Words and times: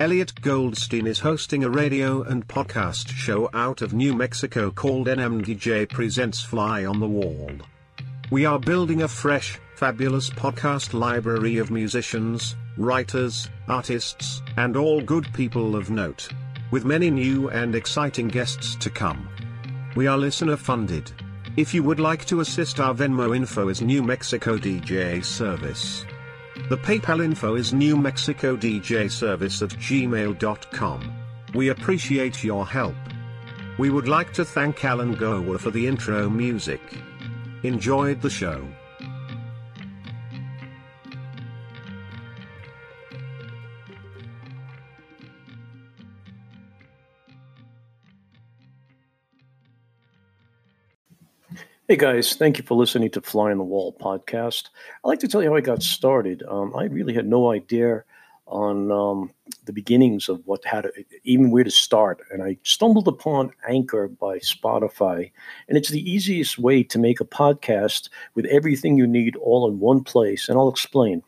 Elliot 0.00 0.40
Goldstein 0.42 1.08
is 1.08 1.18
hosting 1.18 1.64
a 1.64 1.68
radio 1.68 2.22
and 2.22 2.46
podcast 2.46 3.08
show 3.08 3.50
out 3.52 3.82
of 3.82 3.94
New 3.94 4.14
Mexico 4.14 4.70
called 4.70 5.08
NMDJ 5.08 5.88
Presents 5.88 6.40
Fly 6.40 6.84
on 6.84 7.00
the 7.00 7.08
Wall. 7.08 7.50
We 8.30 8.46
are 8.46 8.60
building 8.60 9.02
a 9.02 9.08
fresh, 9.08 9.58
fabulous 9.74 10.30
podcast 10.30 10.94
library 10.94 11.58
of 11.58 11.72
musicians, 11.72 12.54
writers, 12.76 13.50
artists, 13.66 14.40
and 14.56 14.76
all 14.76 15.00
good 15.00 15.26
people 15.34 15.74
of 15.74 15.90
note. 15.90 16.28
With 16.70 16.84
many 16.84 17.10
new 17.10 17.50
and 17.50 17.74
exciting 17.74 18.28
guests 18.28 18.76
to 18.76 18.90
come. 18.90 19.28
We 19.96 20.06
are 20.06 20.16
listener 20.16 20.56
funded. 20.56 21.10
If 21.56 21.74
you 21.74 21.82
would 21.82 21.98
like 21.98 22.24
to 22.26 22.38
assist 22.38 22.78
our 22.78 22.94
Venmo 22.94 23.34
info 23.34 23.66
is 23.68 23.82
New 23.82 24.04
Mexico 24.04 24.58
DJ 24.58 25.24
Service. 25.24 26.04
The 26.68 26.76
PayPal 26.76 27.24
info 27.24 27.54
is 27.54 27.72
New 27.72 27.96
Mexico 27.96 28.54
DJ 28.54 29.10
Service 29.10 29.62
at 29.62 29.70
gmail.com. 29.70 31.12
We 31.54 31.70
appreciate 31.70 32.44
your 32.44 32.66
help. 32.66 32.94
We 33.78 33.88
would 33.88 34.06
like 34.06 34.34
to 34.34 34.44
thank 34.44 34.84
Alan 34.84 35.14
Gower 35.14 35.56
for 35.56 35.70
the 35.70 35.86
intro 35.86 36.28
music. 36.28 36.82
Enjoyed 37.62 38.20
the 38.20 38.28
show. 38.28 38.66
Hey 51.90 51.96
guys, 51.96 52.34
thank 52.34 52.58
you 52.58 52.64
for 52.64 52.74
listening 52.74 53.10
to 53.12 53.22
Fly 53.22 53.50
on 53.50 53.56
the 53.56 53.64
Wall 53.64 53.96
podcast. 53.98 54.68
I'd 55.02 55.08
like 55.08 55.20
to 55.20 55.26
tell 55.26 55.42
you 55.42 55.48
how 55.48 55.56
I 55.56 55.62
got 55.62 55.82
started. 55.82 56.42
Um, 56.46 56.76
I 56.76 56.84
really 56.84 57.14
had 57.14 57.26
no 57.26 57.50
idea 57.50 58.04
on 58.46 58.92
um, 58.92 59.30
the 59.64 59.72
beginnings 59.72 60.28
of 60.28 60.46
what 60.46 60.62
how 60.66 60.82
to 60.82 60.92
even 61.24 61.50
where 61.50 61.64
to 61.64 61.70
start, 61.70 62.20
and 62.30 62.42
I 62.42 62.58
stumbled 62.62 63.08
upon 63.08 63.54
Anchor 63.66 64.06
by 64.06 64.38
Spotify, 64.40 65.30
and 65.66 65.78
it's 65.78 65.88
the 65.88 66.10
easiest 66.10 66.58
way 66.58 66.82
to 66.82 66.98
make 66.98 67.22
a 67.22 67.24
podcast 67.24 68.10
with 68.34 68.44
everything 68.44 68.98
you 68.98 69.06
need 69.06 69.34
all 69.36 69.66
in 69.66 69.80
one 69.80 70.04
place. 70.04 70.50
And 70.50 70.58
I'll 70.58 70.68
explain. 70.68 71.22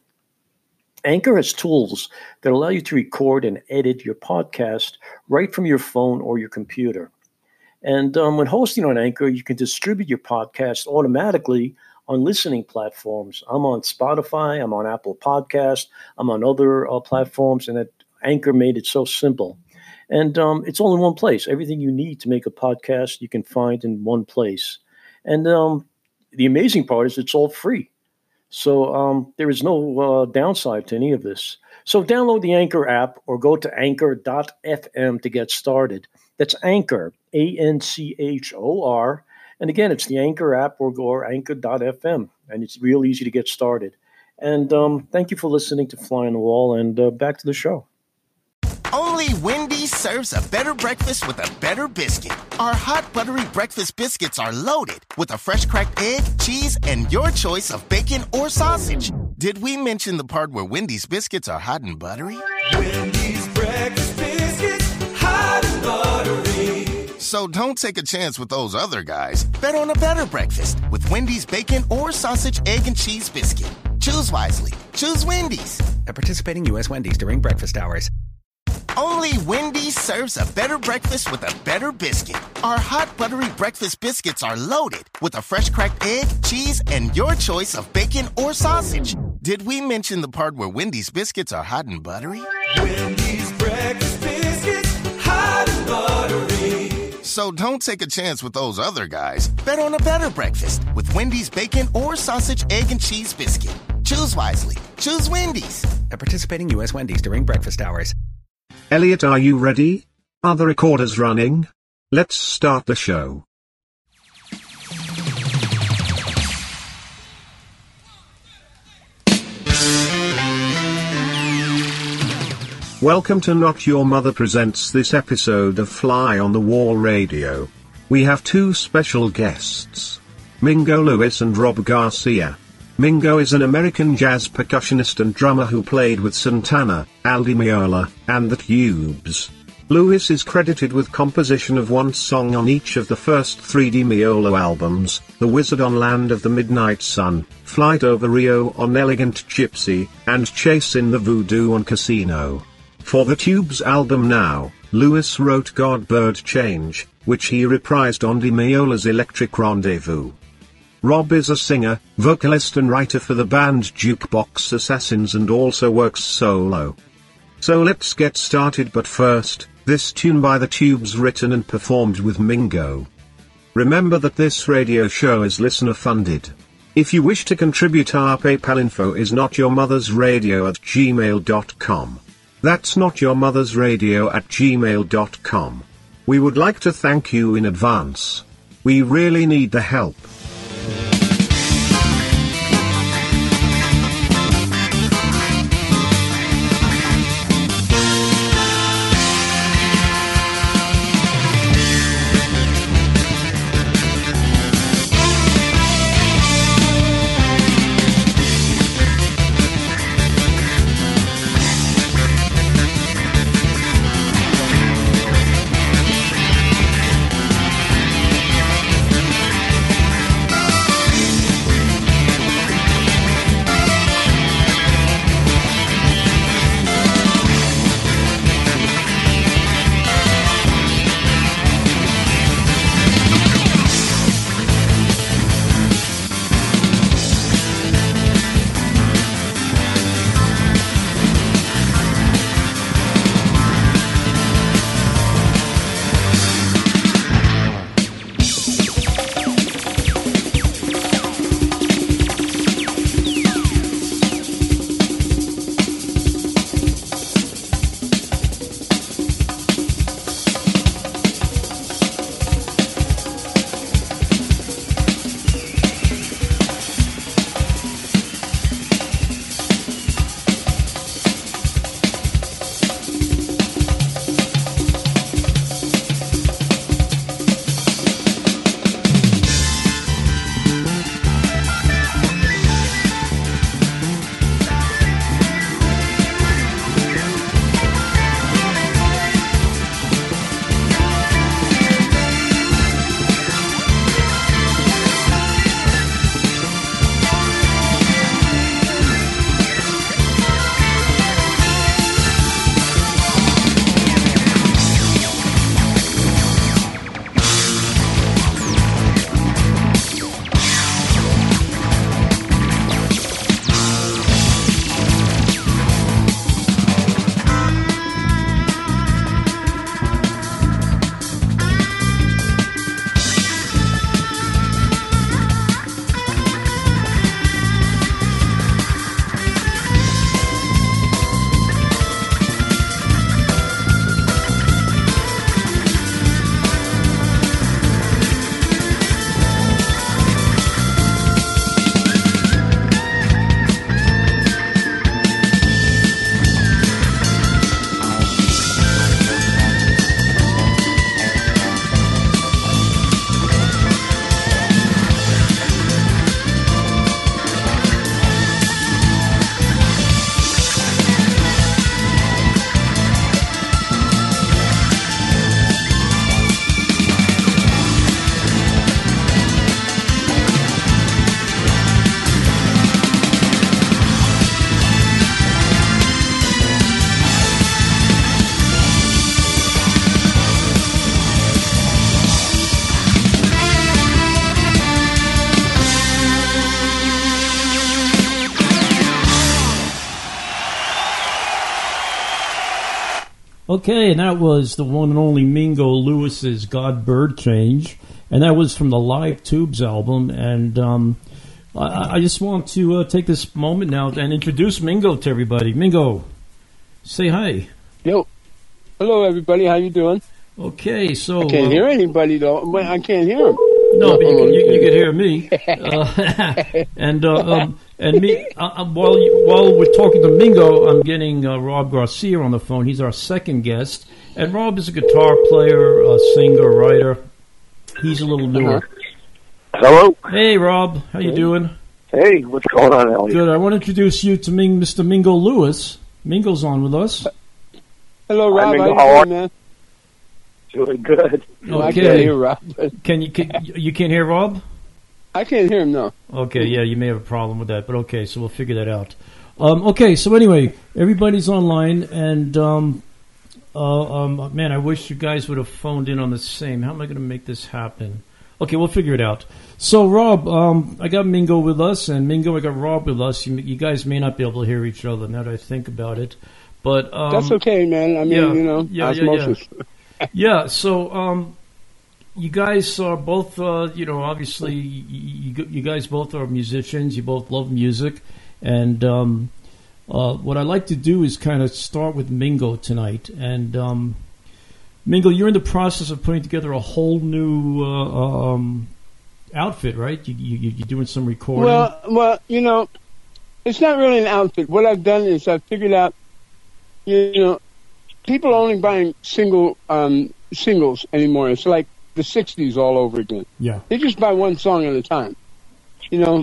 Anchor 1.06 1.36
has 1.36 1.54
tools 1.54 2.10
that 2.42 2.52
allow 2.52 2.68
you 2.68 2.82
to 2.82 2.94
record 2.94 3.46
and 3.46 3.62
edit 3.70 4.04
your 4.04 4.14
podcast 4.14 4.98
right 5.30 5.54
from 5.54 5.64
your 5.64 5.78
phone 5.78 6.20
or 6.20 6.38
your 6.38 6.50
computer. 6.50 7.10
And 7.82 8.16
um, 8.16 8.36
when 8.36 8.46
hosting 8.46 8.84
on 8.84 8.98
Anchor, 8.98 9.28
you 9.28 9.42
can 9.42 9.56
distribute 9.56 10.08
your 10.08 10.18
podcast 10.18 10.86
automatically 10.86 11.74
on 12.08 12.24
listening 12.24 12.64
platforms. 12.64 13.42
I'm 13.48 13.64
on 13.64 13.82
Spotify, 13.82 14.62
I'm 14.62 14.72
on 14.72 14.86
Apple 14.86 15.16
Podcast, 15.16 15.86
I'm 16.18 16.28
on 16.28 16.44
other 16.44 16.90
uh, 16.90 17.00
platforms, 17.00 17.68
and 17.68 17.76
that 17.76 17.92
Anchor 18.22 18.52
made 18.52 18.76
it 18.76 18.86
so 18.86 19.04
simple. 19.04 19.58
And 20.10 20.36
um, 20.38 20.64
it's 20.66 20.80
all 20.80 20.94
in 20.94 21.00
one 21.00 21.14
place. 21.14 21.46
Everything 21.46 21.80
you 21.80 21.92
need 21.92 22.20
to 22.20 22.28
make 22.28 22.46
a 22.46 22.50
podcast, 22.50 23.20
you 23.20 23.28
can 23.28 23.44
find 23.44 23.84
in 23.84 24.02
one 24.02 24.24
place. 24.24 24.78
And 25.24 25.46
um, 25.46 25.86
the 26.32 26.46
amazing 26.46 26.86
part 26.86 27.06
is 27.06 27.16
it's 27.16 27.34
all 27.34 27.48
free. 27.48 27.90
So 28.50 28.92
um, 28.92 29.32
there 29.36 29.48
is 29.48 29.62
no 29.62 30.00
uh, 30.00 30.24
downside 30.26 30.88
to 30.88 30.96
any 30.96 31.12
of 31.12 31.22
this. 31.22 31.56
So 31.84 32.02
download 32.02 32.42
the 32.42 32.54
Anchor 32.54 32.88
app 32.88 33.20
or 33.26 33.38
go 33.38 33.54
to 33.56 33.78
anchor.fm 33.78 35.22
to 35.22 35.28
get 35.30 35.50
started. 35.52 36.08
That's 36.40 36.54
Anchor, 36.62 37.12
A 37.34 37.58
N 37.58 37.82
C 37.82 38.16
H 38.18 38.54
O 38.56 38.82
R. 38.82 39.22
And 39.60 39.68
again, 39.68 39.92
it's 39.92 40.06
the 40.06 40.16
Anchor 40.16 40.54
app 40.54 40.76
or 40.78 40.90
go 40.90 41.02
or 41.02 41.30
anchor.fm. 41.30 42.30
And 42.48 42.62
it's 42.62 42.80
real 42.80 43.04
easy 43.04 43.26
to 43.26 43.30
get 43.30 43.46
started. 43.46 43.94
And 44.38 44.72
um, 44.72 45.06
thank 45.12 45.30
you 45.30 45.36
for 45.36 45.50
listening 45.50 45.88
to 45.88 45.98
Fly 45.98 46.28
on 46.28 46.32
the 46.32 46.38
Wall. 46.38 46.74
And 46.74 46.98
uh, 46.98 47.10
back 47.10 47.36
to 47.40 47.46
the 47.46 47.52
show. 47.52 47.86
Only 48.90 49.34
Wendy's 49.42 49.94
serves 49.94 50.32
a 50.32 50.40
better 50.48 50.72
breakfast 50.72 51.26
with 51.26 51.38
a 51.46 51.60
better 51.60 51.86
biscuit. 51.86 52.32
Our 52.58 52.74
hot 52.74 53.12
buttery 53.12 53.44
breakfast 53.52 53.96
biscuits 53.96 54.38
are 54.38 54.50
loaded 54.50 55.04
with 55.18 55.32
a 55.32 55.38
fresh 55.38 55.66
cracked 55.66 56.00
egg, 56.00 56.22
cheese, 56.40 56.78
and 56.84 57.12
your 57.12 57.30
choice 57.32 57.70
of 57.70 57.86
bacon 57.90 58.24
or 58.32 58.48
sausage. 58.48 59.12
Did 59.36 59.58
we 59.58 59.76
mention 59.76 60.16
the 60.16 60.24
part 60.24 60.52
where 60.52 60.64
Wendy's 60.64 61.04
biscuits 61.04 61.48
are 61.48 61.60
hot 61.60 61.82
and 61.82 61.98
buttery? 61.98 62.38
Wendy's 62.72 63.29
So 67.30 67.46
don't 67.46 67.78
take 67.78 67.96
a 67.96 68.02
chance 68.02 68.40
with 68.40 68.48
those 68.48 68.74
other 68.74 69.04
guys. 69.04 69.44
Bet 69.44 69.76
on 69.76 69.88
a 69.88 69.94
better 69.94 70.26
breakfast 70.26 70.76
with 70.90 71.08
Wendy's 71.10 71.46
bacon 71.46 71.84
or 71.88 72.10
sausage, 72.10 72.60
egg, 72.66 72.88
and 72.88 72.96
cheese 72.96 73.28
biscuit. 73.28 73.70
Choose 74.00 74.32
wisely. 74.32 74.72
Choose 74.94 75.24
Wendy's. 75.24 75.80
At 76.08 76.16
participating 76.16 76.64
U.S. 76.64 76.90
Wendy's 76.90 77.16
during 77.16 77.38
breakfast 77.38 77.76
hours. 77.76 78.10
Only 78.96 79.38
Wendy's 79.46 79.96
serves 79.96 80.38
a 80.38 80.52
better 80.54 80.76
breakfast 80.76 81.30
with 81.30 81.48
a 81.48 81.54
better 81.62 81.92
biscuit. 81.92 82.42
Our 82.64 82.80
hot 82.80 83.16
buttery 83.16 83.48
breakfast 83.56 84.00
biscuits 84.00 84.42
are 84.42 84.56
loaded 84.56 85.04
with 85.22 85.36
a 85.36 85.42
fresh 85.42 85.70
cracked 85.70 86.04
egg, 86.04 86.26
cheese, 86.42 86.82
and 86.88 87.16
your 87.16 87.36
choice 87.36 87.76
of 87.76 87.92
bacon 87.92 88.26
or 88.36 88.54
sausage. 88.54 89.14
Did 89.40 89.66
we 89.66 89.80
mention 89.80 90.20
the 90.20 90.28
part 90.28 90.56
where 90.56 90.68
Wendy's 90.68 91.10
biscuits 91.10 91.52
are 91.52 91.62
hot 91.62 91.86
and 91.86 92.02
buttery? 92.02 92.42
Wendy's 92.78 93.52
breakfast 93.52 94.20
biscuits, 94.20 94.96
hot 95.22 95.68
and 95.68 95.86
buttery. 95.86 96.19
So 97.30 97.52
don't 97.52 97.80
take 97.80 98.02
a 98.02 98.08
chance 98.08 98.42
with 98.42 98.54
those 98.54 98.80
other 98.80 99.06
guys. 99.06 99.46
Bet 99.64 99.78
on 99.78 99.94
a 99.94 99.98
better 99.98 100.30
breakfast 100.30 100.82
with 100.96 101.14
Wendy's 101.14 101.48
bacon 101.48 101.86
or 101.94 102.16
sausage, 102.16 102.64
egg, 102.70 102.90
and 102.90 103.00
cheese 103.00 103.32
biscuit. 103.32 103.72
Choose 104.02 104.34
wisely. 104.34 104.76
Choose 104.96 105.30
Wendy's. 105.30 105.84
At 106.10 106.18
participating 106.18 106.68
U.S. 106.70 106.92
Wendy's 106.92 107.22
during 107.22 107.44
breakfast 107.44 107.80
hours. 107.80 108.16
Elliot, 108.90 109.22
are 109.22 109.38
you 109.38 109.58
ready? 109.58 110.06
Are 110.42 110.56
the 110.56 110.66
recorders 110.66 111.20
running? 111.20 111.68
Let's 112.10 112.34
start 112.34 112.86
the 112.86 112.96
show. 112.96 113.44
Welcome 123.02 123.40
to 123.42 123.54
Not 123.54 123.86
Your 123.86 124.04
Mother 124.04 124.30
Presents 124.30 124.90
this 124.90 125.14
episode 125.14 125.78
of 125.78 125.88
Fly 125.88 126.38
on 126.38 126.52
the 126.52 126.60
Wall 126.60 126.98
Radio. 126.98 127.66
We 128.10 128.24
have 128.24 128.44
two 128.44 128.74
special 128.74 129.30
guests 129.30 130.20
Mingo 130.60 131.02
Lewis 131.02 131.40
and 131.40 131.56
Rob 131.56 131.82
Garcia. 131.82 132.58
Mingo 132.98 133.38
is 133.38 133.54
an 133.54 133.62
American 133.62 134.18
jazz 134.18 134.48
percussionist 134.48 135.18
and 135.18 135.32
drummer 135.32 135.64
who 135.64 135.82
played 135.82 136.20
with 136.20 136.34
Santana, 136.34 137.06
Al 137.24 137.42
Di 137.42 137.54
Meola, 137.54 138.10
and 138.28 138.50
the 138.50 138.56
Tubes. 138.56 139.50
Lewis 139.88 140.30
is 140.30 140.42
credited 140.42 140.92
with 140.92 141.10
composition 141.10 141.78
of 141.78 141.90
one 141.90 142.12
song 142.12 142.54
on 142.54 142.68
each 142.68 142.98
of 142.98 143.08
the 143.08 143.16
first 143.16 143.58
three 143.62 143.88
Di 143.88 144.04
Meola 144.04 144.60
albums, 144.60 145.22
The 145.38 145.48
Wizard 145.48 145.80
on 145.80 145.98
Land 145.98 146.32
of 146.32 146.42
the 146.42 146.50
Midnight 146.50 147.00
Sun, 147.00 147.44
Flight 147.64 148.04
Over 148.04 148.28
Rio 148.28 148.74
on 148.76 148.94
Elegant 148.94 149.42
Gypsy, 149.48 150.06
and 150.26 150.52
Chasin' 150.52 151.10
The 151.10 151.18
Voodoo 151.18 151.72
on 151.72 151.84
Casino. 151.84 152.62
For 153.02 153.24
the 153.24 153.36
Tubes 153.36 153.80
album 153.82 154.28
Now, 154.28 154.72
Lewis 154.92 155.38
wrote 155.38 155.74
God 155.74 156.06
Bird 156.08 156.36
Change, 156.36 157.06
which 157.24 157.46
he 157.46 157.64
reprised 157.64 158.28
on 158.28 158.40
Di 158.40 158.50
Meola's 158.50 159.06
Electric 159.06 159.58
Rendezvous. 159.58 160.32
Rob 161.02 161.32
is 161.32 161.48
a 161.48 161.56
singer, 161.56 161.98
vocalist 162.18 162.76
and 162.76 162.90
writer 162.90 163.18
for 163.18 163.34
the 163.34 163.44
band 163.44 163.84
Jukebox 163.94 164.72
Assassins 164.72 165.34
and 165.34 165.50
also 165.50 165.90
works 165.90 166.22
solo. 166.22 166.94
So 167.60 167.82
let's 167.82 168.14
get 168.14 168.36
started 168.36 168.92
but 168.92 169.06
first, 169.06 169.66
this 169.86 170.12
tune 170.12 170.40
by 170.40 170.58
the 170.58 170.68
Tubes 170.68 171.16
written 171.16 171.52
and 171.52 171.66
performed 171.66 172.20
with 172.20 172.38
Mingo. 172.38 173.06
Remember 173.74 174.18
that 174.18 174.36
this 174.36 174.68
radio 174.68 175.08
show 175.08 175.42
is 175.42 175.60
listener 175.60 175.94
funded. 175.94 176.50
If 176.94 177.14
you 177.14 177.22
wish 177.22 177.44
to 177.46 177.56
contribute 177.56 178.14
our 178.14 178.36
PayPal 178.36 178.80
info 178.80 179.14
is 179.14 179.32
not 179.32 179.56
your 179.56 179.70
mother's 179.70 180.10
radio 180.12 180.66
at 180.66 180.74
gmail.com. 180.76 182.20
That's 182.62 182.96
not 182.96 183.20
your 183.20 183.34
mother's 183.34 183.74
radio 183.74 184.30
at 184.30 184.46
gmail.com. 184.48 185.84
We 186.26 186.38
would 186.38 186.56
like 186.58 186.80
to 186.80 186.92
thank 186.92 187.32
you 187.32 187.54
in 187.54 187.64
advance. 187.64 188.44
We 188.84 189.00
really 189.02 189.46
need 189.46 189.70
the 189.70 189.80
help. 189.80 190.16
Okay, 394.10 394.18
and 394.18 394.28
that 394.28 394.42
was 394.42 394.74
the 394.74 394.82
one 394.82 395.10
and 395.10 395.18
only 395.20 395.44
Mingo 395.44 395.86
Lewis's 395.86 396.66
God 396.66 397.06
Bird 397.06 397.38
Change, 397.38 397.96
and 398.28 398.42
that 398.42 398.56
was 398.56 398.76
from 398.76 398.90
the 398.90 398.98
Live 398.98 399.44
Tubes 399.44 399.80
album. 399.80 400.30
And 400.30 400.76
um, 400.80 401.16
I, 401.76 402.16
I 402.16 402.20
just 402.20 402.40
want 402.40 402.66
to 402.70 402.96
uh, 402.96 403.04
take 403.04 403.26
this 403.26 403.54
moment 403.54 403.92
now 403.92 404.08
and 404.08 404.32
introduce 404.32 404.80
Mingo 404.80 405.14
to 405.14 405.30
everybody. 405.30 405.74
Mingo, 405.74 406.24
say 407.04 407.28
hi. 407.28 407.68
Yo, 408.02 408.26
hello 408.98 409.22
everybody. 409.22 409.66
How 409.66 409.76
you 409.76 409.90
doing? 409.90 410.22
Okay, 410.58 411.14
so 411.14 411.42
I 411.42 411.44
can't 411.44 411.68
uh, 411.68 411.70
hear 411.70 411.86
anybody 411.86 412.38
though. 412.38 412.76
I 412.78 412.98
can't 412.98 413.28
hear 413.28 413.46
them. 413.46 413.69
No, 413.92 414.16
but 414.16 414.20
you, 414.26 414.36
can- 414.36 414.52
you, 414.54 414.72
you 414.72 414.80
could 414.80 414.92
hear 414.92 415.12
me, 415.12 415.48
uh, 415.68 416.84
and 416.96 417.24
uh, 417.24 417.34
um, 417.36 417.80
and 417.98 418.20
me. 418.20 418.46
Uh, 418.56 418.70
uh, 418.76 418.84
while 418.84 419.18
you, 419.18 419.42
while 419.46 419.76
we're 419.76 419.92
talking 419.92 420.22
to 420.22 420.28
Mingo, 420.28 420.88
I'm 420.88 421.02
getting 421.02 421.44
uh, 421.44 421.58
Rob 421.58 421.90
Garcia 421.90 422.40
on 422.40 422.50
the 422.52 422.60
phone. 422.60 422.86
He's 422.86 423.00
our 423.00 423.12
second 423.12 423.62
guest, 423.62 424.06
and 424.36 424.54
Rob 424.54 424.78
is 424.78 424.88
a 424.88 424.92
guitar 424.92 425.36
player, 425.48 426.00
a 426.02 426.18
singer, 426.34 426.70
writer. 426.70 427.18
He's 428.00 428.20
a 428.20 428.26
little 428.26 428.46
newer. 428.46 428.88
Hello. 429.74 430.16
Hey, 430.30 430.56
Rob, 430.56 431.02
how 431.12 431.18
you 431.18 431.32
doing? 431.32 431.70
Hey, 432.08 432.42
what's 432.44 432.66
going 432.66 432.92
on, 432.92 433.12
Elliot? 433.12 433.32
Good. 433.36 433.48
I 433.48 433.56
want 433.56 433.72
to 433.72 433.76
introduce 433.76 434.24
you 434.24 434.36
to 434.36 434.50
Ming, 434.50 434.80
Mr. 434.80 435.04
Mingo 435.06 435.34
Lewis. 435.34 435.98
Mingo's 436.24 436.64
on 436.64 436.82
with 436.82 436.94
us. 436.94 437.26
Hello, 438.28 438.52
Hi, 438.56 438.62
Rob. 438.64 438.72
Mingo. 438.72 438.94
How 438.94 439.00
How 439.00 439.16
are 439.16 439.24
doing, 439.26 439.38
man? 439.40 439.50
Doing 440.72 441.02
good. 441.02 441.44
I 441.72 441.92
can't 441.92 442.18
hear 442.18 442.36
Rob. 442.36 442.58
Can 443.02 443.22
you 443.22 443.30
can, 443.30 443.50
you 443.64 443.92
can't 443.92 444.10
hear 444.10 444.24
Rob? 444.24 444.62
I 445.34 445.44
can't 445.44 445.70
hear 445.70 445.82
him. 445.82 445.92
No. 445.92 446.12
Okay, 446.32 446.64
yeah, 446.64 446.82
you 446.82 446.96
may 446.96 447.06
have 447.06 447.16
a 447.16 447.20
problem 447.20 447.58
with 447.58 447.68
that, 447.68 447.86
but 447.86 447.96
okay, 447.96 448.24
so 448.24 448.40
we'll 448.40 448.48
figure 448.48 448.76
that 448.76 448.88
out. 448.88 449.14
Um, 449.58 449.88
okay, 449.88 450.16
so 450.16 450.34
anyway, 450.34 450.74
everybody's 450.96 451.48
online, 451.48 452.04
and 452.04 452.56
um, 452.56 453.02
uh, 453.74 454.24
um, 454.24 454.54
man, 454.54 454.72
I 454.72 454.78
wish 454.78 455.10
you 455.10 455.16
guys 455.16 455.48
would 455.48 455.58
have 455.58 455.68
phoned 455.68 456.08
in 456.08 456.18
on 456.18 456.30
the 456.30 456.38
same. 456.38 456.82
How 456.82 456.90
am 456.90 457.00
I 457.00 457.06
going 457.06 457.16
to 457.16 457.20
make 457.20 457.46
this 457.46 457.66
happen? 457.66 458.22
Okay, 458.60 458.76
we'll 458.76 458.88
figure 458.88 459.14
it 459.14 459.20
out. 459.20 459.44
So, 459.78 460.08
Rob, 460.08 460.48
um, 460.48 460.96
I 461.00 461.08
got 461.08 461.26
Mingo 461.26 461.60
with 461.60 461.80
us, 461.80 462.08
and 462.08 462.26
Mingo, 462.26 462.56
I 462.56 462.60
got 462.60 462.76
Rob 462.76 463.06
with 463.06 463.20
us. 463.20 463.46
You, 463.46 463.56
you 463.56 463.76
guys 463.76 464.04
may 464.04 464.18
not 464.18 464.36
be 464.36 464.42
able 464.42 464.62
to 464.62 464.66
hear 464.66 464.84
each 464.84 465.04
other 465.04 465.28
now 465.28 465.44
that 465.44 465.52
I 465.52 465.56
think 465.56 465.88
about 465.88 466.18
it, 466.18 466.36
but 466.82 467.12
um, 467.14 467.32
That's 467.32 467.50
okay, 467.52 467.86
man. 467.86 468.16
I 468.16 468.24
mean, 468.24 468.30
yeah, 468.30 468.52
you 468.52 468.62
know, 468.62 468.88
yeah, 468.90 469.10
yeah, 469.12 469.46
yeah. 469.48 469.54
Yeah, 470.32 470.66
so 470.66 471.10
um, 471.12 471.56
you 472.36 472.48
guys 472.50 472.98
are 473.00 473.16
both, 473.16 473.58
uh, 473.58 473.88
you 473.94 474.06
know, 474.06 474.22
obviously 474.22 474.74
you, 474.74 475.52
you, 475.54 475.64
you 475.64 475.82
guys 475.82 476.06
both 476.06 476.34
are 476.34 476.46
musicians. 476.46 477.16
You 477.16 477.22
both 477.22 477.50
love 477.50 477.70
music, 477.70 478.20
and 478.62 479.02
um, 479.04 479.50
uh, 480.10 480.34
what 480.34 480.56
I 480.56 480.62
like 480.62 480.86
to 480.86 480.96
do 480.96 481.22
is 481.22 481.36
kind 481.36 481.62
of 481.62 481.70
start 481.72 482.14
with 482.14 482.30
Mingo 482.30 482.76
tonight. 482.76 483.28
And 483.28 483.76
um, 483.76 484.16
Mingo, 485.06 485.28
you're 485.28 485.48
in 485.48 485.54
the 485.54 485.60
process 485.60 486.10
of 486.10 486.22
putting 486.22 486.42
together 486.42 486.72
a 486.72 486.80
whole 486.80 487.20
new 487.20 487.84
uh, 487.84 488.54
um, 488.54 488.88
outfit, 489.54 489.96
right? 489.96 490.26
You, 490.26 490.34
you, 490.34 490.70
you're 490.70 490.86
doing 490.86 491.06
some 491.06 491.26
recording. 491.26 491.64
Well, 491.64 492.00
well, 492.08 492.38
you 492.48 492.60
know, 492.60 492.88
it's 493.64 493.80
not 493.80 493.98
really 493.98 494.18
an 494.18 494.26
outfit. 494.26 494.68
What 494.68 494.86
I've 494.86 495.02
done 495.02 495.22
is 495.22 495.48
I've 495.48 495.62
figured 495.64 495.92
out, 495.92 496.14
you 497.04 497.32
know, 497.34 497.60
people 498.26 498.50
are 498.52 498.56
only 498.62 498.78
buying 498.78 499.14
single 499.22 499.76
um, 499.88 500.32
singles 500.52 501.06
anymore. 501.12 501.50
It's 501.50 501.66
like 501.66 501.86
the 502.14 502.22
'60s 502.22 502.76
all 502.76 502.98
over 502.98 503.20
again. 503.20 503.46
yeah, 503.58 503.80
They 503.88 503.98
just 503.98 504.18
buy 504.18 504.32
one 504.32 504.56
song 504.56 504.84
at 504.84 504.94
a 504.94 505.02
time. 505.02 505.36
You 506.10 506.18
know, 506.18 506.42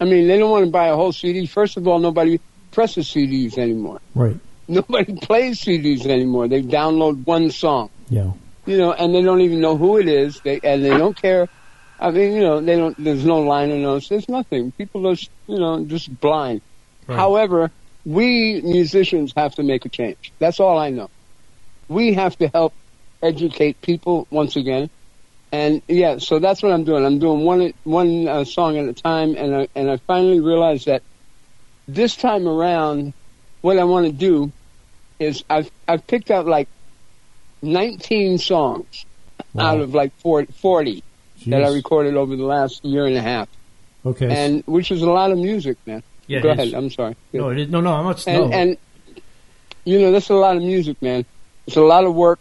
I 0.00 0.04
mean, 0.04 0.28
they 0.28 0.38
don't 0.38 0.50
want 0.50 0.64
to 0.64 0.70
buy 0.70 0.88
a 0.88 0.96
whole 0.96 1.12
CD. 1.12 1.46
First 1.46 1.76
of 1.76 1.86
all, 1.88 1.98
nobody 1.98 2.40
presses 2.70 3.08
CDs 3.08 3.58
anymore. 3.58 4.00
right. 4.14 4.38
Nobody 4.68 5.14
plays 5.22 5.60
CDs 5.60 6.06
anymore. 6.06 6.46
They 6.46 6.62
download 6.62 7.26
one 7.26 7.50
song. 7.50 7.90
Yeah, 8.08 8.32
you 8.66 8.76
know, 8.78 8.92
and 8.92 9.12
they 9.14 9.20
don't 9.22 9.40
even 9.40 9.60
know 9.60 9.76
who 9.76 9.98
it 9.98 10.08
is. 10.08 10.40
They 10.40 10.60
and 10.62 10.84
they 10.84 10.90
don't 10.96 11.16
care. 11.20 11.48
I 11.98 12.10
mean, 12.12 12.32
you 12.34 12.40
know, 12.40 12.60
they 12.60 12.76
don't. 12.76 12.96
There's 13.02 13.24
no 13.24 13.40
liner 13.40 13.76
notes. 13.76 14.08
There's 14.08 14.28
nothing. 14.28 14.70
People 14.72 15.08
are, 15.08 15.16
you 15.48 15.58
know, 15.58 15.84
just 15.84 16.08
blind. 16.20 16.62
Right. 17.08 17.16
However, 17.16 17.72
we 18.04 18.60
musicians 18.62 19.32
have 19.36 19.54
to 19.56 19.62
make 19.62 19.84
a 19.84 19.88
change. 19.88 20.32
That's 20.38 20.60
all 20.60 20.78
I 20.78 20.90
know. 20.90 21.08
We 21.88 22.14
have 22.14 22.36
to 22.38 22.48
help 22.52 22.72
educate 23.22 23.80
people 23.82 24.26
once 24.30 24.56
again. 24.56 24.88
And 25.52 25.82
yeah, 25.88 26.18
so 26.18 26.38
that's 26.38 26.62
what 26.62 26.72
I'm 26.72 26.84
doing. 26.84 27.04
I'm 27.04 27.18
doing 27.18 27.44
one 27.44 27.72
one 27.82 28.28
uh, 28.28 28.44
song 28.44 28.76
at 28.78 28.86
a 28.88 28.92
time, 28.92 29.34
and 29.36 29.54
I, 29.54 29.68
and 29.74 29.90
I 29.90 29.96
finally 30.06 30.40
realized 30.40 30.86
that 30.86 31.02
this 31.88 32.14
time 32.14 32.46
around, 32.46 33.12
what 33.60 33.76
I 33.78 33.84
want 33.84 34.06
to 34.06 34.12
do 34.12 34.52
is 35.18 35.42
I've 35.50 35.68
I've 35.88 36.06
picked 36.06 36.30
out 36.30 36.46
like 36.46 36.68
19 37.62 38.38
songs 38.38 39.04
Wow. 39.52 39.74
out 39.74 39.80
of 39.80 39.94
like 39.94 40.12
40, 40.22 40.52
40 40.52 41.02
that 41.46 41.64
I 41.64 41.68
recorded 41.72 42.14
over 42.14 42.36
the 42.36 42.44
last 42.44 42.84
year 42.84 43.06
and 43.06 43.16
a 43.16 43.22
half, 43.22 43.48
Okay. 44.06 44.28
and 44.30 44.62
which 44.66 44.92
is 44.92 45.02
a 45.02 45.10
lot 45.10 45.32
of 45.32 45.38
music, 45.38 45.78
man. 45.86 46.02
Yeah, 46.30 46.40
Go 46.40 46.50
ahead. 46.50 46.72
I'm 46.74 46.90
sorry. 46.90 47.16
No, 47.32 47.48
it 47.48 47.58
is, 47.58 47.70
no, 47.70 47.80
no. 47.80 47.92
I'm 47.92 48.04
not. 48.04 48.24
and 48.28 48.50
no. 48.50 48.56
and 48.56 48.76
you 49.84 49.98
know 49.98 50.12
that's 50.12 50.30
a 50.30 50.34
lot 50.34 50.56
of 50.56 50.62
music, 50.62 51.02
man. 51.02 51.24
It's 51.66 51.76
a 51.76 51.82
lot 51.82 52.04
of 52.04 52.14
work, 52.14 52.38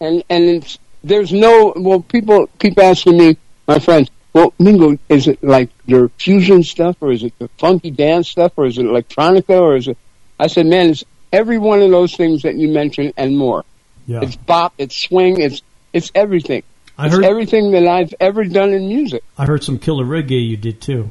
and 0.00 0.22
and 0.28 0.44
it's 0.44 0.78
there's 1.02 1.32
no 1.32 1.72
well. 1.74 2.00
People 2.00 2.46
keep 2.58 2.78
asking 2.78 3.16
me, 3.16 3.38
my 3.66 3.78
friends. 3.78 4.10
Well, 4.34 4.52
Mingo, 4.58 4.98
is 5.08 5.28
it 5.28 5.42
like 5.42 5.70
your 5.86 6.10
fusion 6.10 6.62
stuff, 6.62 6.96
or 7.00 7.10
is 7.10 7.22
it 7.22 7.32
the 7.38 7.48
funky 7.56 7.90
dance 7.90 8.28
stuff, 8.28 8.52
or 8.56 8.66
is 8.66 8.76
it 8.76 8.84
electronica, 8.84 9.60
or 9.60 9.76
is 9.76 9.88
it? 9.88 9.96
I 10.38 10.48
said, 10.48 10.66
man, 10.66 10.90
it's 10.90 11.04
every 11.32 11.56
one 11.56 11.80
of 11.80 11.90
those 11.90 12.14
things 12.14 12.42
that 12.42 12.56
you 12.56 12.68
mentioned 12.68 13.14
and 13.16 13.36
more. 13.38 13.64
yeah. 14.06 14.20
It's 14.22 14.36
bop, 14.36 14.74
it's 14.76 14.96
swing, 14.96 15.40
it's 15.40 15.62
it's 15.94 16.12
everything. 16.14 16.64
I 16.98 17.06
it's 17.06 17.14
heard. 17.14 17.24
everything 17.24 17.70
that 17.72 17.86
I've 17.86 18.12
ever 18.20 18.44
done 18.44 18.74
in 18.74 18.88
music. 18.88 19.24
I 19.38 19.46
heard 19.46 19.64
some 19.64 19.78
killer 19.78 20.04
reggae 20.04 20.46
you 20.46 20.58
did 20.58 20.82
too. 20.82 21.10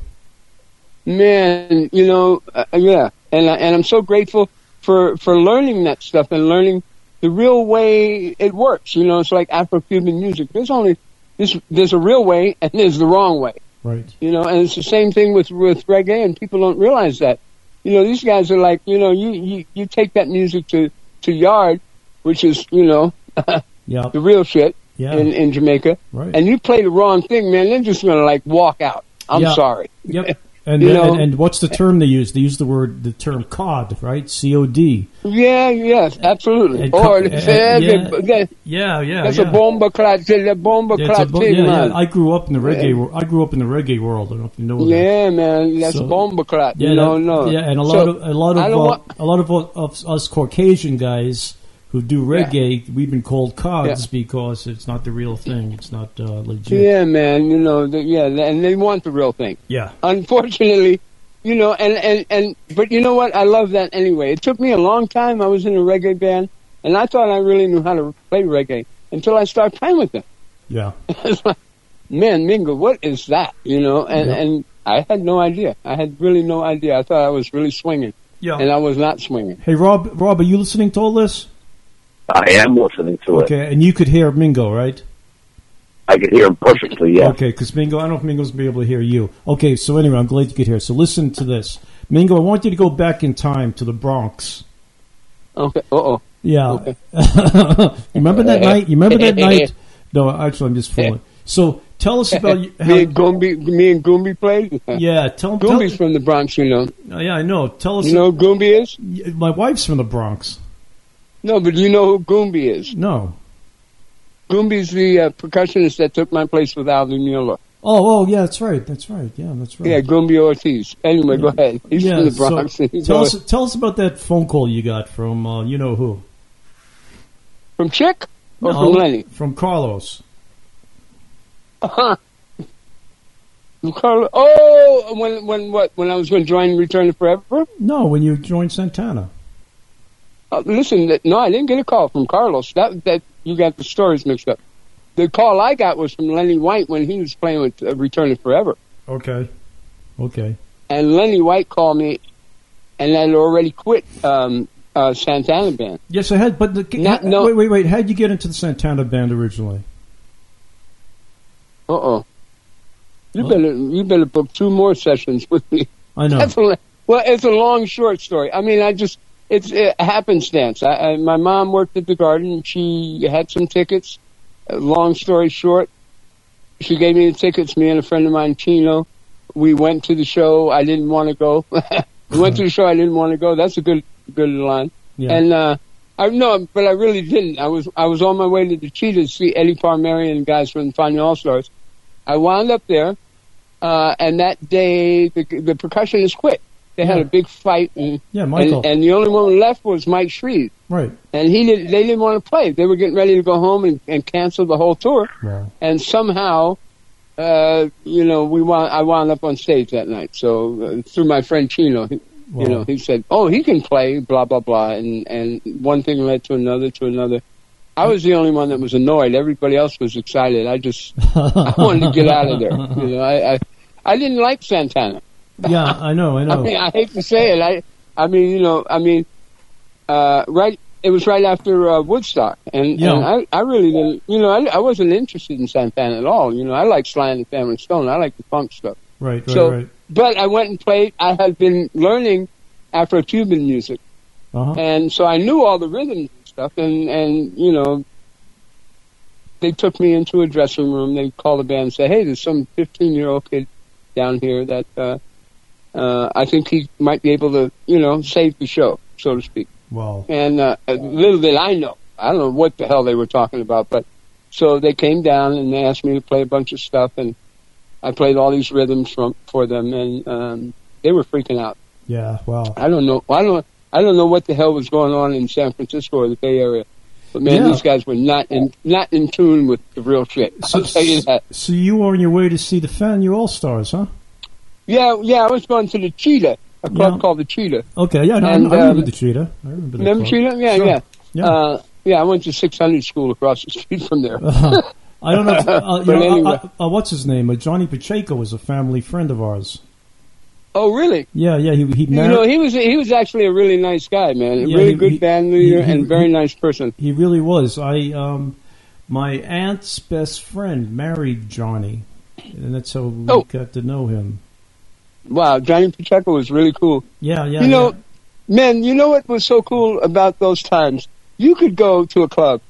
Man, 1.05 1.89
you 1.91 2.05
know, 2.07 2.43
uh, 2.53 2.65
yeah, 2.73 3.09
and 3.31 3.49
I, 3.49 3.55
and 3.55 3.75
I'm 3.75 3.83
so 3.83 4.01
grateful 4.01 4.49
for 4.81 5.17
for 5.17 5.39
learning 5.39 5.85
that 5.85 6.03
stuff 6.03 6.31
and 6.31 6.47
learning 6.47 6.83
the 7.21 7.29
real 7.29 7.65
way 7.65 8.35
it 8.37 8.53
works. 8.53 8.95
You 8.95 9.05
know, 9.05 9.19
it's 9.19 9.31
like 9.31 9.49
Afro-Cuban 9.51 10.19
music. 10.19 10.49
There's 10.53 10.69
only 10.69 10.97
there's 11.37 11.57
there's 11.71 11.93
a 11.93 11.97
real 11.97 12.23
way 12.23 12.55
and 12.61 12.71
there's 12.71 12.97
the 12.99 13.05
wrong 13.07 13.39
way. 13.39 13.53
Right. 13.83 14.05
You 14.19 14.31
know, 14.31 14.43
and 14.43 14.59
it's 14.59 14.75
the 14.75 14.83
same 14.83 15.11
thing 15.11 15.33
with 15.33 15.49
with 15.49 15.87
reggae, 15.87 16.23
and 16.23 16.39
people 16.39 16.59
don't 16.59 16.77
realize 16.77 17.19
that. 17.19 17.39
You 17.83 17.93
know, 17.93 18.03
these 18.03 18.23
guys 18.23 18.51
are 18.51 18.59
like, 18.59 18.81
you 18.85 18.99
know, 18.99 19.11
you 19.11 19.31
you, 19.31 19.65
you 19.73 19.85
take 19.87 20.13
that 20.13 20.27
music 20.27 20.67
to 20.67 20.91
to 21.23 21.31
yard, 21.31 21.81
which 22.21 22.43
is 22.43 22.65
you 22.71 22.85
know 22.85 23.11
Yeah. 23.87 24.09
the 24.13 24.19
real 24.19 24.43
shit 24.43 24.75
Yeah. 24.97 25.15
in 25.15 25.33
in 25.33 25.51
Jamaica, 25.51 25.97
right. 26.13 26.35
and 26.35 26.45
you 26.45 26.59
play 26.59 26.83
the 26.83 26.91
wrong 26.91 27.23
thing, 27.23 27.51
man. 27.51 27.65
They're 27.71 27.81
just 27.81 28.03
gonna 28.05 28.23
like 28.23 28.43
walk 28.45 28.81
out. 28.81 29.03
I'm 29.27 29.45
sorry. 29.55 29.89
Yep. 30.05 30.37
And, 30.63 30.83
You 30.83 30.89
and, 30.89 30.97
know- 30.97 31.13
and 31.15 31.35
what's 31.39 31.57
the 31.59 31.67
term 31.67 31.97
they 31.97 32.05
use? 32.05 32.33
They 32.33 32.39
use 32.41 32.57
the 32.59 32.65
word 32.67 33.03
the 33.03 33.13
term 33.13 33.43
COD, 33.45 33.97
right? 34.01 34.29
C 34.29 34.55
O 34.55 34.67
D. 34.67 35.07
Yeah, 35.23 35.69
yes, 35.69 36.19
absolutely. 36.21 36.83
And 36.83 36.93
Or 36.93 37.01
co- 37.03 37.27
they 37.27 37.35
uh, 37.35 37.79
yeah. 37.79 38.09
that- 38.09 38.25
that- 38.27 38.49
Yeah, 38.63 39.01
yeah, 39.01 39.23
that's 39.23 39.37
yeah. 39.37 39.49
a 39.49 39.51
bomba 39.51 39.89
clot. 39.89 40.19
The 40.27 40.53
bomba 40.55 40.97
Yeah, 40.99 41.05
a 41.05 41.07
clot 41.15 41.31
bo- 41.31 41.39
thing, 41.39 41.55
yeah, 41.55 41.85
yeah. 41.87 41.93
I 41.95 42.05
grew 42.05 42.33
up 42.33 42.45
in 42.47 42.53
the 42.53 42.59
reggae. 42.59 42.95
wor- 42.95 43.09
I 43.11 43.23
grew 43.23 43.41
up 43.43 43.53
in 43.53 43.59
the 43.59 43.65
reggae 43.65 43.99
world. 43.99 44.27
I 44.27 44.31
don't 44.33 44.39
know 44.41 44.45
if 44.53 44.59
you 44.59 44.65
know 44.65 44.85
that. 44.85 44.95
Yeah, 44.95 45.29
man, 45.31 45.79
that's 45.79 45.95
So- 45.97 46.05
a 46.05 46.07
bomba 46.07 46.43
clot. 46.43 46.75
Yeah, 46.77 46.89
you 46.89 46.95
know, 46.95 47.13
that- 47.15 47.19
no. 47.25 47.49
yeah, 47.49 47.61
and 47.67 47.79
a 47.79 47.83
So, 47.83 47.89
lot 47.89 48.07
of 48.07 48.15
a 48.21 48.33
lot 48.33 48.57
of 48.57 48.63
uh, 48.73 48.77
want- 48.77 49.01
a 49.17 49.25
lot 49.25 49.39
of, 49.39 49.49
of 49.49 50.05
us 50.07 50.27
Caucasian 50.27 50.97
guys 50.97 51.55
who 51.91 52.01
do 52.01 52.25
reggae, 52.25 52.89
we've 52.93 53.11
been 53.11 53.21
called 53.21 53.55
CODs 53.57 54.07
because 54.07 54.65
it's 54.65 54.87
not 54.87 55.03
the 55.03 55.11
real 55.11 55.35
thing. 55.35 55.73
It's 55.73 55.91
not 55.91 56.17
uh, 56.19 56.39
legit. 56.39 56.79
Yeah, 56.81 57.03
man, 57.03 57.45
you 57.51 57.57
know, 57.59 57.85
the, 57.85 57.99
yeah, 58.01 58.25
and 58.25 58.63
they 58.63 58.75
want 58.77 59.03
the 59.03 59.11
real 59.11 59.33
thing. 59.33 59.57
Yeah. 59.67 59.91
Unfortunately, 60.01 61.01
you 61.43 61.55
know, 61.55 61.73
and, 61.73 61.93
and, 61.97 62.25
and, 62.29 62.55
but 62.75 62.91
you 62.91 63.01
know 63.01 63.15
what? 63.15 63.35
I 63.35 63.43
love 63.43 63.71
that 63.71 63.89
anyway. 63.93 64.31
It 64.31 64.41
took 64.41 64.59
me 64.59 64.71
a 64.71 64.77
long 64.77 65.07
time. 65.09 65.41
I 65.41 65.47
was 65.47 65.65
in 65.65 65.75
a 65.75 65.79
reggae 65.79 66.17
band, 66.17 66.47
and 66.83 66.95
I 66.95 67.07
thought 67.07 67.29
I 67.29 67.37
really 67.39 67.67
knew 67.67 67.83
how 67.83 67.93
to 67.95 68.15
play 68.29 68.43
reggae 68.43 68.85
until 69.11 69.35
I 69.35 69.43
started 69.43 69.77
playing 69.77 69.97
with 69.97 70.11
them. 70.13 70.23
Yeah. 70.69 70.93
It's 71.25 71.43
like, 71.43 71.57
man, 72.09 72.45
Mingo, 72.47 72.73
what 72.73 72.99
is 73.01 73.25
that? 73.25 73.53
You 73.65 73.81
know, 73.81 74.05
and, 74.05 74.29
Yeah. 74.29 74.35
and 74.37 74.65
I 74.85 75.05
had 75.09 75.21
no 75.25 75.39
idea. 75.41 75.75
I 75.83 75.95
had 75.95 76.21
really 76.21 76.41
no 76.41 76.63
idea. 76.63 76.97
I 76.97 77.03
thought 77.03 77.21
I 77.25 77.29
was 77.29 77.53
really 77.53 77.71
swinging, 77.71 78.13
Yeah. 78.39 78.57
and 78.57 78.71
I 78.71 78.77
was 78.77 78.95
not 78.95 79.19
swinging. 79.19 79.57
Hey, 79.57 79.75
Rob, 79.75 80.09
Rob, 80.21 80.39
are 80.39 80.43
you 80.43 80.57
listening 80.57 80.91
to 80.91 81.01
all 81.01 81.13
this? 81.13 81.47
I 82.29 82.51
am 82.51 82.75
listening 82.75 83.17
to 83.25 83.39
it. 83.39 83.43
Okay, 83.43 83.71
and 83.71 83.83
you 83.83 83.93
could 83.93 84.07
hear 84.07 84.31
Mingo, 84.31 84.71
right? 84.71 85.01
I 86.07 86.17
could 86.17 86.31
hear 86.31 86.47
him 86.47 86.55
perfectly. 86.57 87.17
Yeah. 87.17 87.29
Okay, 87.29 87.51
because 87.51 87.75
Mingo, 87.75 87.97
I 87.97 88.01
don't 88.01 88.11
know 88.11 88.15
if 88.17 88.23
Mingo's 88.23 88.51
gonna 88.51 88.63
be 88.63 88.65
able 88.67 88.81
to 88.81 88.87
hear 88.87 89.01
you. 89.01 89.29
Okay, 89.47 89.75
so 89.75 89.97
anyway, 89.97 90.17
I'm 90.17 90.27
glad 90.27 90.49
you 90.49 90.55
could 90.55 90.67
hear. 90.67 90.79
So 90.79 90.93
listen 90.93 91.31
to 91.31 91.43
this, 91.45 91.79
Mingo. 92.09 92.35
I 92.35 92.39
want 92.39 92.65
you 92.65 92.71
to 92.71 92.77
go 92.77 92.89
back 92.89 93.23
in 93.23 93.33
time 93.33 93.73
to 93.73 93.85
the 93.85 93.93
Bronx. 93.93 94.63
Okay. 95.55 95.81
Uh 95.91 95.95
oh. 95.95 96.21
Yeah. 96.43 96.71
Okay. 96.71 96.95
remember 98.15 98.43
that 98.43 98.61
night? 98.61 98.89
You 98.89 98.97
remember 98.97 99.17
that 99.19 99.35
night? 99.35 99.73
No, 100.13 100.29
actually, 100.29 100.67
I'm 100.67 100.75
just 100.75 100.91
fooling. 100.91 101.21
So 101.45 101.81
tell 101.97 102.19
us 102.19 102.33
about 102.33 102.57
how. 102.79 102.85
me 102.85 103.03
and 103.03 103.15
Gumbi, 103.15 103.57
me 103.57 103.91
and 103.91 104.03
Gumbi 104.03 104.37
played. 104.37 104.81
Yeah, 104.85 105.29
tell, 105.29 105.57
tell 105.57 105.69
Gumbi's 105.69 105.95
from 105.95 106.11
the 106.11 106.19
Bronx, 106.19 106.57
you 106.57 106.65
know. 106.65 106.89
Yeah, 107.05 107.35
I 107.35 107.43
know. 107.43 107.69
Tell 107.69 107.99
us. 107.99 108.07
You 108.07 108.15
know 108.15 108.31
who 108.31 108.37
Gumbi 108.37 108.81
is? 108.81 109.33
My 109.33 109.51
wife's 109.51 109.85
from 109.85 109.95
the 109.95 110.03
Bronx. 110.03 110.59
No, 111.43 111.59
but 111.59 111.73
you 111.75 111.89
know 111.89 112.05
who 112.05 112.19
Gumbi 112.23 112.69
is? 112.75 112.95
No. 112.95 113.35
Gumbi's 114.49 114.91
the 114.91 115.19
uh, 115.19 115.29
percussionist 115.29 115.97
that 115.97 116.13
took 116.13 116.31
my 116.31 116.45
place 116.45 116.75
with 116.75 116.89
Al 116.89 117.07
Di 117.07 117.17
Meola. 117.17 117.57
Oh, 117.83 118.21
oh, 118.21 118.27
yeah, 118.27 118.41
that's 118.41 118.61
right. 118.61 118.85
That's 118.85 119.09
right. 119.09 119.31
Yeah, 119.35 119.53
that's 119.55 119.79
right. 119.79 119.89
Yeah, 119.89 120.01
Gumbi 120.01 120.37
Ortiz. 120.39 120.95
Anyway, 121.03 121.37
go 121.37 121.47
ahead. 121.47 121.81
He's 121.89 122.03
yeah, 122.03 122.17
from 122.17 122.25
the 122.25 122.31
Bronx. 122.31 122.73
so 122.75 122.87
tell 122.87 123.15
always- 123.17 123.35
us, 123.35 123.45
tell 123.45 123.63
us 123.63 123.73
about 123.75 123.95
that 123.97 124.19
phone 124.19 124.47
call 124.47 124.67
you 124.69 124.83
got 124.83 125.09
from 125.09 125.47
uh, 125.47 125.63
you 125.63 125.77
know 125.77 125.95
who? 125.95 126.21
from 127.77 127.89
Chick 127.89 128.25
or 128.61 128.73
No, 128.73 128.79
from 128.79 128.91
Lenny? 129.01 129.23
From 129.23 129.55
Carlos. 129.55 130.21
Uh-huh. 131.81 132.15
From 133.81 133.93
Carlo. 133.93 134.29
Oh, 134.31 135.15
when 135.17 135.47
when 135.47 135.71
what? 135.71 135.91
When 135.95 136.11
I 136.11 136.15
was 136.15 136.29
going 136.29 136.43
to 136.43 136.47
join 136.47 136.77
Return 136.77 137.07
to 137.07 137.13
Forever? 137.13 137.65
No, 137.79 138.05
when 138.05 138.21
you 138.21 138.37
joined 138.37 138.71
Santana. 138.71 139.31
Uh, 140.51 140.61
listen, 140.65 141.17
no, 141.23 141.39
I 141.39 141.49
didn't 141.49 141.67
get 141.67 141.79
a 141.79 141.83
call 141.83 142.09
from 142.09 142.27
Carlos. 142.27 142.73
That 142.73 143.03
that 143.05 143.21
you 143.43 143.55
got 143.55 143.77
the 143.77 143.83
stories 143.83 144.25
mixed 144.25 144.49
up. 144.49 144.59
The 145.15 145.29
call 145.29 145.59
I 145.61 145.75
got 145.75 145.97
was 145.97 146.13
from 146.13 146.27
Lenny 146.27 146.57
White 146.57 146.89
when 146.89 147.05
he 147.09 147.19
was 147.19 147.33
playing 147.35 147.61
with 147.61 147.81
uh, 147.83 147.95
Return 147.95 148.29
to 148.29 148.35
Forever, 148.35 148.77
Okay. 149.07 149.49
Okay. 150.19 150.55
and 150.89 151.15
Lenny 151.15 151.41
White 151.41 151.69
called 151.69 151.97
me, 151.97 152.19
and 152.99 153.15
I'd 153.15 153.33
already 153.35 153.71
quit 153.71 154.05
um, 154.23 154.67
uh, 154.95 155.13
Santana 155.13 155.71
band. 155.71 155.99
Yes, 156.09 156.31
I 156.31 156.37
had. 156.37 156.57
But 156.59 156.73
the, 156.73 156.97
Not- 156.97 157.23
no. 157.23 157.45
wait, 157.45 157.53
wait, 157.55 157.69
wait. 157.69 157.85
How'd 157.85 158.09
you 158.09 158.15
get 158.15 158.31
into 158.31 158.47
the 158.47 158.53
Santana 158.53 159.03
band 159.05 159.31
originally? 159.31 159.81
Uh 161.89 161.93
oh. 161.93 162.25
You 163.33 163.47
better 163.47 163.73
you 163.73 164.03
better 164.03 164.25
book 164.25 164.51
two 164.53 164.69
more 164.69 164.95
sessions 164.95 165.49
with 165.49 165.69
me. 165.71 165.87
I 166.17 166.27
know. 166.27 166.37
That's 166.39 166.57
a, 166.57 166.77
well, 167.07 167.23
it's 167.25 167.43
a 167.45 167.49
long, 167.49 167.85
short 167.85 168.19
story. 168.19 168.51
I 168.51 168.59
mean, 168.61 168.81
I 168.81 168.91
just 168.93 169.17
it's 169.51 169.69
a 169.73 169.93
happenstance. 169.99 170.81
I, 170.81 170.95
I, 170.95 171.17
my 171.17 171.35
mom 171.35 171.73
worked 171.73 171.97
at 171.97 172.07
the 172.07 172.15
Garden. 172.15 172.63
She 172.63 173.27
had 173.29 173.51
some 173.51 173.67
tickets. 173.67 174.17
Uh, 174.69 174.77
long 174.77 175.13
story 175.13 175.49
short, 175.49 175.89
she 176.79 176.95
gave 176.95 177.17
me 177.17 177.29
the 177.29 177.37
tickets. 177.37 177.75
Me 177.75 177.89
and 177.89 177.99
a 177.99 178.01
friend 178.01 178.25
of 178.25 178.31
mine, 178.31 178.55
Chino, 178.55 179.07
we 179.53 179.73
went 179.73 180.05
to 180.05 180.15
the 180.15 180.23
show. 180.23 180.69
I 180.69 180.85
didn't 180.85 181.09
want 181.09 181.27
to 181.29 181.35
go. 181.35 181.65
we 182.29 182.39
went 182.39 182.55
to 182.57 182.63
the 182.63 182.69
show. 182.69 182.85
I 182.85 182.95
didn't 182.95 183.13
want 183.13 183.31
to 183.31 183.37
go. 183.37 183.55
That's 183.55 183.75
a 183.75 183.81
good 183.81 184.05
good 184.33 184.49
line. 184.49 184.89
Yeah. 185.17 185.33
And 185.33 185.51
uh, 185.51 185.77
I 186.17 186.29
no, 186.29 186.65
but 186.73 186.87
I 186.87 186.91
really 186.91 187.21
didn't. 187.21 187.59
I 187.59 187.67
was 187.67 187.89
I 187.97 188.05
was 188.05 188.21
on 188.21 188.37
my 188.37 188.47
way 188.47 188.69
to 188.69 188.77
the 188.77 188.89
Cheetahs 188.89 189.31
to 189.31 189.35
see 189.35 189.53
Eddie 189.53 189.75
Palmieri 189.75 190.31
and 190.31 190.45
guys 190.45 190.71
from 190.71 190.87
the 190.87 190.93
Fania 190.93 191.21
All 191.21 191.35
Stars. 191.35 191.69
I 192.25 192.37
wound 192.37 192.71
up 192.71 192.83
there, 192.87 193.17
uh, 193.81 194.15
and 194.17 194.39
that 194.39 194.69
day 194.69 195.27
the, 195.27 195.43
the 195.43 195.75
percussionist 195.75 196.37
quit. 196.37 196.61
They 196.97 197.05
had 197.05 197.19
a 197.19 197.25
big 197.25 197.47
fight, 197.47 197.91
and, 197.95 198.19
Yeah, 198.31 198.45
Michael. 198.45 198.77
and 198.77 198.85
and 198.85 199.03
the 199.03 199.13
only 199.13 199.29
one 199.29 199.59
left 199.59 199.83
was 199.85 200.05
Mike 200.07 200.29
Shrieve, 200.29 200.71
right. 200.89 201.11
and 201.33 201.47
he 201.49 201.65
did. 201.65 201.87
They 201.89 202.03
didn't 202.03 202.19
want 202.19 202.43
to 202.43 202.49
play. 202.49 202.71
They 202.71 202.85
were 202.85 202.95
getting 202.97 203.15
ready 203.15 203.35
to 203.35 203.43
go 203.43 203.59
home 203.59 203.85
and, 203.85 203.99
and 204.07 204.25
cancel 204.25 204.65
the 204.65 204.77
whole 204.77 204.95
tour. 204.95 205.29
Wow. 205.41 205.71
And 205.79 206.01
somehow, 206.01 206.77
uh, 207.37 207.87
you 208.03 208.25
know, 208.25 208.43
we 208.43 208.61
wound, 208.61 208.91
I 208.91 209.01
wound 209.03 209.31
up 209.31 209.43
on 209.43 209.55
stage 209.55 209.91
that 209.91 210.07
night. 210.07 210.35
So 210.35 210.81
uh, 210.83 211.01
through 211.01 211.25
my 211.25 211.41
friend 211.41 211.69
Chino, 211.69 212.07
he, 212.07 212.19
Wow. 212.51 212.63
you 212.63 212.69
know, 212.69 212.83
he 212.83 212.97
said, 212.97 213.23
"Oh, 213.31 213.47
he 213.47 213.63
can 213.63 213.79
play." 213.81 214.19
Blah 214.19 214.43
blah 214.43 214.59
blah, 214.59 214.91
and 214.91 215.25
and 215.29 215.61
one 215.81 216.03
thing 216.03 216.17
led 216.19 216.43
to 216.45 216.53
another 216.55 216.91
to 216.91 217.05
another. 217.05 217.39
I 217.95 218.07
was 218.07 218.23
the 218.23 218.33
only 218.33 218.51
one 218.51 218.67
that 218.69 218.79
was 218.81 218.93
annoyed. 218.93 219.35
Everybody 219.35 219.77
else 219.77 219.97
was 220.01 220.17
excited. 220.17 220.67
I 220.67 220.77
just 220.77 221.13
I 221.33 221.73
wanted 221.77 222.07
to 222.07 222.11
get 222.11 222.27
out 222.27 222.49
of 222.49 222.59
there. 222.59 222.71
You 223.07 223.15
know, 223.15 223.21
I 223.21 223.53
I, 223.53 223.59
I 224.05 224.17
didn't 224.17 224.39
like 224.41 224.63
Santana. 224.63 225.21
Yeah, 225.59 225.85
I 225.85 226.13
know. 226.13 226.37
I 226.37 226.43
know. 226.45 226.59
I 226.59 226.63
mean, 226.63 226.77
I 226.77 226.91
hate 226.93 227.11
to 227.11 227.21
say 227.23 227.51
it. 227.57 227.61
I 227.61 227.81
I 228.17 228.27
mean, 228.27 228.49
you 228.51 228.59
know, 228.61 228.83
I 228.89 228.99
mean, 228.99 229.25
uh, 230.09 230.45
right. 230.47 230.79
It 231.03 231.09
was 231.09 231.25
right 231.25 231.43
after 231.45 231.89
uh, 231.89 232.01
Woodstock, 232.03 232.59
and, 232.71 232.99
Yeah. 232.99 233.15
and 233.15 233.25
I, 233.25 233.47
I 233.51 233.61
really 233.61 233.91
didn't. 233.91 234.23
You 234.27 234.37
know, 234.37 234.49
I, 234.51 234.65
I 234.65 234.77
wasn't 234.77 235.13
interested 235.13 235.59
in 235.59 235.67
Santana 235.67 236.19
at 236.19 236.25
all. 236.25 236.53
You 236.53 236.63
know, 236.63 236.73
I 236.73 236.83
like 236.83 237.07
Sly 237.07 237.31
and 237.31 237.41
the 237.41 237.45
Family 237.57 237.77
Stone. 237.77 238.07
I 238.07 238.17
like 238.17 238.35
the 238.37 238.43
funk 238.51 238.71
stuff. 238.71 238.97
right. 239.19 239.41
Right. 239.41 239.49
so- 239.49 239.71
right. 239.71 239.89
But 240.09 240.37
I 240.37 240.47
went 240.47 240.69
and 240.69 240.79
played. 240.79 241.13
I 241.19 241.35
had 241.39 241.57
been 241.57 241.89
learning 241.95 242.49
Afro-Cuban 242.93 243.65
music, 243.65 243.99
Uh 244.53 244.65
huh. 244.65 244.73
and 244.77 245.11
so 245.11 245.25
I 245.25 245.37
knew 245.37 245.65
all 245.65 245.79
the 245.79 245.87
rhythms 245.89 246.29
and 246.35 246.47
stuff. 246.47 246.73
And 246.77 247.09
and 247.09 247.57
you 247.57 247.71
know, 247.71 248.03
they 249.61 249.71
took 249.71 249.99
me 249.99 250.13
into 250.13 250.41
a 250.41 250.47
dressing 250.47 250.91
room. 250.91 251.15
They 251.15 251.31
called 251.31 251.61
the 251.61 251.63
band 251.63 251.81
and 251.83 251.93
said, 251.93 252.11
"Hey, 252.11 252.25
there's 252.25 252.41
some 252.43 252.67
15 252.77 253.13
year 253.13 253.29
old 253.29 253.49
kid 253.49 253.67
down 254.15 254.39
here 254.41 254.65
that 254.65 254.85
uh, 254.97 255.17
uh, 255.93 256.29
I 256.35 256.45
think 256.45 256.69
he 256.69 256.89
might 256.99 257.21
be 257.21 257.31
able 257.31 257.51
to, 257.53 257.71
you 257.85 257.99
know, 257.99 258.21
save 258.21 258.57
the 258.59 258.65
show, 258.67 258.99
so 259.17 259.35
to 259.35 259.41
speak." 259.41 259.67
Wow. 259.89 260.25
And 260.29 260.59
uh, 260.59 260.77
little 260.87 261.39
did 261.39 261.55
I 261.55 261.73
know, 261.73 261.97
I 262.17 262.29
don't 262.29 262.37
know 262.39 262.49
what 262.49 262.77
the 262.77 262.87
hell 262.87 263.03
they 263.03 263.15
were 263.15 263.27
talking 263.27 263.61
about, 263.61 263.89
but 263.89 264.05
so 264.49 264.79
they 264.79 264.93
came 264.93 265.21
down 265.21 265.53
and 265.53 265.73
they 265.73 265.83
asked 265.83 266.03
me 266.05 266.13
to 266.13 266.21
play 266.21 266.41
a 266.41 266.45
bunch 266.45 266.71
of 266.73 266.79
stuff, 266.79 267.11
and 267.17 267.35
I 268.03 268.11
played 268.11 268.37
all 268.37 268.51
these 268.51 268.71
rhythms 268.71 269.11
from 269.11 269.35
for 269.47 269.67
them, 269.67 269.93
and 269.93 270.27
um, 270.27 270.73
they 271.03 271.11
were 271.11 271.23
freaking 271.23 271.59
out. 271.59 271.77
Yeah. 272.07 272.39
Wow. 272.45 272.73
I 272.77 272.87
don't 272.89 273.05
know. 273.05 273.23
I 273.29 273.43
don't. 273.43 273.65
I 273.93 274.01
don't 274.01 274.15
know 274.15 274.25
what 274.27 274.45
the 274.45 274.53
hell 274.53 274.73
was 274.73 274.89
going 274.89 275.13
on 275.13 275.33
in 275.33 275.49
San 275.49 275.73
Francisco 275.73 276.19
or 276.19 276.29
the 276.29 276.37
Bay 276.37 276.59
Area, 276.59 276.85
but 277.33 277.41
man, 277.41 277.55
Yeah. 277.63 277.67
these 277.67 277.81
guys 277.81 278.07
were 278.07 278.15
not 278.15 278.47
in 278.49 278.73
not 278.85 279.11
in 279.11 279.27
tune 279.27 279.67
with 279.67 279.81
the 279.95 280.01
real 280.01 280.23
shit. 280.23 280.53
I'll 280.73 280.83
tell 280.83 281.03
you 281.03 281.21
that. 281.23 281.43
So 281.51 281.73
you 281.73 281.97
were 281.97 282.07
on 282.13 282.19
your 282.21 282.29
way 282.29 282.47
to 282.47 282.57
see 282.57 282.79
the 282.79 282.87
Fania 282.87 283.35
All 283.35 283.49
Stars, 283.49 283.91
huh? 283.91 284.05
Yeah, 284.87 285.15
yeah. 285.21 285.43
I 285.43 285.47
was 285.51 285.65
going 285.65 285.87
to 285.89 285.97
the 285.99 286.09
Cheetah, 286.11 286.57
a 286.83 286.89
club 286.89 287.13
Yeah. 287.13 287.19
called 287.19 287.37
the 287.39 287.45
Cheetah. 287.45 287.83
Okay. 287.97 288.23
Yeah. 288.25 288.39
No, 288.39 288.47
I- 288.47 288.51
And, 288.53 288.67
I 288.67 288.69
remember 288.75 288.99
um, 288.99 289.05
the 289.05 289.11
cheetah. 289.11 289.51
I 289.63 289.67
remember 289.69 289.97
the 289.97 290.03
Remember. 290.03 290.25
Cheetah? 290.25 290.55
Yeah, 290.57 290.75
Sure. 290.77 290.85
yeah. 290.85 290.99
Yeah. 291.33 291.45
Uh, 291.47 291.81
yeah, 292.03 292.19
I 292.19 292.23
went 292.23 292.43
to 292.43 292.51
600 292.53 293.03
school 293.03 293.31
across 293.31 293.63
the 293.63 293.71
street 293.71 294.03
from 294.03 294.21
there. 294.23 294.37
I 295.23 295.35
don't 295.35 295.45
know. 295.45 295.53
If, 295.53 295.67
uh, 295.67 296.03
know, 296.03 296.21
anyway. 296.21 296.59
uh, 296.79 296.83
uh, 296.83 296.89
what's 296.89 297.11
his 297.11 297.25
name? 297.27 297.49
Uh, 297.49 297.55
Johnny 297.55 297.85
Pacheco 297.87 298.35
was 298.35 298.53
a 298.53 298.57
family 298.57 299.01
friend 299.01 299.29
of 299.31 299.41
ours. 299.41 299.79
oh, 300.73 300.93
really? 300.93 301.27
Yeah. 301.33 301.57
Yeah. 301.57 301.73
He 301.73 301.85
he 301.85 302.05
You 302.05 302.15
know, 302.15 302.43
he 302.43 302.57
was 302.57 302.73
he 302.73 302.97
was 302.97 303.11
actually 303.11 303.45
a 303.45 303.51
really 303.53 303.77
nice 303.77 304.07
guy, 304.07 304.33
man. 304.33 304.59
A 304.63 304.67
Yeah, 304.67 304.77
really 304.77 304.89
he- 304.89 304.95
good 304.95 305.11
he- 305.13 305.19
band 305.19 305.51
leader 305.53 305.79
and 305.79 306.07
very 306.07 306.27
nice 306.27 306.53
person. 306.55 306.93
He 306.97 307.11
really 307.11 307.39
was. 307.41 307.77
I 307.77 308.11
um, 308.13 308.55
my 309.07 309.33
aunt's 309.35 309.99
best 309.99 310.41
friend 310.43 310.95
married 310.97 311.49
Johnny, 311.49 312.01
and 312.43 312.73
that's 312.73 312.91
how 312.93 313.03
we 313.03 313.25
Oh. 313.29 313.41
got 313.43 313.73
to 313.73 313.81
know 313.83 314.07
him. 314.07 314.39
Wow, 315.27 315.59
Johnny 315.59 315.91
Pacheco 315.91 316.33
was 316.33 316.49
really 316.51 316.73
cool. 316.73 317.03
Yeah, 317.19 317.45
yeah. 317.45 317.61
you 317.61 317.67
know, 317.67 317.91
yeah. 317.91 317.97
man, 318.55 318.83
you 318.83 318.95
know 318.95 319.09
what 319.09 319.27
was 319.27 319.45
so 319.45 319.61
cool 319.61 320.01
about 320.01 320.39
those 320.39 320.61
times? 320.61 321.07
You 321.37 321.55
could 321.55 321.75
go 321.75 322.05
to 322.05 322.23
a 322.23 322.29
club 322.29 322.61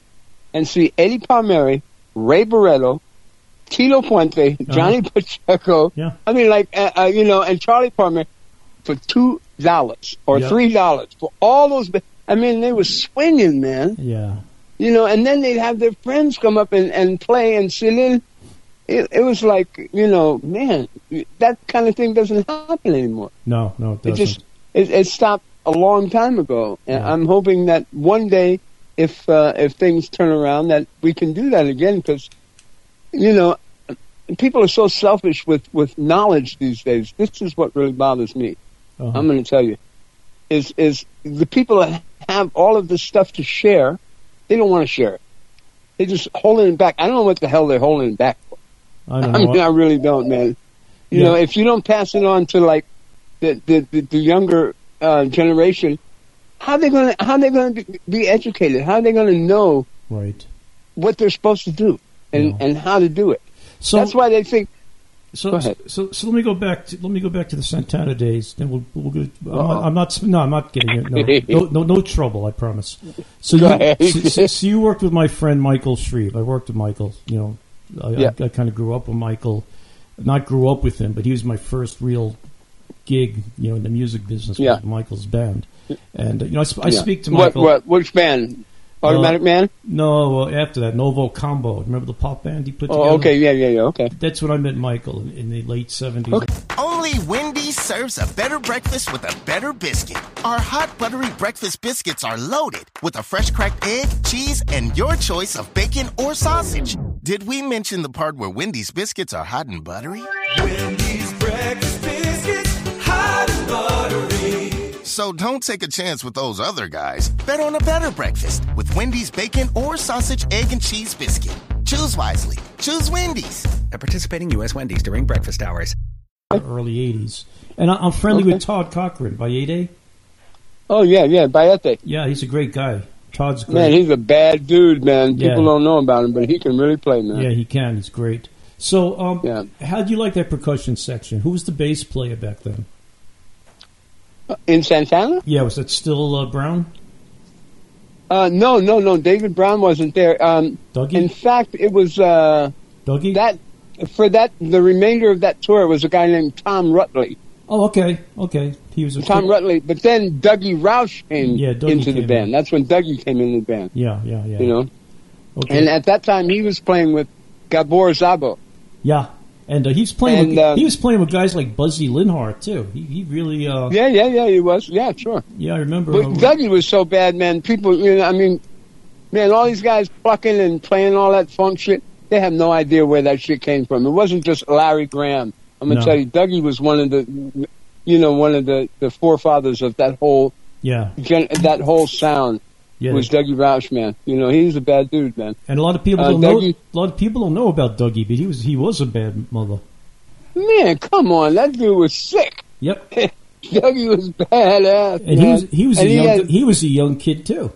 and 0.53 0.67
see 0.67 0.93
Eddie 0.97 1.19
Palmieri, 1.19 1.81
Ray 2.15 2.45
Barretto, 2.45 2.99
Tito 3.69 4.01
Puente, 4.01 4.57
Johnny 4.69 5.01
Pacheco. 5.01 5.87
Uh-huh. 5.87 5.91
Yeah. 5.95 6.11
I 6.27 6.33
mean, 6.33 6.49
like, 6.49 6.69
uh, 6.75 6.91
uh, 6.97 7.05
you 7.05 7.23
know, 7.23 7.41
and 7.41 7.59
Charlie 7.59 7.89
Palmieri 7.89 8.27
for 8.83 8.95
two 8.95 9.39
dollars 9.59 10.17
or 10.25 10.39
Yeah. 10.39 10.49
three 10.49 10.73
dollars 10.73 11.09
for 11.19 11.31
all 11.39 11.69
those. 11.69 11.89
I 12.27 12.35
mean, 12.35 12.61
they 12.61 12.73
were 12.73 12.83
swinging, 12.83 13.61
man. 13.61 13.95
yeah. 13.99 14.37
You 14.77 14.91
know, 14.91 15.05
and 15.05 15.25
then 15.25 15.41
they'd 15.41 15.59
have 15.59 15.77
their 15.77 15.91
friends 16.03 16.39
come 16.39 16.57
up 16.57 16.73
and, 16.73 16.91
and 16.91 17.21
play 17.21 17.55
and 17.55 17.71
sit 17.71 17.93
in. 17.93 18.21
It, 18.87 19.07
it 19.11 19.21
was 19.21 19.43
like, 19.43 19.89
you 19.93 20.07
know, 20.07 20.39
man, 20.43 20.87
that 21.39 21.57
kind 21.67 21.87
of 21.87 21.95
thing 21.95 22.13
doesn't 22.13 22.49
happen 22.49 22.93
anymore. 22.93 23.31
No, 23.45 23.73
no, 23.77 23.99
it 24.03 24.09
It 24.09 24.15
just 24.15 24.43
it, 24.73 24.89
it 24.89 25.07
stopped 25.07 25.45
a 25.65 25.71
long 25.71 26.09
time 26.09 26.39
ago, 26.39 26.79
and 26.87 27.03
Yeah. 27.03 27.13
I'm 27.13 27.25
hoping 27.25 27.67
that 27.67 27.85
one 27.91 28.27
day, 28.27 28.59
if 28.97 29.27
uh, 29.29 29.53
if 29.55 29.73
things 29.73 30.09
turn 30.09 30.29
around, 30.29 30.69
that 30.69 30.87
we 31.01 31.13
can 31.13 31.33
do 31.33 31.51
that 31.51 31.67
again. 31.67 31.97
Because 31.97 32.29
you 33.13 33.33
know, 33.33 33.57
people 34.37 34.63
are 34.63 34.67
so 34.67 34.87
selfish 34.87 35.45
with 35.45 35.71
with 35.73 35.97
knowledge 35.97 36.57
these 36.57 36.83
days. 36.83 37.13
This 37.17 37.41
is 37.41 37.55
what 37.55 37.75
really 37.75 37.91
bothers 37.93 38.35
me. 38.35 38.57
Uh-huh. 38.99 39.17
I'm 39.17 39.27
going 39.27 39.43
to 39.43 39.49
tell 39.49 39.61
you, 39.61 39.77
is 40.49 40.73
is 40.77 41.05
the 41.23 41.45
people 41.45 41.79
that 41.79 42.01
have 42.27 42.51
all 42.55 42.77
of 42.77 42.87
this 42.87 43.01
stuff 43.01 43.33
to 43.33 43.43
share, 43.43 43.99
they 44.47 44.57
don't 44.57 44.69
want 44.69 44.83
to 44.83 44.87
share 44.87 45.15
it. 45.15 45.21
They 45.97 46.05
just 46.05 46.27
holding 46.33 46.73
it 46.73 46.77
back. 46.77 46.95
I 46.97 47.07
don't 47.07 47.15
know 47.15 47.23
what 47.23 47.39
the 47.39 47.47
hell 47.47 47.67
they're 47.67 47.79
holding 47.79 48.13
it 48.13 48.17
back. 48.17 48.37
I 49.11 49.21
don't 49.21 49.35
I 49.35 49.39
mean, 49.39 49.59
I 49.59 49.67
really 49.67 49.97
don't, 49.97 50.27
man. 50.29 50.55
You 51.09 51.19
Yeah. 51.19 51.23
know, 51.25 51.35
if 51.35 51.57
you 51.57 51.63
don't 51.63 51.83
pass 51.83 52.15
it 52.15 52.23
on 52.23 52.45
to 52.47 52.59
like 52.59 52.85
the 53.41 53.61
the, 53.65 53.79
the, 53.91 54.01
the 54.01 54.17
younger 54.17 54.75
uh, 55.01 55.25
generation, 55.25 55.99
how 56.59 56.77
they 56.77 56.89
gonna 56.89 57.15
how 57.19 57.37
they 57.37 57.49
gonna 57.49 57.71
be, 57.71 57.99
be 58.07 58.27
educated? 58.27 58.83
How 58.83 59.01
they 59.01 59.11
gonna 59.11 59.33
know 59.33 59.85
right. 60.09 60.45
what 60.95 61.17
they're 61.17 61.29
supposed 61.29 61.65
to 61.65 61.71
do 61.71 61.99
and 62.31 62.49
Yeah. 62.49 62.57
and 62.61 62.77
how 62.77 62.99
to 62.99 63.09
do 63.09 63.31
it? 63.31 63.41
So 63.79 63.97
That's 63.97 64.13
why 64.15 64.29
they 64.29 64.43
think. 64.43 64.69
So, 65.33 65.57
so, 65.87 66.11
so 66.11 66.27
let 66.27 66.35
me 66.35 66.41
go 66.41 66.53
back. 66.53 66.87
To, 66.87 66.97
let 67.01 67.09
me 67.09 67.21
go 67.21 67.29
back 67.29 67.47
to 67.49 67.55
the 67.55 67.63
Santana 67.63 68.13
days. 68.13 68.53
Then 68.53 68.69
we'll, 68.69 68.83
we'll 68.93 69.11
go. 69.11 69.29
I'm 69.49 69.55
not, 69.55 69.85
I'm 69.87 69.93
not. 69.93 70.23
No, 70.23 70.39
I'm 70.39 70.49
not 70.49 70.73
getting 70.73 70.89
it. 70.89 71.09
No, 71.49 71.59
no, 71.59 71.65
no, 71.67 71.83
no 71.83 72.01
trouble. 72.01 72.45
I 72.45 72.51
promise. 72.51 72.97
So 73.39 73.57
Go 73.57 73.95
you, 73.99 74.11
so, 74.11 74.45
so 74.45 74.67
you 74.67 74.81
worked 74.81 75.01
with 75.01 75.13
my 75.13 75.27
friend 75.29 75.61
Michael 75.61 75.95
Shrieve. 75.95 76.35
I 76.35 76.41
worked 76.41 76.67
with 76.67 76.75
Michael. 76.75 77.13
You 77.27 77.37
know, 77.37 77.57
I, 78.01 78.09
Yeah. 78.11 78.31
I, 78.39 78.43
I 78.45 78.47
kind 78.49 78.69
of 78.69 78.75
grew 78.75 78.93
up 78.93 79.07
with 79.07 79.17
Michael. 79.17 79.63
Not 80.17 80.45
grew 80.45 80.69
up 80.69 80.83
with 80.83 80.99
him, 80.99 81.13
but 81.13 81.25
he 81.25 81.31
was 81.31 81.43
my 81.43 81.57
first 81.57 81.99
real 81.99 82.35
gig, 83.05 83.43
you 83.57 83.69
know, 83.71 83.75
in 83.75 83.83
the 83.83 83.89
music 83.89 84.27
business 84.27 84.59
Yeah. 84.59 84.75
with 84.75 84.83
Michael's 84.85 85.25
band. 85.25 85.65
And 86.13 86.41
uh, 86.41 86.45
you 86.45 86.51
know, 86.51 86.61
I, 86.61 86.63
sp- 86.69 86.85
I 86.85 86.89
Yeah. 86.89 86.99
speak 87.01 87.23
to 87.23 87.31
what, 87.31 87.45
Michael. 87.55 87.63
what, 87.63 87.87
which 87.87 88.13
band? 88.13 88.65
Automatic 89.03 89.41
Uh, 89.41 89.45
Man? 89.45 89.69
No, 89.83 90.47
after 90.47 90.81
that, 90.81 90.95
Novo 90.95 91.27
Combo. 91.27 91.79
Remember 91.81 92.05
the 92.05 92.13
pop 92.13 92.43
band 92.43 92.67
he 92.67 92.71
put 92.71 92.85
together? 92.87 93.01
Oh, 93.01 93.13
okay, 93.15 93.35
yeah, 93.35 93.49
yeah, 93.49 93.69
yeah, 93.69 93.81
okay. 93.81 94.09
That's 94.19 94.43
when 94.43 94.51
I 94.51 94.57
met 94.57 94.75
Michael 94.77 95.21
in, 95.21 95.31
in 95.31 95.49
the 95.49 95.63
late 95.63 95.89
seventies. 95.89 96.35
Only 96.77 97.17
Wendy's 97.25 97.81
serves 97.81 98.19
a 98.19 98.31
better 98.35 98.59
breakfast 98.59 99.11
with 99.11 99.23
a 99.23 99.35
better 99.45 99.73
biscuit. 99.73 100.19
Our 100.45 100.59
hot 100.59 100.95
buttery 100.99 101.31
breakfast 101.39 101.81
biscuits 101.81 102.23
are 102.23 102.37
loaded 102.37 102.83
with 103.01 103.15
a 103.15 103.23
fresh 103.23 103.49
cracked 103.49 103.83
egg, 103.87 104.07
cheese, 104.23 104.61
and 104.67 104.95
your 104.95 105.15
choice 105.15 105.55
of 105.55 105.73
bacon 105.73 106.07
or 106.19 106.35
sausage. 106.35 106.95
Did 107.23 107.43
we 107.43 107.61
mention 107.61 108.01
the 108.01 108.09
part 108.09 108.35
where 108.37 108.49
Wendy's 108.49 108.89
biscuits 108.89 109.31
are 109.33 109.43
hot 109.45 109.67
and 109.67 109.83
buttery? 109.83 110.23
Wendy's 110.57 111.31
breakfast 111.33 112.01
biscuits, 112.01 112.75
hot 113.05 113.47
and 113.49 113.67
buttery. 113.67 114.93
So 115.03 115.31
don't 115.31 115.61
take 115.61 115.83
a 115.83 115.87
chance 115.87 116.23
with 116.23 116.33
those 116.33 116.59
other 116.59 116.87
guys. 116.87 117.29
Bet 117.45 117.59
on 117.59 117.75
a 117.75 117.79
better 117.79 118.09
breakfast 118.09 118.63
with 118.75 118.93
Wendy's 118.95 119.29
bacon 119.29 119.69
or 119.75 119.97
sausage, 119.97 120.45
egg, 120.51 120.71
and 120.71 120.81
cheese 120.81 121.13
biscuit. 121.13 121.55
Choose 121.85 122.17
wisely. 122.17 122.57
Choose 122.79 123.11
Wendy's. 123.11 123.65
At 123.91 123.99
participating 123.99 124.49
U.S. 124.51 124.73
Wendy's 124.73 125.03
during 125.03 125.25
breakfast 125.25 125.61
hours. 125.61 125.95
early 126.51 126.95
'80s. 127.13 127.43
And 127.77 127.91
I, 127.91 127.95
I'm 127.95 128.11
friendly 128.13 128.43
Okay. 128.43 128.53
with 128.53 128.63
Todd 128.63 128.91
Cochran 128.91 129.37
Bayete. 129.37 129.89
Oh, 130.89 131.03
yeah, 131.03 131.23
yeah, 131.25 131.45
Bayete. 131.45 131.99
Yeah, 132.03 132.27
he's 132.27 132.41
a 132.43 132.47
great 132.47 132.73
guy. 132.73 133.03
Todd's 133.33 133.63
great. 133.63 133.75
Man, 133.75 133.91
he's 133.93 134.09
a 134.09 134.17
bad 134.17 134.67
dude, 134.67 135.03
man. 135.03 135.33
People 135.37 135.47
Yeah. 135.47 135.55
don't 135.55 135.83
know 135.83 135.97
about 135.99 136.25
him, 136.25 136.33
but 136.33 136.49
he 136.49 136.59
can 136.59 136.77
really 136.77 136.97
play, 136.97 137.21
man. 137.21 137.41
yeah, 137.41 137.49
he 137.51 137.63
can. 137.65 137.95
He's 137.95 138.09
great. 138.09 138.49
So, 138.77 139.19
um, 139.19 139.41
Yeah. 139.43 139.63
how 139.85 140.01
do 140.01 140.11
you 140.11 140.17
like 140.17 140.33
that 140.33 140.49
percussion 140.49 140.95
section? 140.95 141.39
Who 141.41 141.51
was 141.51 141.63
the 141.65 141.71
bass 141.71 142.03
player 142.03 142.35
back 142.35 142.61
then? 142.61 142.85
In 144.67 144.83
Santana? 144.83 145.41
Yeah, 145.45 145.61
was 145.61 145.75
that 145.75 145.89
still 145.89 146.35
uh, 146.35 146.45
Brown? 146.45 146.85
Uh, 148.29 148.49
no, 148.51 148.79
no, 148.79 148.99
no. 148.99 149.17
David 149.17 149.55
Brown 149.55 149.79
wasn't 149.81 150.13
there. 150.15 150.41
Um, 150.43 150.77
Dougie? 150.93 151.13
in 151.13 151.29
fact, 151.29 151.75
it 151.77 151.91
was 151.91 152.19
uh, 152.19 152.71
Dougie? 153.05 153.33
that 153.35 153.57
for 154.09 154.27
that 154.29 154.51
the 154.59 154.81
remainder 154.81 155.29
of 155.31 155.41
that 155.41 155.61
tour 155.61 155.85
was 155.87 156.03
a 156.03 156.09
guy 156.09 156.27
named 156.27 156.57
Tom 156.57 156.87
Rutley. 156.87 157.37
oh, 157.69 157.85
okay, 157.85 158.19
okay. 158.37 158.73
He 158.93 159.05
was 159.05 159.15
Tom 159.25 159.45
Rutley, 159.45 159.81
but 159.85 160.01
then 160.01 160.39
Dougie 160.41 160.79
Rauch 160.81 161.23
came 161.29 161.55
Yeah, 161.55 161.73
Dougie 161.73 161.91
into 161.91 162.11
the 162.11 162.21
band. 162.25 162.45
in. 162.47 162.51
That's 162.51 162.71
when 162.71 162.85
Dougie 162.85 163.23
came 163.23 163.39
into 163.39 163.59
the 163.61 163.65
band. 163.65 163.91
Yeah, 163.93 164.21
yeah, 164.25 164.45
yeah. 164.45 164.59
You 164.59 164.67
know, 164.67 164.89
okay. 165.57 165.77
and 165.77 165.87
at 165.89 166.05
that 166.05 166.23
time 166.23 166.49
he 166.49 166.61
was 166.61 166.79
playing 166.79 167.13
with 167.13 167.27
Gabor 167.69 168.11
Szabo. 168.11 168.57
yeah, 169.03 169.27
and 169.67 169.87
uh, 169.87 169.91
he 169.91 170.01
was 170.01 170.11
playing. 170.11 170.39
And, 170.39 170.49
with, 170.49 170.57
uh, 170.59 170.75
he 170.75 170.83
was 170.83 170.97
playing 170.97 171.19
with 171.21 171.31
guys 171.31 171.55
like 171.55 171.75
Buzzy 171.75 172.09
Linhart 172.09 172.61
too. 172.61 172.87
He, 172.93 173.01
he 173.03 173.23
really. 173.23 173.67
Uh, 173.67 173.89
Yeah, 173.89 174.07
yeah, 174.07 174.25
yeah. 174.27 174.47
He 174.47 174.59
was. 174.59 174.89
Yeah, 174.89 175.13
sure. 175.15 175.43
yeah, 175.57 175.73
I 175.75 175.77
remember. 175.77 176.11
But 176.11 176.25
uh, 176.25 176.29
Dougie 176.53 176.69
was 176.69 176.85
so 176.85 177.05
bad, 177.05 177.35
man. 177.35 177.61
People, 177.61 177.97
you 177.97 178.15
know, 178.17 178.23
I 178.25 178.33
mean, 178.33 178.59
man, 179.31 179.51
all 179.51 179.65
these 179.65 179.81
guys 179.81 180.09
plucking 180.09 180.59
and 180.59 180.83
playing 180.83 181.15
all 181.15 181.31
that 181.31 181.49
funk 181.49 181.79
shit. 181.79 182.03
They 182.29 182.39
have 182.39 182.53
no 182.53 182.71
idea 182.71 183.05
where 183.05 183.21
that 183.21 183.39
shit 183.41 183.61
came 183.61 183.85
from. 183.85 184.05
It 184.05 184.09
wasn't 184.11 184.43
just 184.45 184.67
Larry 184.67 185.05
Graham. 185.05 185.53
I'm 185.81 185.87
gonna 185.89 185.99
No. 186.01 186.05
tell 186.05 186.15
you, 186.15 186.25
Dougie 186.25 186.61
was 186.61 186.79
one 186.79 186.99
of 186.99 187.09
the, 187.09 187.67
you 188.05 188.17
know, 188.19 188.33
one 188.33 188.55
of 188.55 188.65
the 188.65 188.89
the 188.99 189.09
forefathers 189.11 189.81
of 189.81 189.95
that 189.97 190.17
whole 190.19 190.53
yeah, 190.81 191.11
gen, 191.19 191.47
that 191.61 191.81
whole 191.81 192.07
sound. 192.07 192.59
yeah. 192.99 193.13
Was 193.13 193.29
Dougie 193.29 193.55
Rauch, 193.57 193.91
man. 193.91 194.15
You 194.25 194.35
know, 194.37 194.49
he's 194.49 194.75
a 194.75 194.81
bad 194.81 195.09
dude, 195.11 195.37
man. 195.37 195.55
and 195.67 195.79
a 195.79 195.81
lot 195.83 195.95
of 195.95 196.03
people 196.03 196.25
uh, 196.25 196.31
don't 196.31 196.41
know. 196.41 196.59
A 196.59 196.75
lot 196.93 197.09
of 197.11 197.17
people 197.17 197.41
don't 197.43 197.53
know 197.53 197.67
about 197.67 197.97
Dougie, 197.97 198.27
but 198.27 198.37
he 198.37 198.47
was 198.47 198.61
he 198.63 198.75
was 198.75 199.01
a 199.01 199.05
bad 199.05 199.51
mother. 199.51 199.79
Man, 200.55 200.97
come 200.97 201.31
on, 201.31 201.55
that 201.55 201.71
dude 201.73 201.95
was 201.97 202.13
sick. 202.13 202.63
Yep. 202.79 203.11
Dougie 203.61 204.09
was 204.09 204.29
badass. 204.31 205.19
And 205.27 205.39
he 205.39 205.47
was 205.47 205.61
he 205.69 205.87
was 205.87 205.99
a 205.99 206.03
he 206.05 206.15
young 206.15 206.25
had- 206.27 206.49
he 206.49 206.63
was 206.63 206.83
a 206.83 206.87
young 206.87 207.15
kid 207.17 207.45
too. 207.45 207.71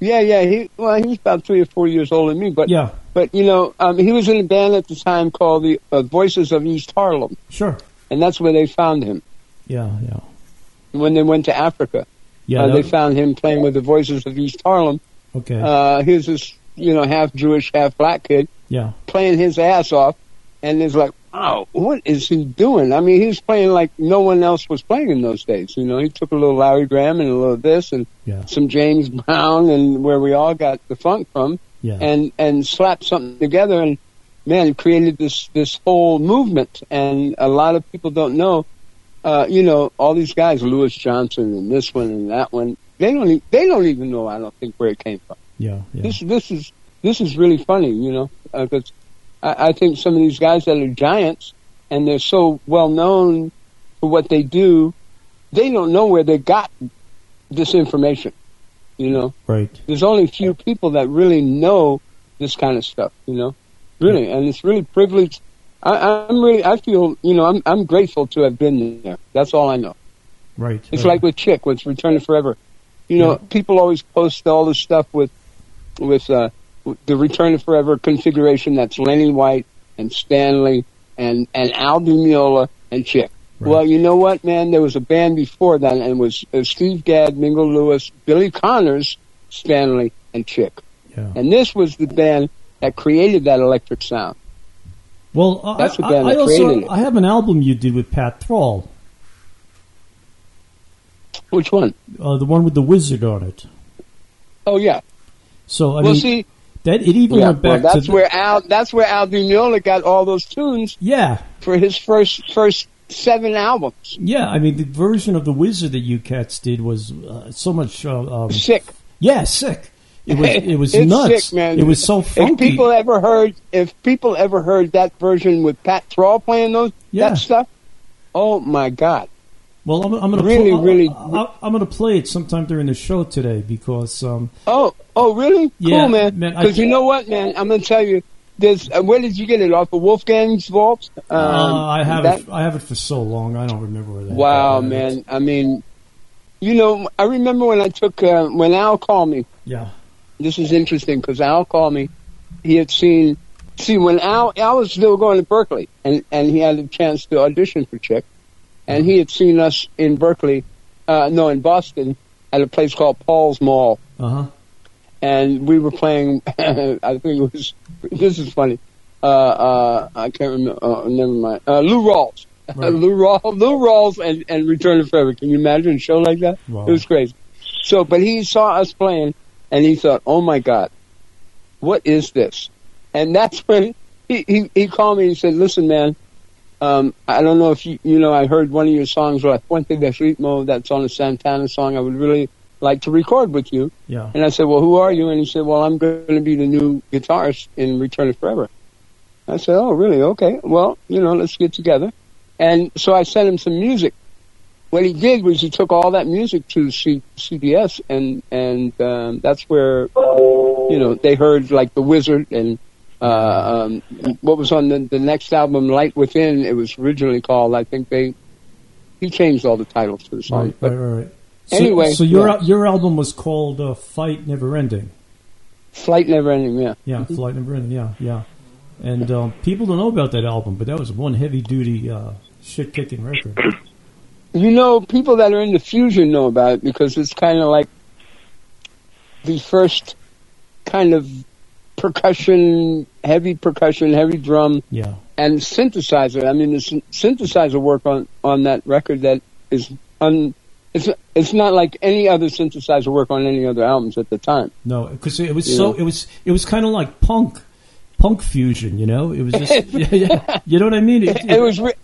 Yeah, 0.00 0.20
yeah. 0.20 0.42
He 0.42 0.70
well, 0.76 0.94
he 0.96 1.06
was 1.08 1.18
about 1.18 1.44
three 1.44 1.60
or 1.60 1.64
four 1.66 1.88
years 1.88 2.12
older 2.12 2.34
than 2.34 2.40
me, 2.42 2.50
but 2.50 2.68
Yeah, 2.68 2.90
but 3.14 3.34
you 3.34 3.44
know, 3.44 3.74
um, 3.80 3.96
he 3.96 4.12
was 4.12 4.28
in 4.28 4.36
a 4.38 4.42
band 4.42 4.74
at 4.74 4.86
the 4.88 4.94
time 4.96 5.30
called 5.30 5.62
the 5.64 5.80
uh, 5.90 6.02
Voices 6.02 6.52
of 6.52 6.66
East 6.66 6.92
Harlem, 6.94 7.36
sure. 7.48 7.78
And 8.14 8.22
that's 8.22 8.40
where 8.40 8.52
they 8.52 8.66
found 8.66 9.04
him 9.04 9.22
Yeah, 9.66 9.90
yeah, 10.02 10.20
when 10.92 11.14
they 11.14 11.22
went 11.22 11.44
to 11.46 11.56
Africa. 11.56 12.06
yeah. 12.46 12.62
uh, 12.64 12.72
they 12.72 12.82
found 12.82 13.16
him 13.16 13.34
playing 13.34 13.60
with 13.62 13.74
the 13.74 13.80
Voices 13.82 14.24
of 14.26 14.38
East 14.38 14.62
Harlem. 14.64 15.00
okay. 15.34 15.60
Uh, 15.60 16.02
he 16.02 16.14
was 16.14 16.26
this 16.26 16.54
you 16.76 16.94
know 16.94 17.04
half 17.04 17.32
Jewish, 17.34 17.70
half 17.74 17.96
black 17.98 18.22
kid 18.24 18.48
yeah, 18.68 18.92
playing 19.06 19.38
his 19.38 19.58
ass 19.58 19.92
off, 19.92 20.16
and 20.62 20.82
it's 20.82 20.94
like, 20.94 21.10
wow, 21.32 21.68
what 21.72 22.00
is 22.06 22.26
he 22.28 22.44
doing? 22.44 22.92
I 22.92 23.00
mean, 23.00 23.20
he's 23.20 23.40
playing 23.40 23.70
like 23.70 23.90
no 23.98 24.20
one 24.22 24.42
else 24.42 24.68
was 24.68 24.80
playing 24.82 25.10
in 25.10 25.20
those 25.22 25.44
days. 25.44 25.76
You 25.76 25.84
know, 25.84 25.98
he 25.98 26.08
took 26.08 26.32
a 26.32 26.34
little 26.34 26.56
Larry 26.56 26.86
Graham 26.86 27.20
and 27.20 27.28
a 27.28 27.34
little 27.34 27.56
this 27.58 27.92
and 27.92 28.06
yeah, 28.24 28.44
some 28.46 28.68
James 28.68 29.08
Brown 29.10 29.68
and 29.68 30.02
where 30.02 30.18
we 30.18 30.32
all 30.32 30.54
got 30.54 30.80
the 30.88 30.96
funk 30.96 31.28
from. 31.32 31.58
yeah. 31.82 31.98
and 32.00 32.32
and 32.38 32.66
slapped 32.66 33.04
something 33.04 33.38
together 33.38 33.80
and 33.82 33.98
man 34.46 34.74
created 34.74 35.16
this 35.18 35.48
this 35.54 35.80
whole 35.84 36.18
movement 36.18 36.82
and 36.90 37.34
a 37.38 37.48
lot 37.48 37.74
of 37.74 37.90
people 37.92 38.10
don't 38.10 38.36
know 38.36 38.66
uh 39.24 39.46
you 39.48 39.62
know 39.62 39.90
all 39.98 40.14
these 40.14 40.34
guys 40.34 40.62
Louis 40.62 40.94
Johnson 40.94 41.54
and 41.54 41.70
this 41.70 41.92
one 41.94 42.06
and 42.10 42.30
that 42.30 42.52
one 42.52 42.76
they 42.98 43.12
don't 43.12 43.30
e- 43.30 43.42
they 43.50 43.66
don't 43.66 43.86
even 43.86 44.10
know 44.10 44.26
I 44.26 44.38
don't 44.38 44.54
think 44.60 44.74
where 44.76 44.90
it 44.90 44.98
came 44.98 45.20
from 45.26 45.36
yeah, 45.58 45.82
yeah. 45.92 46.02
this 46.02 46.20
this 46.20 46.50
is 46.50 46.72
this 47.02 47.20
is 47.20 47.36
really 47.36 47.58
funny 47.58 47.90
you 47.90 48.12
know 48.12 48.30
because 48.52 48.92
I, 49.42 49.68
I 49.68 49.72
think 49.72 49.98
some 49.98 50.14
of 50.14 50.20
these 50.20 50.38
guys 50.38 50.64
that 50.66 50.76
are 50.76 50.88
giants 50.88 51.54
and 51.90 52.06
they're 52.06 52.18
so 52.18 52.60
well 52.66 52.88
known 52.88 53.50
for 54.00 54.10
what 54.10 54.28
they 54.28 54.42
do 54.42 54.92
they 55.52 55.70
don't 55.70 55.92
know 55.92 56.06
where 56.06 56.24
they 56.24 56.38
got 56.38 56.70
this 57.50 57.74
information 57.74 58.32
you 58.98 59.10
know 59.10 59.34
right. 59.46 59.80
there's 59.86 60.02
only 60.02 60.24
a 60.24 60.28
few 60.28 60.54
people 60.54 60.90
that 60.90 61.08
really 61.08 61.40
know 61.40 62.00
this 62.38 62.56
kind 62.56 62.76
of 62.76 62.84
stuff, 62.84 63.12
you 63.26 63.34
know, 63.34 63.54
really, 64.00 64.30
and 64.30 64.46
it's 64.46 64.64
really 64.64 64.82
privileged. 64.82 65.40
I, 65.82 66.26
I'm 66.28 66.42
really, 66.42 66.64
I 66.64 66.76
feel, 66.78 67.16
you 67.22 67.34
know, 67.34 67.44
I'm, 67.46 67.62
I'm 67.66 67.84
grateful 67.84 68.26
to 68.28 68.42
have 68.42 68.58
been 68.58 69.02
there. 69.02 69.18
That's 69.32 69.52
all 69.54 69.68
I 69.68 69.76
know. 69.76 69.96
Right. 70.56 70.82
It's 70.92 71.04
right. 71.04 71.12
like 71.14 71.22
with 71.22 71.36
Chick, 71.36 71.66
with 71.66 71.84
Return 71.84 72.14
to 72.14 72.20
Forever. 72.20 72.56
You 73.08 73.18
know, 73.18 73.32
Yeah. 73.32 73.38
people 73.50 73.78
always 73.78 74.02
post 74.02 74.46
all 74.46 74.64
this 74.64 74.78
stuff 74.78 75.06
with, 75.12 75.30
with, 75.98 76.28
uh, 76.30 76.50
the 77.06 77.16
Return 77.16 77.52
to 77.52 77.58
Forever 77.58 77.98
configuration. 77.98 78.74
That's 78.76 78.98
Lenny 78.98 79.30
White 79.30 79.66
and 79.98 80.12
Stanley 80.12 80.84
and, 81.18 81.48
and 81.54 81.72
Al 81.72 82.00
Di 82.00 82.12
Meola 82.12 82.68
and 82.90 83.04
Chick. 83.04 83.30
Right. 83.60 83.70
Well, 83.70 83.86
you 83.86 83.98
know 83.98 84.16
what, 84.16 84.42
man? 84.42 84.70
There 84.70 84.82
was 84.82 84.96
a 84.96 85.00
band 85.00 85.36
before 85.36 85.78
that, 85.78 85.92
and 85.92 86.02
it 86.02 86.16
was 86.16 86.44
uh, 86.52 86.64
Steve 86.64 87.04
Gadd, 87.04 87.36
Mingo 87.36 87.64
Lewis, 87.64 88.10
Billy 88.26 88.50
Connors, 88.50 89.16
Stanley, 89.50 90.12
and 90.32 90.46
Chick. 90.46 90.72
yeah. 91.16 91.30
And 91.36 91.52
this 91.52 91.74
was 91.74 91.96
the 91.96 92.06
band 92.06 92.50
that 92.84 92.96
created 92.96 93.44
that 93.44 93.60
electric 93.60 94.02
sound. 94.02 94.36
Well, 95.32 95.76
That's 95.78 95.98
I, 95.98 96.10
band 96.10 96.28
I 96.28 96.34
that 96.34 96.40
also. 96.40 96.88
I 96.88 96.98
have 96.98 97.16
an 97.16 97.24
album 97.24 97.62
you 97.62 97.74
did 97.74 97.94
with 97.94 98.10
Pat 98.12 98.40
Thrall, 98.40 98.88
Which 101.48 101.72
one? 101.72 101.94
uh, 102.20 102.36
the 102.36 102.44
one 102.44 102.62
with 102.62 102.74
the 102.74 102.82
wizard 102.82 103.24
on 103.24 103.42
it. 103.42 103.64
Oh 104.66 104.76
yeah. 104.76 105.00
So 105.66 105.92
I 105.92 106.02
well, 106.02 106.12
mean, 106.12 106.20
see, 106.20 106.46
that 106.82 107.00
it 107.00 107.08
even 107.08 107.38
yeah, 107.38 107.46
went 107.50 107.62
well, 107.62 107.80
back 107.80 107.94
that's 107.94 108.06
to 108.06 108.12
where 108.12 108.28
Al. 108.30 108.60
That's 108.60 108.92
where 108.92 109.06
Al 109.06 109.26
Di 109.26 109.38
Meola 109.48 109.82
got 109.82 110.02
all 110.02 110.26
those 110.26 110.44
tunes 110.44 110.98
yeah, 111.00 111.42
for 111.60 111.78
his 111.78 111.96
first 111.96 112.52
first 112.52 112.86
seven 113.08 113.54
albums. 113.54 114.18
yeah. 114.20 114.46
I 114.48 114.58
mean, 114.58 114.76
the 114.76 114.84
version 114.84 115.36
of 115.36 115.46
the 115.46 115.52
wizard 115.52 115.92
that 115.92 116.00
you 116.00 116.18
cats 116.18 116.58
did 116.58 116.82
was 116.82 117.12
uh, 117.12 117.50
so 117.50 117.72
much. 117.72 118.04
Uh, 118.04 118.44
um, 118.44 118.52
Sick. 118.52 118.84
yeah, 119.20 119.44
sick. 119.44 119.90
It 120.26 120.38
was 120.38 120.48
it 120.50 120.76
was 120.76 120.94
nuts. 121.06 121.44
sick, 121.46 121.54
man. 121.56 121.78
It 121.78 121.84
was 121.84 122.02
so 122.02 122.22
funky. 122.22 122.52
If 122.52 122.58
people 122.70 122.90
ever 122.90 123.20
heard, 123.20 123.54
if 123.72 124.00
people 124.02 124.36
ever 124.36 124.62
heard 124.62 124.92
that 124.92 125.18
version 125.18 125.62
with 125.62 125.82
Pat 125.82 126.04
Thrall 126.04 126.40
playing 126.40 126.72
those 126.72 126.92
Yeah. 127.10 127.30
that 127.30 127.38
stuff, 127.38 127.68
oh 128.34 128.58
my 128.60 128.88
God! 128.90 129.28
well, 129.84 130.02
I'm, 130.02 130.14
I'm 130.14 130.30
going 130.30 130.42
to 130.42 130.48
really, 130.48 130.70
pl- 130.70 130.82
really- 130.82 131.08
I, 131.10 131.46
am 131.62 131.72
going 131.72 131.80
to 131.80 131.86
play 131.86 132.16
it 132.16 132.26
sometime 132.26 132.64
during 132.64 132.86
the 132.86 132.94
show 132.94 133.22
today 133.24 133.60
because 133.60 134.22
um, 134.22 134.48
Oh, 134.66 134.94
oh, 135.14 135.34
really? 135.34 135.70
Yeah, 135.78 136.00
cool, 136.00 136.08
man. 136.08 136.38
Because 136.40 136.78
you 136.78 136.86
know 136.86 137.04
what, 137.04 137.28
man? 137.28 137.52
I'm 137.56 137.68
gonna 137.68 137.82
tell 137.82 138.00
you. 138.02 138.22
There's, 138.56 138.88
uh, 138.88 139.02
where 139.02 139.18
did 139.20 139.36
you 139.36 139.46
get 139.46 139.60
it 139.60 139.72
off 139.72 139.92
of 139.92 140.00
Wolfgang's 140.00 140.68
vault? 140.68 141.10
Um, 141.28 141.36
uh, 141.36 141.86
I 141.88 142.04
have 142.04 142.22
that- 142.22 142.40
it. 142.40 142.48
I 142.48 142.62
have 142.62 142.76
it 142.76 142.82
for 142.82 142.94
so 142.94 143.20
long. 143.20 143.56
I 143.56 143.66
don't 143.66 143.80
remember 143.80 144.12
where 144.12 144.24
that. 144.24 144.32
Wow, 144.32 144.78
is. 144.78 144.84
man. 144.84 145.24
I 145.28 145.38
mean, 145.40 145.82
you 146.60 146.74
know, 146.74 147.08
I 147.18 147.24
remember 147.24 147.66
when 147.66 147.80
I 147.80 147.88
took 147.88 148.22
uh, 148.22 148.46
when 148.46 148.72
Al 148.72 148.96
called 148.96 149.28
me. 149.28 149.44
Yeah, 149.66 149.88
This 150.38 150.58
is 150.58 150.72
interesting 150.72 151.20
because 151.20 151.40
Al 151.40 151.64
called 151.64 151.94
me. 151.94 152.10
He 152.62 152.76
had 152.76 152.90
seen, 152.90 153.36
see, 153.78 153.98
when 153.98 154.20
Al 154.20 154.52
Al 154.56 154.78
was 154.78 154.92
still 154.92 155.16
going 155.16 155.38
to 155.38 155.46
Berklee, 155.46 155.88
and 156.04 156.24
and 156.30 156.50
he 156.50 156.58
had 156.58 156.78
a 156.78 156.86
chance 156.86 157.26
to 157.26 157.40
audition 157.40 157.86
for 157.86 157.98
Chick, 157.98 158.24
and 158.86 159.04
he 159.04 159.18
had 159.18 159.30
seen 159.30 159.60
us 159.60 159.88
in 159.96 160.16
Berkeley, 160.16 160.64
uh, 161.06 161.28
no, 161.30 161.48
in 161.48 161.60
Boston, 161.60 162.16
at 162.52 162.62
a 162.62 162.66
place 162.66 162.94
called 162.94 163.18
Paul's 163.20 163.60
Mall, 163.60 163.98
uh 164.18 164.28
huh. 164.28 164.46
and 165.22 165.66
we 165.66 165.78
were 165.78 165.92
playing. 165.92 166.42
I 166.58 167.18
think 167.18 167.24
it 167.24 167.52
was. 167.52 167.74
This 168.02 168.38
is 168.38 168.52
funny. 168.52 168.78
Uh, 169.22 169.26
uh, 169.26 170.08
I 170.14 170.30
can't 170.30 170.52
remember. 170.52 170.84
Uh, 170.84 171.08
never 171.08 171.32
mind. 171.32 171.60
Uh, 171.66 171.80
Lou 171.80 172.02
Rawls. 172.02 172.46
Right. 172.74 172.92
Lou, 172.92 173.10
Rawls, 173.10 173.58
Lou 173.58 173.78
Rawls 173.78 174.18
and, 174.18 174.44
and 174.48 174.68
Return 174.68 174.98
to 174.98 175.06
Forever. 175.06 175.34
Can 175.34 175.50
you 175.50 175.58
imagine 175.58 175.96
a 175.96 175.98
show 175.98 176.18
like 176.18 176.40
that? 176.40 176.58
Wow. 176.68 176.86
It 176.86 176.92
was 176.92 177.04
crazy. 177.04 177.34
So, 177.82 178.04
but 178.04 178.20
he 178.20 178.44
saw 178.44 178.74
us 178.74 178.92
playing 178.92 179.34
and 179.70 179.84
he 179.84 179.96
thought, 179.96 180.22
oh 180.26 180.40
my 180.40 180.58
God, 180.58 180.90
what 181.80 182.02
is 182.04 182.32
this? 182.32 182.70
And 183.12 183.34
that's 183.34 183.60
when 183.66 183.94
he, 184.28 184.44
he, 184.46 184.70
he 184.74 184.88
called 184.88 185.18
me 185.18 185.28
and 185.28 185.36
said, 185.36 185.54
listen, 185.54 185.88
man, 185.88 186.16
um, 186.80 187.14
I 187.26 187.42
don't 187.42 187.58
know 187.58 187.70
if 187.70 187.86
you, 187.86 187.98
you 188.02 188.18
know, 188.18 188.32
I 188.32 188.46
heard 188.46 188.70
one 188.70 188.86
of 188.86 188.92
your 188.92 189.06
songs, 189.06 189.44
La 189.44 189.58
Fuente 189.58 189.96
de 189.96 190.10
Ritmo, 190.10 190.66
that's 190.66 190.90
on 190.90 191.04
a 191.04 191.08
Santana 191.08 191.68
song. 191.68 191.96
I 191.96 192.00
would 192.00 192.14
really 192.14 192.48
like 192.80 193.02
to 193.02 193.10
record 193.10 193.52
with 193.52 193.72
you. 193.72 193.90
Yeah. 194.06 194.30
And 194.34 194.44
I 194.44 194.50
said, 194.50 194.64
well, 194.64 194.80
who 194.80 194.96
are 194.96 195.12
you? 195.12 195.30
And 195.30 195.38
he 195.38 195.46
said, 195.46 195.62
well, 195.62 195.82
I'm 195.82 195.98
going 195.98 196.26
to 196.26 196.40
be 196.40 196.56
the 196.56 196.66
new 196.66 197.02
guitarist 197.12 197.68
in 197.76 197.98
Return 197.98 198.26
to 198.26 198.34
Forever. 198.34 198.68
I 199.46 199.56
said, 199.56 199.76
oh, 199.76 199.92
really? 199.92 200.22
Okay. 200.22 200.60
Well, 200.62 200.98
you 201.08 201.20
know, 201.20 201.34
let's 201.34 201.56
get 201.56 201.72
together. 201.72 202.12
And 202.58 202.90
so 202.96 203.14
I 203.14 203.24
sent 203.24 203.48
him 203.48 203.58
some 203.58 203.78
music. 203.78 204.14
What 204.94 205.04
he 205.04 205.12
did 205.12 205.42
was 205.42 205.60
he 205.60 205.70
took 205.70 205.90
all 205.90 206.12
that 206.12 206.28
music 206.28 206.68
to 206.68 206.92
C- 206.92 207.20
CBS, 207.36 208.00
and 208.08 208.44
and 208.52 208.92
um, 209.00 209.40
that's 209.40 209.64
where 209.64 210.02
you 210.04 210.98
know 211.00 211.16
they 211.16 211.34
heard 211.34 211.72
like 211.72 211.94
the 211.94 212.00
Wizard 212.00 212.46
and 212.52 212.78
uh, 213.20 213.86
um, 213.86 214.02
what 214.40 214.56
was 214.56 214.70
on 214.70 214.90
the, 214.90 215.00
the 215.00 215.18
next 215.18 215.52
album, 215.52 215.88
Light 215.88 216.14
Within. 216.14 216.64
It 216.64 216.76
was 216.76 216.96
originally 216.96 217.40
called. 217.40 217.74
I 217.74 217.82
think 217.82 218.08
they 218.08 218.36
he 219.18 219.30
changed 219.30 219.66
all 219.66 219.76
the 219.76 219.84
titles 219.84 220.28
to 220.28 220.36
the 220.36 220.44
song. 220.44 220.66
Right, 220.66 220.76
but 220.78 220.92
right, 220.92 220.96
right, 220.96 221.22
right. 221.22 221.34
So, 221.66 221.76
anyway, 221.76 222.12
so 222.12 222.22
your 222.22 222.46
yeah. 222.46 222.60
your 222.60 222.86
album 222.86 223.16
was 223.16 223.32
called 223.32 223.80
uh, 223.80 223.94
"Fight 223.94 224.46
Never 224.46 224.76
Ending." 224.76 225.10
Flight 225.90 226.28
Never 226.28 226.52
Ending. 226.52 226.78
Yeah. 226.78 226.94
Yeah, 227.04 227.24
"Flight 227.24 227.56
Never 227.56 227.74
Ending." 227.74 227.90
Yeah, 227.90 228.14
yeah. 228.20 228.42
And 229.02 229.28
um, 229.32 229.54
people 229.64 229.86
don't 229.86 229.98
know 229.98 230.06
about 230.06 230.30
that 230.30 230.44
album, 230.44 230.76
but 230.76 230.86
that 230.86 231.00
was 231.00 231.10
one 231.10 231.34
heavy 231.34 231.62
duty 231.62 232.08
uh, 232.08 232.34
shit 232.62 232.94
kicking 232.94 233.24
record. 233.24 233.58
You 234.54 234.70
know, 234.70 235.00
people 235.00 235.36
that 235.36 235.52
are 235.52 235.60
into 235.60 235.80
fusion 235.80 236.30
know 236.30 236.46
about 236.46 236.74
it 236.74 236.84
because 236.84 237.18
it's 237.18 237.34
kind 237.34 237.58
of 237.58 237.68
like 237.68 237.88
the 239.44 239.58
first 239.58 240.14
kind 240.86 241.12
of 241.12 241.28
percussion, 241.96 243.06
heavy 243.24 243.54
percussion, 243.54 244.12
heavy 244.12 244.36
drum, 244.38 244.82
Yeah, 244.90 245.14
and 245.36 245.58
synthesizer. 245.58 246.48
I 246.48 246.52
mean, 246.52 246.72
the 246.72 246.80
syn- 246.80 247.02
synthesizer 247.10 247.80
work 247.80 248.06
on 248.06 248.28
on 248.42 248.62
that 248.64 248.82
record 248.86 249.22
that 249.22 249.42
is 249.70 249.90
un. 250.20 250.54
It's 250.92 251.08
it's 251.34 251.52
not 251.52 251.72
like 251.72 251.96
any 252.02 252.28
other 252.28 252.46
synthesizer 252.46 253.08
work 253.08 253.30
on 253.32 253.44
any 253.46 253.66
other 253.66 253.82
albums 253.82 254.16
at 254.16 254.30
the 254.30 254.38
time. 254.38 254.70
no, 254.84 255.06
because 255.06 255.40
it 255.40 255.52
was 255.54 255.68
You 255.68 255.74
so 255.76 255.92
know? 255.92 255.98
it 255.98 256.02
was 256.02 256.28
it 256.44 256.52
was 256.52 256.64
kind 256.64 256.86
of 256.86 256.92
like 256.92 257.20
punk, 257.20 257.58
punk 258.18 258.40
fusion. 258.42 258.98
You 259.00 259.06
know, 259.06 259.32
it 259.32 259.42
was 259.42 259.54
just 259.54 259.86
yeah, 259.92 260.06
yeah. 260.12 260.60
You 260.64 260.78
know 260.78 260.84
what 260.86 260.94
I 260.94 261.00
mean? 261.00 261.24
It, 261.24 261.44
It 261.50 261.60
was 261.60 261.80
re- 261.80 261.94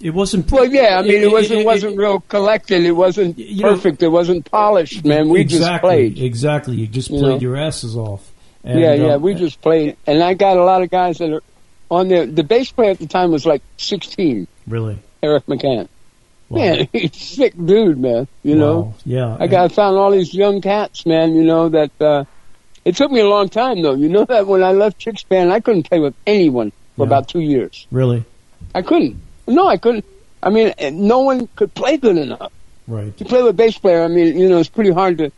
it 0.00 0.10
wasn't. 0.10 0.50
well, 0.50 0.64
yeah. 0.66 0.98
I 0.98 1.02
mean, 1.02 1.22
it 1.22 1.30
wasn't 1.30 1.64
wasn't 1.64 1.96
real 1.96 2.20
collected. 2.20 2.84
It 2.84 2.92
wasn't 2.92 3.38
You 3.38 3.62
know- 3.64 3.74
perfect. 3.74 4.02
It 4.02 4.08
wasn't 4.08 4.50
polished. 4.50 5.04
Man, 5.04 5.28
we 5.28 5.40
exactly, 5.40 5.68
just 5.68 5.80
played. 5.80 6.18
Exactly, 6.18 6.76
you 6.76 6.86
just 6.86 7.10
You 7.10 7.18
played 7.20 7.32
know? 7.34 7.38
your 7.40 7.56
asses 7.56 7.96
off. 7.96 8.30
And, 8.64 8.80
yeah, 8.80 8.94
yeah, 8.94 9.14
uh, 9.14 9.18
we 9.18 9.34
just 9.34 9.60
played, 9.60 9.96
and 10.06 10.22
I 10.22 10.34
got 10.34 10.56
a 10.56 10.64
lot 10.64 10.82
of 10.82 10.90
guys 10.90 11.18
that 11.18 11.32
are 11.32 11.42
on 11.90 12.08
there. 12.08 12.26
The 12.26 12.42
bass 12.42 12.70
player 12.72 12.90
at 12.90 12.98
the 12.98 13.06
time 13.06 13.30
was 13.30 13.46
like 13.46 13.62
16, 13.78 14.46
really. 14.66 14.98
Eric 15.22 15.46
McCann. 15.46 15.88
Wow. 16.50 16.58
Man, 16.60 16.88
he's 16.92 17.10
a 17.14 17.18
sick 17.18 17.54
dude, 17.62 17.98
man. 17.98 18.26
You 18.42 18.56
know, 18.56 18.94
yeah. 19.04 19.36
I 19.38 19.46
got 19.46 19.64
I 19.64 19.68
found 19.74 19.96
all 19.96 20.10
these 20.10 20.34
young 20.34 20.60
cats, 20.60 21.06
man. 21.06 21.34
You 21.34 21.44
know 21.44 21.68
that 21.70 21.90
uh, 22.00 22.24
it 22.84 22.96
took 22.96 23.10
me 23.10 23.20
a 23.20 23.28
long 23.28 23.48
time 23.48 23.82
though. 23.82 23.94
You 23.94 24.08
know 24.08 24.24
that 24.24 24.46
when 24.46 24.62
I 24.62 24.72
left 24.72 24.98
Chicks 24.98 25.22
Band, 25.24 25.52
I 25.52 25.60
couldn't 25.60 25.84
play 25.88 26.00
with 26.00 26.14
anyone 26.26 26.70
for 26.96 27.02
Yeah. 27.02 27.06
about 27.08 27.28
two 27.28 27.40
years. 27.40 27.86
really 27.90 28.24
I 28.74 28.82
couldn't. 28.82 29.20
No, 29.48 29.66
I 29.66 29.76
couldn't. 29.76 30.04
I 30.42 30.50
mean, 30.50 30.72
no 30.92 31.20
one 31.20 31.48
could 31.56 31.74
play 31.74 31.96
good 31.96 32.16
enough. 32.16 32.52
right. 32.86 33.16
to 33.16 33.24
play 33.24 33.42
with 33.42 33.50
a 33.50 33.54
bass 33.54 33.76
player, 33.78 34.04
I 34.04 34.08
mean, 34.08 34.38
you 34.38 34.48
know, 34.48 34.58
it's 34.58 34.68
pretty 34.68 34.92
hard 34.92 35.18
to, 35.18 35.32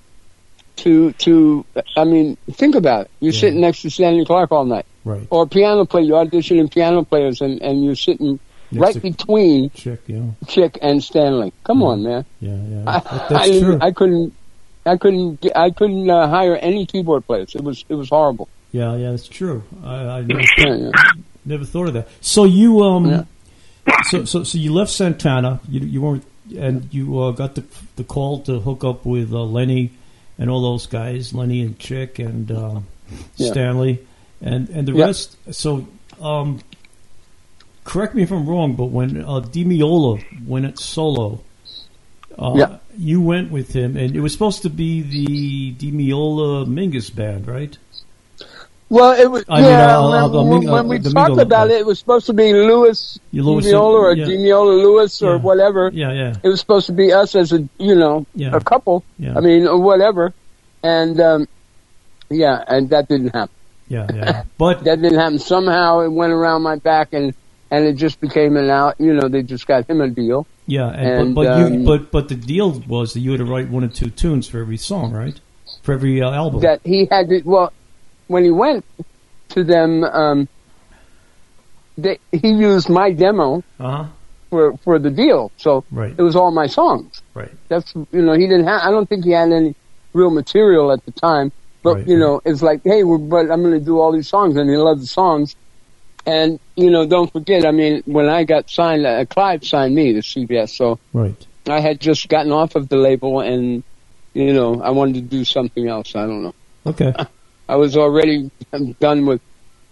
to, 0.77 1.13
to, 1.13 1.65
I 1.97 2.05
mean, 2.05 2.37
think 2.53 2.75
about 2.75 3.03
it. 3.07 3.11
You're 3.21 3.33
Yeah. 3.33 3.41
sitting 3.41 3.61
next 3.61 3.83
to 3.83 3.91
Stanley 3.91 4.25
Clarke 4.25 4.53
all 4.53 4.65
night. 4.67 4.85
Right. 5.05 5.27
Or 5.31 5.47
piano 5.47 5.85
player, 5.87 6.05
you're 6.05 6.25
auditioning 6.25 6.71
piano 6.71 7.03
players 7.05 7.41
and, 7.41 7.63
and 7.63 7.83
you're 7.85 7.95
sitting 7.97 8.39
Next 8.73 8.95
right 8.97 9.03
between 9.03 9.71
Chick, 9.71 10.03
yeah, 10.07 10.23
Chick 10.47 10.79
and 10.83 11.03
Stanley. 11.03 11.53
Come 11.65 11.83
on, 11.83 12.03
man. 12.05 12.25
yeah, 12.41 12.55
yeah. 12.55 12.83
I, 12.87 12.99
That- 13.01 13.07
I, 13.13 13.29
that's 13.49 13.59
true. 13.61 13.79
I 13.81 13.91
couldn't, 13.93 14.35
I 14.87 14.97
couldn't, 14.97 15.47
I 15.57 15.71
couldn't 15.71 16.09
uh, 16.11 16.29
hire 16.29 16.57
any 16.57 16.87
keyboard 16.87 17.27
players. 17.27 17.55
It 17.55 17.63
was, 17.63 17.85
it 17.89 17.95
was 17.95 18.11
horrible. 18.11 18.49
Yeah, 18.73 18.95
yeah, 18.97 19.11
that's 19.11 19.27
true. 19.29 19.65
I, 19.83 19.95
I 19.95 20.21
never, 20.27 20.41
Yeah, 20.59 20.75
yeah. 20.77 20.91
never 21.45 21.65
thought 21.65 21.89
of 21.89 21.95
that. 21.95 22.09
So 22.21 22.45
you 22.45 22.83
um, 22.83 23.07
Yeah. 23.07 23.25
So 24.05 24.25
so 24.25 24.45
so 24.45 24.59
you 24.59 24.73
left 24.73 24.91
Santana. 24.91 25.61
You 25.69 25.81
you 25.81 26.01
weren't, 26.03 26.25
and 26.57 26.93
you 26.93 27.21
uh, 27.21 27.31
got 27.33 27.55
the 27.55 27.65
the 27.97 28.05
call 28.05 28.41
to 28.43 28.61
hook 28.61 28.85
up 28.85 29.05
with 29.05 29.33
uh, 29.33 29.43
Lenny 29.43 29.93
and 30.39 30.49
all 30.51 30.63
those 30.63 30.87
guys, 30.87 31.33
Lenny 31.35 31.61
and 31.63 31.79
Chick 31.79 32.19
and 32.19 32.51
um, 32.51 32.87
Yeah. 33.37 33.51
Stanley, 33.53 33.99
and 34.41 34.69
and 34.71 34.87
the 34.89 34.93
Yeah. 34.95 35.07
rest. 35.07 35.37
So 35.55 35.87
um, 36.21 36.61
correct 37.85 38.15
me 38.15 38.23
if 38.23 38.31
I'm 38.31 38.47
wrong, 38.49 38.75
but 38.75 38.87
when 38.87 39.23
uh, 39.25 39.41
Di 39.41 39.65
Meola 39.65 40.23
went 40.47 40.67
it 40.67 40.79
solo. 40.79 41.41
Uh, 42.39 42.55
Yeah. 42.57 42.77
You 42.97 43.21
went 43.21 43.51
with 43.51 43.73
him, 43.73 43.97
and 43.97 44.15
it 44.17 44.21
was 44.21 44.33
supposed 44.33 44.63
to 44.63 44.71
be 44.71 45.03
the 45.03 45.71
Di 45.73 45.91
Meola 45.93 46.67
Mingus 46.67 47.15
band, 47.15 47.47
right? 47.47 47.77
Well, 48.91 49.13
it 49.13 49.31
was, 49.31 49.45
I 49.49 49.61
mean, 49.61 49.71
yeah, 49.71 49.99
uh, 49.99 50.09
when, 50.11 50.19
uh, 50.19 50.29
the 50.29 50.43
when, 50.43 50.63
when 50.71 50.89
we 50.89 50.99
talked 50.99 51.41
about 51.41 51.71
it, 51.71 51.79
it 51.79 51.87
was 51.87 52.01
supposed 52.01 52.27
to 52.27 52.33
be 52.33 52.53
Lewis 52.53 53.21
You 53.31 53.45
Lewis- 53.45 53.73
or 53.73 54.15
yeah. 54.17 54.25
Di 54.27 54.37
Meola 54.37 54.83
Lewis 54.83 55.23
or 55.23 55.37
Yeah. 55.37 55.41
whatever. 55.43 55.91
Yeah, 55.95 56.13
yeah, 56.13 56.35
it 56.43 56.49
was 56.49 56.59
supposed 56.59 56.87
to 56.87 56.93
be 56.93 57.13
us 57.13 57.37
as 57.37 57.53
a 57.53 57.69
you 57.79 57.95
know 57.95 58.27
Yeah. 58.35 58.51
a 58.53 58.61
couple. 58.61 59.05
Yeah. 59.17 59.35
I 59.37 59.41
mean, 59.41 59.69
or 59.69 59.79
whatever. 59.79 60.35
And 60.83 61.21
um, 61.21 61.47
yeah, 62.31 62.65
and 62.67 62.91
that 62.91 63.07
didn't 63.09 63.29
happen. 63.35 63.55
yeah, 63.89 64.07
yeah. 64.13 64.43
But 64.59 64.83
That 64.85 65.01
didn't 65.01 65.19
happen. 65.19 65.39
Somehow 65.39 66.01
it 66.01 66.09
went 66.09 66.33
around 66.33 66.63
my 66.63 66.77
back, 66.77 67.13
and 67.13 67.33
and 67.71 67.85
it 67.85 67.95
just 67.95 68.21
became 68.21 68.57
an 68.57 68.71
out. 68.71 68.97
You 68.99 69.15
know, 69.15 69.29
they 69.29 69.43
just 69.45 69.69
got 69.69 69.89
him 69.89 70.01
a 70.01 70.09
deal. 70.09 70.49
yeah, 70.67 70.89
and, 70.89 71.09
And, 71.21 71.35
but, 71.37 71.45
but 71.47 71.59
you 71.59 71.65
um, 71.67 71.85
but 71.85 72.11
but 72.11 72.29
the 72.29 72.35
deal 72.35 72.73
was 72.89 73.13
that 73.15 73.21
you 73.21 73.31
had 73.31 73.39
to 73.39 73.45
write 73.45 73.69
one 73.71 73.85
or 73.85 73.89
two 73.89 74.11
tunes 74.11 74.49
for 74.49 74.59
every 74.61 74.79
song, 74.79 75.13
right? 75.13 75.39
For 75.83 75.93
every 75.95 76.21
uh, 76.21 76.33
album. 76.33 76.61
That 76.63 76.81
he 76.83 77.07
had 77.09 77.29
to. 77.29 77.43
Well, 77.45 77.73
when 78.31 78.45
he 78.45 78.51
went 78.65 78.85
to 79.55 79.65
them, 79.65 80.05
um, 80.05 80.49
they, 81.99 82.19
he 82.31 82.49
used 82.71 82.89
my 82.89 83.11
demo 83.13 83.63
uh 83.79 83.91
huh. 83.91 84.05
for 84.51 84.77
for 84.85 84.99
the 84.99 85.11
deal. 85.11 85.51
So 85.57 85.85
Right. 85.91 86.15
it 86.17 86.23
was 86.23 86.37
all 86.37 86.51
my 86.53 86.69
songs. 86.69 87.23
Right. 87.35 87.51
That's 87.69 87.93
you 87.95 88.23
know 88.27 88.35
he 88.35 88.47
didn't 88.47 88.67
have. 88.67 88.81
I 88.83 88.91
don't 88.91 89.09
think 89.09 89.25
he 89.25 89.33
had 89.33 89.51
any 89.53 89.75
real 90.13 90.31
material 90.31 90.93
at 90.93 91.05
the 91.05 91.13
time. 91.13 91.51
But 91.83 91.95
Right, 91.95 92.07
you 92.09 92.15
right. 92.17 92.21
know, 92.21 92.41
it's 92.45 92.63
like, 92.63 92.81
hey, 92.85 93.03
but 93.03 93.51
I'm 93.51 93.63
going 93.63 93.79
to 93.79 93.85
do 93.93 93.99
all 94.01 94.13
these 94.13 94.29
songs, 94.29 94.55
and 94.57 94.69
he 94.69 94.77
loved 94.77 95.01
the 95.03 95.07
songs. 95.07 95.57
And 96.27 96.61
you 96.77 96.91
know, 96.91 97.07
don't 97.07 97.33
forget. 97.33 97.65
I 97.67 97.71
mean, 97.73 98.03
when 98.05 98.29
I 98.29 98.45
got 98.45 98.69
signed, 98.71 99.07
uh, 99.07 99.25
Clive 99.25 99.65
signed 99.65 99.95
me 99.95 100.13
to 100.13 100.21
CBS, 100.21 100.71
so 100.77 100.99
Right. 101.13 101.35
I 101.67 101.81
had 101.81 101.99
just 102.01 102.29
gotten 102.29 102.53
off 102.53 102.75
of 102.77 102.89
the 102.89 102.97
label, 102.97 103.41
and 103.41 103.83
you 104.35 104.53
know, 104.53 104.81
I 104.83 104.91
wanted 104.91 105.15
to 105.15 105.23
do 105.23 105.45
something 105.45 105.89
else. 105.89 106.15
I 106.15 106.27
don't 106.27 106.43
know. 106.45 106.55
Okay. 106.87 107.13
I 107.71 107.77
was 107.77 107.97
already 107.97 108.51
done 109.01 109.27
with 109.27 109.41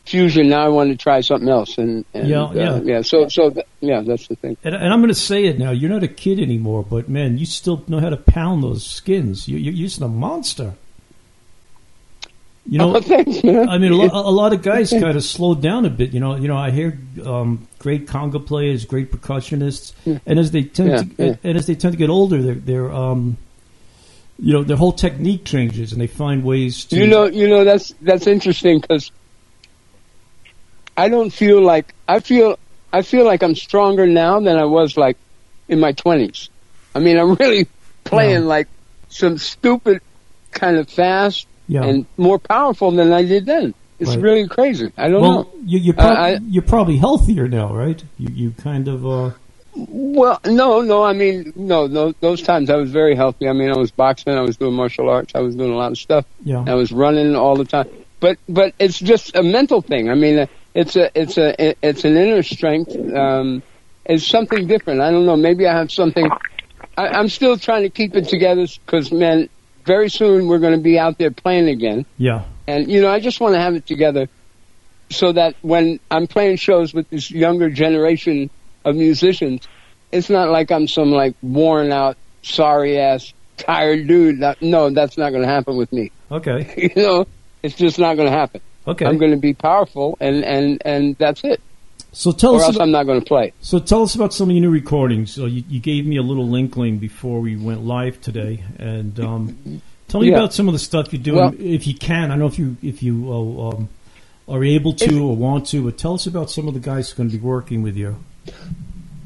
fusion. 0.05 0.49
Now 0.49 0.65
I 0.65 0.69
wanted 0.69 0.99
to 0.99 1.03
try 1.03 1.21
something 1.21 1.49
else, 1.49 1.79
and, 1.79 2.05
and 2.15 2.29
Yeah, 2.29 2.45
uh, 2.45 2.53
yeah. 2.55 2.81
yeah. 2.83 3.03
So, 3.03 3.29
so 3.29 3.51
th- 3.51 3.67
yeah, 3.81 4.01
that's 4.01 4.27
the 4.29 4.37
thing. 4.37 4.57
And, 4.65 4.75
and 4.75 4.93
I'm 4.93 5.01
going 5.01 5.09
to 5.09 5.15
say 5.15 5.45
it 5.47 5.59
now. 5.59 5.71
You're 5.71 5.91
not 5.91 6.03
a 6.03 6.09
kid 6.09 6.41
anymore, 6.41 6.83
but 6.83 7.09
man, 7.09 7.39
you 7.39 7.47
still 7.47 7.85
know 7.89 8.01
how 8.01 8.09
to 8.11 8.17
pound 8.17 8.63
those 8.63 8.87
skins. 8.87 9.47
You, 9.49 9.59
you're 9.59 9.75
using 9.75 10.03
a 10.05 10.09
monster. 10.09 10.75
You 12.71 12.79
know, 12.79 12.97
Oh, 12.97 13.01
thanks. 13.01 13.39
I 13.45 13.79
mean, 13.79 13.93
a 13.93 13.97
lot, 13.97 14.11
a 14.13 14.31
lot 14.31 14.53
of 14.53 14.61
guys 14.63 14.91
kind 14.91 15.17
of 15.17 15.25
slowed 15.25 15.63
down 15.63 15.87
a 15.87 15.91
bit. 15.91 16.13
You 16.13 16.21
know, 16.21 16.37
you 16.37 16.49
know, 16.49 16.57
I 16.57 16.71
hear 16.71 16.99
um, 17.25 17.67
great 17.79 18.07
conga 18.07 18.45
players, 18.45 18.85
great 18.85 19.11
percussionists, 19.11 19.93
and 20.27 20.39
as 20.39 20.51
they 20.51 20.65
tend 20.65 20.91
Yeah, 20.91 20.97
to, 21.03 21.09
yeah. 21.29 21.35
and 21.45 21.57
as 21.57 21.67
they 21.67 21.75
tend 21.75 21.93
to 21.93 21.99
get 21.99 22.11
older, 22.11 22.43
their 22.43 22.55
their 22.57 22.93
um, 22.93 23.39
you 24.39 24.53
know, 24.53 24.63
their 24.63 24.77
whole 24.77 24.93
technique 24.93 25.45
changes, 25.45 25.93
and 25.93 26.01
they 26.01 26.07
find 26.07 26.45
ways 26.45 26.85
to. 26.87 26.97
You 26.97 27.07
know, 27.07 27.25
you 27.27 27.49
know 27.49 27.65
that's 27.65 27.95
that's 28.01 28.27
interesting 28.27 28.81
because 28.81 29.11
I 30.97 31.09
don't 31.09 31.31
feel 31.31 31.61
like 31.61 31.95
I 32.07 32.21
feel 32.21 32.59
I 32.93 33.03
feel 33.03 33.25
like 33.25 33.43
I'm 33.43 33.55
stronger 33.55 34.07
now 34.07 34.41
than 34.41 34.57
I 34.57 34.65
was 34.65 34.97
like 34.97 35.17
in 35.69 35.81
my 35.81 35.93
twenties. 35.93 36.49
I 36.95 37.01
mean, 37.01 37.19
I'm 37.19 37.35
really 37.35 37.69
playing 38.05 38.43
Yeah. 38.43 38.57
like 38.57 38.69
some 39.09 39.39
stupid 39.39 40.01
kind 40.51 40.77
of 40.77 40.89
fast 40.89 41.47
yeah. 41.67 41.85
and 41.85 42.07
more 42.17 42.39
powerful 42.39 42.91
than 42.91 43.13
I 43.13 43.23
did 43.25 43.47
then. 43.47 43.75
It's 43.99 44.11
Right. 44.11 44.21
really 44.21 44.49
crazy. 44.49 44.93
I 44.97 45.09
don't 45.09 45.21
well, 45.23 45.33
know. 45.33 45.51
you, 45.65 45.79
you're, 45.81 45.95
prob- 45.95 46.67
probably 46.67 46.97
healthier 46.99 47.49
now, 47.49 47.75
right? 47.75 48.03
You 48.19 48.29
you 48.33 48.51
kind 48.53 48.87
of 48.87 49.05
uh, 49.07 49.31
Well, 49.89 50.41
no, 50.45 50.81
no. 50.81 51.03
I 51.03 51.13
mean, 51.13 51.53
no, 51.55 51.87
no. 51.87 52.13
Those 52.21 52.43
times 52.43 52.69
I 52.71 52.77
was 52.77 52.91
very 52.91 53.15
healthy. 53.15 53.49
I 53.49 53.53
mean, 53.53 53.71
I 53.71 53.77
was 53.77 53.91
boxing. 53.91 54.35
I 54.35 54.41
was 54.41 54.57
doing 54.57 54.75
martial 54.75 55.09
arts. 55.09 55.33
I 55.35 55.41
was 55.41 55.55
doing 55.55 55.73
a 55.73 55.77
lot 55.77 55.93
of 55.93 55.99
stuff. 55.99 56.27
yeah. 56.45 56.65
I 56.67 56.75
was 56.75 56.91
running 56.93 57.37
all 57.37 57.57
the 57.57 57.65
time. 57.65 57.89
But 58.21 58.39
but 58.49 58.75
it's 58.79 58.99
just 58.99 59.37
a 59.37 59.43
mental 59.43 59.81
thing. 59.81 60.11
I 60.11 60.15
mean, 60.15 60.49
it's 60.75 60.97
a 60.97 61.11
it's 61.19 61.39
a 61.39 61.75
it's 61.87 62.05
an 62.05 62.17
inner 62.17 62.43
strength, 62.43 62.97
um, 63.15 63.63
it's 64.09 64.27
something 64.27 64.67
different. 64.67 65.01
I 65.01 65.11
don't 65.11 65.27
know. 65.27 65.37
Maybe 65.37 65.67
I 65.67 65.77
have 65.77 65.93
something. 65.93 66.29
I, 66.97 67.09
I'm 67.09 67.29
still 67.29 67.59
trying 67.59 67.83
to 67.83 67.91
keep 67.91 68.17
it 68.17 68.29
together 68.29 68.67
because, 68.85 69.13
man, 69.13 69.49
very 69.85 70.09
soon 70.09 70.49
we're 70.49 70.59
going 70.59 70.73
to 70.73 70.83
be 70.83 70.99
out 70.99 71.19
there 71.19 71.31
playing 71.31 71.69
again. 71.69 72.07
Yeah. 72.17 72.45
And, 72.67 72.91
you 72.91 73.03
know, 73.03 73.11
I 73.11 73.21
just 73.21 73.39
want 73.39 73.55
to 73.55 73.61
have 73.61 73.75
it 73.75 73.87
together 73.87 74.29
so 75.11 75.33
that 75.33 75.55
when 75.63 76.01
I'm 76.11 76.27
playing 76.27 76.57
shows 76.57 76.93
with 76.93 77.09
this 77.11 77.31
younger 77.31 77.71
generation 77.71 78.51
of 78.89 78.97
musicians, 78.97 79.67
it's 80.13 80.31
not 80.31 80.49
like 80.51 80.71
I'm 80.71 80.89
some 80.89 81.11
like 81.11 81.35
worn 81.43 81.93
out, 81.93 82.17
sorry 82.43 82.99
ass, 82.99 83.33
tired 83.57 84.07
dude. 84.07 84.41
That- 84.41 84.61
No, 84.63 84.91
that's 84.91 85.19
not 85.19 85.31
going 85.31 85.43
to 85.43 85.49
happen 85.49 85.77
with 85.77 85.93
me. 85.93 86.11
Okay. 86.31 86.75
you 86.97 87.03
know, 87.03 87.27
it's 87.63 87.75
just 87.75 87.99
not 87.99 88.17
going 88.17 88.31
to 88.31 88.37
happen. 88.37 88.61
Okay. 88.87 89.05
I'm 89.05 89.19
going 89.19 89.33
to 89.33 89.37
be 89.37 89.53
powerful 89.55 90.17
and, 90.21 90.45
and, 90.45 90.81
and 90.85 91.17
that's 91.19 91.45
it. 91.45 91.61
So 92.13 92.33
tell 92.33 92.55
or 92.55 92.57
us. 92.57 92.63
else 92.65 92.77
About, 92.77 92.85
I'm 92.85 92.91
not 92.91 93.05
going 93.05 93.21
to 93.21 93.27
play. 93.27 93.53
so 93.61 93.79
tell 93.79 94.03
us 94.03 94.15
about 94.15 94.33
some 94.33 94.49
of 94.49 94.57
your 94.57 94.63
new 94.63 94.71
recordings. 94.71 95.31
So 95.35 95.45
you, 95.45 95.63
you 95.69 95.79
gave 95.79 96.07
me 96.07 96.17
a 96.17 96.23
little 96.23 96.55
inkling 96.55 96.99
before 96.99 97.41
we 97.41 97.55
went 97.57 97.85
live 97.85 98.19
today, 98.23 98.65
and 98.79 99.21
um, 99.21 99.83
tell 100.09 100.23
me 100.23 100.31
Yeah. 100.31 100.37
about 100.37 100.55
some 100.55 100.69
of 100.69 100.73
the 100.73 100.79
stuff 100.79 101.13
you're 101.13 101.23
doing, 101.23 101.37
Well- 101.39 101.55
if 101.59 101.87
you 101.87 101.95
can. 101.95 102.25
I 102.25 102.29
don't 102.29 102.39
know 102.39 102.47
if 102.47 102.59
you 102.59 102.77
if 102.83 103.03
you 103.03 103.31
uh, 103.31 103.69
um, 103.69 103.89
are 104.49 104.65
able 104.65 104.95
to 104.95 105.23
or 105.29 105.37
want 105.37 105.67
to, 105.69 105.85
but 105.85 105.99
tell 105.99 106.15
us 106.15 106.27
about 106.27 106.51
some 106.51 106.67
of 106.67 106.73
the 106.73 106.81
guys 106.81 107.11
who 107.11 107.15
are 107.15 107.17
going 107.19 107.31
to 107.31 107.37
be 107.37 107.43
working 107.45 107.83
with 107.83 107.95
you. 107.95 108.17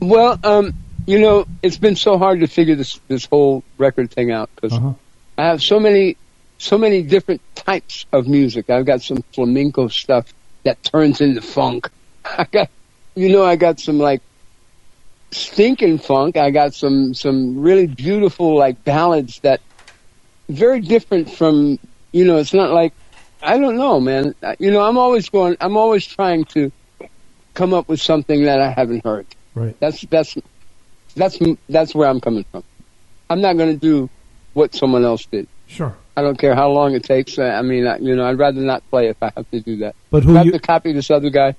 Well, 0.01 0.39
um, 0.45 0.73
you 1.07 1.21
know, 1.21 1.47
it's 1.63 1.79
been 1.79 1.97
so 1.97 2.19
hard 2.19 2.41
to 2.41 2.49
figure 2.49 2.77
this 2.77 3.01
this 3.09 3.27
whole 3.27 3.65
record 3.79 4.13
thing 4.13 4.31
out 4.33 4.51
because 4.57 4.79
Uh-huh. 4.79 4.95
I 5.39 5.47
have 5.47 5.63
so 5.63 5.81
many 5.81 6.19
so 6.59 6.79
many 6.79 7.03
different 7.03 7.43
types 7.57 8.07
of 8.13 8.27
music. 8.29 8.71
I've 8.71 8.87
got 8.87 9.03
some 9.03 9.25
flamenco 9.35 9.89
stuff 9.89 10.27
that 10.65 10.83
turns 10.83 11.21
into 11.21 11.43
funk. 11.43 11.89
I 12.25 12.47
got, 12.53 12.71
you 13.17 13.31
know, 13.33 13.45
I 13.45 13.57
got 13.57 13.81
some 13.81 13.99
like 13.99 14.23
stinking 15.33 15.99
funk. 15.99 16.37
I 16.37 16.51
got 16.51 16.75
some 16.75 17.15
some 17.15 17.59
really 17.59 17.87
beautiful 17.87 18.57
like 18.57 18.83
ballads 18.85 19.41
that 19.43 19.61
very 20.49 20.81
different 20.81 21.31
from 21.31 21.79
you 22.13 22.25
know. 22.27 22.39
It's 22.39 22.55
not 22.55 22.71
like 22.73 22.95
I 23.43 23.59
don't 23.59 23.77
know, 23.77 24.01
man. 24.01 24.35
You 24.59 24.71
know, 24.73 24.83
I'm 24.85 24.99
always 24.99 25.29
going. 25.31 25.57
I'm 25.61 25.77
always 25.77 26.07
trying 26.07 26.47
to 26.47 26.73
come 27.55 27.75
up 27.75 27.89
with 27.89 28.01
something 28.01 28.45
that 28.45 28.61
I 28.61 28.71
haven't 28.71 29.05
heard. 29.05 29.27
Right. 29.55 29.79
That's 29.81 30.01
that's 30.03 30.37
that's 31.17 31.39
that's 31.69 31.95
where 31.95 32.09
I'm 32.09 32.21
coming 32.21 32.45
from. 32.51 32.65
I'm 33.29 33.41
not 33.41 33.57
going 33.57 33.73
to 33.73 33.79
do 33.79 34.09
what 34.55 34.75
someone 34.75 35.05
else 35.05 35.25
did. 35.27 35.49
Sure. 35.67 35.95
I 36.17 36.23
don't 36.23 36.39
care 36.39 36.55
how 36.55 36.69
long 36.71 36.95
it 36.95 37.05
takes. 37.05 37.39
Uh, 37.39 37.45
I 37.45 37.63
mean, 37.63 37.87
I, 37.87 37.97
you 37.99 38.15
know, 38.15 38.25
I'd 38.27 38.39
rather 38.39 38.61
not 38.61 38.83
play 38.91 39.09
if 39.09 39.17
I 39.23 39.33
have 39.35 39.51
to 39.51 39.61
do 39.61 39.77
that. 39.79 39.95
But 40.11 40.19
If 40.19 40.25
who 40.25 40.35
I 40.35 40.39
have 40.39 40.47
you 40.47 40.53
to 40.53 40.59
copy 40.59 40.93
this 40.93 41.11
other 41.11 41.31
guy, 41.31 41.55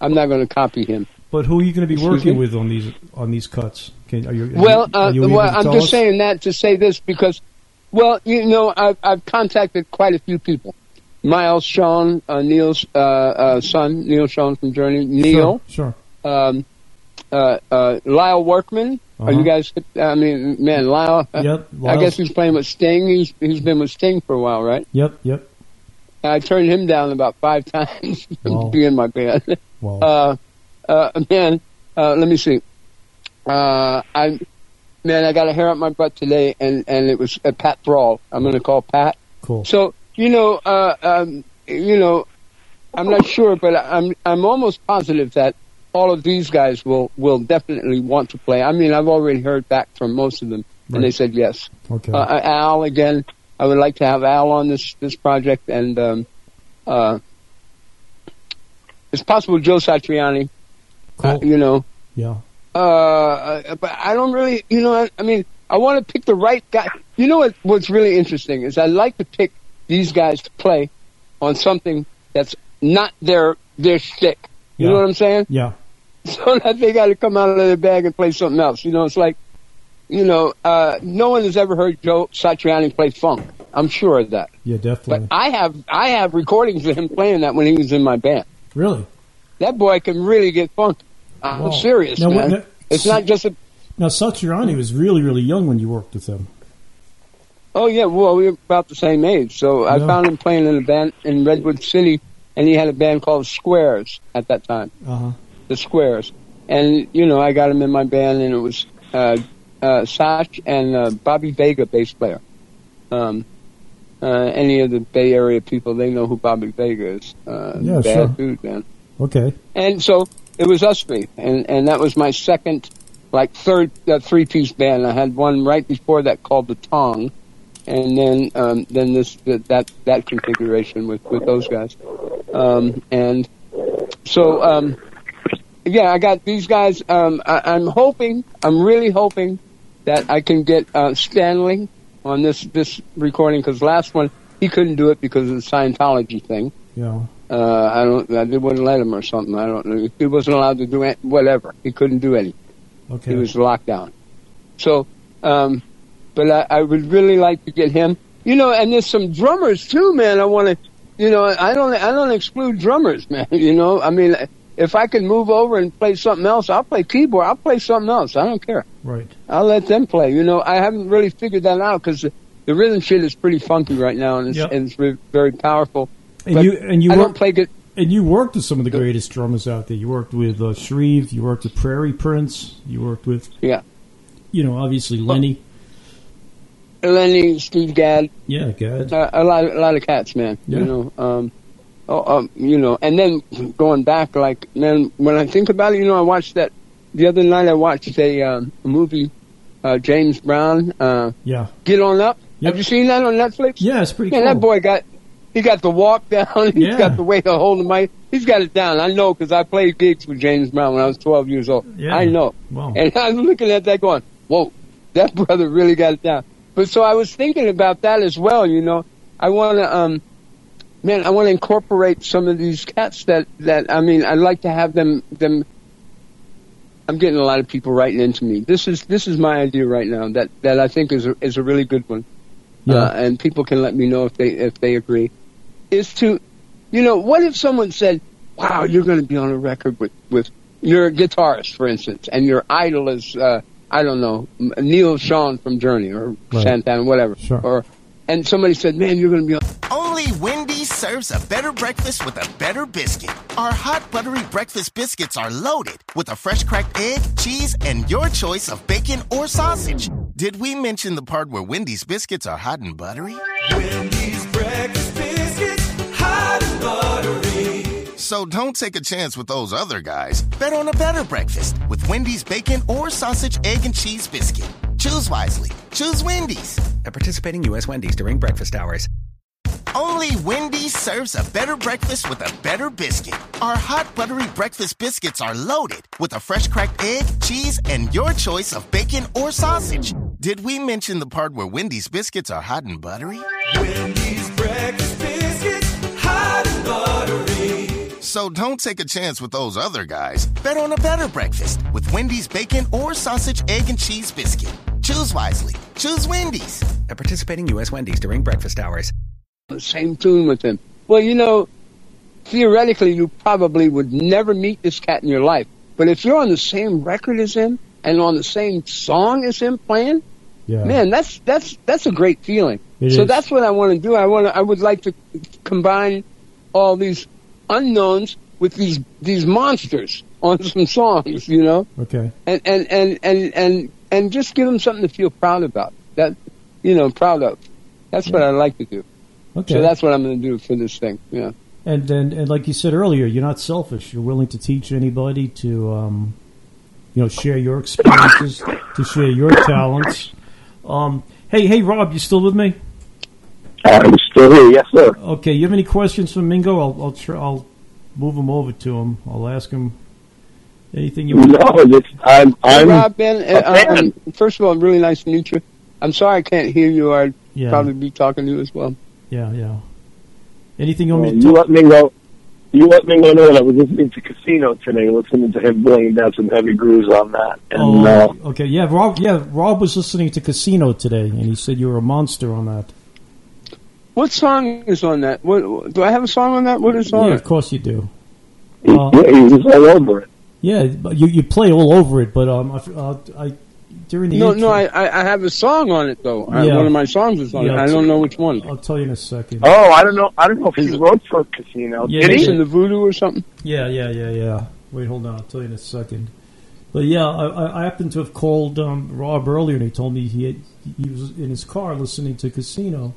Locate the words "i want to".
65.70-66.12, 160.40-160.76, 219.38-219.96, 221.24-221.50, 323.62-323.98, 324.16-324.56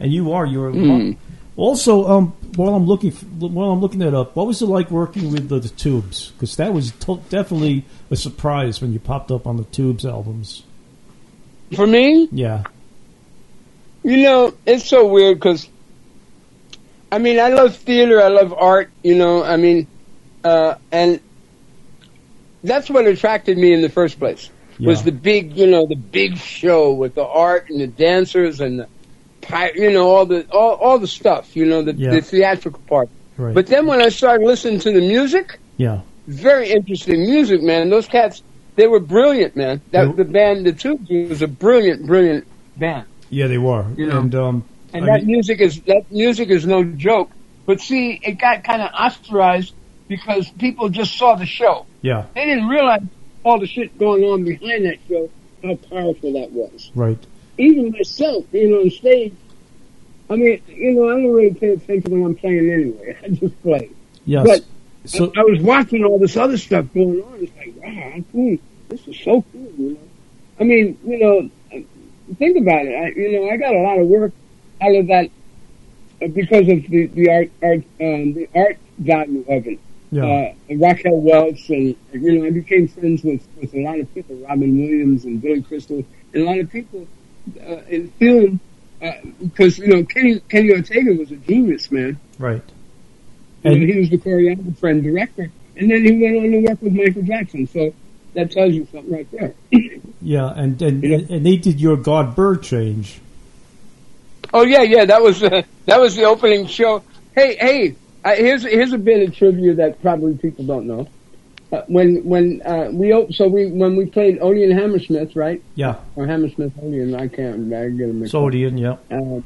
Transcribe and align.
and 0.00 0.12
you 0.12 0.32
are 0.32 0.46
you're 0.46 0.70
Hmm. 0.70 1.12
also 1.56 2.06
um 2.08 2.32
while 2.56 2.74
I'm 2.74 2.86
looking 2.86 3.10
while 3.12 3.70
I'm 3.70 3.80
looking 3.80 4.00
that 4.00 4.14
up, 4.14 4.34
what 4.36 4.46
was 4.46 4.62
it 4.62 4.66
like 4.66 4.90
working 4.90 5.30
with 5.32 5.48
the, 5.48 5.58
the 5.60 5.68
Tubes? 5.68 6.30
Because 6.32 6.56
that 6.56 6.72
was 6.72 6.92
to- 7.00 7.20
definitely 7.30 7.84
a 8.10 8.16
surprise 8.16 8.80
when 8.80 8.92
you 8.92 8.98
popped 8.98 9.30
up 9.30 9.46
on 9.46 9.56
the 9.56 9.64
Tubes 9.64 10.04
albums. 10.06 10.62
For 11.74 11.86
me, 11.86 12.28
Yeah, 12.32 12.64
You 14.02 14.16
know, 14.18 14.54
it's 14.64 14.88
so 14.88 15.06
weird 15.06 15.36
because, 15.38 15.68
I 17.12 17.18
mean, 17.18 17.38
I 17.38 17.48
love 17.48 17.76
theater, 17.76 18.22
I 18.22 18.28
love 18.28 18.54
art, 18.54 18.90
you 19.02 19.14
know, 19.16 19.44
I 19.44 19.56
mean, 19.58 19.86
uh, 20.44 20.76
and 20.90 21.20
that's 22.64 22.88
what 22.88 23.06
attracted 23.06 23.58
me 23.58 23.72
in 23.74 23.82
the 23.82 23.88
first 23.90 24.18
place. 24.18 24.50
Was 24.80 25.02
the 25.02 25.12
big, 25.12 25.56
you 25.56 25.66
know, 25.66 25.86
the 25.86 25.96
big 25.96 26.38
show 26.38 26.92
with 26.92 27.14
the 27.16 27.26
art 27.26 27.68
and 27.68 27.80
the 27.80 27.88
dancers 27.88 28.60
and 28.60 28.78
the, 28.80 28.88
you 29.74 29.90
know, 29.92 30.08
all 30.08 30.26
the 30.26 30.46
all, 30.50 30.74
all 30.74 30.98
the 30.98 31.06
stuff, 31.06 31.56
you 31.56 31.66
know, 31.66 31.82
the, 31.82 31.92
Yeah. 31.94 32.10
the 32.10 32.20
theatrical 32.20 32.80
part. 32.88 33.08
right. 33.36 33.54
But 33.54 33.66
then 33.66 33.86
when 33.86 34.02
I 34.02 34.08
started 34.08 34.46
listening 34.46 34.80
to 34.80 34.92
the 34.92 35.00
music, 35.00 35.58
yeah, 35.76 36.00
very 36.26 36.70
interesting 36.70 37.20
music, 37.22 37.62
man. 37.62 37.88
Those 37.90 38.06
cats, 38.06 38.42
they 38.76 38.86
were 38.86 39.00
brilliant, 39.00 39.56
man. 39.56 39.80
That 39.92 40.16
the 40.16 40.24
band, 40.24 40.66
the 40.66 40.72
Tubes, 40.72 41.08
was 41.10 41.42
a 41.42 41.48
brilliant, 41.48 42.06
brilliant 42.06 42.46
band. 42.76 43.06
yeah, 43.30 43.46
they 43.46 43.58
were. 43.58 43.86
You 43.96 44.06
know. 44.06 44.18
and 44.20 44.34
um, 44.34 44.64
And 44.92 45.04
I 45.04 45.06
that 45.18 45.18
mean- 45.24 45.32
music 45.36 45.60
is 45.60 45.80
that 45.82 46.10
music 46.10 46.48
is 46.50 46.66
no 46.66 46.84
joke. 46.84 47.30
But 47.66 47.80
see, 47.80 48.18
it 48.22 48.38
got 48.38 48.64
kind 48.64 48.80
of 48.80 48.90
ostracized 48.94 49.74
because 50.08 50.48
people 50.50 50.88
just 50.88 51.16
saw 51.18 51.34
the 51.34 51.44
show. 51.44 51.84
yeah, 52.00 52.24
They 52.34 52.46
didn't 52.46 52.66
realize 52.68 53.02
all 53.44 53.58
the 53.60 53.66
shit 53.66 53.98
going 53.98 54.24
on 54.24 54.42
behind 54.44 54.86
that 54.86 54.96
show, 55.06 55.28
how 55.62 55.74
powerful 55.74 56.32
that 56.32 56.50
was. 56.50 56.90
right. 56.94 57.18
Even 57.58 57.90
myself, 57.90 58.44
being 58.52 58.72
on 58.72 58.90
stage, 58.90 59.34
I 60.30 60.36
mean, 60.36 60.62
you 60.68 60.92
know, 60.92 61.08
I 61.08 61.12
don't 61.12 61.32
really 61.32 61.54
pay 61.54 61.70
attention 61.70 62.12
when 62.12 62.24
I'm 62.24 62.34
playing 62.34 62.70
anyway. 62.70 63.16
I 63.24 63.28
just 63.28 63.62
play. 63.62 63.90
Yes. 64.24 64.46
But 64.46 64.64
so 65.04 65.32
I, 65.36 65.40
I 65.40 65.44
was 65.44 65.60
watching 65.62 66.04
all 66.04 66.18
this 66.18 66.36
other 66.36 66.58
stuff 66.58 66.86
going 66.94 67.22
on. 67.22 67.38
It's 67.40 67.52
like, 67.56 67.74
wow, 67.76 68.24
cool. 68.32 68.58
This 68.88 69.08
is 69.08 69.18
so 69.20 69.42
cool, 69.52 69.72
you 69.78 69.90
know. 69.92 69.98
I 70.60 70.64
mean, 70.64 70.98
you 71.04 71.18
know, 71.18 71.50
think 72.36 72.58
about 72.58 72.84
it. 72.84 72.94
I, 72.94 73.08
you 73.18 73.32
know, 73.40 73.50
I 73.50 73.56
got 73.56 73.74
a 73.74 73.80
lot 73.80 73.98
of 73.98 74.06
work 74.06 74.32
out 74.80 74.94
of 74.94 75.06
that 75.08 75.30
uh, 76.22 76.26
because 76.28 76.68
of 76.68 76.82
the, 76.88 77.06
the 77.06 77.30
art, 77.30 77.50
art, 77.62 77.82
um, 78.00 78.34
the 78.34 78.48
art 78.54 78.78
value 78.98 79.44
of 79.48 79.66
it. 79.66 79.78
yeah, 80.10 80.24
Uh, 80.24 80.74
Raquel 80.76 81.20
Welch 81.20 81.70
and, 81.70 81.96
you 82.12 82.38
know, 82.38 82.46
I 82.46 82.50
became 82.50 82.88
friends 82.88 83.22
with, 83.22 83.46
with 83.60 83.74
a 83.74 83.82
lot 83.82 83.98
of 83.98 84.12
people, 84.14 84.36
Robin 84.36 84.76
Williams 84.78 85.24
and 85.24 85.40
Billy 85.40 85.62
Crystal, 85.62 86.04
and 86.34 86.42
a 86.42 86.44
lot 86.44 86.58
of 86.58 86.70
people 86.70 87.06
uh, 87.60 87.82
in 87.88 88.10
film 88.12 88.60
because 89.40 89.78
you 89.78 89.86
know 89.88 90.04
Kenny 90.04 90.40
Kenny 90.48 90.72
Ortega 90.72 91.12
was 91.14 91.30
a 91.30 91.36
genius, 91.36 91.90
man. 91.90 92.18
Right. 92.38 92.62
You 93.62 93.70
know, 93.70 93.76
And 93.76 93.90
he 93.90 93.98
was 93.98 94.10
the 94.10 94.18
choreographer 94.18 94.90
and 94.90 95.02
director, 95.02 95.50
and 95.76 95.90
then 95.90 96.04
he 96.04 96.12
went 96.22 96.36
on 96.36 96.50
to 96.50 96.58
work 96.68 96.82
with 96.82 96.92
Michael 96.94 97.22
Jackson. 97.22 97.66
So 97.66 97.92
that 98.34 98.50
tells 98.50 98.72
you 98.74 98.86
something 98.92 99.12
right 99.12 99.30
there. 99.32 99.54
yeah, 100.22 100.52
and 100.54 100.80
and, 100.82 101.02
Yeah. 101.02 101.18
and 101.28 101.44
they 101.46 101.56
did 101.56 101.80
your 101.80 101.96
God 101.96 102.34
Bird 102.36 102.62
change. 102.62 103.20
Oh 104.52 104.64
yeah, 104.64 104.82
yeah, 104.82 105.04
that 105.04 105.22
was 105.22 105.42
uh, 105.42 105.62
that 105.86 106.00
was 106.00 106.16
the 106.16 106.24
opening 106.24 106.66
show. 106.66 107.02
Hey, 107.34 107.56
hey, 107.56 107.94
uh, 108.24 108.34
here's 108.34 108.62
here's 108.62 108.92
a 108.92 108.98
bit 108.98 109.28
of 109.28 109.36
trivia 109.36 109.74
that 109.74 110.00
probably 110.02 110.36
people 110.36 110.64
don't 110.64 110.86
know. 110.86 111.06
Uh, 111.70 111.82
when 111.86 112.24
when 112.24 112.62
uh, 112.64 112.88
we 112.92 113.10
so 113.30 113.46
we 113.46 113.70
when 113.70 113.94
we 113.94 114.06
played 114.06 114.38
Odeon 114.40 114.70
Hammersmith, 114.70 115.36
right? 115.36 115.62
Yeah. 115.74 115.96
Or 116.16 116.26
Hammersmith 116.26 116.72
Odeon, 116.82 117.14
I 117.14 117.28
can't 117.28 117.72
I 117.74 117.90
get 117.90 118.08
them 118.08 118.20
mixed 118.20 118.34
up. 118.34 118.40
Sodian, 118.42 118.78
yeah. 118.78 118.96
Uh, 119.14 119.42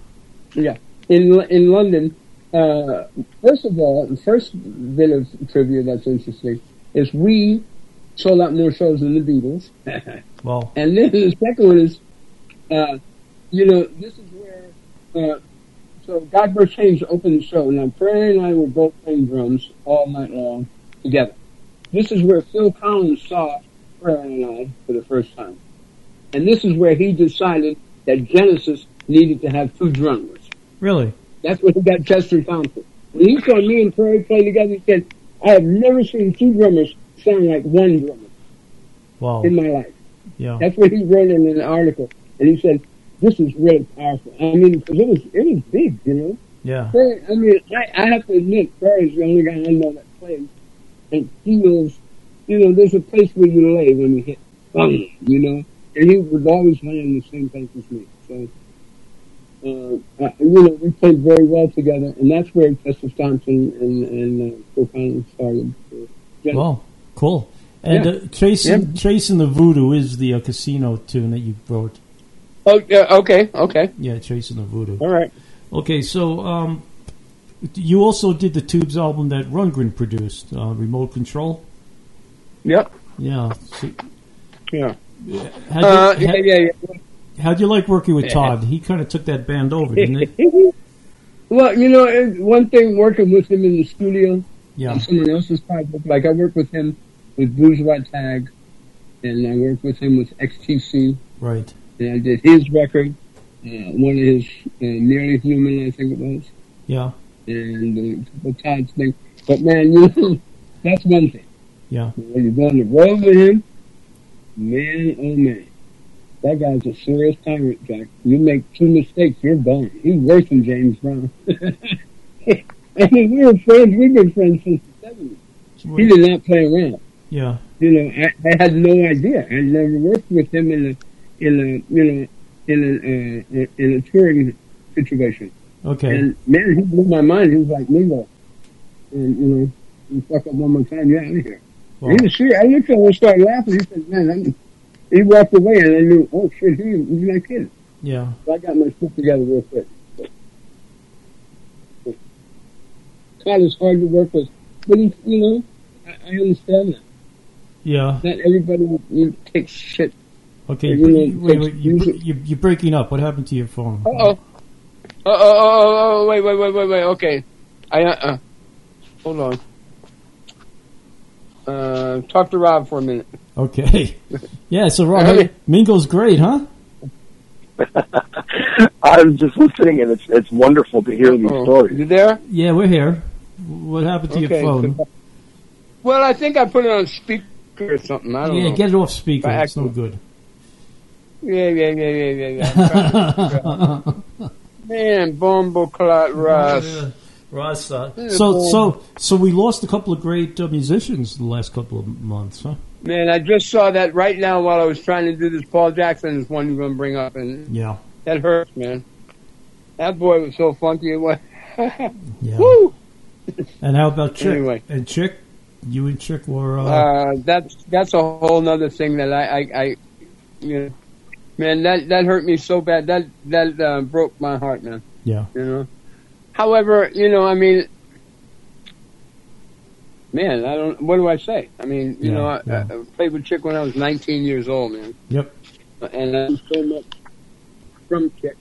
yeah, 0.54 0.76
in 1.08 1.40
in 1.50 1.70
London. 1.70 2.14
Uh, 2.54 3.06
first 3.40 3.64
of 3.64 3.78
all, 3.78 4.06
the 4.06 4.16
first 4.16 4.52
bit 4.94 5.10
of 5.10 5.26
trivia 5.50 5.82
that's 5.82 6.06
interesting 6.06 6.60
is 6.92 7.12
we 7.14 7.64
sold 8.16 8.40
out 8.40 8.52
more 8.52 8.70
shows 8.70 9.00
than 9.00 9.14
the 9.14 9.20
Beatles. 9.20 9.70
Well, 10.42 10.72
And 10.74 10.98
then 10.98 11.10
the 11.12 11.30
second 11.38 11.66
one 11.68 11.78
is, 11.78 12.00
uh, 12.68 12.98
you 13.52 13.64
know, 13.64 13.84
this 14.00 14.18
is 14.18 14.28
where, 14.32 14.64
uh, 15.14 15.38
so 16.04 16.20
Godbird 16.22 16.70
Change 16.70 17.04
opened 17.08 17.40
the 17.40 17.44
show. 17.44 17.68
And 17.68 17.76
now, 17.76 17.92
Prairie 17.96 18.36
and 18.36 18.44
I 18.44 18.52
were 18.52 18.66
both 18.66 18.92
playing 19.04 19.26
drums 19.26 19.70
all 19.84 20.08
night 20.08 20.32
long 20.32 20.66
together. 21.04 21.34
This 21.92 22.10
is 22.12 22.22
where 22.22 22.40
Phil 22.40 22.72
Collins 22.72 23.22
saw 23.22 23.60
Prairie 24.00 24.42
and 24.42 24.60
I 24.60 24.68
for 24.86 24.92
the 24.92 25.04
first 25.04 25.34
time. 25.36 25.58
And 26.32 26.46
this 26.48 26.64
is 26.64 26.74
where 26.74 26.94
he 26.94 27.12
decided 27.12 27.76
that 28.06 28.24
Genesis 28.24 28.86
needed 29.08 29.42
to 29.42 29.50
have 29.50 29.76
two 29.78 29.90
drummers. 29.90 30.50
really? 30.80 31.12
That's 31.44 31.60
what 31.60 31.74
he 31.74 31.80
got 31.80 32.04
Chester 32.04 32.40
Thompson. 32.42 32.84
When 33.12 33.28
he 33.28 33.40
saw 33.40 33.56
me 33.56 33.82
and 33.82 33.94
Prairie 33.94 34.22
play 34.22 34.44
together, 34.44 34.74
he 34.74 34.82
said, 34.86 35.04
I 35.44 35.50
have 35.50 35.64
never 35.64 36.04
seen 36.04 36.32
two 36.32 36.52
drummers 36.54 36.94
sound 37.22 37.48
like 37.48 37.64
one 37.64 37.98
drummer 38.06 38.28
Wow. 39.18 39.42
in 39.42 39.56
my 39.56 39.68
life. 39.68 39.92
Yeah. 40.38 40.58
That's 40.60 40.76
what 40.76 40.92
he 40.92 41.04
wrote 41.04 41.30
in 41.30 41.48
an 41.48 41.60
article, 41.60 42.08
and 42.38 42.48
he 42.48 42.60
said, 42.60 42.80
"This 43.20 43.38
is 43.40 43.54
really 43.56 43.84
powerful." 43.96 44.32
I 44.40 44.54
mean, 44.54 44.78
because 44.78 44.98
it 44.98 45.06
was 45.08 45.20
it 45.32 45.44
was 45.46 45.60
big, 45.72 45.98
you 46.04 46.14
know. 46.14 46.38
Yeah. 46.64 46.88
Prairie, 46.92 47.22
I 47.28 47.34
mean, 47.34 47.60
I, 47.76 48.02
I 48.02 48.06
have 48.12 48.26
to 48.28 48.34
admit, 48.34 48.76
Prairie's 48.80 49.16
the 49.16 49.22
only 49.24 49.42
guy 49.42 49.52
I 49.52 49.72
know 49.74 49.92
that 49.92 50.04
plays 50.20 50.48
and 51.12 51.30
feels. 51.44 51.98
You 52.48 52.58
know, 52.58 52.72
there's 52.72 52.94
a 52.94 53.00
place 53.00 53.30
where 53.34 53.48
you 53.48 53.76
lay 53.76 53.94
when 53.94 54.16
you 54.16 54.22
hit, 54.24 54.38
bang, 54.74 55.08
you 55.20 55.38
know. 55.38 55.64
And 55.94 56.10
he 56.10 56.18
was 56.18 56.44
always 56.46 56.82
laying 56.82 57.14
the 57.20 57.24
same 57.30 57.48
place 57.48 57.68
as 57.78 57.88
me. 57.90 58.04
So, 58.26 58.48
uh, 59.64 60.24
uh, 60.24 60.30
you 60.40 60.62
know, 60.62 60.70
we 60.82 60.90
played 60.90 61.18
very 61.20 61.44
well 61.44 61.68
together, 61.68 62.12
and 62.18 62.30
that's 62.30 62.48
where 62.54 62.74
Chester 62.74 63.08
Thompson 63.10 63.72
and 63.80 64.04
and 64.08 64.52
uh, 64.52 64.56
Phil 64.74 64.86
Collins 64.88 65.26
started. 65.34 65.74
Yeah. 66.42 66.54
Well, 66.54 66.84
cool. 67.14 67.48
And 67.84 68.04
Yeah. 68.04 68.10
uh, 68.10 68.26
Chasing 68.32 68.94
Chasing 68.94 69.38
the 69.38 69.46
Voodoo 69.46 69.92
is 69.92 70.16
the 70.18 70.34
uh, 70.34 70.40
casino 70.40 70.96
tune 70.96 71.30
that 71.30 71.38
you 71.40 71.54
wrote. 71.68 71.98
Oh, 72.66 72.80
yeah, 72.88 73.06
okay, 73.10 73.50
okay, 73.54 73.90
Yeah, 73.98 74.18
Chasing 74.18 74.56
the 74.56 74.62
Voodoo. 74.62 74.96
all 74.98 75.08
right. 75.08 75.32
Okay, 75.72 76.00
so 76.02 76.40
um, 76.40 76.82
you 77.74 78.02
also 78.02 78.32
did 78.32 78.54
the 78.54 78.60
Tubes 78.60 78.96
album 78.96 79.28
that 79.30 79.46
Rundgren 79.46 79.94
produced, 79.94 80.52
uh, 80.54 80.72
Remote 80.74 81.12
Control. 81.12 81.64
Yep. 82.64 82.92
Yeah. 83.18 83.52
So, 83.52 83.90
Yeah. 84.72 84.94
how'd, 85.70 85.84
Uh, 85.84 86.14
you, 86.18 86.26
yeah, 86.26 86.34
yeah, 86.36 86.58
yeah. 86.58 87.42
how'd 87.42 87.60
you 87.60 87.66
like 87.66 87.88
working 87.88 88.14
with 88.14 88.28
Todd? 88.30 88.64
He 88.64 88.78
kind 88.80 89.00
of 89.00 89.08
took 89.08 89.24
that 89.26 89.46
band 89.46 89.72
over, 89.72 89.94
didn't 89.94 90.28
he? 90.36 90.70
well, 91.48 91.78
you 91.78 91.88
know, 91.88 92.30
one 92.44 92.68
thing 92.68 92.96
working 92.96 93.30
with 93.30 93.48
him 93.50 93.64
in 93.64 93.72
the 93.72 93.84
studio 93.84 94.42
Yeah. 94.76 94.98
someone 94.98 95.30
else's 95.30 95.60
project, 95.60 96.06
like 96.06 96.24
I 96.26 96.30
worked 96.30 96.56
with 96.56 96.70
him 96.72 96.96
with 97.36 97.56
Bourgeois 97.56 97.98
Tagg, 98.12 98.48
and 99.22 99.46
I 99.46 99.56
worked 99.56 99.84
with 99.84 99.98
him 99.98 100.16
with 100.16 100.36
XTC, 100.38 101.16
Right. 101.40 101.72
and 102.00 102.12
I 102.14 102.18
did 102.18 102.40
his 102.42 102.70
record, 102.70 103.14
uh, 103.64 103.68
one 103.92 104.12
of 104.18 104.24
his 104.24 104.44
uh, 104.64 104.66
Nearly 104.80 105.38
Human, 105.38 105.86
I 105.86 105.90
think 105.90 106.12
it 106.12 106.18
was, 106.18 106.42
Yeah. 106.86 107.10
And 107.46 108.26
uh, 108.26 108.30
the 108.44 108.52
Todd's 108.54 108.92
thing. 108.92 109.14
But 109.46 109.60
man, 109.60 109.92
you 109.92 110.08
know, 110.08 110.40
that's 110.84 111.04
one 111.04 111.30
thing. 111.30 111.46
Yeah. 111.90 112.10
When 112.16 112.44
you 112.44 112.50
go 112.50 112.68
on 112.68 112.78
the 112.78 112.84
road 112.84 113.20
with 113.20 113.36
him, 113.36 113.64
man, 114.56 115.16
oh 115.18 115.36
man. 115.36 115.66
That 116.42 116.58
guy's 116.58 116.84
a 116.86 116.98
serious 117.04 117.36
tyrant, 117.44 117.84
Jack. 117.84 118.08
You 118.24 118.38
make 118.38 118.70
two 118.74 118.88
mistakes, 118.88 119.38
you're 119.42 119.54
gone. 119.54 119.90
He's 120.02 120.16
worse 120.16 120.48
than 120.48 120.64
James 120.64 120.96
Brown. 120.98 121.30
I 121.48 123.08
mean, 123.12 123.30
we 123.30 123.44
were 123.44 123.56
friends. 123.58 123.94
We've 123.96 124.12
been 124.12 124.32
friends 124.32 124.64
since 124.64 124.82
the 125.00 125.08
70s. 125.08 125.36
He 125.96 126.08
did 126.08 126.30
not 126.30 126.44
play 126.44 126.66
around. 126.66 127.00
Yeah. 127.30 127.58
You 127.78 127.90
know, 127.92 128.24
I, 128.24 128.48
I 128.48 128.62
had 128.62 128.74
no 128.74 128.90
idea. 128.90 129.46
I 129.46 129.60
never 129.60 129.98
worked 129.98 130.30
with 130.30 130.52
him 130.52 130.72
in 130.72 130.90
a, 130.90 131.44
in 131.44 131.60
a, 131.60 131.94
you 131.94 132.04
know, 132.04 132.28
in 132.66 133.46
a, 133.52 133.62
uh, 133.62 133.66
in 133.78 133.92
a 133.94 134.00
touring 134.00 134.56
situation. 134.94 135.52
Okay. 135.84 136.16
And 136.18 136.36
man, 136.46 136.74
he 136.76 136.82
blew 136.82 137.04
my 137.04 137.20
mind. 137.20 137.52
He 137.52 137.58
was 137.58 137.68
like, 137.68 137.88
Mingo. 137.90 138.26
And, 139.12 139.36
you 139.38 139.46
know, 139.46 139.72
you 140.10 140.20
fuck 140.22 140.46
up 140.46 140.54
one 140.54 140.70
more 140.70 140.84
time, 140.84 141.08
you're 141.10 141.20
out 141.20 141.26
of 141.36 141.44
here. 141.44 141.60
Well, 142.00 142.16
He 142.16 142.22
was 142.24 142.36
serious. 142.36 142.58
I 142.60 142.66
looked 142.66 142.88
at 142.90 142.96
him 142.96 143.04
and 143.04 143.14
started 143.14 143.44
laughing. 143.44 143.74
He 143.74 143.80
said, 143.80 144.08
man, 144.08 144.30
I'm, 144.30 144.54
he 145.10 145.22
walked 145.22 145.54
away 145.54 145.74
and 145.76 145.96
I 145.96 146.00
knew, 146.00 146.28
oh 146.32 146.50
shit, 146.58 146.78
he, 146.78 146.90
he's 146.92 147.06
not 147.28 147.44
kidding. 147.46 147.70
yeah. 148.02 148.32
So 148.44 148.54
I 148.54 148.58
got 148.58 148.76
my 148.76 148.92
shit 149.00 149.14
together 149.16 149.42
real 149.42 149.62
quick. 149.62 149.86
Todd 153.44 153.60
is 153.60 153.76
hard 153.76 153.98
to 154.00 154.06
work 154.06 154.32
with, 154.32 154.48
but 154.86 154.98
he, 154.98 155.12
you 155.26 155.38
know, 155.40 155.62
I, 156.06 156.10
I 156.26 156.30
understand 156.30 156.94
that. 156.94 157.00
Yeah. 157.82 158.20
Not 158.22 158.38
everybody 158.38 158.98
you 159.10 159.36
takes 159.52 159.72
shit. 159.72 160.12
Okay. 160.70 160.88
You 160.94 161.06
Wait, 161.06 161.34
know, 161.34 161.46
wait, 161.46 161.58
wait, 161.60 161.74
you, 161.74 161.94
music- 161.96 162.24
you, 162.24 162.34
you're 162.44 162.58
breaking 162.58 162.94
up. 162.94 163.10
What 163.10 163.18
happened 163.18 163.48
to 163.48 163.56
your 163.56 163.66
phone? 163.66 164.04
Uh 164.06 164.36
oh. 165.26 165.30
Uh 165.30 165.34
oh, 165.34 165.40
oh, 165.40 165.82
oh, 166.18 166.22
oh, 166.22 166.26
wait, 166.28 166.40
wait, 166.40 166.58
wait, 166.58 166.74
wait, 166.74 166.88
wait, 166.88 167.02
okay. 167.04 167.44
I, 167.90 168.02
uh, 168.04 168.08
uh, 168.32 168.38
hold 169.22 169.40
on. 169.40 169.60
Uh, 171.66 172.20
talk 172.22 172.50
to 172.50 172.58
Rob 172.58 172.88
for 172.88 172.98
a 172.98 173.02
minute. 173.02 173.26
Okay. 173.56 174.16
Yeah, 174.68 174.88
so 174.88 175.04
Rob, 175.04 175.26
Hey. 175.26 175.50
Mingo's 175.66 176.06
great, 176.06 176.38
huh? 176.38 176.64
I'm 179.02 179.36
just 179.36 179.54
listening, 179.58 180.00
and 180.00 180.12
it's 180.12 180.26
it's 180.30 180.50
wonderful 180.50 181.02
to 181.02 181.10
hear 181.14 181.36
these 181.36 181.50
Oh, 181.52 181.64
stories. 181.64 181.98
You 181.98 182.06
there? 182.06 182.38
Yeah, 182.48 182.72
we're 182.72 182.86
here. 182.86 183.22
What 183.66 184.04
happened 184.04 184.32
to 184.32 184.40
your 184.40 184.48
phone? 184.48 184.98
Well, 186.02 186.24
I 186.24 186.32
think 186.32 186.56
I 186.56 186.64
put 186.64 186.84
it 186.86 186.90
on 186.90 187.06
speaker 187.06 187.44
or 187.80 187.98
something. 187.98 188.34
I 188.34 188.46
don't. 188.48 188.56
Yeah, 188.56 188.70
know. 188.70 188.76
get 188.76 188.88
it 188.88 188.94
off 188.94 189.10
speaker. 189.12 189.46
By 189.48 189.62
It's 189.62 189.76
no 189.76 189.88
good. 189.88 190.18
Yeah, 191.42 191.68
yeah, 191.68 191.90
yeah, 191.90 192.08
yeah, 192.08 192.48
yeah, 192.48 194.02
yeah. 194.40 194.48
I'm 194.82 194.88
trying 194.88 194.98
to 194.98 195.04
figure. 195.04 195.16
Man, 195.26 195.32
Bombo 195.36 195.86
Clot 195.86 196.34
Russ. 196.34 197.12
Ross. 197.50 197.90
Uh, 197.90 198.30
so, 198.30 198.70
so, 198.70 199.02
so 199.18 199.36
we 199.36 199.52
lost 199.52 199.84
a 199.84 199.86
couple 199.86 200.12
of 200.12 200.20
great 200.20 200.58
uh, 200.58 200.68
musicians 200.68 201.36
the 201.36 201.44
last 201.44 201.74
couple 201.74 201.98
of 201.98 202.06
months, 202.22 202.62
huh? 202.62 202.76
Man, 203.02 203.28
I 203.28 203.38
just 203.40 203.68
saw 203.68 203.90
that 203.90 204.14
right 204.14 204.38
now 204.38 204.62
while 204.62 204.80
I 204.80 204.84
was 204.84 205.02
trying 205.02 205.26
to 205.26 205.36
do 205.36 205.50
this. 205.50 205.68
Paul 205.68 205.90
Jackson 205.92 206.38
is 206.38 206.48
one 206.48 206.68
you're 206.68 206.78
going 206.78 206.92
to 206.92 206.96
bring 206.96 207.16
up, 207.16 207.36
and 207.36 207.74
Yeah, 207.74 207.96
that 208.24 208.40
hurts, 208.40 208.74
man. 208.76 209.04
That 209.98 210.18
boy 210.18 210.40
was 210.40 210.56
so 210.56 210.72
funky. 210.72 211.12
It 211.12 211.16
was. 211.16 211.38
yeah. 211.78 212.58
Woo! 212.58 212.94
And 213.82 213.96
how 213.96 214.08
about 214.08 214.34
Chick? 214.36 214.52
Anyway. 214.52 214.82
And 214.88 215.06
Chick, 215.06 215.36
you 215.86 216.06
and 216.06 216.18
Chick 216.18 216.46
were. 216.46 216.78
Uh, 216.78 216.84
Uh, 216.84 217.32
that's 217.38 217.74
that's 217.88 218.14
a 218.14 218.22
whole 218.22 218.60
nother 218.60 218.88
thing 218.88 219.16
that 219.18 219.32
I, 219.32 219.44
I, 219.44 219.58
I 219.74 219.96
you 220.60 220.78
know, 220.78 220.90
man, 221.58 221.82
that 221.84 222.08
that 222.08 222.24
hurt 222.24 222.44
me 222.44 222.56
so 222.56 222.80
bad. 222.80 223.06
That 223.06 223.26
that 223.46 223.80
uh, 223.80 224.00
broke 224.02 224.38
my 224.40 224.58
heart, 224.58 224.82
man. 224.82 225.02
yeah, 225.24 225.46
You 225.54 225.64
know. 225.64 225.86
However, 226.52 227.10
you 227.14 227.28
know, 227.30 227.46
I 227.46 227.54
mean, 227.54 227.86
man, 230.32 230.64
I 230.64 230.74
don't. 230.74 231.00
What 231.02 231.16
do 231.16 231.28
I 231.28 231.36
say? 231.36 231.68
I 231.80 231.86
mean, 231.86 232.16
you 232.20 232.30
Yeah, 232.30 232.36
know, 232.38 232.46
I, 232.46 232.60
yeah. 232.66 232.84
I 232.90 233.04
played 233.16 233.32
with 233.32 233.44
Chick 233.44 233.64
when 233.64 233.76
I 233.76 233.80
was 233.80 233.94
19 233.96 234.42
years 234.44 234.68
old, 234.68 234.92
man, 234.92 235.14
yep. 235.28 235.54
and 236.00 236.36
I 236.36 236.40
learned 236.40 236.62
so 236.72 236.82
much 236.82 237.04
from 238.08 238.30
Chick 238.40 238.56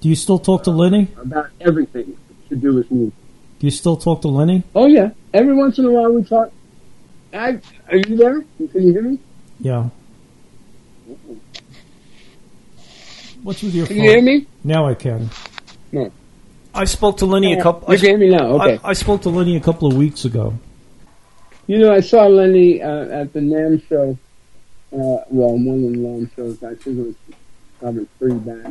Do 0.00 0.08
you 0.08 0.14
still 0.16 0.38
talk 0.38 0.62
to 0.64 0.70
Lenny? 0.70 1.08
about 1.20 1.50
everything 1.60 2.16
to 2.48 2.56
do 2.56 2.74
with 2.74 2.90
me? 2.90 3.12
Do 3.58 3.66
you 3.66 3.70
still 3.70 3.96
talk 3.96 4.22
to 4.22 4.28
Lenny? 4.28 4.62
Oh 4.74 4.86
yeah, 4.86 5.10
every 5.32 5.54
once 5.54 5.78
in 5.78 5.84
a 5.84 5.90
while 5.90 6.12
we 6.12 6.24
talk. 6.24 6.50
I, 7.32 7.60
are 7.90 7.96
you 7.96 8.16
there? 8.16 8.40
Can 8.58 8.82
you 8.86 8.92
hear 8.92 9.02
me? 9.02 9.18
Yeah. 9.58 9.88
What's 13.44 13.62
with 13.62 13.74
your 13.74 13.86
Can 13.86 13.96
phone? 13.96 14.04
you 14.04 14.10
hear 14.10 14.22
me? 14.22 14.46
Now 14.64 14.86
I 14.86 14.94
can. 14.94 15.28
No. 15.92 16.10
I 16.74 16.86
spoke 16.86 17.18
to 17.18 17.26
Lenny 17.26 17.52
a 17.52 17.62
couple. 17.62 17.92
You 17.92 18.00
can 18.00 18.08
hear 18.08 18.18
me 18.18 18.30
now. 18.30 18.46
Okay. 18.58 18.80
I, 18.82 18.90
I 18.90 18.92
spoke 18.94 19.20
to 19.22 19.28
Lenny 19.28 19.54
a 19.56 19.60
couple 19.60 19.86
of 19.86 19.96
weeks 19.96 20.24
ago. 20.24 20.54
You 21.66 21.78
know, 21.78 21.92
I 21.92 22.00
saw 22.00 22.26
Lenny 22.26 22.82
uh, 22.82 23.20
at 23.20 23.34
the 23.34 23.40
NAMM 23.40 23.86
show. 23.86 24.18
Uh, 24.92 24.96
well, 25.28 25.58
one 25.58 25.84
of 25.84 25.92
the 25.92 25.98
NAMM 25.98 26.34
shows. 26.34 26.64
I 26.64 26.74
think 26.74 26.98
it 26.98 27.06
was 27.06 27.14
probably 27.80 28.08
three 28.18 28.32
back. 28.32 28.66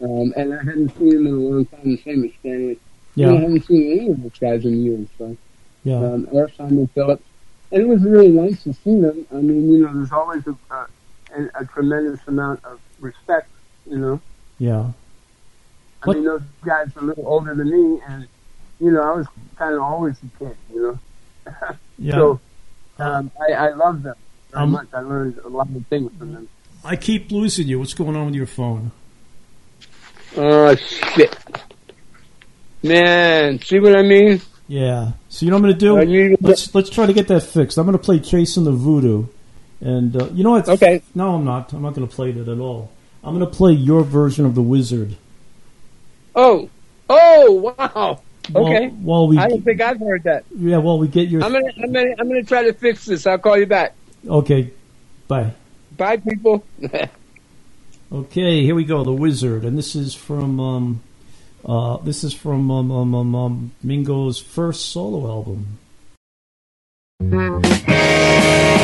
Um, 0.00 0.32
and 0.36 0.54
I 0.54 0.58
hadn't 0.58 0.96
seen 0.96 1.12
him 1.16 1.26
in 1.26 1.34
a 1.34 1.36
long 1.36 1.66
time. 1.66 1.80
The 1.84 1.96
same 2.02 2.24
as 2.24 2.30
Stanley. 2.38 2.78
You 3.16 3.26
know, 3.26 3.36
I 3.36 3.40
haven't 3.40 3.66
seen 3.66 3.90
any 3.98 4.10
of 4.10 4.22
those 4.22 4.38
guys 4.38 4.64
in 4.64 4.84
years. 4.84 5.08
So 5.18 5.36
yeah, 5.82 5.96
um, 5.96 6.28
or 6.30 6.48
Simon 6.50 6.86
Phillips. 6.94 7.24
And 7.72 7.82
it 7.82 7.88
was 7.88 8.02
really 8.02 8.30
nice 8.30 8.62
to 8.62 8.72
see 8.72 9.00
them. 9.00 9.26
I 9.32 9.36
mean, 9.36 9.70
you 9.72 9.82
know, 9.82 9.92
there's 9.92 10.12
always 10.12 10.46
a, 10.46 10.56
a, 10.70 10.86
a, 11.36 11.50
a 11.62 11.64
tremendous 11.66 12.20
amount 12.28 12.64
of 12.64 12.80
respect, 13.00 13.50
you 13.90 13.98
know. 13.98 14.20
yeah. 14.58 14.90
I 16.02 16.06
What- 16.06 16.16
mean, 16.16 16.26
those 16.26 16.42
guys 16.64 16.88
are 16.96 17.00
a 17.02 17.06
little 17.06 17.26
older 17.26 17.54
than 17.54 17.70
me, 17.70 18.00
and, 18.08 18.28
you 18.80 18.90
know, 18.92 19.02
I 19.02 19.16
was 19.16 19.26
kind 19.56 19.74
of 19.74 19.80
always 19.82 20.16
a 20.22 20.38
kid, 20.44 20.56
you 20.72 20.82
know. 20.82 20.98
Yeah. 22.00 22.12
So 22.14 22.40
um, 23.00 23.30
I, 23.40 23.52
I 23.52 23.68
love 23.70 24.02
them 24.04 24.14
very 24.52 24.62
Um, 24.62 24.70
much. 24.70 24.86
I 24.92 25.00
learned 25.00 25.38
a 25.44 25.48
lot 25.48 25.66
of 25.74 25.84
things 25.88 26.12
from 26.18 26.32
them. 26.34 26.48
I 26.84 26.94
keep 26.94 27.32
losing 27.32 27.66
you. 27.66 27.80
What's 27.80 27.94
going 27.94 28.14
on 28.14 28.26
with 28.26 28.36
your 28.36 28.46
phone? 28.46 28.92
Oh, 30.36 30.76
shit. 30.76 31.36
Man, 32.82 33.58
see 33.60 33.80
what 33.80 33.96
I 33.98 34.02
mean? 34.02 34.40
Yeah. 34.68 35.12
So 35.28 35.44
you 35.44 35.50
know 35.50 35.56
what 35.56 35.70
I'm 35.72 35.78
going 35.78 36.04
to 36.04 36.06
do? 36.06 36.12
you- 36.12 36.36
Let's 36.40 36.72
let's 36.74 36.90
try 36.90 37.06
to 37.06 37.12
get 37.12 37.26
that 37.28 37.42
fixed. 37.42 37.78
I'm 37.78 37.86
going 37.86 37.98
to 37.98 38.02
play 38.04 38.20
Chasing 38.20 38.64
the 38.64 38.70
Voodoo, 38.72 39.26
and 39.80 40.14
uh, 40.14 40.26
you 40.32 40.44
know 40.44 40.50
what? 40.52 40.68
Okay. 40.68 41.02
No, 41.14 41.34
I'm 41.34 41.44
not. 41.44 41.72
I'm 41.72 41.82
not 41.82 41.94
going 41.94 42.06
to 42.06 42.14
play 42.14 42.30
it 42.30 42.36
at 42.48 42.58
all. 42.60 42.92
I'm 43.24 43.36
going 43.38 43.50
to 43.50 43.56
play 43.56 43.72
your 43.72 44.02
version 44.02 44.44
of 44.46 44.54
the 44.54 44.62
Wizard. 44.62 45.16
Oh, 46.34 46.68
oh, 47.10 47.52
wow. 47.52 48.20
While- 48.50 48.66
Okay. 48.66 48.88
While, 48.88 49.28
we 49.28 49.36
I 49.36 49.48
don't 49.48 49.62
think 49.62 49.80
I've 49.82 49.98
heard 50.00 50.22
that. 50.22 50.44
yeah, 50.56 50.78
while 50.78 50.98
we 50.98 51.06
get 51.08 51.28
your 51.28 51.42
I'm 51.44 51.52
gonna, 51.52 51.70
I'm 51.82 51.92
gonna, 51.92 52.14
I'm 52.18 52.28
gonna 52.28 52.42
try 52.42 52.62
to 52.62 52.72
fix 52.72 53.04
this. 53.04 53.26
I'll 53.26 53.36
call 53.36 53.58
you 53.58 53.66
back. 53.66 53.94
okay. 54.26 54.70
Bye. 55.26 55.52
Bye, 55.96 56.16
people. 56.16 56.64
Okay, 58.10 58.62
here 58.64 58.74
we 58.74 58.84
go. 58.84 59.04
The 59.04 59.12
Wizard, 59.12 59.66
and 59.66 59.76
this 59.76 59.94
is 59.94 60.14
from 60.14 60.58
um, 60.58 61.02
uh, 61.62 61.98
this 61.98 62.24
is 62.24 62.32
from 62.32 62.70
um, 62.70 62.90
um, 62.90 63.14
um, 63.14 63.34
um, 63.34 63.72
Mingo's 63.82 64.38
first 64.40 64.86
solo 64.86 65.28
album. 65.28 65.76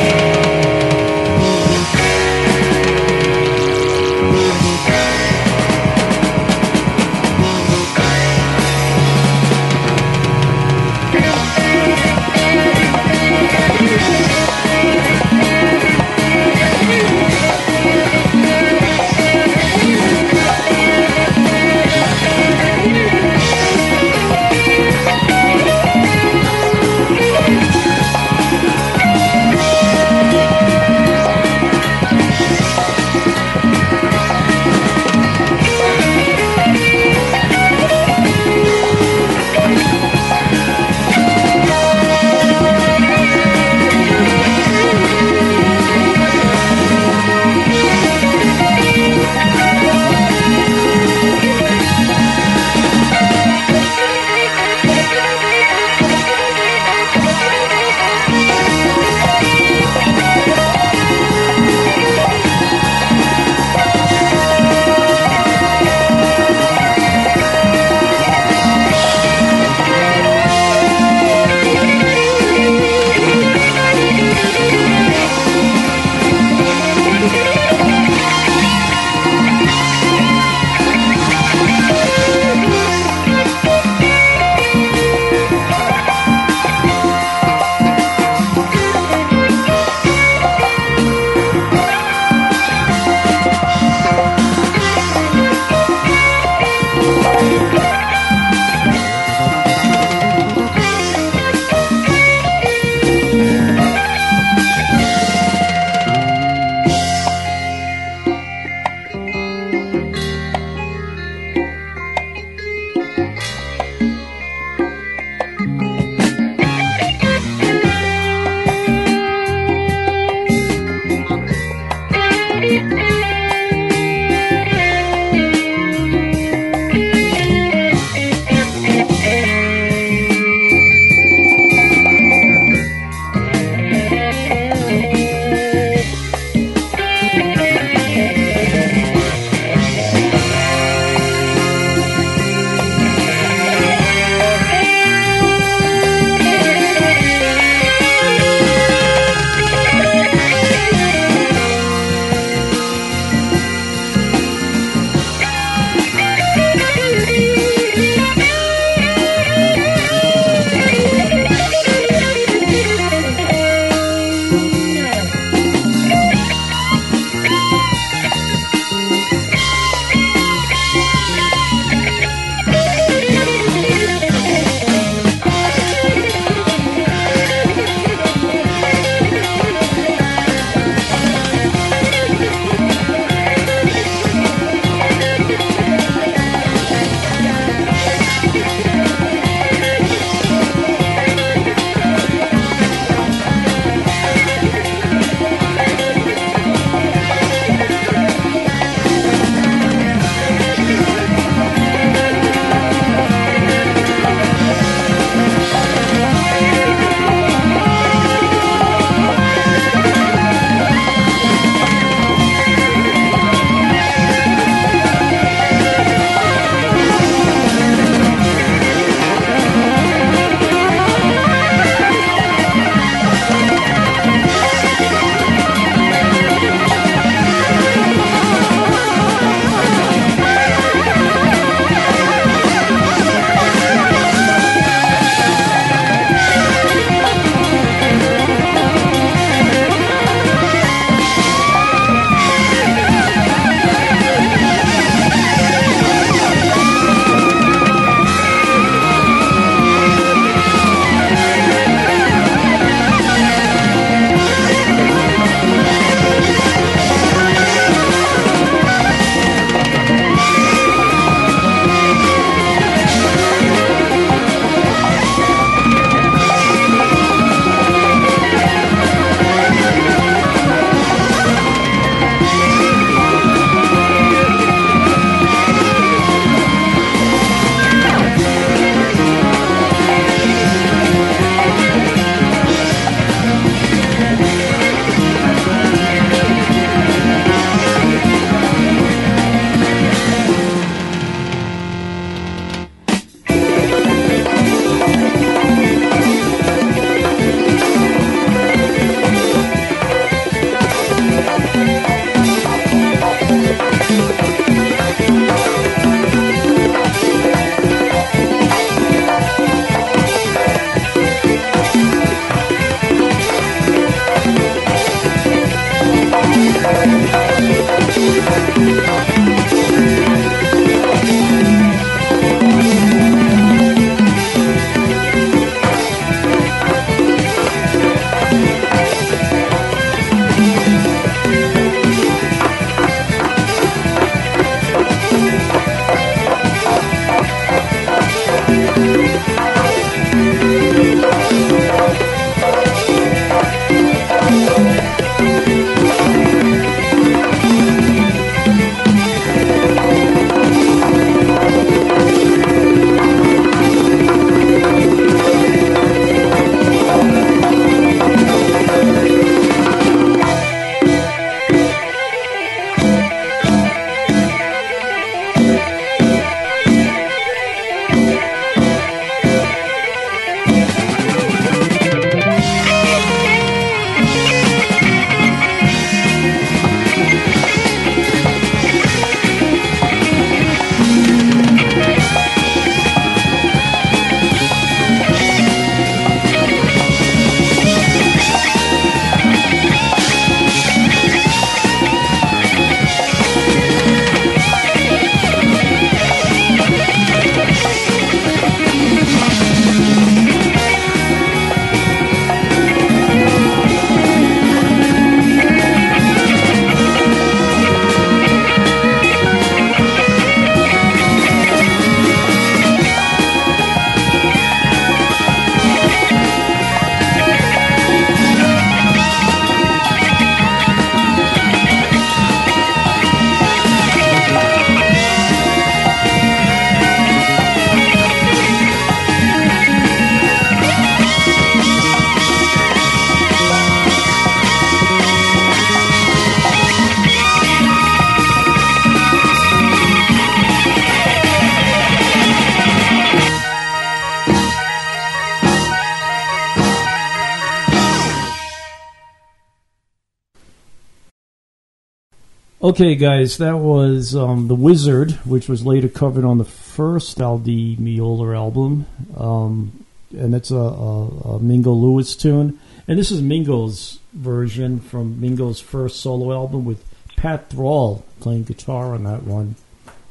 Okay, 452.85 453.15
guys, 453.15 453.57
that 453.57 453.79
was 453.79 454.35
um, 454.35 454.67
The 454.67 454.75
Wizard, 454.75 455.31
which 455.43 455.67
was 455.67 455.87
later 455.87 456.07
covered 456.07 456.45
on 456.45 456.59
the 456.59 456.63
first 456.63 457.41
Al 457.41 457.57
Di 457.57 457.97
Meola 457.97 458.55
album. 458.55 459.07
Um, 459.35 460.05
and 460.29 460.53
it's 460.53 460.69
a, 460.69 460.75
a, 460.75 461.27
a 461.55 461.59
Mingo 461.59 461.93
Lewis 461.93 462.35
tune. 462.35 462.79
And 463.07 463.17
this 463.17 463.31
is 463.31 463.41
Mingo's 463.41 464.19
version 464.33 464.99
from 464.99 465.41
Mingo's 465.41 465.79
first 465.79 466.19
solo 466.19 466.53
album 466.53 466.85
with 466.85 467.03
Pat 467.35 467.71
Thrall 467.71 468.23
playing 468.39 468.65
guitar 468.65 469.15
on 469.15 469.23
that 469.23 469.41
one. 469.41 469.77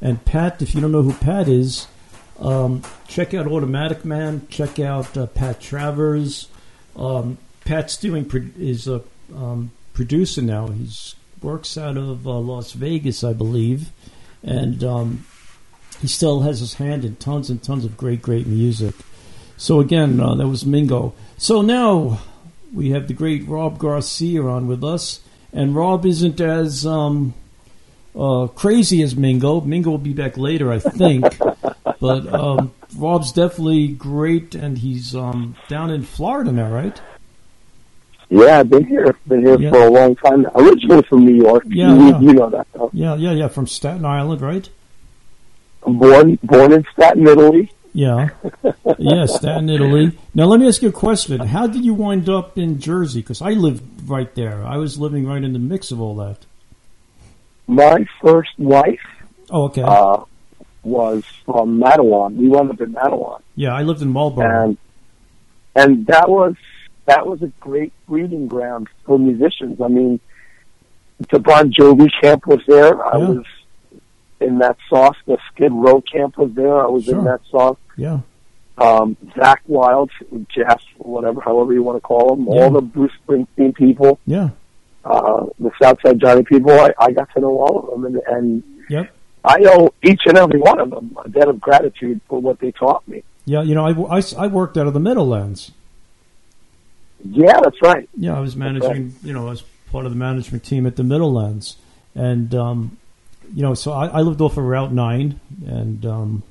And 0.01 0.23
Pat, 0.23 0.61
if 0.61 0.73
you 0.73 0.79
don't 0.79 0.93
know 0.93 1.01
who 1.01 1.11
Pat 1.11 1.49
is, 1.49 1.87
um, 2.39 2.83
check 3.09 3.33
out 3.33 3.47
Automatic 3.47 4.05
Man, 4.05 4.47
check 4.49 4.79
out 4.79 5.17
uh, 5.17 5.25
Pat 5.25 5.59
Travers. 5.59 6.47
Um, 6.95 7.37
Pat's 7.65 7.97
doing 7.97 8.23
pro- 8.23 8.47
is 8.57 8.87
a 8.87 9.01
um, 9.35 9.71
producer 9.93 10.41
now. 10.41 10.67
He's 10.67 11.15
works 11.45 11.77
out 11.77 11.95
of 11.95 12.27
uh, 12.27 12.31
Las 12.31 12.71
Vegas, 12.73 13.23
I 13.23 13.31
believe, 13.31 13.91
and 14.43 14.83
um, 14.83 15.25
he 16.01 16.07
still 16.07 16.41
has 16.41 16.59
his 16.59 16.73
hand 16.73 17.05
in 17.05 17.15
tons 17.17 17.51
and 17.51 17.61
tons 17.61 17.85
of 17.85 17.95
great, 17.95 18.21
great 18.21 18.47
music. 18.47 18.95
So 19.55 19.79
again, 19.79 20.19
uh, 20.19 20.33
that 20.35 20.47
was 20.47 20.65
Mingo. 20.65 21.13
So 21.37 21.61
now 21.61 22.19
we 22.73 22.89
have 22.89 23.07
the 23.07 23.13
great 23.13 23.47
Rob 23.47 23.77
Garcia 23.77 24.43
on 24.43 24.67
with 24.67 24.83
us, 24.83 25.21
and 25.53 25.75
Rob 25.75 26.05
isn't 26.05 26.41
as 26.41 26.83
um, 26.85 27.35
uh, 28.19 28.47
crazy 28.47 29.03
as 29.03 29.15
Mingo. 29.15 29.61
Mingo 29.61 29.91
will 29.91 29.97
be 29.99 30.13
back 30.13 30.37
later, 30.37 30.71
I 30.71 30.79
think, 30.79 31.25
but 31.99 32.33
um, 32.33 32.73
Rob's 32.97 33.31
definitely 33.31 33.89
great, 33.89 34.55
and 34.55 34.79
he's 34.79 35.15
um, 35.15 35.55
down 35.67 35.91
in 35.91 36.01
Florida 36.01 36.51
now, 36.51 36.71
right? 36.71 36.99
Yeah, 38.39 38.59
I've 38.59 38.69
been 38.69 38.85
here. 38.85 39.15
Been 39.27 39.45
here 39.45 39.59
Yeah. 39.59 39.69
for 39.71 39.81
a 39.87 39.89
long 39.89 40.15
time. 40.17 40.45
Originally 40.55 41.03
from 41.03 41.25
New 41.25 41.35
York. 41.35 41.63
Yeah, 41.67 41.93
you, 41.95 42.07
yeah. 42.09 42.19
you 42.19 42.33
know 42.33 42.49
that. 42.49 42.67
Though. 42.73 42.89
Yeah, 42.93 43.15
yeah, 43.15 43.31
yeah, 43.31 43.47
from 43.47 43.67
Staten 43.67 44.05
Island, 44.05 44.41
right? 44.41 44.67
I'm 45.85 45.97
born 45.99 46.37
born 46.43 46.73
in 46.73 46.85
Staten, 46.93 47.27
Italy. 47.27 47.71
Yeah. 47.93 48.29
yeah, 48.97 49.25
Staten, 49.25 49.69
Italy. 49.69 50.17
Now, 50.33 50.45
let 50.45 50.59
me 50.59 50.67
ask 50.67 50.81
you 50.81 50.89
a 50.89 50.91
question. 50.91 51.39
How 51.39 51.65
did 51.67 51.85
you 51.85 51.93
wind 51.93 52.27
up 52.27 52.57
in 52.57 52.79
Jersey? 52.79 53.21
Because 53.21 53.41
I 53.41 53.51
lived 53.51 53.83
right 54.09 54.33
there. 54.35 54.65
I 54.65 54.77
was 54.77 54.99
living 54.99 55.25
right 55.25 55.41
in 55.43 55.53
the 55.53 55.59
mix 55.59 55.91
of 55.91 56.01
all 56.01 56.15
that. 56.17 56.39
My 57.67 58.05
first 58.21 58.51
wife 58.57 58.99
Oh, 59.49 59.65
okay. 59.65 59.81
uh, 59.83 60.17
was 60.83 61.23
from 61.45 61.79
Matawan. 61.79 62.35
We 62.35 62.47
wound 62.49 62.69
up 62.71 62.81
in 62.81 62.93
Matawan, 62.93 63.41
yeah, 63.55 63.73
I 63.73 63.83
lived 63.83 64.01
in 64.01 64.09
Marlboro. 64.09 64.63
and 64.63 64.77
and 65.75 66.05
that 66.07 66.29
was 66.29 66.55
that 67.05 67.25
was 67.27 67.41
a 67.41 67.47
great 67.59 67.93
breeding 68.07 68.47
ground 68.47 68.87
for 69.05 69.17
musicians. 69.19 69.79
I 69.81 69.87
mean, 69.87 70.19
the 71.31 71.39
Bon 71.39 71.71
Jovi 71.71 72.09
camp 72.21 72.45
was 72.47 72.59
there. 72.67 73.05
I 73.05 73.17
Yeah. 73.17 73.29
was 73.29 73.45
in 74.41 74.57
that 74.59 74.77
sauce. 74.89 75.15
The 75.25 75.37
Skid 75.53 75.71
Row 75.71 76.01
camp 76.01 76.37
was 76.37 76.51
there. 76.53 76.81
I 76.81 76.87
was 76.87 77.05
Sure. 77.05 77.19
in 77.19 77.25
that 77.25 77.41
sauce. 77.49 77.77
yeah. 77.97 78.19
um, 78.77 79.15
Zakk 79.37 79.59
Wylde, 79.67 80.11
Jeff, 80.53 80.81
whatever, 80.97 81.39
however 81.39 81.71
you 81.71 81.81
want 81.81 81.95
to 81.95 82.01
call 82.01 82.35
them, 82.35 82.45
Yeah. 82.49 82.63
all 82.65 82.71
the 82.71 82.81
Bruce 82.81 83.13
Springsteen 83.25 83.73
people, 83.73 84.19
Yeah. 84.25 84.49
uh, 85.05 85.45
the 85.59 85.71
Southside 85.81 86.19
Johnny 86.19 86.43
people, 86.43 86.71
I, 86.71 86.91
I 86.99 87.11
got 87.13 87.29
to 87.35 87.39
know 87.39 87.57
all 87.57 87.79
of 87.79 88.01
them, 88.01 88.03
and, 88.05 88.21
and 88.27 88.63
Yep. 88.89 89.09
I 89.45 89.63
owe 89.67 89.93
each 90.03 90.19
and 90.25 90.37
every 90.37 90.59
one 90.59 90.79
of 90.81 90.89
them 90.89 91.17
a 91.23 91.29
debt 91.29 91.47
of 91.47 91.61
gratitude 91.61 92.19
for 92.27 92.41
what 92.41 92.59
they 92.59 92.71
taught 92.73 93.07
me. 93.07 93.23
Yeah, 93.45 93.61
you 93.61 93.75
know, 93.75 93.85
I, 93.85 94.17
I, 94.17 94.21
I 94.39 94.47
worked 94.47 94.77
out 94.77 94.87
of 94.87 94.93
the 94.93 94.99
Meadowlands. 94.99 95.71
Yeah, 97.31 97.59
that's 97.63 97.81
right. 97.81 98.07
Yeah, 98.15 98.37
I 98.37 98.39
was 98.39 98.55
managing, 98.55 99.15
you 99.23 99.33
know, 99.33 99.47
I 99.47 99.51
was 99.51 99.63
part 99.91 100.05
of 100.05 100.11
the 100.11 100.17
management 100.17 100.63
team 100.63 100.85
at 100.85 100.95
the 100.95 101.03
Meadowlands. 101.03 101.77
And, 102.13 102.53
um, 102.53 102.97
you 103.53 103.61
know, 103.61 103.73
so 103.73 103.91
I, 103.91 104.07
I 104.07 104.21
lived 104.21 104.41
off 104.41 104.57
of 104.57 104.63
Route 104.63 104.93
9, 104.93 105.39
and 105.67 106.05
um, 106.05 106.43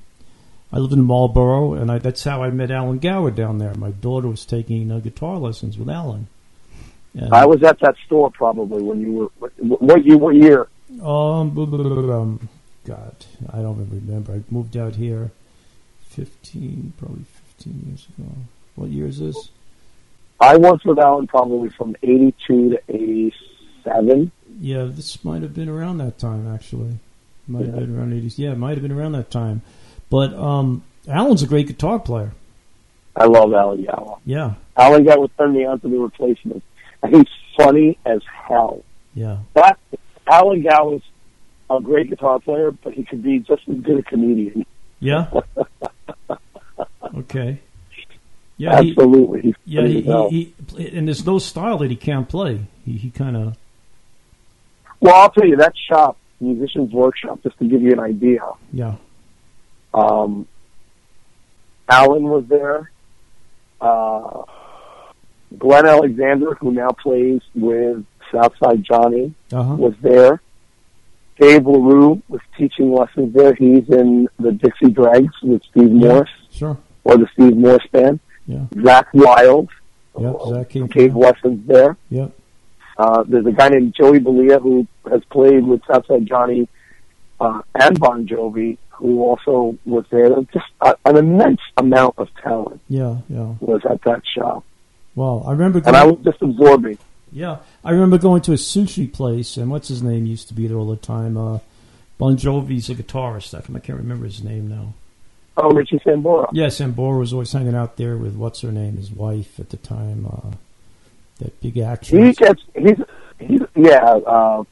I 0.72 0.79
lived 0.79 0.93
in 0.93 1.03
Marlboro, 1.03 1.75
and 1.75 1.91
I, 1.91 1.99
that's 1.99 2.25
how 2.25 2.43
I 2.43 2.51
met 2.51 2.70
Alan 2.70 2.99
Gower 2.99 3.31
down 3.31 3.59
there. 3.59 3.75
My 3.75 3.91
daughter 3.91 4.29
was 4.29 4.45
taking 4.45 4.91
uh, 4.91 4.99
guitar 4.99 5.39
lessons 5.39 5.79
with 5.79 5.89
Alan. 5.89 6.29
And, 7.14 7.33
I 7.33 7.47
was 7.47 7.62
at 7.62 7.79
that 7.81 7.95
store 8.07 8.31
probably 8.31 8.83
when 8.83 9.01
you 9.01 9.12
were. 9.12 9.51
What, 9.59 10.05
year? 10.05 10.16
What 10.16 10.35
year? 10.35 10.68
Um, 10.91 11.51
blah, 11.51 11.64
blah, 11.64 11.83
blah, 11.83 12.03
blah, 12.03 12.20
um, 12.20 12.49
God, 12.85 13.14
I 13.53 13.62
don't 13.62 13.81
even 13.81 14.07
remember. 14.07 14.33
I 14.33 14.43
moved 14.51 14.77
out 14.77 14.97
here 14.97 15.31
15, 16.09 16.95
probably 16.99 17.25
15 17.59 17.85
years 17.87 18.07
ago. 18.18 18.31
What 18.75 18.91
year 18.91 19.07
is 19.07 19.20
this? 19.20 19.51
I 20.45 20.57
worked 20.57 20.84
with 20.84 20.99
Alan 20.99 21.26
probably 21.26 21.70
from 21.70 21.97
'82 22.03 22.70
to 22.70 22.80
'87. 22.88 24.30
Yeah, 24.61 24.84
this 24.84 25.24
might 25.24 25.42
have 25.42 25.55
been 25.55 25.68
around 25.68 25.99
that 25.99 26.18
time, 26.18 26.53
actually. 26.53 26.99
Might 27.47 27.66
have 27.66 27.74
been 27.74 27.97
around 27.99 28.12
80s. 28.12 28.38
Yeah, 28.38 28.55
might 28.55 28.72
have 28.72 28.82
been 28.82 28.92
around 28.92 29.12
that 29.12 29.30
time. 29.30 29.62
But 30.09 30.32
um, 30.34 30.82
Alan's 31.09 31.42
a 31.42 31.47
great 31.47 31.66
guitar 31.66 31.99
player. 31.99 32.32
I 33.16 33.26
love 33.26 33.53
Alan 33.53 33.84
Gower. 33.84 34.18
Yeah, 34.24 34.55
Alan 34.76 35.05
me 35.05 35.64
on 35.64 35.80
to 35.80 35.88
the 35.88 35.99
replacements, 35.99 36.64
and 37.03 37.14
he's 37.14 37.28
funny 37.57 37.99
as 38.05 38.22
hell. 38.49 38.82
yeah. 39.14 39.38
But 39.53 39.78
Alan 40.26 40.62
Gower's 40.62 41.03
a 41.70 41.80
great 41.80 42.11
guitar 42.11 42.40
player, 42.40 42.70
but 42.70 42.92
he 42.92 43.05
could 43.05 43.22
be 43.22 43.38
just 43.38 43.62
as 43.68 43.76
good 43.76 43.99
a 43.99 44.03
comedian. 44.03 44.66
Yeah? 45.01 45.30
okay. 47.14 47.61
Yeah, 48.57 48.81
he, 48.83 48.91
Absolutely. 48.91 49.41
He's 49.43 49.55
yeah, 49.65 49.83
he, 49.83 50.03
he, 50.03 50.55
he, 50.77 50.97
and 50.97 51.09
there's 51.09 51.27
no 51.27 51.39
style 51.39 51.79
that 51.79 51.91
he 51.91 51.97
can't 51.97 52.29
play. 52.29 52.67
He, 52.85 52.93
he 52.93 53.11
kind 53.11 53.37
of, 53.37 53.57
well, 55.01 55.15
I'll 55.15 55.31
tell 55.31 55.47
you, 55.47 55.57
that 55.57 55.75
shop, 55.77 56.17
Musicians 56.41 56.93
Workshop, 56.93 57.41
just 57.43 57.59
to 57.59 57.65
give 57.65 57.83
you 57.83 57.93
an 57.93 58.01
idea, 58.01 58.41
yeah, 58.73 58.95
um, 59.93 60.47
Alan 61.89 62.23
was 62.25 62.45
there. 62.47 62.91
Uh, 63.81 64.43
Glenn 65.59 65.87
Alexander, 65.87 66.55
who 66.55 66.73
now 66.73 66.91
plays 66.91 67.41
with 67.55 68.05
Southside 68.33 68.83
Johnny, 68.83 69.35
uh-huh. 69.53 69.75
was 69.75 69.95
there. 70.01 70.41
Dave 71.39 71.67
LaRue 71.67 72.23
was 72.29 72.41
teaching 72.57 72.93
lessons 72.93 73.35
there. 73.35 73.55
He's 73.55 73.89
in 73.89 74.29
the 74.39 74.53
Dixie 74.53 74.91
Dregs 74.91 75.35
with 75.43 75.63
Steve 75.65 75.91
Morse, 75.91 76.31
Sure. 76.51 76.79
or 77.03 77.17
the 77.17 77.29
Steve 77.33 77.57
Morse 77.57 77.87
Band. 77.91 78.21
Yeah. 78.47 78.64
Zakk 78.74 79.07
Wylde 79.14 79.68
Yep, 80.18 80.32
Zakk 80.34 80.68
came 80.70 80.88
through. 80.88 81.09
lessons 81.20 81.66
there. 81.66 81.97
Yep. 82.11 82.30
Uh, 82.97 83.24
there's 83.26 83.47
a 83.47 83.53
guy 83.53 83.68
named 83.70 83.95
Joey 83.97 84.20
Belia 84.20 84.61
who 84.62 84.86
has 85.11 85.24
played 85.24 85.66
with 85.66 85.80
Southside 85.86 86.26
Johnny 86.26 86.68
uh, 87.40 87.62
and 87.74 87.99
Bon 87.99 88.24
Jovi, 88.26 88.78
who 88.90 89.22
also 89.22 89.76
was 89.84 90.05
there. 90.11 90.28
Just 90.53 90.66
a, 90.80 90.95
an 91.05 91.16
immense 91.16 91.61
amount 91.76 92.14
of 92.18 92.28
talent 92.42 92.80
Yeah, 92.88 93.16
yeah. 93.28 93.55
was 93.61 93.80
at 93.90 94.01
that 94.03 94.22
show. 94.32 94.62
Well, 95.16 95.42
I 95.47 95.51
remember 95.53 95.78
and 95.84 95.97
I 95.97 96.03
going, 96.05 96.16
was 96.16 96.24
just 96.24 96.42
absorbing. 96.42 96.99
yeah, 97.32 97.57
I 97.84 97.90
remember 97.90 98.18
going 98.18 98.42
to 98.42 98.53
a 98.53 98.57
sushi 98.57 99.12
place, 99.12 99.57
and 99.57 99.68
what's 99.70 99.88
his 99.88 100.03
name 100.03 100.26
used 100.26 100.47
to 100.49 100.55
be 100.55 100.68
there 100.68 100.76
all 100.76 100.86
the 100.88 100.97
time. 100.97 101.36
Uh, 101.36 101.59
Bon 102.18 102.36
Jovi's 102.36 102.88
a 102.90 102.95
guitarist. 102.95 103.55
I 103.59 103.61
can't 103.80 103.99
remember 103.99 104.24
his 104.26 104.45
name 104.45 104.68
now. 104.68 104.95
Oh, 105.57 105.71
Richie 105.71 105.99
Sambora. 106.01 106.49
Yeah, 106.53 106.67
Sambora 106.67 107.19
was 107.21 107.33
always 107.33 107.53
hanging 107.53 107.75
out 107.77 107.97
there 107.97 108.17
with 108.17 108.35
what's 108.35 108.61
her 108.63 108.73
name, 108.73 108.97
his 108.97 109.11
wife 109.13 109.61
at 109.61 109.71
the 109.71 109.77
time, 109.77 110.27
uh, 110.27 110.51
that 111.39 111.61
big 111.61 111.79
actress. 111.79 112.11
He 112.11 112.33
gets 112.33 112.63
he's 112.75 112.99
he's 113.39 113.61
yeah. 113.77 114.03
Uh, 114.05 114.65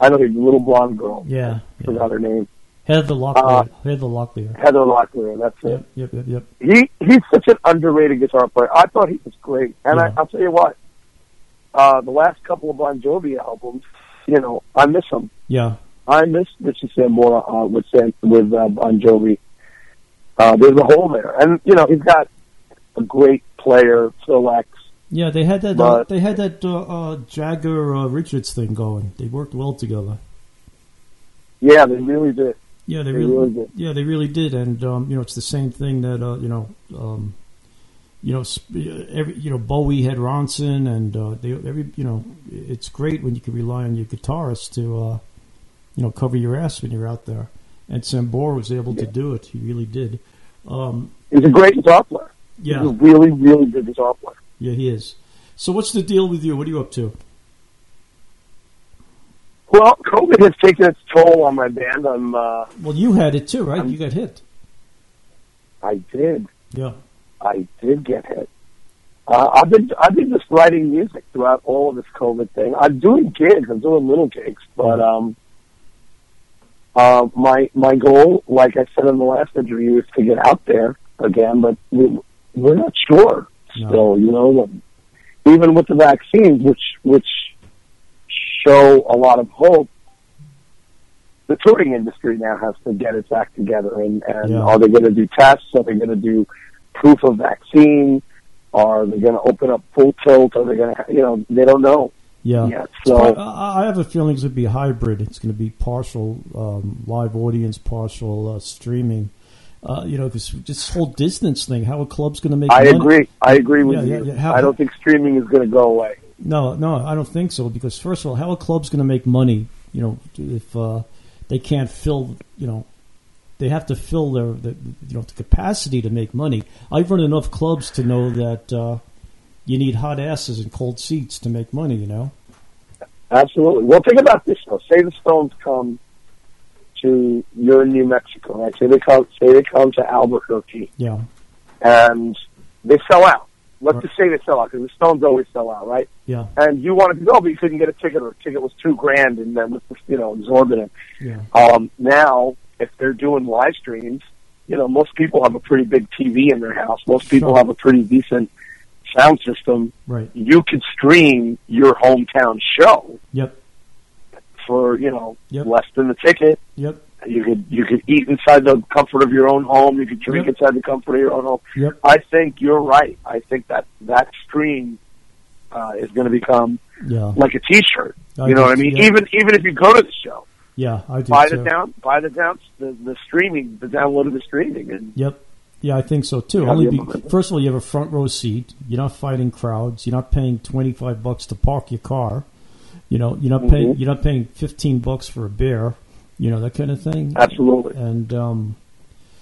I 0.00 0.08
know 0.10 0.18
he's 0.18 0.34
a 0.36 0.38
little 0.38 0.60
blonde 0.60 0.98
girl. 0.98 1.24
Yeah, 1.26 1.60
yeah. 1.80 1.84
Forgot 1.86 2.10
her 2.12 2.18
name. 2.18 2.46
Heather 2.84 3.14
Locklear. 3.14 3.68
Uh, 3.68 3.72
Heather 3.84 4.06
Locklear. 4.06 4.56
Heather 4.58 4.78
Locklear. 4.80 5.38
That's 5.38 5.56
it. 5.64 5.84
Yep, 5.94 6.12
yep, 6.12 6.24
yep, 6.26 6.44
yep. 6.60 6.90
he 7.00 7.04
he's 7.06 7.20
such 7.32 7.48
an 7.48 7.56
underrated 7.64 8.20
guitar 8.20 8.48
player. 8.48 8.68
I 8.74 8.86
thought 8.86 9.08
he 9.08 9.20
was 9.24 9.34
great, 9.42 9.74
and 9.84 9.98
Yeah. 9.98 10.04
I, 10.04 10.12
I'll 10.20 10.26
tell 10.26 10.40
you 10.40 10.50
what, 10.50 10.76
uh, 11.74 12.00
the 12.02 12.10
last 12.10 12.42
couple 12.44 12.70
of 12.70 12.76
Bon 12.78 13.00
Jovi 13.00 13.36
albums, 13.38 13.82
you 14.26 14.40
know, 14.40 14.62
I 14.74 14.86
miss 14.86 15.04
them. 15.10 15.30
Yeah, 15.48 15.76
I 16.06 16.24
miss 16.26 16.46
Richie 16.60 16.90
Sambora 16.96 17.62
uh, 17.62 17.66
with 17.66 17.84
Sam, 17.94 18.12
with 18.22 18.52
uh, 18.54 18.68
Bon 18.68 19.00
Jovi. 19.00 19.38
Uh, 20.38 20.56
there's 20.56 20.76
a 20.76 20.84
hole 20.84 21.08
there, 21.08 21.34
and 21.40 21.60
you 21.64 21.74
know 21.74 21.86
he's 21.86 22.00
got 22.02 22.28
a 22.96 23.02
great 23.02 23.42
player, 23.56 24.12
Phil 24.24 24.48
X. 24.50 24.68
yeah. 25.10 25.30
They 25.30 25.44
had 25.44 25.62
that. 25.62 25.80
Uh, 25.80 26.04
they 26.04 26.20
had 26.20 26.36
that 26.36 26.64
uh, 26.64 26.82
uh, 26.82 27.16
Jagger 27.28 27.94
uh, 27.94 28.06
Richards 28.06 28.52
thing 28.52 28.74
going. 28.74 29.12
They 29.18 29.26
worked 29.26 29.54
well 29.54 29.74
together. 29.74 30.18
Yeah, 31.60 31.86
they 31.86 31.96
really 31.96 32.32
did. 32.32 32.54
Yeah, 32.86 33.02
they 33.02 33.10
They 33.12 33.18
really, 33.18 33.32
really 33.32 33.50
did. 33.50 33.70
yeah, 33.74 33.92
they 33.92 34.04
really 34.04 34.28
did, 34.28 34.54
and 34.54 34.82
um, 34.84 35.10
you 35.10 35.16
know, 35.16 35.22
it's 35.22 35.34
the 35.34 35.42
same 35.42 35.70
thing 35.70 36.00
that 36.02 36.22
uh, 36.22 36.36
you 36.38 36.48
know, 36.48 36.68
um, 36.96 37.34
you 38.22 38.32
know, 38.32 38.44
every 39.10 39.34
you 39.34 39.50
know, 39.50 39.58
Bowie 39.58 40.02
had 40.02 40.18
Ronson, 40.18 40.88
and 40.88 41.16
uh, 41.16 41.34
they 41.40 41.52
every 41.52 41.90
you 41.96 42.04
know, 42.04 42.24
it's 42.50 42.88
great 42.88 43.22
when 43.22 43.34
you 43.34 43.40
can 43.40 43.54
rely 43.54 43.84
on 43.84 43.96
your 43.96 44.06
guitarist 44.06 44.72
to, 44.74 45.02
uh, 45.02 45.18
you 45.96 46.02
know, 46.04 46.10
cover 46.10 46.36
your 46.36 46.56
ass 46.56 46.80
when 46.80 46.90
you're 46.92 47.06
out 47.08 47.26
there, 47.26 47.48
and 47.88 48.02
Sambor 48.02 48.54
was 48.54 48.70
able 48.72 48.94
to 48.96 49.06
do 49.06 49.34
it. 49.34 49.46
He 49.46 49.58
really 49.58 49.86
did. 49.86 50.18
Um, 50.66 51.10
He's 51.30 51.44
a 51.44 51.48
great 51.48 51.74
guitar 51.74 52.04
player. 52.04 52.30
yeah, 52.62 52.80
He's 52.80 52.90
a 52.90 52.92
really, 52.94 53.30
really 53.30 53.66
good 53.66 53.86
guitar 53.86 54.14
player. 54.14 54.36
yeah, 54.58 54.72
he 54.74 54.88
is. 54.88 55.14
So, 55.56 55.72
what's 55.72 55.92
the 55.92 56.02
deal 56.02 56.28
with 56.28 56.44
you? 56.44 56.56
What 56.56 56.66
are 56.66 56.70
you 56.70 56.80
up 56.80 56.90
to? 56.92 57.16
Well, 59.70 59.96
COVID 59.96 60.40
has 60.40 60.54
taken 60.62 60.86
its 60.86 60.98
toll 61.14 61.44
on 61.44 61.54
my 61.54 61.68
band. 61.68 62.06
I'm, 62.06 62.34
uh, 62.34 62.66
Well, 62.82 62.94
you 62.94 63.12
had 63.14 63.34
it 63.34 63.48
too, 63.48 63.64
right? 63.64 63.84
You 63.84 63.98
got 63.98 64.12
hit. 64.14 64.40
I 65.82 65.96
did, 66.12 66.46
Yeah. 66.72 66.92
I 67.40 67.66
did 67.80 68.02
get 68.04 68.26
hit. 68.26 68.48
Uh, 69.28 69.50
I've 69.54 69.68
been, 69.70 69.90
I've 70.00 70.14
been 70.14 70.30
just 70.30 70.46
writing 70.50 70.90
music 70.90 71.22
throughout 71.32 71.60
all 71.64 71.90
of 71.90 71.96
this 71.96 72.06
COVID 72.14 72.50
thing. 72.50 72.74
I'm 72.74 72.98
doing 72.98 73.30
gigs, 73.30 73.68
I'm 73.70 73.78
doing 73.80 74.08
little 74.08 74.26
gigs, 74.26 74.62
but 74.74 75.00
um, 75.00 75.36
uh, 76.94 77.28
my 77.36 77.70
my 77.74 77.94
goal, 77.94 78.42
like 78.48 78.76
I 78.76 78.86
said 78.94 79.08
in 79.08 79.18
the 79.18 79.24
last 79.24 79.50
interview, 79.56 79.98
is 79.98 80.04
to 80.16 80.22
get 80.24 80.44
out 80.44 80.64
there 80.66 80.98
again. 81.18 81.60
But 81.60 81.76
we, 81.90 82.18
we're 82.54 82.74
not 82.74 82.92
sure 83.10 83.46
No. 83.76 83.88
still. 83.88 84.18
You 84.18 84.32
know, 84.32 84.70
even 85.46 85.74
with 85.74 85.86
the 85.86 85.94
vaccines, 85.94 86.62
which 86.62 86.80
which 87.02 87.26
show 88.66 89.04
a 89.08 89.16
lot 89.16 89.38
of 89.38 89.48
hope. 89.50 89.88
The 91.46 91.56
touring 91.64 91.94
industry 91.94 92.36
now 92.36 92.58
has 92.58 92.74
to 92.86 92.92
get 92.92 93.14
its 93.14 93.32
act 93.32 93.56
together, 93.56 94.02
and, 94.02 94.22
and 94.28 94.50
Yeah. 94.50 94.60
are 94.60 94.78
they 94.78 94.88
going 94.88 95.04
to 95.04 95.10
do 95.10 95.26
tests? 95.38 95.64
Are 95.74 95.82
they 95.82 95.94
going 95.94 96.10
to 96.10 96.16
do 96.16 96.46
proof 96.94 97.22
of 97.24 97.36
vaccine? 97.38 98.22
Are 98.74 99.06
they 99.06 99.18
going 99.18 99.32
to 99.32 99.40
open 99.40 99.70
up 99.70 99.82
full 99.94 100.14
tilt? 100.26 100.56
Are 100.56 100.64
they 100.66 100.76
going 100.76 100.94
to, 100.94 101.04
you 101.08 101.22
know, 101.22 101.42
they 101.48 101.64
don't 101.64 101.80
know 101.80 102.12
Yeah. 102.56 102.86
So 103.04 103.16
I 103.34 103.82
I 103.82 103.86
have 103.86 103.98
a 103.98 104.04
feeling 104.04 104.32
it's 104.34 104.42
going 104.42 104.52
to 104.52 104.56
be 104.56 104.64
hybrid. 104.64 105.20
It's 105.20 105.38
going 105.38 105.52
to 105.54 105.58
be 105.58 105.70
partial 105.70 106.40
um, 106.54 107.02
live 107.06 107.36
audience, 107.36 107.76
partial 107.78 108.54
uh, 108.56 108.58
streaming. 108.60 109.30
Uh, 109.82 110.02
you 110.06 110.18
know, 110.18 110.26
because 110.28 110.50
this 110.66 110.88
whole 110.90 111.06
distance 111.06 111.64
thing, 111.66 111.84
how 111.84 112.00
a 112.00 112.06
club's 112.06 112.40
going 112.40 112.50
to 112.50 112.56
make 112.56 112.70
I 112.72 112.84
money? 112.84 112.96
agree. 112.96 113.28
I 113.42 113.54
agree 113.54 113.84
with 113.84 114.04
Yeah, 114.06 114.18
you. 114.18 114.24
yeah. 114.24 114.34
How- 114.34 114.54
I 114.54 114.60
don't 114.60 114.76
think 114.76 114.92
streaming 114.94 115.36
is 115.36 115.44
going 115.46 115.62
to 115.62 115.68
go 115.68 115.84
away. 115.84 116.16
No, 116.38 116.74
no, 116.74 116.96
I 117.04 117.14
don't 117.14 117.28
think 117.28 117.52
so. 117.52 117.68
Because 117.68 117.98
first 117.98 118.24
of 118.24 118.30
all, 118.30 118.36
how 118.36 118.50
a 118.50 118.56
club's 118.56 118.88
going 118.90 118.98
to 118.98 119.04
make 119.04 119.24
money? 119.26 119.68
You 119.92 120.00
know, 120.02 120.18
if 120.36 120.74
uh, 120.76 121.02
they 121.48 121.58
can't 121.58 121.90
fill, 121.90 122.36
you 122.56 122.66
know, 122.66 122.86
they 123.58 123.68
have 123.68 123.86
to 123.86 123.96
fill 123.96 124.32
their, 124.32 124.52
the, 124.52 124.70
you 125.08 125.14
know, 125.14 125.22
the 125.22 125.34
capacity 125.34 126.00
to 126.02 126.10
make 126.10 126.32
money. 126.34 126.62
I've 126.90 127.10
run 127.10 127.20
enough 127.20 127.50
clubs 127.50 127.90
to 127.92 128.02
know 128.04 128.30
that 128.30 128.72
uh, 128.72 128.98
you 129.64 129.78
need 129.78 129.96
hot 129.96 130.18
asses 130.18 130.58
and 130.60 130.72
cold 130.72 130.98
seats 130.98 131.38
to 131.40 131.48
make 131.48 131.72
money. 131.72 131.94
You 131.96 132.06
know. 132.06 132.30
Absolutely. 133.30 133.84
Well, 133.84 134.00
think 134.00 134.20
about 134.20 134.44
this 134.44 134.58
though. 134.66 134.80
Say 134.90 135.02
the 135.02 135.12
Stones 135.20 135.52
come 135.62 135.98
to 137.02 137.44
you're 137.56 137.82
in 137.82 137.90
New 137.90 138.06
Mexico, 138.06 138.62
right? 138.62 138.74
Say 138.78 138.86
they 138.86 138.98
come. 138.98 139.26
Say 139.40 139.52
they 139.52 139.62
come 139.62 139.92
to 139.92 140.10
Albuquerque, 140.10 140.90
Yeah. 140.96 141.18
and 141.82 142.36
they 142.84 142.98
sell 143.10 143.24
out. 143.24 143.46
Let's 143.80 143.96
Right. 143.96 144.04
just 144.04 144.16
say 144.16 144.28
they 144.28 144.38
sell 144.44 144.60
out 144.60 144.72
because 144.72 144.88
the 144.88 144.94
Stones 144.96 145.22
always 145.22 145.46
sell 145.52 145.70
out, 145.70 145.86
right? 145.86 146.08
Yeah. 146.26 146.46
And 146.56 146.82
you 146.82 146.94
wanted 146.96 147.20
to 147.20 147.24
go, 147.24 147.40
but 147.40 147.48
you 147.48 147.56
couldn't 147.56 147.78
get 147.78 147.88
a 147.88 147.92
ticket, 147.92 148.20
or 148.22 148.30
a 148.30 148.34
ticket 148.42 148.60
was 148.60 148.72
two 148.82 148.96
grand, 148.96 149.38
and 149.38 149.56
then 149.56 149.70
was 149.72 149.82
you 150.08 150.16
know 150.18 150.34
exorbitant. 150.34 150.90
Yeah. 151.20 151.36
Um, 151.54 151.90
now, 151.98 152.56
if 152.80 152.88
they're 152.98 153.12
doing 153.12 153.46
live 153.46 153.74
streams, 153.74 154.22
you 154.66 154.76
know, 154.76 154.88
most 154.88 155.14
people 155.14 155.42
have 155.44 155.54
a 155.54 155.60
pretty 155.60 155.84
big 155.84 156.08
TV 156.10 156.50
in 156.50 156.60
their 156.60 156.74
house. 156.74 157.00
Most 157.06 157.30
people 157.30 157.50
Sure. 157.50 157.58
have 157.58 157.68
a 157.68 157.74
pretty 157.74 158.02
decent 158.02 158.50
sound 159.16 159.40
system. 159.46 159.92
Right. 160.06 160.30
You 160.34 160.62
could 160.66 160.82
stream 160.92 161.58
your 161.66 161.94
hometown 161.94 162.60
show 162.80 163.18
Yep. 163.32 163.56
for 164.66 164.98
you 164.98 165.10
know 165.10 165.36
Yep. 165.50 165.66
less 165.66 165.84
than 165.94 166.08
the 166.08 166.14
ticket. 166.24 166.58
Yep. 166.76 166.96
You 167.26 167.44
could 167.44 167.64
you 167.68 167.84
could 167.84 168.02
eat 168.06 168.28
inside 168.28 168.64
the 168.64 168.82
comfort 168.94 169.22
of 169.22 169.32
your 169.32 169.48
own 169.48 169.64
home. 169.64 169.98
You 169.98 170.06
could 170.06 170.20
drink 170.20 170.46
Yep. 170.46 170.56
inside 170.60 170.74
the 170.76 170.82
comfort 170.82 171.14
of 171.14 171.20
your 171.20 171.32
own 171.32 171.44
home. 171.44 171.60
Yep. 171.76 171.98
I 172.04 172.18
think 172.30 172.60
you're 172.60 172.80
right. 172.80 173.18
I 173.26 173.40
think 173.40 173.66
that 173.68 173.86
that 174.02 174.28
stream 174.46 174.98
uh, 175.72 175.92
is 175.98 176.10
going 176.12 176.24
to 176.24 176.30
become 176.30 176.78
Yeah. 177.06 177.32
like 177.36 177.54
a 177.54 177.60
T-shirt. 177.60 178.16
I 178.38 178.46
you 178.48 178.54
know 178.54 178.62
do- 178.62 178.68
what 178.68 178.78
I 178.78 178.80
mean? 178.80 178.96
yeah. 178.96 179.04
Even 179.06 179.26
even 179.32 179.54
if 179.54 179.64
you 179.64 179.72
go 179.72 179.92
to 179.92 180.02
the 180.02 180.12
show, 180.24 180.46
Yeah, 180.76 181.02
I 181.08 181.20
do 181.22 181.28
buy 181.30 181.48
too. 181.48 181.58
the 181.58 181.64
down, 181.64 181.92
buy 182.02 182.20
the 182.20 182.30
down, 182.30 182.58
the, 182.78 182.96
the 183.04 183.16
streaming, 183.26 183.76
the 183.80 183.86
download 183.88 184.28
of 184.28 184.32
the 184.32 184.40
streaming, 184.40 184.90
and 184.92 185.12
Yep. 185.16 185.38
Yeah, 185.80 185.96
I 185.96 186.02
think 186.02 186.24
so 186.24 186.40
too. 186.40 186.68
Only 186.68 186.88
be, 186.88 187.00
first 187.30 187.50
of 187.50 187.52
all, 187.54 187.60
you 187.60 187.66
have 187.66 187.76
a 187.76 187.80
front 187.80 188.10
row 188.12 188.26
seat. 188.26 188.74
You're 188.88 188.98
not 189.00 189.14
fighting 189.14 189.50
crowds. 189.50 190.06
You're 190.06 190.16
not 190.16 190.32
paying 190.32 190.58
twenty 190.58 190.92
five 190.92 191.22
bucks 191.22 191.46
to 191.46 191.54
park 191.54 191.92
your 191.92 192.00
car. 192.00 192.44
You 193.08 193.18
know, 193.18 193.36
you're 193.40 193.50
not 193.50 193.70
paying. 193.70 193.94
Mhm. 193.94 193.98
You're 193.98 194.08
not 194.14 194.22
paying 194.22 194.46
fifteen 194.46 194.98
bucks 194.98 195.28
for 195.28 195.46
a 195.46 195.48
beer. 195.48 195.94
You 196.38 196.50
know 196.50 196.60
that 196.60 196.74
kind 196.74 196.90
of 196.90 197.00
thing. 197.02 197.34
absolutely. 197.36 197.94
And 197.96 198.32
um, 198.34 198.76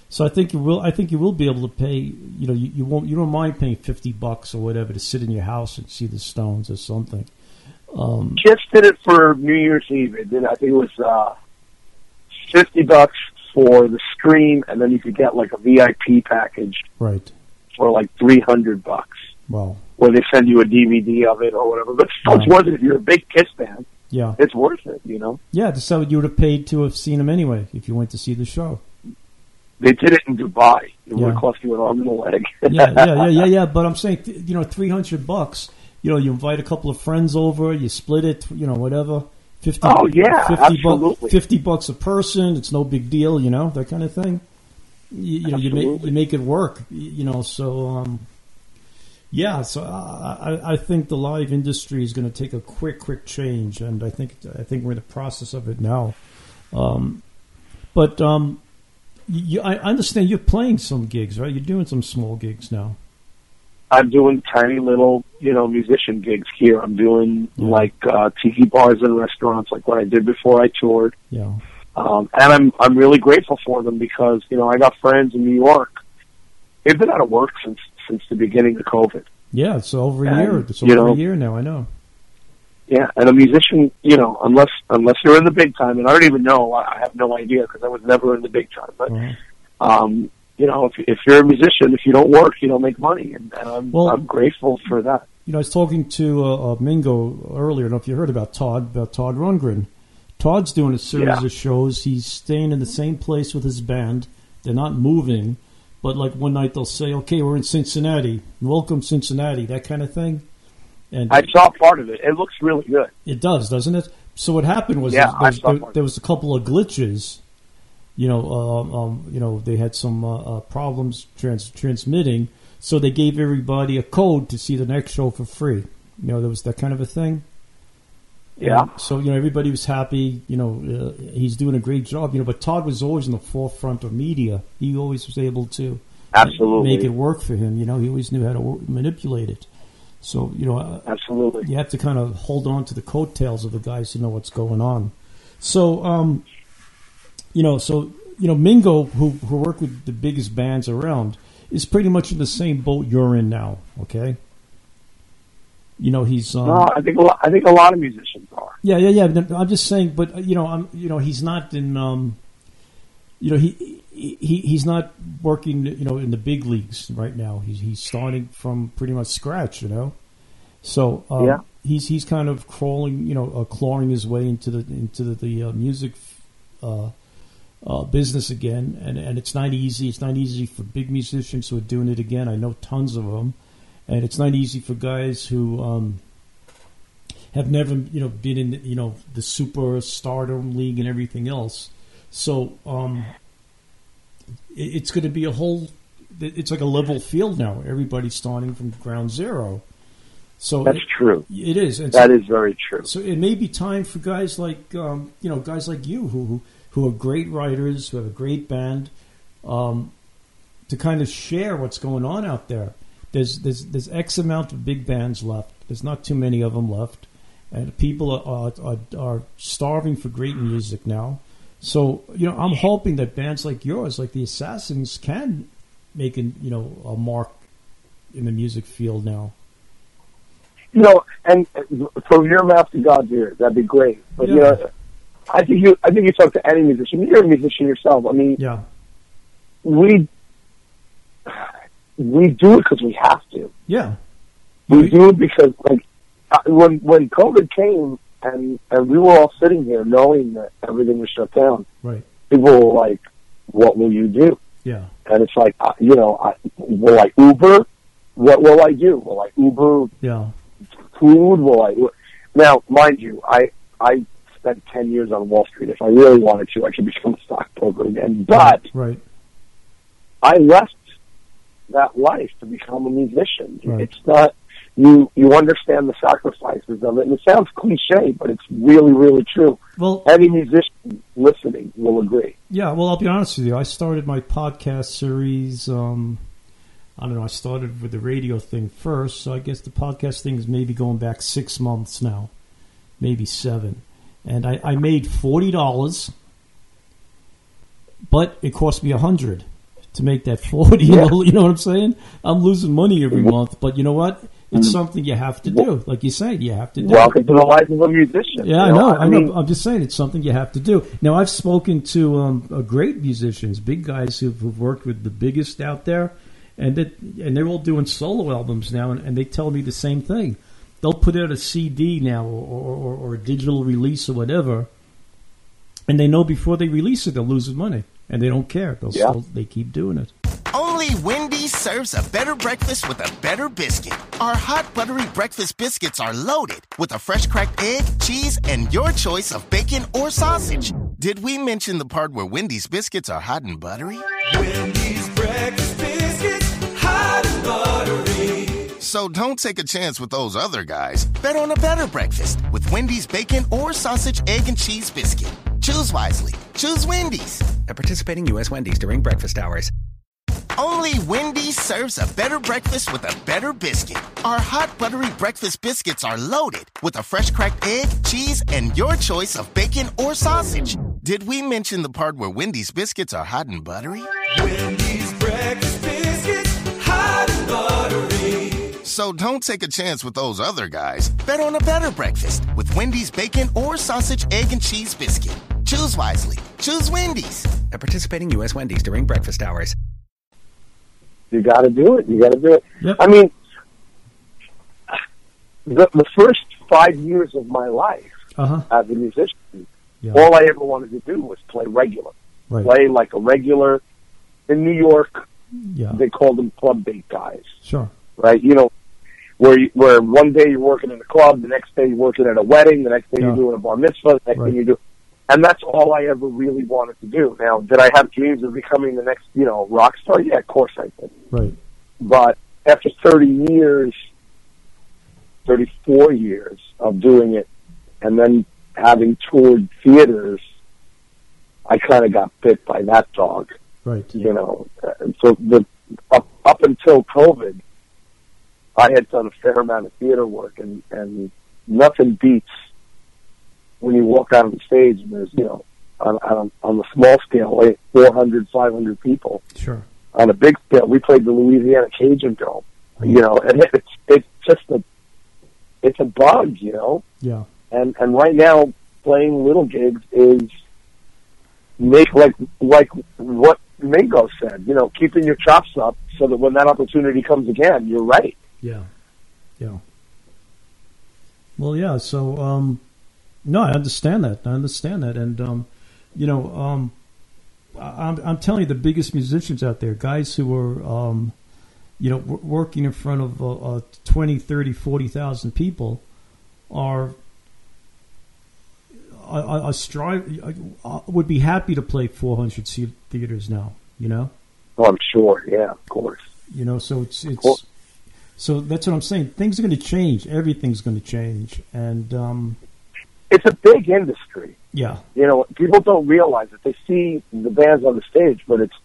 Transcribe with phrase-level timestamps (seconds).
[0.09, 0.79] so I think you will.
[0.79, 1.95] I think you will be able to pay.
[1.95, 3.07] You know, you, you won't.
[3.07, 6.05] You don't mind paying fifty bucks or whatever to sit in your house and see
[6.05, 7.25] the Stones or something.
[7.95, 10.15] Um, Kiss did it for New Year's Eve.
[10.15, 11.33] It did, I think it was uh,
[12.51, 13.17] fifty bucks
[13.53, 17.31] for the stream, and then you could get like a VIP package right.
[17.75, 19.17] for like three hundred bucks.
[19.49, 19.77] Well.
[19.95, 21.93] where they send you a DVD of it or whatever.
[21.93, 23.85] But it's worth it if you're a big Kiss fan.
[24.09, 24.35] Yeah.
[24.39, 25.39] It's worth it, you know.
[25.51, 25.73] Yeah.
[25.89, 28.33] How you would have paid to have seen them anyway if you went to see
[28.33, 28.79] the show.
[29.79, 30.91] They did it in Dubai.
[31.05, 32.43] It would have cost you an arm and a leg.
[32.71, 33.65] yeah, yeah, yeah, yeah, yeah.
[33.65, 35.69] But I'm saying, you know, three hundred bucks.
[36.01, 38.49] You know, you invite a couple of friends over, you split it.
[38.49, 39.23] You know, whatever.
[39.67, 39.81] Fifty.
[39.83, 41.15] Oh, yeah, 50 absolutely.
[41.19, 42.55] Bucks, Fifty bucks a person.
[42.55, 43.37] It's no big deal.
[43.37, 44.39] You know, that kind of thing.
[45.11, 46.83] You, you know, you make you make it work.
[46.89, 48.19] You know, so um,
[49.29, 49.63] yeah.
[49.63, 53.25] So I, I, I think the live industry is going to take a quick, quick
[53.25, 56.13] change, and I think I think we're in the process of it now.
[56.71, 57.21] Um,
[57.93, 58.61] but um,
[59.27, 61.51] you, I understand you're playing some gigs, right?
[61.51, 62.95] You're doing some small gigs now.
[63.91, 66.79] I'm doing tiny little, you know, musician gigs here.
[66.79, 67.67] I'm doing Yeah.
[67.67, 71.15] like uh, tiki bars and restaurants, like what I did before I toured.
[71.29, 71.53] Yeah.
[71.95, 75.43] Um, and I'm I'm really grateful for them because you know I got friends in
[75.45, 75.91] New York.
[76.83, 77.79] They've been out of work since
[78.09, 79.23] since the beginning of COVID.
[79.51, 80.59] Yeah, it's over a And, year.
[80.59, 81.55] It's over know- a year now.
[81.55, 81.87] I know.
[82.87, 86.13] Yeah, and a musician, you know, unless unless you're in the big time, and I
[86.13, 88.91] don't even know, I have no idea because I was never in the big time.
[88.97, 89.33] But Uh-huh.
[90.05, 92.97] um, you know, if if you're a musician, if you don't work, you don't make
[92.99, 95.27] money, and, and I'm Well- I'm grateful for that.
[95.45, 97.85] You know, I was talking to uh, uh, Mingo earlier.
[97.85, 99.85] I don't know if you heard about Todd, about Todd Rundgren.
[100.39, 101.45] Todd's doing a series Yeah.
[101.45, 102.03] of shows.
[102.03, 104.27] He's staying in the same place with his band.
[104.63, 105.55] They're not moving,
[106.03, 108.41] but like one night they'll say, "Okay, we're in Cincinnati.
[108.61, 110.41] Welcome, Cincinnati." That kind of thing.
[111.13, 112.19] And I saw part of it.
[112.21, 113.09] It looks really good.
[113.25, 114.09] It does, doesn't it?
[114.35, 117.39] So what happened was Yeah, there, there, there was a couple of glitches.
[118.17, 122.49] You know, um, um, you know, they had some uh, uh, problems trans- transmitting,
[122.79, 125.85] so they gave everybody a code to see the next show for free.
[126.21, 127.43] You know, there was that kind of a thing.
[128.57, 128.81] Yeah.
[128.81, 130.41] And so you know, everybody was happy.
[130.47, 132.33] You know, uh, he's doing a great job.
[132.33, 134.63] You know, but Todd was always in the forefront of media.
[134.79, 135.99] He always was able to
[136.33, 136.95] Absolutely.
[136.95, 137.77] make it work for him.
[137.77, 139.67] You know, he always knew how to wor- manipulate it.
[140.21, 141.65] So you know, uh, Absolutely.
[141.67, 144.29] you have to kind of hold on to the coattails of the guys who know
[144.29, 145.11] what's going on.
[145.59, 146.43] So, um,
[147.57, 151.37] you know, so you know, Mingo, who who worked with the biggest bands around,
[151.71, 153.79] is pretty much in the same boat you're in now.
[154.03, 154.37] Okay.
[155.99, 158.47] You know, he's um, No, I think a lot, I think a lot of musicians
[158.51, 158.69] are.
[158.83, 159.57] Yeah, yeah, yeah.
[159.57, 161.97] I'm just saying, but uh, you know, I'm you know, he's not in.
[161.97, 162.37] Um,
[163.39, 165.85] you know, he, he he's not working.
[165.87, 167.63] You know, in the big leagues right now.
[167.65, 169.81] He's he's starting from pretty much scratch.
[169.81, 170.13] You know,
[170.83, 171.59] so um, Yeah.
[171.83, 173.25] he's he's kind of crawling.
[173.25, 176.11] You know, uh, clawing his way into the into the, the uh, music.
[176.83, 177.09] Uh,
[177.85, 180.09] uh, business again, and, and it's not easy.
[180.09, 182.47] It's not easy for big musicians who are doing it again.
[182.47, 183.53] I know tons of them,
[184.07, 186.19] and it's not easy for guys who um,
[187.53, 191.89] have never, you know, been in, you know, the super stardom league and everything else.
[192.31, 193.25] So um,
[194.75, 195.89] it, it's going to be a whole.
[196.39, 197.83] It's like a level field now.
[197.87, 199.81] Everybody's starting from ground zero.
[200.59, 201.45] So That's it- true.
[201.51, 201.99] It is.
[201.99, 203.01] And That so- is very true.
[203.05, 206.45] so it may be time for guys like um, you know guys like you who,
[206.45, 206.61] who
[206.97, 209.11] who are great writers who have a great band
[209.63, 210.11] um,
[210.87, 212.95] to kind of share what's going on out there.
[213.33, 215.69] There's there's there's X amount of big bands left.
[215.87, 217.27] There's not too many of them left,
[217.71, 221.39] and people are are, are starving for great music now.
[221.79, 225.67] So you know I'm hoping that bands like yours, like the Assassins, can
[226.15, 227.51] make an you know a mark
[228.33, 229.53] in the music field now.
[230.93, 234.23] You know, and uh, from your mouth to God's ear, that'd be great.
[234.35, 234.89] But you know,
[235.49, 237.25] I think you, I think you talk to any musician.
[237.27, 238.25] You're a musician yourself.
[238.25, 238.79] I mean, Yeah,
[239.83, 240.27] we
[242.17, 243.71] we do it because we have to.
[243.85, 244.15] yeah,
[244.89, 246.05] We do it because, like,
[246.51, 251.19] uh, when when COVID came and and we were all sitting here knowing that everything
[251.19, 252.23] was shut down, right.
[252.49, 253.21] people were like,
[253.67, 257.85] "What will you do?" Yeah, And it's like, uh, you know, I, will I Uber?
[258.35, 259.17] What will I do?
[259.17, 260.47] Will I Uber yeah,
[261.19, 261.59] food?
[261.59, 261.95] Will I?
[262.55, 264.25] Now, mind you, I I
[264.67, 265.89] spent ten years on Wall Street.
[265.89, 268.43] If I really wanted to, I could become a stockbroker again.
[268.43, 269.19] But right.
[270.43, 270.93] I left
[271.89, 273.79] that life to become a musician.
[273.83, 274.01] Right.
[274.01, 274.55] It's not
[274.95, 275.31] you.
[275.35, 279.79] You understand the sacrifices of it, and it sounds cliche, but it's really, really true.
[279.97, 282.55] Well, Any musician listening will agree.
[282.69, 282.91] yeah.
[282.91, 283.75] Well, I'll be honest with you.
[283.77, 285.87] I started my podcast series.
[285.87, 286.39] Um,
[287.17, 287.43] I don't know.
[287.43, 290.93] I started with the radio thing first, so I guess the podcast thing is maybe
[290.93, 292.49] going back six months now,
[293.19, 294.01] maybe seven.
[294.47, 296.31] And I, I made forty dollars,
[298.31, 299.65] but it cost me a hundred
[300.13, 301.05] to make that forty.
[301.05, 302.15] You know, you know what I'm saying?
[302.43, 304.43] I'm losing money every month, but you know what?
[304.71, 306.03] It's something you have to do.
[306.05, 307.07] Like you said, you have to do.
[307.07, 307.11] it.
[307.11, 308.65] Welcome to the life of a musician.
[308.65, 309.15] Yeah, I you know.
[309.15, 309.49] I, mean.
[309.55, 311.07] I'm just saying it's something you have to do.
[311.21, 315.79] Now, I've spoken to um, great musicians, big guys who've, who've worked with the biggest
[315.79, 316.33] out there,
[316.77, 319.93] and that and they're all doing solo albums now, and, and they tell me the
[319.93, 320.57] same thing.
[321.01, 324.87] They'll put out a CD now or, or, or a digital release or whatever,
[326.07, 328.97] and they know before they release it they'll lose money, and they don't care.
[328.99, 329.29] They'll Yeah.
[329.29, 330.31] still they keep doing it.
[330.73, 334.13] Only Wendy's serves a better breakfast with a better biscuit.
[334.41, 339.11] Our hot buttery breakfast biscuits are loaded with a fresh cracked egg, cheese, and your
[339.11, 340.93] choice of bacon or sausage.
[341.19, 344.19] Did we mention the part where Wendy's biscuits are hot and buttery?
[344.55, 346.71] Wendy's breakfast biscuits,
[347.01, 347.96] hot and buttery.
[349.07, 351.23] So don't take a chance with those other guys.
[351.41, 355.49] Bet on a better breakfast with Wendy's bacon or sausage, egg, and cheese biscuit.
[355.79, 356.53] Choose wisely.
[356.73, 357.61] Choose Wendy's.
[357.87, 358.69] At participating U.S.
[358.69, 359.93] Wendy's during breakfast hours.
[360.77, 364.17] Only Wendy's serves a better breakfast with a better biscuit.
[364.43, 369.15] Our hot buttery breakfast biscuits are loaded with a fresh cracked egg, cheese, and your
[369.15, 370.97] choice of bacon or sausage.
[371.23, 374.23] Did we mention the part where Wendy's biscuits are hot and buttery?
[374.57, 375.06] Wendy's
[379.17, 381.29] So don't take a chance with those other guys.
[381.47, 385.57] Bet on a better breakfast with Wendy's bacon or sausage, egg, and cheese biscuit.
[385.87, 386.55] Choose wisely.
[386.77, 387.65] Choose Wendy's.
[387.91, 388.75] At participating U.S.
[388.75, 389.95] Wendy's during breakfast hours.
[391.49, 392.27] you got to do it.
[392.29, 392.83] You got to do it.
[393.01, 393.15] Yep.
[393.19, 393.49] I mean,
[395.87, 398.81] the, the first five years of my life Uh huh.
[398.91, 399.87] as a musician,
[400.21, 400.33] Yeah.
[400.35, 402.33] all I ever wanted to do was play regular,
[402.69, 402.85] Right.
[402.85, 403.99] play like a regular.
[404.69, 405.47] In New York,
[405.95, 406.11] Yeah.
[406.13, 408.11] they called them club bait guys, Sure.
[408.35, 408.61] right?
[408.61, 408.91] You know,
[409.57, 412.45] where you, where one day you're working in a club, the next day you're working
[412.45, 413.47] at a wedding, the next day Yeah.
[413.47, 414.67] you're doing a bar mitzvah, the next Right.
[414.69, 414.99] thing you do.
[415.49, 417.55] And that's all I ever really wanted to do.
[417.59, 420.41] Now, did I have dreams of becoming the next, you know, rock star?
[420.41, 421.31] Yeah, of course I did.
[421.51, 421.73] Right.
[422.19, 424.13] But after 30 years,
[425.65, 427.67] 34 years of doing it,
[428.21, 430.61] and then having toured theaters,
[431.85, 433.71] I kind of got bit by that dog,
[434.03, 434.25] Right.
[434.35, 434.87] you know.
[435.03, 435.85] Uh, So the
[436.31, 437.79] up, up until COVID,
[438.97, 441.51] I had done a fair amount of theater work, and and
[441.87, 442.67] nothing beats
[443.99, 445.85] when you walk out on the stage and there's you know
[446.19, 450.03] on on, on the small scale, like 400, 500 people Sure.
[450.33, 451.05] on a big scale.
[451.07, 452.83] We played the Louisiana Cajun Dome,
[453.23, 455.03] you know, and it's it's just a
[456.01, 457.23] it's a bug, you know.
[457.39, 457.63] Yeah.
[457.91, 458.91] and and right now
[459.23, 460.61] playing little gigs is
[461.99, 464.83] make like like what Mingo said.
[464.87, 468.57] You know, keeping your chops up so that when that opportunity comes again, you're right.
[468.81, 469.03] Yeah,
[469.79, 469.97] yeah.
[471.77, 472.17] Well, yeah.
[472.17, 472.99] So, um,
[473.65, 474.59] no, I understand that.
[474.65, 475.85] I understand that, and um,
[476.35, 477.11] you know, um,
[477.99, 481.51] I- I'm I'm telling you, the biggest musicians out there, guys who are, um,
[482.19, 486.21] you know, w- working in front of uh, uh, 20, 30, 40,000 people,
[486.89, 487.31] are.
[489.45, 490.59] I, I, I strive.
[490.63, 490.73] I,
[491.07, 493.93] I would be happy to play 400 seat theaters now.
[494.19, 494.49] You know.
[494.97, 495.63] Oh, I'm sure.
[495.67, 496.41] Yeah, of course.
[496.73, 497.79] You know, so it's it's Well-
[498.57, 499.49] so that's what I'm saying.
[499.51, 500.45] Things are going to change.
[500.47, 502.75] Everything's going to change, and um,
[503.51, 504.75] It's a big industry.
[504.93, 506.81] yeah, You know, people don't realize it.
[506.83, 508.95] They see the bands on the stage, but it's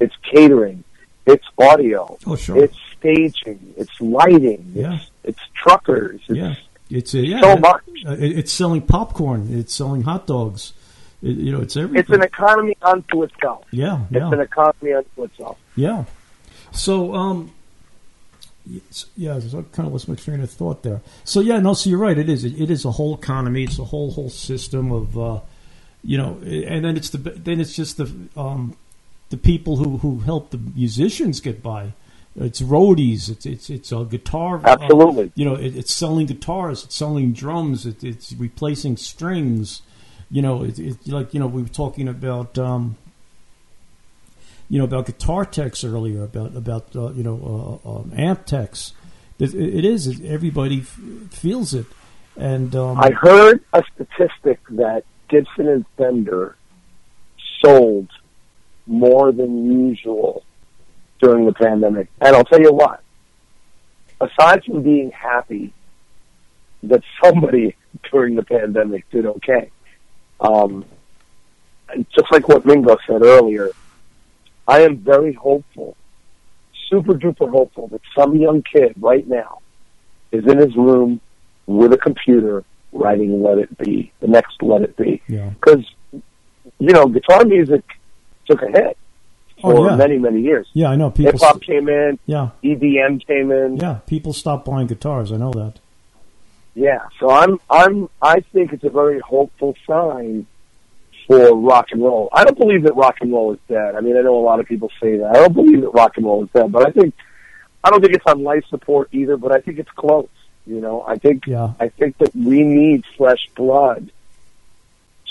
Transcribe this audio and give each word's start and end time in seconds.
it's 0.00 0.14
catering, 0.30 0.84
it's 1.26 1.44
audio, 1.58 2.16
oh 2.26 2.36
sure, 2.36 2.62
it's 2.62 2.76
staging, 2.96 3.74
it's 3.76 4.00
lighting, 4.00 4.70
Yeah. 4.74 4.94
it's 4.94 5.10
it's 5.24 5.40
truckers. 5.54 6.20
It's, 6.28 6.38
yeah, 6.38 6.54
it's 6.90 7.14
a, 7.14 7.18
yeah, 7.26 7.40
so 7.40 7.56
much. 7.56 7.82
Uh, 8.06 8.12
it- 8.12 8.38
it's 8.38 8.52
selling 8.52 8.82
popcorn. 8.82 9.48
It's 9.58 9.74
selling 9.74 10.02
hot 10.02 10.26
dogs. 10.28 10.72
It, 11.20 11.36
you 11.36 11.50
know, 11.50 11.60
it's 11.60 11.76
everything. 11.76 11.98
It's 12.00 12.10
an 12.10 12.22
economy 12.22 12.76
unto 12.80 13.24
itself. 13.24 13.64
yeah, 13.72 14.02
It's 14.12 14.32
an 14.32 14.40
economy 14.40 14.92
unto 14.92 15.24
itself. 15.24 15.58
yeah. 15.74 16.04
So 16.70 17.14
um, 17.14 17.50
yeah, 19.16 19.36
I 19.36 19.40
kind 19.72 19.86
of 19.86 19.92
lost 19.92 20.08
my 20.08 20.14
train 20.14 20.40
of 20.40 20.50
thought 20.50 20.82
there. 20.82 21.00
So 21.24 21.40
yeah, 21.40 21.58
no, 21.58 21.74
so 21.74 21.90
you're 21.90 21.98
right. 21.98 22.18
It 22.18 22.28
is. 22.28 22.44
It, 22.44 22.60
it 22.60 22.70
is 22.70 22.84
a 22.84 22.92
whole 22.92 23.14
economy. 23.14 23.64
It's 23.64 23.78
a 23.78 23.84
whole 23.84 24.10
whole 24.12 24.30
system 24.30 24.92
of, 24.92 25.18
uh, 25.18 25.40
you 26.02 26.18
know, 26.18 26.38
and 26.44 26.84
then 26.84 26.96
it's 26.96 27.10
the 27.10 27.18
then 27.18 27.60
it's 27.60 27.74
just 27.74 27.96
the 27.96 28.10
um, 28.36 28.76
the 29.30 29.36
people 29.36 29.76
who 29.76 29.98
who 29.98 30.20
help 30.20 30.50
the 30.50 30.58
musicians 30.58 31.40
get 31.40 31.62
by. 31.62 31.92
It's 32.36 32.60
roadies. 32.60 33.28
It's 33.28 33.46
it's 33.46 33.70
it's 33.70 33.92
a 33.92 34.04
guitar. 34.04 34.58
uh, 34.64 34.76
Absolutely. 34.80 35.32
you 35.34 35.44
know, 35.44 35.54
it, 35.54 35.76
it's 35.76 35.92
selling 35.92 36.26
guitars. 36.26 36.84
It's 36.84 36.94
selling 36.94 37.32
drums. 37.32 37.86
It, 37.86 38.04
it's 38.04 38.32
replacing 38.32 38.96
strings. 38.96 39.82
You 40.30 40.42
know, 40.42 40.62
it, 40.62 40.78
it 40.78 41.08
like 41.08 41.34
you 41.34 41.40
know 41.40 41.46
we 41.46 41.62
were 41.62 41.68
talking 41.68 42.08
about. 42.08 42.58
Um, 42.58 42.96
you 44.68 44.78
know 44.78 44.84
about 44.84 45.06
guitar 45.06 45.44
techs 45.44 45.84
earlier, 45.84 46.24
about 46.24 46.56
about 46.56 46.94
uh, 46.94 47.10
you 47.12 47.22
know 47.22 47.80
uh, 47.84 47.98
um, 47.98 48.12
amp 48.16 48.46
techs. 48.46 48.92
It, 49.38 49.54
it 49.54 49.84
is 49.84 50.20
everybody 50.24 50.80
f- 50.80 51.00
feels 51.30 51.74
it, 51.74 51.86
and 52.36 52.74
um, 52.74 52.98
I 52.98 53.10
heard 53.10 53.64
a 53.72 53.82
statistic 53.94 54.60
that 54.70 55.04
Gibson 55.28 55.68
and 55.68 55.84
Fender 55.96 56.56
sold 57.64 58.08
more 58.86 59.32
than 59.32 59.88
usual 59.88 60.44
during 61.20 61.46
the 61.46 61.52
pandemic. 61.52 62.08
And 62.20 62.34
I'll 62.34 62.44
tell 62.44 62.60
you 62.60 62.72
what, 62.72 63.02
aside 64.20 64.64
from 64.64 64.82
being 64.82 65.10
happy 65.10 65.72
that 66.84 67.02
somebody 67.22 67.74
during 68.10 68.34
the 68.34 68.42
pandemic 68.42 69.08
did 69.10 69.26
okay, 69.26 69.70
um, 70.40 70.84
just 72.14 72.30
like 72.30 72.48
what 72.48 72.66
Mingo 72.66 72.96
said 73.06 73.22
earlier, 73.22 73.70
I 74.68 74.82
am 74.82 74.98
very 74.98 75.32
hopeful, 75.32 75.96
super 76.88 77.14
duper 77.14 77.50
hopeful 77.50 77.88
that 77.88 78.02
some 78.16 78.36
young 78.36 78.62
kid 78.62 78.94
right 79.00 79.26
now 79.26 79.58
is 80.30 80.44
in 80.46 80.58
his 80.58 80.76
room 80.76 81.20
with 81.66 81.92
a 81.92 81.98
computer 81.98 82.62
writing 82.92 83.42
Let 83.42 83.58
It 83.58 83.76
Be, 83.78 84.12
the 84.20 84.28
next 84.28 84.62
Let 84.62 84.82
It 84.82 84.96
Be. 84.96 85.22
yeah, 85.26 85.50
Because, 85.50 85.84
you 86.12 86.92
know, 86.92 87.06
guitar 87.06 87.44
music 87.44 87.82
took 88.46 88.62
a 88.62 88.68
hit 88.68 88.96
Oh, 89.64 89.72
for 89.74 89.90
yeah. 89.90 89.96
many, 89.96 90.18
many 90.18 90.40
years. 90.42 90.68
yeah, 90.72 90.88
I 90.90 90.94
know 90.94 91.10
people. 91.10 91.32
Hip 91.32 91.40
hop 91.40 91.60
came 91.62 91.88
in, 91.88 92.16
yeah, 92.26 92.50
EDM 92.62 93.26
came 93.26 93.50
in. 93.50 93.76
yeah, 93.78 93.94
people 94.06 94.32
stopped 94.32 94.64
buying 94.66 94.86
guitars. 94.86 95.32
I 95.32 95.36
know 95.36 95.50
that. 95.50 95.80
Yeah, 96.76 97.00
so 97.18 97.28
I'm 97.28 97.58
I'm 97.68 98.08
I 98.22 98.38
think 98.52 98.72
it's 98.72 98.84
a 98.84 98.88
very 98.90 99.18
hopeful 99.18 99.74
sign 99.84 100.46
for 101.28 101.54
rock 101.54 101.88
and 101.92 102.02
roll. 102.02 102.28
I 102.32 102.42
don't 102.44 102.58
believe 102.58 102.82
that 102.84 102.96
rock 102.96 103.18
and 103.20 103.30
roll 103.30 103.52
is 103.52 103.60
dead. 103.68 103.94
I 103.94 104.00
mean, 104.00 104.16
I 104.16 104.22
know 104.22 104.36
a 104.36 104.40
lot 104.40 104.58
of 104.58 104.66
people 104.66 104.90
say 105.00 105.18
that. 105.18 105.28
I 105.28 105.34
don't 105.34 105.52
believe 105.52 105.82
that 105.82 105.90
rock 105.90 106.16
and 106.16 106.26
roll 106.26 106.42
is 106.42 106.50
dead, 106.50 106.72
but 106.72 106.88
I 106.88 106.90
think 106.90 107.14
I 107.84 107.90
don't 107.90 108.00
think 108.00 108.14
it's 108.14 108.26
on 108.26 108.42
life 108.42 108.64
support 108.68 109.10
either. 109.12 109.36
But 109.36 109.52
I 109.52 109.60
think 109.60 109.78
it's 109.78 109.90
close. 109.90 110.28
You 110.66 110.80
know, 110.80 111.04
I 111.06 111.16
think 111.16 111.46
Yeah, 111.46 111.74
I 111.78 111.88
think 111.88 112.18
that 112.18 112.34
we 112.34 112.64
need 112.64 113.04
fresh 113.16 113.48
blood 113.54 114.10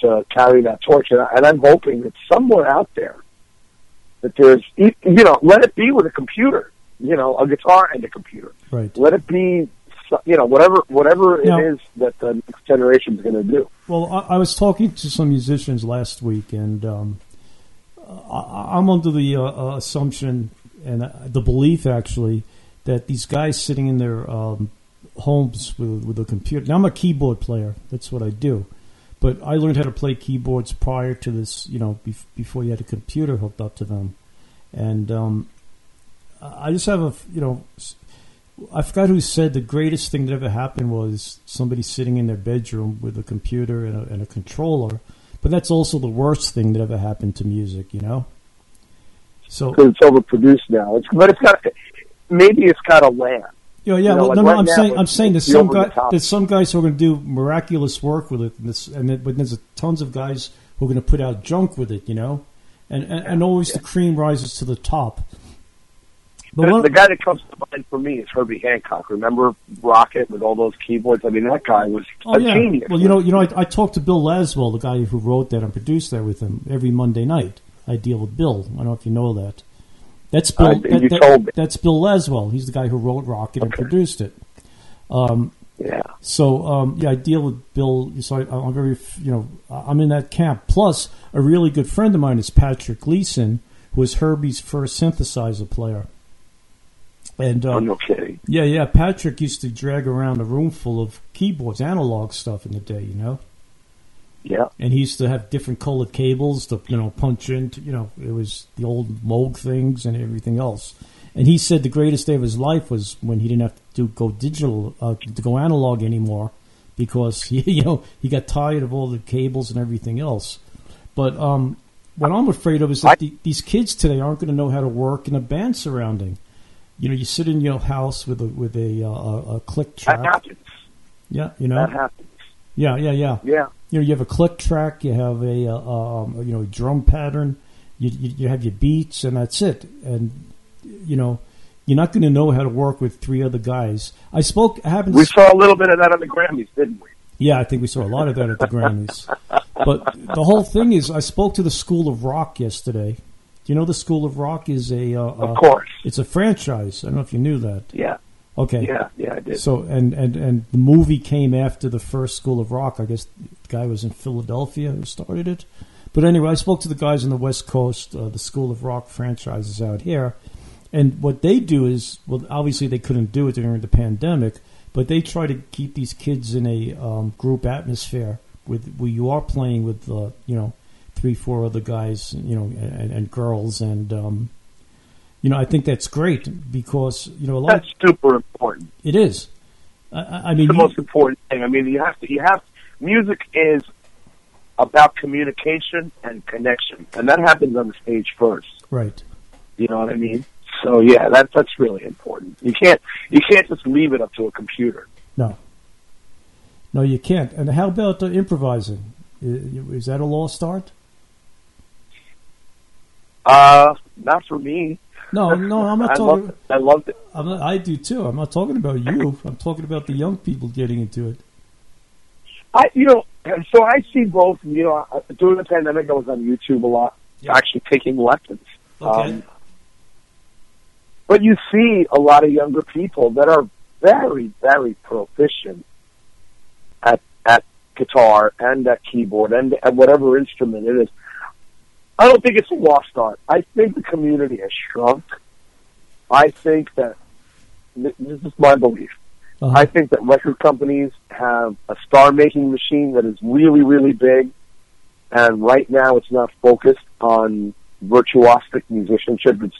to 0.01 0.23
carry 0.29 0.61
that 0.61 0.81
torch, 0.81 1.07
and, 1.09 1.19
I, 1.19 1.29
and 1.35 1.45
I'm 1.45 1.57
hoping 1.57 2.03
that 2.03 2.13
somewhere 2.31 2.67
out 2.67 2.89
there 2.95 3.17
that 4.21 4.35
there's 4.35 4.63
you 4.75 4.93
know 5.03 5.39
let 5.41 5.63
it 5.63 5.75
be 5.75 5.91
with 5.91 6.05
a 6.05 6.11
computer, 6.11 6.71
you 6.99 7.15
know, 7.15 7.37
a 7.37 7.47
guitar 7.47 7.89
and 7.93 8.03
a 8.03 8.09
computer. 8.09 8.53
right. 8.71 8.95
Let 8.95 9.13
it 9.13 9.25
be, 9.27 9.67
you 10.25 10.37
know, 10.37 10.45
whatever 10.45 10.77
whatever 10.87 11.41
Yeah. 11.43 11.57
it 11.59 11.73
is 11.73 11.79
that 11.97 12.17
the 12.19 12.33
next 12.33 12.65
generation 12.65 13.15
is 13.17 13.21
going 13.21 13.35
to 13.35 13.43
do. 13.43 13.69
Well, 13.87 14.11
I, 14.11 14.35
I 14.35 14.37
was 14.37 14.55
talking 14.55 14.91
to 14.93 15.09
some 15.09 15.29
musicians 15.29 15.83
last 15.83 16.21
week, 16.21 16.53
and 16.53 16.83
um, 16.85 17.19
I, 18.07 18.77
I'm 18.77 18.89
under 18.89 19.11
the 19.11 19.35
uh, 19.35 19.41
uh, 19.41 19.75
assumption 19.77 20.51
and 20.85 21.03
uh, 21.03 21.09
the 21.25 21.41
belief, 21.41 21.85
actually, 21.85 22.43
that 22.85 23.07
these 23.07 23.25
guys 23.25 23.61
sitting 23.61 23.87
in 23.87 23.97
their 23.97 24.29
um, 24.29 24.69
homes 25.17 25.73
with, 25.77 26.05
with 26.05 26.19
a 26.19 26.25
computer. 26.25 26.65
Now, 26.65 26.75
I'm 26.75 26.85
a 26.85 26.91
keyboard 26.91 27.39
player. 27.39 27.75
That's 27.91 28.11
what 28.11 28.21
I 28.21 28.29
do. 28.29 28.65
But 29.19 29.41
I 29.43 29.55
learned 29.55 29.77
how 29.77 29.83
to 29.83 29.91
play 29.91 30.13
keyboards 30.13 30.71
prior 30.73 31.15
to 31.15 31.31
this, 31.31 31.67
you 31.67 31.79
know, 31.79 31.99
bef- 32.05 32.25
before 32.35 32.63
you 32.63 32.69
had 32.69 32.79
a 32.81 32.83
computer 32.85 33.37
hooked 33.37 33.59
up 33.59 33.75
to 33.77 33.83
them. 33.83 34.15
And 34.71 35.11
um, 35.11 35.49
I 36.39 36.71
just 36.71 36.85
have 36.85 37.01
a, 37.01 37.13
you 37.33 37.41
know, 37.41 37.63
I 38.73 38.81
forgot 38.81 39.09
who 39.09 39.21
said 39.21 39.53
the 39.53 39.61
greatest 39.61 40.11
thing 40.11 40.25
that 40.25 40.33
ever 40.33 40.49
happened 40.49 40.91
was 40.91 41.39
somebody 41.45 41.83
sitting 41.83 42.17
in 42.17 42.27
their 42.27 42.37
bedroom 42.37 42.97
with 43.01 43.17
a 43.17 43.23
computer 43.23 43.85
and 43.85 43.95
a, 43.95 44.13
and 44.13 44.21
a 44.21 44.25
controller. 44.25 44.99
But 45.41 45.51
that's 45.51 45.69
also 45.69 45.99
the 45.99 46.07
worst 46.07 46.53
thing 46.55 46.73
that 46.73 46.81
ever 46.81 46.97
happened 46.97 47.35
to 47.37 47.45
music, 47.45 47.93
you 47.93 48.01
know. 48.01 48.25
So 49.47 49.71
Because 49.71 49.91
it's 49.91 49.99
overproduced 49.99 50.69
now. 50.69 50.95
It's, 50.97 51.07
but 51.11 51.29
it's 51.29 51.39
got 51.39 51.63
maybe 52.29 52.65
it's 52.65 52.79
got 52.81 53.03
a 53.03 53.09
land. 53.09 53.43
yeah, 53.83 53.93
yeah. 53.93 53.97
you 53.97 54.03
know, 54.09 54.15
well, 54.15 54.27
like 54.29 54.35
no, 54.37 54.41
no. 54.41 54.49
right 54.49 54.59
I'm 54.59 54.65
now, 54.65 54.75
saying 54.75 54.97
I'm 54.97 55.07
saying 55.07 55.33
there's 55.33 55.45
some 55.45 55.69
over 55.69 55.91
the 55.93 56.07
there's 56.11 56.27
some 56.27 56.47
guys 56.47 56.71
who 56.71 56.79
are 56.79 56.81
going 56.81 56.97
to 56.97 56.99
do 56.99 57.21
miraculous 57.23 58.01
work 58.01 58.31
with 58.31 58.41
it, 58.41 58.53
and, 58.59 58.69
this, 58.69 58.87
and 58.87 59.09
then, 59.09 59.23
but 59.23 59.37
there's 59.37 59.57
tons 59.75 60.01
of 60.01 60.11
guys 60.11 60.49
who 60.77 60.85
are 60.85 60.89
going 60.89 61.01
to 61.01 61.07
put 61.07 61.21
out 61.21 61.43
junk 61.43 61.77
with 61.77 61.91
it, 61.91 62.09
you 62.09 62.15
know. 62.15 62.45
And 62.89 63.03
and, 63.03 63.25
and 63.25 63.43
always 63.43 63.71
the 63.71 63.79
cream 63.79 64.15
rises 64.15 64.55
to 64.55 64.65
the 64.65 64.75
top. 64.75 65.21
The, 66.65 66.71
one- 66.71 66.81
the 66.81 66.89
guy 66.89 67.07
that 67.07 67.19
comes 67.23 67.41
to 67.41 67.57
mind 67.71 67.85
for 67.89 67.99
me 67.99 68.19
is 68.19 68.27
Herbie 68.33 68.59
Hancock. 68.59 69.09
Remember 69.09 69.53
Rockit 69.81 70.29
with 70.29 70.41
all 70.41 70.55
those 70.55 70.73
keyboards? 70.85 71.23
I 71.23 71.29
mean, 71.29 71.43
that 71.47 71.63
guy 71.63 71.85
was 71.85 72.05
Oh 72.25 72.33
a 72.35 72.39
yeah. 72.39 72.53
genius. 72.55 72.89
Well, 72.89 72.99
you 72.99 73.07
know, 73.07 73.19
you 73.19 73.31
know, 73.31 73.41
I, 73.41 73.47
I 73.57 73.63
talked 73.63 73.93
to 73.93 73.99
Bill 73.99 74.21
Laswell, 74.21 74.71
the 74.73 74.79
guy 74.79 75.03
who 75.03 75.17
wrote 75.19 75.51
that 75.51 75.63
and 75.63 75.71
produced 75.71 76.11
that 76.11 76.23
with 76.23 76.39
him 76.39 76.65
every 76.69 76.91
Monday 76.91 77.25
night. 77.25 77.61
I 77.87 77.95
deal 77.95 78.17
with 78.17 78.35
Bill. 78.35 78.65
I 78.73 78.75
don't 78.77 78.85
know 78.85 78.93
if 78.93 79.05
you 79.05 79.11
know 79.11 79.33
that. 79.33 79.63
That's 80.31 80.51
Bill. 80.51 80.67
I- 80.67 80.73
that- 80.89 81.01
you 81.03 81.09
that- 81.09 81.21
told 81.21 81.45
me. 81.45 81.51
That's 81.55 81.77
Bill 81.77 82.01
Laswell. 82.01 82.51
He's 82.51 82.65
the 82.65 82.71
guy 82.73 82.87
who 82.87 82.97
wrote 82.97 83.25
Rockit 83.25 83.61
and 83.61 83.71
produced 83.71 84.19
it. 84.19 84.33
Um, 85.09 85.51
yeah. 85.77 86.01
so 86.21 86.65
um, 86.65 86.97
yeah, 86.99 87.11
I 87.11 87.15
deal 87.15 87.41
with 87.43 87.73
Bill. 87.75 88.11
So 88.21 88.37
I, 88.37 88.55
I'm 88.67 88.73
very, 88.73 88.97
you 89.21 89.31
know, 89.31 89.47
I'm 89.69 89.99
in 90.01 90.09
that 90.09 90.31
camp. 90.31 90.63
Plus, 90.67 91.09
a 91.33 91.39
really 91.41 91.69
good 91.69 91.89
friend 91.89 92.13
of 92.15 92.19
mine 92.21 92.39
is 92.39 92.49
Patrick 92.49 93.01
Gleeson, 93.01 93.59
who 93.93 94.01
was 94.01 94.15
Herbie's 94.15 94.59
first 94.59 94.99
synthesizer 94.99 95.69
player. 95.69 96.07
And 97.39 97.65
uh, 97.65 97.75
oh, 97.75 97.79
no 97.79 97.95
kidding. 97.95 98.39
yeah, 98.47 98.63
yeah. 98.63 98.85
Patrick 98.85 99.39
used 99.41 99.61
to 99.61 99.69
drag 99.69 100.07
around 100.07 100.41
a 100.41 100.43
room 100.43 100.71
full 100.71 101.01
of 101.01 101.21
keyboards, 101.33 101.79
analog 101.79 102.33
stuff 102.33 102.65
in 102.65 102.71
the 102.71 102.79
day, 102.79 103.01
you 103.01 103.13
know. 103.13 103.39
Yeah. 104.43 104.69
And 104.79 104.93
he 104.93 104.99
used 104.99 105.17
to 105.19 105.27
have 105.27 105.49
different 105.49 105.79
colored 105.79 106.13
cables 106.13 106.65
to, 106.67 106.81
you 106.87 106.97
know, 106.97 107.11
punch 107.11 107.49
into. 107.49 107.81
You 107.81 107.91
know, 107.91 108.11
it 108.19 108.31
was 108.31 108.67
the 108.75 108.85
old 108.85 109.21
Moog 109.21 109.57
things 109.57 110.05
and 110.05 110.15
everything 110.15 110.57
else. 110.57 110.95
And 111.35 111.45
he 111.45 111.57
said 111.57 111.83
the 111.83 111.89
greatest 111.89 112.25
day 112.25 112.33
of 112.33 112.41
his 112.41 112.57
life 112.57 112.89
was 112.89 113.17
when 113.21 113.39
he 113.41 113.47
didn't 113.47 113.61
have 113.61 113.79
to 113.93 114.07
go 114.07 114.29
digital, 114.29 114.95
uh, 114.99 115.15
to 115.15 115.41
go 115.41 115.59
analog 115.59 116.01
anymore, 116.01 116.51
because 116.95 117.43
he, 117.43 117.59
you 117.71 117.83
know, 117.83 118.03
he 118.19 118.29
got 118.29 118.47
tired 118.47 118.81
of 118.83 118.93
all 118.93 119.07
the 119.07 119.19
cables 119.19 119.69
and 119.69 119.79
everything 119.79 120.19
else. 120.19 120.59
But 121.13 121.37
um, 121.37 121.77
what 122.15 122.31
I'm 122.31 122.47
afraid 122.47 122.81
of 122.81 122.89
is 122.89 123.01
that 123.01 123.19
the, 123.19 123.33
these 123.43 123.61
kids 123.61 123.93
today 123.93 124.19
aren't 124.19 124.39
going 124.39 124.49
to 124.49 124.55
know 124.55 124.69
how 124.69 124.81
to 124.81 124.87
work 124.87 125.27
in 125.27 125.35
a 125.35 125.39
band 125.39 125.77
surrounding. 125.77 126.37
You 126.99 127.09
know, 127.09 127.15
you 127.15 127.25
sit 127.25 127.47
in 127.47 127.61
your 127.61 127.79
house 127.79 128.25
with 128.25 128.41
a 128.41 128.45
with 128.47 128.75
a, 128.75 129.03
uh, 129.03 129.09
a, 129.09 129.55
a 129.55 129.59
click 129.61 129.95
That 129.97 130.01
track. 130.03 130.23
happens. 130.23 130.57
Yeah, 131.29 131.51
you 131.59 131.67
know. 131.67 131.75
That 131.75 131.91
happens. 131.91 132.27
Yeah, 132.75 132.95
yeah, 132.95 133.11
yeah. 133.11 133.37
Yeah. 133.43 133.67
You 133.89 133.99
know, 133.99 134.05
you 134.05 134.11
have 134.11 134.21
a 134.21 134.25
click 134.25 134.57
track, 134.57 135.03
you 135.03 135.13
have 135.13 135.41
a 135.43 135.67
uh, 135.67 135.77
um, 135.77 136.37
you 136.45 136.53
know 136.53 136.61
a 136.61 136.65
drum 136.65 137.03
pattern, 137.03 137.55
you, 137.99 138.09
you 138.09 138.33
you 138.37 138.47
have 138.49 138.63
your 138.63 138.73
beats, 138.73 139.23
and 139.23 139.37
that's 139.37 139.61
it. 139.61 139.85
And 140.03 140.31
you 140.83 141.15
know, 141.15 141.39
you're 141.85 141.95
not 141.95 142.11
going 142.13 142.23
to 142.23 142.29
know 142.29 142.51
how 142.51 142.63
to 142.63 142.69
work 142.69 142.99
with 143.01 143.19
three 143.19 143.41
other 143.43 143.57
guys. 143.57 144.13
I 144.33 144.41
spoke. 144.41 144.79
I 144.83 144.89
happened. 144.89 145.13
to 145.13 145.19
We 145.19 145.25
saw 145.25 145.53
a 145.53 145.55
little 145.57 145.75
bit 145.75 145.89
of 145.89 145.99
that 145.99 146.11
on 146.11 146.19
the 146.19 146.27
Grammys, 146.27 146.67
didn't 146.75 147.01
we? 147.01 147.09
Yeah, 147.39 147.59
I 147.59 147.63
think 147.63 147.81
we 147.81 147.87
saw 147.87 148.01
a 148.03 148.09
lot 148.09 148.27
of 148.27 148.35
that 148.35 148.49
at 148.49 148.59
the 148.59 148.67
Grammys. 148.67 149.27
But 149.85 150.05
the 150.35 150.43
whole 150.43 150.63
thing 150.63 150.91
is, 150.91 151.11
I 151.11 151.19
spoke 151.19 151.53
to 151.53 151.61
the 151.63 151.69
School 151.69 152.09
of 152.09 152.23
Rock 152.23 152.59
yesterday. 152.59 153.17
You 153.67 153.75
know 153.75 153.85
the 153.85 153.93
School 153.93 154.25
of 154.25 154.37
Rock 154.37 154.69
is 154.69 154.91
a? 154.91 155.15
Uh, 155.15 155.21
Of 155.23 155.49
uh, 155.51 155.53
course. 155.55 155.89
it's 156.03 156.17
a 156.17 156.23
franchise. 156.25 157.03
I 157.03 157.07
don't 157.07 157.15
know 157.15 157.21
if 157.21 157.33
you 157.33 157.39
knew 157.39 157.57
that. 157.59 157.83
Yeah. 157.93 158.17
Okay. 158.57 158.85
Yeah. 158.87 159.09
Yeah, 159.17 159.35
I 159.35 159.39
did. 159.41 159.59
So 159.59 159.83
and 159.83 160.13
and 160.13 160.35
and 160.35 160.65
the 160.71 160.77
movie 160.77 161.19
came 161.19 161.53
after 161.53 161.89
the 161.89 161.99
first 161.99 162.37
School 162.37 162.59
of 162.59 162.71
Rock. 162.71 162.99
I 162.99 163.05
guess 163.05 163.25
the 163.25 163.67
guy 163.67 163.85
was 163.85 164.03
in 164.03 164.09
Philadelphia 164.11 164.91
who 164.91 165.03
started 165.05 165.47
it. 165.47 165.65
But 166.13 166.23
anyway, 166.23 166.49
I 166.49 166.55
spoke 166.55 166.81
to 166.81 166.87
the 166.87 166.95
guys 166.95 167.23
on 167.23 167.29
the 167.29 167.37
West 167.37 167.67
Coast. 167.67 168.15
Uh, 168.15 168.29
the 168.29 168.39
School 168.39 168.71
of 168.71 168.83
Rock 168.83 169.07
franchise 169.09 169.67
is 169.69 169.81
out 169.81 170.01
here, 170.01 170.35
and 170.91 171.21
what 171.21 171.41
they 171.41 171.59
do 171.59 171.85
is, 171.85 172.19
well, 172.25 172.43
obviously 172.49 172.87
they 172.87 172.97
couldn't 172.97 173.31
do 173.31 173.47
it 173.49 173.55
during 173.55 173.81
the 173.81 173.87
pandemic, 173.87 174.55
but 174.93 175.09
they 175.09 175.21
try 175.21 175.45
to 175.45 175.61
keep 175.71 175.93
these 175.93 176.13
kids 176.13 176.55
in 176.55 176.65
a 176.65 176.95
um, 176.95 177.33
group 177.37 177.65
atmosphere 177.65 178.39
with 178.65 178.95
where 178.95 179.09
you 179.09 179.29
are 179.29 179.41
playing 179.41 179.83
with, 179.83 180.09
uh, 180.09 180.31
you 180.47 180.55
know, 180.55 180.73
three, 181.17 181.33
four 181.33 181.65
other 181.65 181.79
guys, 181.79 182.33
you 182.33 182.55
know, 182.55 182.63
and, 182.65 183.11
and 183.11 183.31
girls, 183.31 183.81
and 183.81 184.11
um, 184.13 184.49
you 185.41 185.49
know, 185.49 185.57
I 185.57 185.65
think 185.65 185.85
that's 185.85 186.07
great 186.07 186.71
because 186.71 187.27
you 187.39 187.47
know 187.47 187.57
a 187.57 187.59
lot. 187.59 187.71
That's 187.71 187.93
super 188.05 188.35
important. 188.35 188.91
it 189.03 189.15
is. 189.15 189.47
I, 190.11 190.51
I 190.51 190.53
mean, 190.53 190.61
It's 190.61 190.67
the 190.69 190.73
you- 190.73 190.79
most 190.87 190.97
important 190.97 191.39
thing. 191.49 191.63
I 191.63 191.67
mean, 191.67 191.85
you 191.87 191.99
have 192.03 192.19
to. 192.21 192.31
You 192.31 192.41
have 192.41 192.61
music 192.99 193.39
is 193.53 193.83
about 194.79 195.15
communication 195.15 196.11
and 196.23 196.45
connection, 196.45 197.07
and 197.13 197.27
that 197.29 197.39
happens 197.39 197.75
on 197.75 197.87
the 197.87 197.93
stage 198.03 198.33
first. 198.37 198.67
right. 198.91 199.23
You 199.77 199.87
know 199.89 199.99
what 199.99 200.09
I 200.09 200.15
mean? 200.15 200.43
So 200.83 201.01
yeah, 201.01 201.29
that's 201.29 201.51
that's 201.53 201.77
really 201.79 202.03
important. 202.03 202.57
You 202.61 202.73
can't 202.73 202.99
you 203.29 203.41
can't 203.49 203.67
just 203.67 203.85
leave 203.85 204.13
it 204.13 204.21
up 204.21 204.33
to 204.35 204.47
a 204.47 204.51
computer. 204.51 205.07
No. 205.35 205.55
No, 206.93 207.01
you 207.01 207.19
can't. 207.19 207.51
And 207.53 207.69
how 207.69 207.87
about 207.89 208.23
uh, 208.23 208.27
improvising? 208.27 209.13
I- 209.43 209.45
Is 209.99 210.05
that 210.07 210.19
a 210.19 210.25
lost 210.25 210.63
art? 210.63 210.91
Uh, 213.47 213.95
not 214.17 214.45
for 214.45 214.59
me. 214.59 214.99
No, 215.31 215.55
no, 215.55 215.81
I'm 215.81 215.99
not 215.99 216.11
I 216.11 216.15
talking. 216.15 216.45
loved, 216.47 216.57
I 216.69 216.77
loved 216.77 217.09
it. 217.09 217.17
I'm 217.33 217.45
not, 217.45 217.61
I 217.61 217.77
do 217.77 217.97
too. 217.97 218.25
I'm 218.25 218.35
not 218.35 218.51
talking 218.51 218.77
about 218.77 218.99
you. 219.03 219.37
I'm 219.45 219.55
talking 219.55 219.85
about 219.85 220.07
the 220.07 220.13
young 220.13 220.37
people 220.37 220.67
getting 220.69 220.99
into 220.99 221.29
it. 221.29 221.39
I, 222.73 222.89
you 222.93 223.05
know, 223.05 223.23
and 223.45 223.65
so 223.73 223.83
I 223.83 224.03
see 224.13 224.25
both. 224.25 224.59
You 224.63 224.83
know, 224.83 225.23
during 225.37 225.57
the 225.57 225.63
pandemic, 225.63 226.09
I 226.09 226.13
was 226.13 226.27
on 226.27 226.43
YouTube 226.43 226.83
a 226.83 226.87
lot, 226.87 227.15
actually 227.49 227.81
taking 227.89 228.17
lessons. 228.17 228.61
Um, 229.01 229.43
but 231.27 231.43
you 231.43 231.55
see 231.71 232.05
a 232.11 232.19
lot 232.19 232.43
of 232.43 232.51
younger 232.51 232.81
people 232.81 233.31
that 233.31 233.47
are 233.47 233.67
very, 234.01 234.51
very 234.61 234.95
proficient 235.03 235.85
at 237.03 237.21
at 237.45 237.63
guitar 237.95 238.53
and 238.59 238.87
at 238.87 239.03
keyboard 239.03 239.53
and 239.53 239.75
at 239.81 239.95
whatever 239.95 240.37
instrument 240.37 240.87
it 240.87 240.95
is. 241.03 241.09
I 242.19 242.27
don't 242.27 242.41
think 242.43 242.57
it's 242.57 242.71
a 242.71 242.75
lost 242.75 243.15
art. 243.15 243.39
I 243.47 243.61
think 243.75 243.95
the 243.95 244.01
community 244.03 244.57
has 244.57 244.71
shrunk. 244.91 245.23
I 246.31 246.49
think 246.49 246.93
that 246.95 247.15
this 247.95 248.13
is 248.19 248.51
my 248.57 248.75
belief. 248.75 249.11
Uh-huh. 249.61 249.73
I 249.75 249.85
think 249.85 250.11
that 250.11 250.21
record 250.23 250.59
companies 250.59 251.11
have 251.29 251.75
a 251.89 251.95
star 252.05 252.31
making 252.31 252.71
machine 252.71 253.13
that 253.13 253.25
is 253.25 253.37
really, 253.41 253.81
really 253.81 254.13
big, 254.13 254.49
and 255.31 255.61
right 255.61 255.89
now 255.89 256.17
it's 256.17 256.31
not 256.31 256.51
focused 256.61 256.99
on 257.21 257.73
virtuosic 258.05 258.83
musicianship. 258.89 259.61
It's 259.63 259.75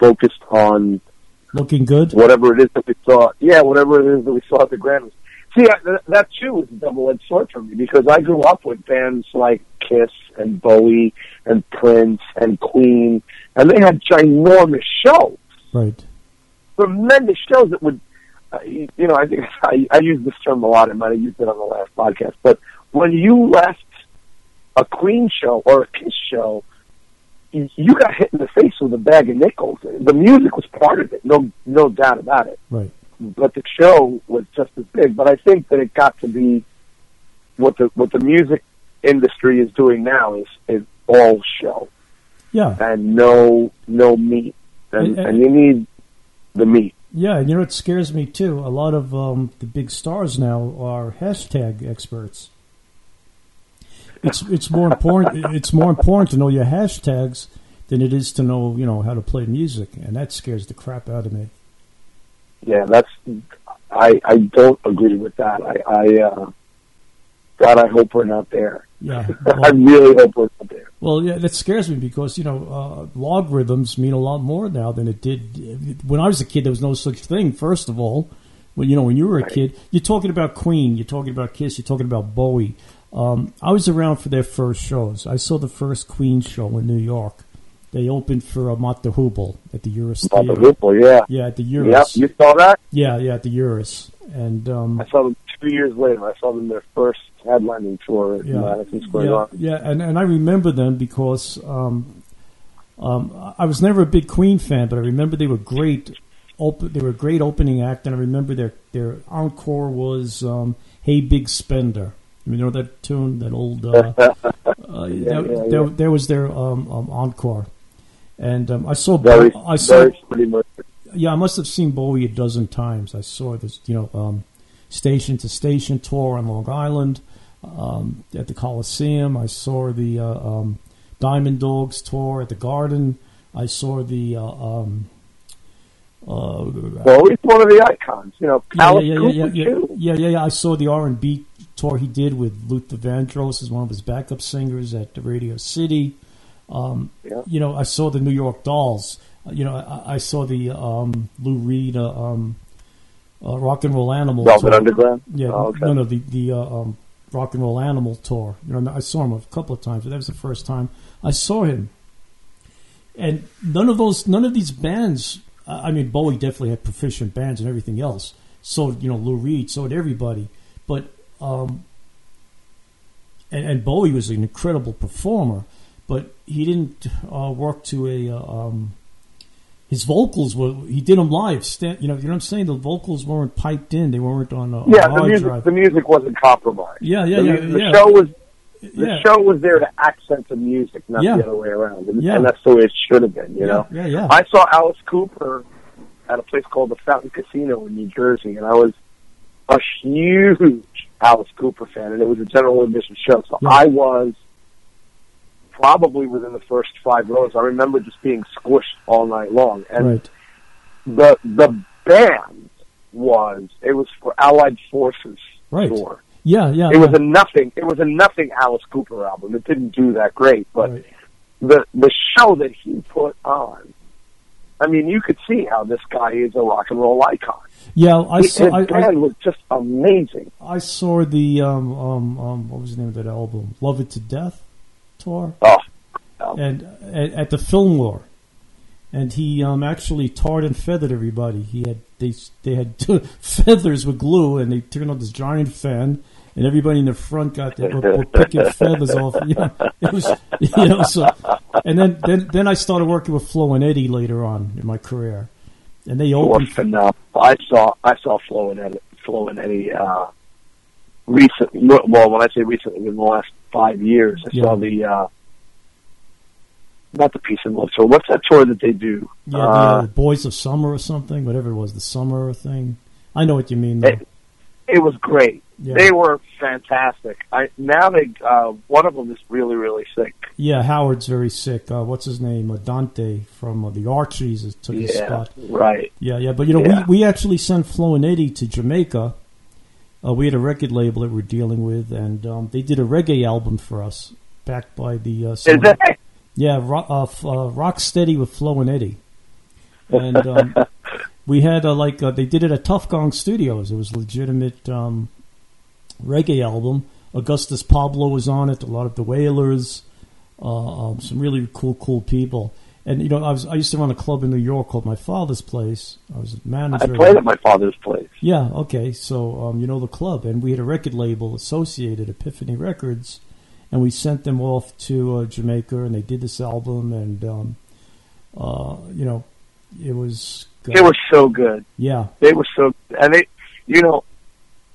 focused 0.00 0.42
on 0.50 1.00
Looking 1.52 1.84
good. 1.84 2.12
whatever 2.12 2.54
it 2.54 2.62
is 2.62 2.68
that 2.74 2.86
we 2.86 2.94
saw. 3.04 3.30
Yeah, 3.38 3.62
whatever 3.62 4.00
it 4.00 4.18
is 4.18 4.24
that 4.24 4.32
we 4.32 4.40
saw 4.48 4.62
at 4.62 4.70
the 4.70 4.76
Grammys. 4.76 5.12
See, 5.56 5.66
I, 5.68 5.76
that 6.08 6.28
too 6.40 6.62
is 6.62 6.68
a 6.70 6.74
double-edged 6.74 7.22
sword 7.28 7.50
for 7.50 7.62
me 7.62 7.74
because 7.74 8.06
I 8.06 8.20
grew 8.20 8.42
up 8.42 8.64
with 8.64 8.84
bands 8.86 9.26
like 9.32 9.62
Kiss 9.80 10.10
and 10.36 10.60
Bowie 10.60 11.14
and 11.46 11.68
Prince 11.70 12.20
and 12.36 12.60
Queen, 12.60 13.22
and 13.56 13.70
they 13.70 13.80
had 13.80 14.00
ginormous 14.02 14.84
shows 15.04 15.38
Right. 15.72 16.04
tremendous 16.78 17.38
shows 17.50 17.70
that 17.70 17.82
would, 17.82 18.00
uh, 18.52 18.58
you 18.62 18.88
know, 18.98 19.14
I 19.16 19.26
think 19.26 19.40
I, 19.62 19.86
I 19.90 19.98
use 20.00 20.24
this 20.24 20.34
term 20.44 20.62
a 20.62 20.66
lot. 20.66 20.90
I 20.90 20.92
might 20.94 21.12
have 21.12 21.20
used 21.20 21.40
it 21.40 21.48
on 21.48 21.56
the 21.58 21.64
last 21.64 21.94
podcast. 21.96 22.34
But 22.42 22.58
when 22.92 23.12
you 23.12 23.48
left 23.50 23.82
a 24.76 24.84
Queen 24.84 25.28
show 25.42 25.62
or 25.64 25.82
a 25.82 25.86
Kiss 25.88 26.14
show, 26.30 26.62
you, 27.52 27.68
you 27.76 27.94
got 27.94 28.14
hit 28.14 28.30
in 28.32 28.38
the 28.38 28.48
face 28.48 28.74
with 28.80 28.92
a 28.92 28.98
bag 28.98 29.30
of 29.30 29.36
nickels. 29.36 29.78
The 29.82 30.12
music 30.12 30.54
was 30.54 30.66
part 30.66 31.00
of 31.00 31.12
it, 31.14 31.24
no, 31.24 31.50
no 31.64 31.88
doubt 31.88 32.18
about 32.18 32.46
it. 32.46 32.60
Right. 32.70 32.90
But 33.20 33.54
the 33.54 33.62
show 33.80 34.20
was 34.28 34.44
just 34.54 34.70
as 34.76 34.84
big. 34.92 35.16
But 35.16 35.28
I 35.28 35.36
think 35.36 35.68
that 35.68 35.80
it 35.80 35.92
got 35.94 36.18
to 36.20 36.28
be 36.28 36.64
what 37.56 37.76
the 37.76 37.90
what 37.94 38.12
the 38.12 38.20
music 38.20 38.62
industry 39.02 39.60
is 39.60 39.70
doing 39.72 40.04
now 40.04 40.34
is 40.34 40.46
is 40.68 40.82
all 41.06 41.40
show 41.60 41.88
Yeah. 42.52 42.76
and 42.80 43.14
no 43.14 43.72
no 43.86 44.16
meat, 44.16 44.54
and, 44.92 45.18
And- 45.18 45.28
and 45.28 45.38
you 45.38 45.48
need 45.50 45.86
the 46.54 46.66
meat. 46.66 46.94
Yeah. 47.12 47.38
And 47.38 47.48
you 47.48 47.54
know 47.54 47.60
what 47.62 47.72
scares 47.72 48.12
me 48.12 48.26
too? 48.26 48.58
A 48.58 48.68
lot 48.68 48.92
of 48.94 49.14
um, 49.14 49.50
the 49.60 49.66
big 49.66 49.90
stars 49.90 50.38
now 50.38 50.74
are 50.78 51.14
hashtag 51.20 51.88
experts. 51.88 52.50
It's 54.22 54.42
it's 54.42 54.70
more 54.70 54.88
important. 54.92 55.44
It's 55.54 55.72
more 55.72 55.90
important 55.90 56.30
to 56.30 56.36
know 56.36 56.48
your 56.48 56.64
hashtags 56.66 57.46
than 57.88 58.02
it 58.02 58.12
is 58.12 58.32
to 58.32 58.42
know 58.42 58.76
you 58.76 58.84
know 58.86 59.02
how 59.02 59.14
to 59.14 59.20
play 59.22 59.46
music, 59.46 59.90
and 59.96 60.14
that 60.16 60.32
scares 60.32 60.66
the 60.66 60.74
crap 60.74 61.08
out 61.08 61.24
of 61.26 61.32
me. 61.32 61.48
Yeah, 62.64 62.84
that's. 62.86 63.08
I 63.90 64.20
I 64.24 64.36
don't 64.38 64.78
agree 64.84 65.16
with 65.16 65.36
that. 65.36 65.62
I 65.62 65.76
I 65.86 66.22
uh, 66.22 66.50
God, 67.58 67.78
I 67.78 67.88
hope 67.88 68.14
we're 68.14 68.24
not 68.24 68.50
there. 68.50 68.86
Yeah. 69.00 69.26
I 69.46 69.70
really 69.70 70.14
hope 70.14 70.36
we're 70.36 70.48
not 70.60 70.68
there. 70.68 70.90
well, 71.00 71.22
yeah, 71.22 71.38
that 71.38 71.54
scares 71.54 71.88
me 71.88 71.96
because 71.96 72.38
you 72.38 72.44
know 72.44 72.66
uh, 72.70 73.18
logarithms 73.18 73.98
mean 73.98 74.12
a 74.12 74.18
lot 74.18 74.38
more 74.38 74.68
now 74.68 74.92
than 74.92 75.08
it 75.08 75.20
did 75.20 76.02
when 76.08 76.20
I 76.20 76.26
was 76.26 76.40
a 76.40 76.44
kid. 76.44 76.64
There 76.64 76.70
was 76.72 76.82
no 76.82 76.94
such 76.94 77.18
thing. 77.18 77.52
First 77.52 77.88
of 77.88 77.98
all, 77.98 78.30
when 78.74 78.88
you 78.88 78.96
know 78.96 79.02
when 79.02 79.16
you 79.16 79.26
were 79.26 79.38
a 79.38 79.48
kid, 79.48 79.78
you're 79.90 80.00
talking 80.00 80.30
about 80.30 80.54
Queen, 80.54 80.96
you're 80.96 81.04
talking 81.04 81.32
about 81.32 81.54
Kiss, 81.54 81.78
you're 81.78 81.84
talking 81.84 82.06
about 82.06 82.34
Bowie. 82.34 82.76
Um, 83.12 83.54
I 83.62 83.72
was 83.72 83.88
around 83.88 84.16
for 84.16 84.28
their 84.28 84.42
first 84.42 84.82
shows. 84.84 85.26
I 85.26 85.36
saw 85.36 85.58
the 85.58 85.68
first 85.68 86.08
Queen 86.08 86.40
show 86.40 86.76
in 86.78 86.86
New 86.86 86.98
York. 86.98 87.44
They 87.90 88.08
opened 88.08 88.44
for 88.44 88.70
uh, 88.70 88.74
the 88.74 89.10
at 89.72 89.82
the 89.82 89.90
Uris 89.90 90.26
About 90.26 90.46
the 90.46 90.52
Theater. 90.54 90.60
Whipple, 90.60 90.94
yeah. 91.00 91.20
Yeah, 91.28 91.46
at 91.46 91.56
the 91.56 91.62
Yep, 91.62 91.84
Uris. 91.86 92.16
you 92.16 92.28
saw 92.36 92.54
that? 92.54 92.80
Yeah, 92.90 93.16
yeah, 93.18 93.34
at 93.34 93.42
the 93.42 93.56
Uris. 93.58 94.10
And 94.34 94.68
um, 94.68 95.00
I 95.00 95.06
saw 95.08 95.22
them 95.24 95.36
two 95.60 95.72
years 95.72 95.96
later. 95.96 96.24
I 96.28 96.34
saw 96.38 96.52
them 96.52 96.68
their 96.68 96.84
first 96.94 97.20
headlining 97.44 97.98
tour 98.04 98.36
at 98.36 98.44
Yeah. 98.44 98.60
Madison 98.60 99.02
Square 99.02 99.24
yeah, 99.24 99.30
Garden. 99.30 99.58
yeah, 99.58 99.78
and 99.82 100.02
and 100.02 100.18
I 100.18 100.22
remember 100.22 100.70
them 100.70 100.96
because 100.96 101.58
um, 101.64 102.22
um, 102.98 103.54
I 103.58 103.64
was 103.64 103.80
never 103.80 104.02
a 104.02 104.06
big 104.06 104.28
Queen 104.28 104.58
fan, 104.58 104.88
but 104.88 104.96
I 104.96 105.00
remember 105.02 105.36
they 105.36 105.46
were 105.46 105.56
great. 105.56 106.10
Op- 106.58 106.80
they 106.80 107.00
were 107.00 107.10
a 107.10 107.12
great 107.14 107.40
opening 107.40 107.80
act, 107.80 108.06
and 108.06 108.14
I 108.14 108.18
remember 108.18 108.54
their 108.54 108.74
their 108.92 109.16
encore 109.28 109.88
was 109.88 110.42
um, 110.42 110.76
"Hey 111.00 111.20
Big 111.20 111.48
Spender." 111.48 112.12
You 112.44 112.56
know 112.56 112.70
that 112.70 113.02
tune, 113.02 113.38
that 113.38 113.52
old. 113.52 113.84
Uh, 113.86 114.12
uh, 114.18 114.32
that, 114.64 115.10
yeah, 115.10 115.40
there, 115.70 115.84
yeah. 115.84 115.88
there 115.96 116.10
was 116.10 116.26
their 116.26 116.46
um, 116.50 116.90
um, 116.90 117.08
encore, 117.10 117.66
and 118.38 118.70
um, 118.70 118.86
I 118.86 118.94
saw. 118.94 119.16
Very, 119.16 119.52
I 119.54 119.76
saw. 119.76 119.98
very 119.98 120.18
pretty 120.28 120.46
much. 120.46 120.66
Yeah, 121.14 121.32
I 121.32 121.36
must 121.36 121.56
have 121.56 121.66
seen 121.66 121.90
Bowie 121.90 122.24
a 122.24 122.28
dozen 122.28 122.68
times. 122.68 123.14
I 123.14 123.22
saw 123.22 123.56
this, 123.56 123.80
you 123.86 123.94
know, 123.94 124.10
um, 124.18 124.44
station 124.90 125.38
to 125.38 125.48
station 125.48 125.98
tour 125.98 126.36
on 126.36 126.46
Long 126.46 126.68
Island, 126.68 127.20
um, 127.64 128.24
at 128.34 128.46
the 128.46 128.54
Coliseum. 128.54 129.36
I 129.36 129.46
saw 129.46 129.92
the 129.92 130.18
uh, 130.18 130.24
um, 130.24 130.78
Diamond 131.18 131.60
Dogs 131.60 132.02
tour 132.02 132.42
at 132.42 132.48
the 132.48 132.54
Garden. 132.54 133.18
I 133.54 133.66
saw 133.66 134.02
the. 134.02 134.36
Uh, 134.36 134.42
um, 134.42 135.10
uh, 136.26 136.64
Well, 137.04 137.28
he's 137.28 137.38
one 137.40 137.62
of 137.62 137.68
the 137.68 137.82
icons. 137.82 138.34
You 138.38 138.48
know, 138.48 138.64
yeah, 138.74 138.98
yeah, 138.98 139.14
yeah, 139.14 139.28
yeah, 139.28 139.46
yeah, 139.46 139.78
yeah, 139.96 140.14
yeah, 140.14 140.28
yeah. 140.28 140.44
I 140.44 140.48
saw 140.48 140.76
the 140.76 140.88
R 140.88 141.06
and 141.06 141.18
B 141.18 141.46
tour 141.74 141.96
he 141.96 142.06
did 142.06 142.34
with 142.34 142.68
Luther 142.68 142.96
Vandross 142.96 143.62
as 143.62 143.70
one 143.70 143.84
of 143.84 143.88
his 143.88 144.02
backup 144.02 144.42
singers 144.42 144.92
at 144.94 145.14
the 145.14 145.22
Radio 145.22 145.56
City. 145.56 146.16
Um, 146.68 147.10
Yeah. 147.24 147.42
You 147.46 147.60
know, 147.60 147.74
I 147.76 147.82
saw 147.84 148.10
the 148.10 148.20
New 148.20 148.30
York 148.30 148.62
Dolls. 148.64 149.18
Uh, 149.46 149.52
You 149.52 149.64
know, 149.64 149.76
I, 149.76 150.14
I 150.14 150.18
saw 150.18 150.44
the 150.46 150.70
um, 150.70 151.28
Lou 151.42 151.54
Reed 151.56 151.96
uh, 151.96 152.10
um, 152.24 152.56
uh, 153.44 153.56
Rock 153.58 153.84
and 153.84 153.94
Roll 153.94 154.12
Animal. 154.12 154.44
Velvet 154.44 154.70
tour. 154.70 154.74
Underground. 154.74 155.22
Yeah, 155.34 155.48
Oh, 155.52 155.66
okay. 155.68 155.78
no, 155.80 155.92
no, 155.94 156.04
the 156.04 156.18
the 156.28 156.52
uh, 156.52 156.58
um, 156.80 156.96
Rock 157.32 157.54
and 157.54 157.62
Roll 157.62 157.78
Animal 157.80 158.16
tour. 158.16 158.56
You 158.66 158.80
know, 158.80 158.92
I 158.92 159.00
saw 159.00 159.24
him 159.24 159.32
a 159.32 159.40
couple 159.50 159.74
of 159.74 159.80
times, 159.80 160.04
but 160.04 160.10
that 160.10 160.16
was 160.16 160.26
the 160.26 160.34
first 160.34 160.66
time 160.66 160.88
I 161.22 161.30
saw 161.30 161.64
him. 161.64 161.88
And 163.16 163.44
none 163.64 163.88
of 163.88 163.96
those, 163.98 164.26
none 164.28 164.44
of 164.44 164.54
these 164.54 164.70
bands. 164.70 165.40
I 165.66 165.88
I 165.88 165.90
mean, 165.92 166.08
Bowie 166.10 166.36
definitely 166.36 166.70
had 166.70 166.82
proficient 166.84 167.34
bands 167.34 167.60
and 167.60 167.68
everything 167.68 168.00
else. 168.00 168.34
So 168.62 168.90
you 169.00 169.08
know, 169.08 169.16
Lou 169.16 169.36
Reed, 169.36 169.70
so 169.70 169.86
did 169.88 169.96
everybody. 169.98 170.48
But 170.86 171.04
um, 171.40 171.84
and, 173.50 173.64
and 173.70 173.84
Bowie 173.84 174.12
was 174.12 174.30
an 174.30 174.42
incredible 174.42 174.92
performer, 174.92 175.64
but 176.08 176.34
he 176.46 176.64
didn't 176.64 177.06
uh, 177.30 177.52
work 177.52 177.84
to 177.84 178.08
a. 178.08 178.30
Uh, 178.30 178.42
um, 178.42 178.94
his 179.88 180.04
vocals 180.04 180.54
were 180.56 180.74
he 180.86 181.00
did 181.00 181.16
them 181.18 181.30
live. 181.30 181.64
Sta- 181.64 181.96
you 182.00 182.08
know, 182.08 182.16
you 182.16 182.22
know 182.24 182.28
what 182.28 182.34
I'm 182.34 182.40
saying. 182.40 182.66
The 182.66 182.74
vocals 182.74 183.24
weren't 183.24 183.54
piped 183.54 183.94
in; 183.94 184.10
they 184.10 184.18
weren't 184.18 184.52
on 184.52 184.74
a, 184.74 184.86
Yeah, 184.88 185.08
the 185.08 185.22
music 185.24 185.46
drive. 185.46 185.64
the 185.64 185.70
music 185.70 186.08
wasn't 186.08 186.36
compromised. 186.38 187.00
yeah, 187.02 187.24
yeah, 187.24 187.40
the, 187.40 187.44
yeah, 187.46 187.56
the 187.60 187.78
yeah. 187.78 187.92
show 187.92 188.08
was 188.10 188.28
the 188.82 189.06
yeah. 189.06 189.20
show 189.24 189.38
was 189.40 189.60
there 189.60 189.78
to 189.78 189.88
accent 189.98 190.48
the 190.48 190.56
music, 190.56 191.02
not 191.08 191.22
Yeah. 191.22 191.36
the 191.36 191.44
other 191.44 191.56
way 191.56 191.68
around, 191.68 192.08
and, 192.08 192.22
Yeah. 192.22 192.36
and 192.36 192.44
that's 192.44 192.62
the 192.64 192.74
way 192.76 192.82
it 192.82 192.92
should 193.10 193.22
have 193.22 193.34
been. 193.34 193.56
You 193.56 193.66
know, 193.66 193.86
yeah, 193.90 194.06
yeah. 194.06 194.28
I 194.30 194.44
saw 194.44 194.66
Alice 194.72 194.98
Cooper 195.06 195.64
at 196.28 196.38
a 196.38 196.42
place 196.42 196.64
called 196.70 196.90
the 196.90 196.96
Fountain 196.96 197.30
Casino 197.30 197.86
in 197.86 197.96
New 197.96 198.08
Jersey, 198.08 198.56
and 198.56 198.66
I 198.66 198.74
was 198.74 198.92
a 199.70 199.78
huge 200.02 201.08
Alice 201.20 201.48
Cooper 201.56 201.86
fan, 201.86 202.12
and 202.12 202.20
it 202.22 202.28
was 202.28 202.38
a 202.40 202.44
general 202.44 202.82
admission 202.82 203.16
show. 203.18 203.42
So. 203.48 203.58
I 203.66 203.86
was 203.86 204.34
probably 205.80 206.26
within 206.26 206.52
the 206.52 206.60
first 206.60 206.90
five 207.04 207.28
rows. 207.28 207.52
I 207.54 207.60
remember 207.60 208.00
just 208.00 208.20
being 208.22 208.42
squished 208.56 208.96
all 209.06 209.26
night 209.26 209.52
long, 209.52 209.84
and 209.90 210.06
right. 210.06 210.30
the 211.06 211.38
the 211.44 211.82
band 212.04 212.70
was 213.12 213.68
it 213.80 213.92
was 213.92 214.08
for 214.20 214.34
Allied 214.38 214.78
Forces 214.90 215.38
Right. 215.70 215.88
tour. 215.88 216.22
Yeah, 216.44 216.70
yeah. 216.70 216.90
It 216.92 216.96
was 216.96 217.10
yeah. 217.10 217.16
a 217.16 217.20
nothing. 217.20 217.72
It 217.76 217.84
was 217.84 217.98
a 218.00 218.04
nothing 218.04 218.50
Alice 218.60 218.82
Cooper 218.90 219.26
album. 219.26 219.54
It 219.54 219.64
didn't 219.64 219.90
do 219.90 220.14
that 220.14 220.34
great, 220.34 220.66
but 220.72 220.90
Right. 220.90 221.04
the 221.60 221.84
the 221.94 222.10
show 222.36 222.54
that 222.56 222.72
he 222.72 223.02
put 223.08 223.36
on. 223.44 223.94
I 224.80 224.86
mean, 224.86 225.08
you 225.08 225.20
could 225.20 225.38
see 225.48 225.64
how 225.68 225.82
this 225.84 226.00
guy 226.08 226.32
is 226.32 226.54
a 226.54 226.60
rock 226.60 226.86
and 226.90 227.00
roll 227.00 227.22
icon. 227.24 227.60
yeah. 227.94 228.20
I 228.20 228.42
His 228.42 228.54
saw. 228.54 228.72
I, 228.72 228.84
band 228.84 229.04
I, 229.04 229.10
was 229.10 229.32
just 229.42 229.58
amazing. 229.70 230.52
I 230.60 230.78
saw 230.78 231.24
the 231.24 231.62
um, 231.62 231.92
um, 231.92 232.38
um, 232.38 232.68
what 232.70 232.80
was 232.80 232.94
the 232.94 233.02
name 233.02 233.08
of 233.08 233.14
that 233.14 233.26
album? 233.26 233.74
Love 233.80 234.00
It 234.00 234.10
to 234.10 234.20
Death 234.20 234.62
tour. 235.18 235.54
Oh, 235.62 235.78
and 236.56 236.82
at, 237.02 237.32
at 237.32 237.50
the 237.50 237.58
war, 237.72 238.22
and 239.12 239.32
he 239.32 239.62
um, 239.62 239.82
actually 239.82 240.28
tarred 240.28 240.64
and 240.64 240.76
feathered 240.76 241.12
everybody. 241.12 241.62
He 241.62 241.84
had 241.86 241.98
they 242.18 242.34
they 242.62 242.74
had 242.74 242.94
feathers 243.40 244.06
with 244.06 244.18
glue, 244.18 244.58
and 244.58 244.70
they 244.70 244.80
turned 244.80 245.10
on 245.10 245.18
this 245.18 245.30
giant 245.30 245.72
fan, 245.72 246.22
and 246.54 246.66
everybody 246.66 247.00
in 247.00 247.06
the 247.06 247.14
front 247.14 247.54
got 247.54 247.76
they 247.76 247.88
were, 247.88 248.18
were 248.18 248.24
picking 248.24 248.64
feathers 248.72 249.14
off. 249.14 249.36
You 249.46 249.54
know, 249.54 249.70
it 250.00 250.12
was 250.12 250.28
you 250.60 250.88
know 250.88 251.02
so. 251.02 251.28
And 251.84 251.98
then, 251.98 252.18
then 252.26 252.48
then 252.52 252.68
I 252.68 252.74
started 252.74 253.06
working 253.06 253.34
with 253.34 253.48
Flo 253.48 253.74
and 253.74 253.82
Eddie 253.82 254.08
later 254.08 254.44
on 254.44 254.72
in 254.76 254.86
my 254.86 254.98
career, 254.98 255.48
and 256.06 256.20
they 256.20 256.34
opened. 256.34 256.72
phenomenal. 256.72 257.16
I 257.34 257.56
saw 257.68 257.94
I 258.04 258.16
saw 258.16 258.38
Flo 258.46 258.70
and 258.70 258.80
Eddie, 258.80 259.00
Flo 259.24 259.48
and 259.48 259.58
Eddie 259.58 259.92
uh, 259.92 260.26
recent. 261.26 261.70
Well, 261.72 262.30
when 262.30 262.42
I 262.42 262.48
say 262.54 262.62
recently, 262.62 263.06
in 263.06 263.16
the 263.16 263.22
last 263.22 263.48
five 263.72 264.00
years, 264.02 264.42
I 264.46 264.50
Yeah. 264.52 264.62
saw 264.64 264.76
the 264.76 265.04
uh, 265.04 265.26
not 267.14 267.32
the 267.32 267.38
Peace 267.38 267.58
and 267.64 267.74
Love 267.74 267.88
tour. 267.96 268.06
What's 268.06 268.28
that 268.28 268.40
tour 268.50 268.64
that 268.64 268.80
they 268.80 268.92
do? 268.92 269.28
Yeah, 269.46 269.58
Uh, 269.58 269.62
uh, 269.70 270.06
Boys 270.06 270.44
of 270.44 270.52
Summer 270.54 270.92
or 270.92 270.98
something, 270.98 271.44
whatever 271.44 271.70
it 271.70 271.74
was, 271.74 271.94
the 271.94 272.00
summer 272.00 272.52
thing. 272.52 272.96
I 273.34 273.44
know 273.44 273.54
what 273.54 273.70
you 273.70 273.76
mean. 273.76 274.00
Though. 274.00 274.08
It- 274.08 274.28
it 274.90 275.02
was 275.02 275.14
great. 275.16 275.62
Yeah. 275.82 275.94
They 275.98 276.10
were 276.10 276.40
fantastic. 276.58 277.36
I 277.52 277.68
now 277.76 278.08
they 278.08 278.30
uh, 278.44 278.72
one 278.86 279.04
of 279.06 279.14
them 279.14 279.30
is 279.30 279.36
really 279.50 279.76
really 279.76 280.04
sick. 280.16 280.34
Yeah, 280.56 280.82
Howard's 280.82 281.26
very 281.26 281.50
sick. 281.50 281.90
Uh, 281.90 282.02
what's 282.04 282.24
his 282.24 282.40
name? 282.40 282.70
Uh, 282.70 282.78
Dante 282.78 283.40
from 283.60 283.84
uh, 283.84 283.90
the 283.90 284.06
Archies 284.08 284.64
is- 284.64 284.74
took 284.76 284.96
his 284.96 285.14
spot. 285.14 285.50
right. 285.68 286.10
Yeah, 286.20 286.38
yeah. 286.38 286.52
But 286.52 286.68
you 286.68 286.72
know, 286.72 286.80
Yeah. 286.84 287.04
we, 287.06 287.18
we 287.18 287.24
actually 287.24 287.58
sent 287.58 287.84
Flo 287.86 288.14
and 288.14 288.24
Eddie 288.24 288.48
to 288.50 288.66
Jamaica. 288.66 289.34
Uh, 290.24 290.32
we 290.34 290.46
had 290.46 290.54
a 290.54 290.58
record 290.58 290.90
label 290.90 291.22
that 291.22 291.30
we're 291.30 291.42
dealing 291.42 291.84
with, 291.84 292.10
and 292.12 292.44
um, 292.46 292.68
they 292.72 292.82
did 292.82 292.98
a 292.98 293.04
reggae 293.04 293.46
album 293.46 293.78
for 293.78 294.02
us, 294.02 294.32
backed 294.64 294.96
by 294.96 295.16
the 295.16 295.46
uh, 295.46 295.50
Is 295.52 295.62
some- 295.62 295.80
that 295.80 296.18
yeah, 296.56 296.80
rock, 296.82 297.06
uh, 297.08 297.48
uh, 297.48 297.68
rock 297.70 298.00
steady 298.00 298.36
with 298.36 298.50
Flo 298.52 298.80
and 298.80 298.90
Eddie, 298.90 299.16
and 300.08 300.44
um, 300.44 300.74
we 301.46 301.60
had 301.60 301.84
uh, 301.86 301.94
like 301.94 302.20
uh, 302.22 302.32
they 302.32 302.46
did 302.46 302.64
it 302.64 302.72
at 302.72 302.84
Tuff 302.84 303.08
Gong 303.08 303.30
Studios. 303.30 303.92
It 303.92 303.96
was 303.96 304.10
a 304.10 304.18
legitimate 304.18 304.88
um, 304.88 305.28
reggae 306.24 306.64
album. 306.64 307.06
Augustus 307.32 307.82
Pablo 307.84 308.26
was 308.28 308.48
on 308.48 308.70
it. 308.70 308.82
A 308.82 308.86
lot 308.86 309.06
of 309.06 309.14
the 309.14 309.22
Wailers, 309.22 310.02
uh, 310.60 311.10
um, 311.10 311.20
some 311.20 311.38
really 311.38 311.68
cool, 311.72 311.94
cool 311.94 312.22
people. 312.22 312.74
And 313.08 313.22
you 313.22 313.30
know, 313.30 313.42
I 313.42 313.52
was 313.52 313.64
I 313.64 313.74
used 313.76 313.90
to 313.92 313.96
run 313.96 314.10
a 314.10 314.14
club 314.14 314.44
in 314.44 314.50
New 314.50 314.58
York 314.58 314.88
called 314.88 315.06
My 315.06 315.16
Father's 315.16 315.62
Place. 315.62 316.18
I 316.34 316.38
was 316.38 316.52
a 316.52 316.56
I 316.58 316.60
manager. 316.68 317.14
played 317.14 317.36
at 317.38 317.42
my 317.42 317.56
father's 317.56 317.96
place? 318.02 318.28
Yeah, 318.40 318.68
okay. 318.84 319.12
So 319.12 319.62
um, 319.62 319.80
you 319.80 319.86
know 319.86 319.98
the 319.98 320.06
club, 320.06 320.44
and 320.44 320.62
we 320.62 320.72
had 320.72 320.78
a 320.78 320.84
record 320.84 321.14
label 321.14 321.54
associated, 321.54 322.28
Epiphany 322.28 322.76
Records, 322.76 323.40
and 323.90 324.02
we 324.02 324.10
sent 324.10 324.44
them 324.44 324.60
off 324.60 324.94
to 324.98 325.36
uh, 325.38 325.44
Jamaica, 325.46 325.96
and 326.04 326.14
they 326.14 326.20
did 326.20 326.42
this 326.42 326.60
album, 326.60 327.14
and 327.14 327.42
um, 327.46 327.76
uh, 328.54 328.96
you 329.14 329.24
know, 329.24 329.42
it 330.04 330.12
was 330.14 330.66
good. 330.82 330.94
They 330.96 331.00
were 331.00 331.16
so 331.32 331.48
good. 331.48 331.86
yeah, 331.96 332.26
They 332.40 332.52
were 332.52 332.66
so, 332.76 332.94
and 333.18 333.32
they, 333.32 333.48
you 333.86 334.02
know, 334.02 334.22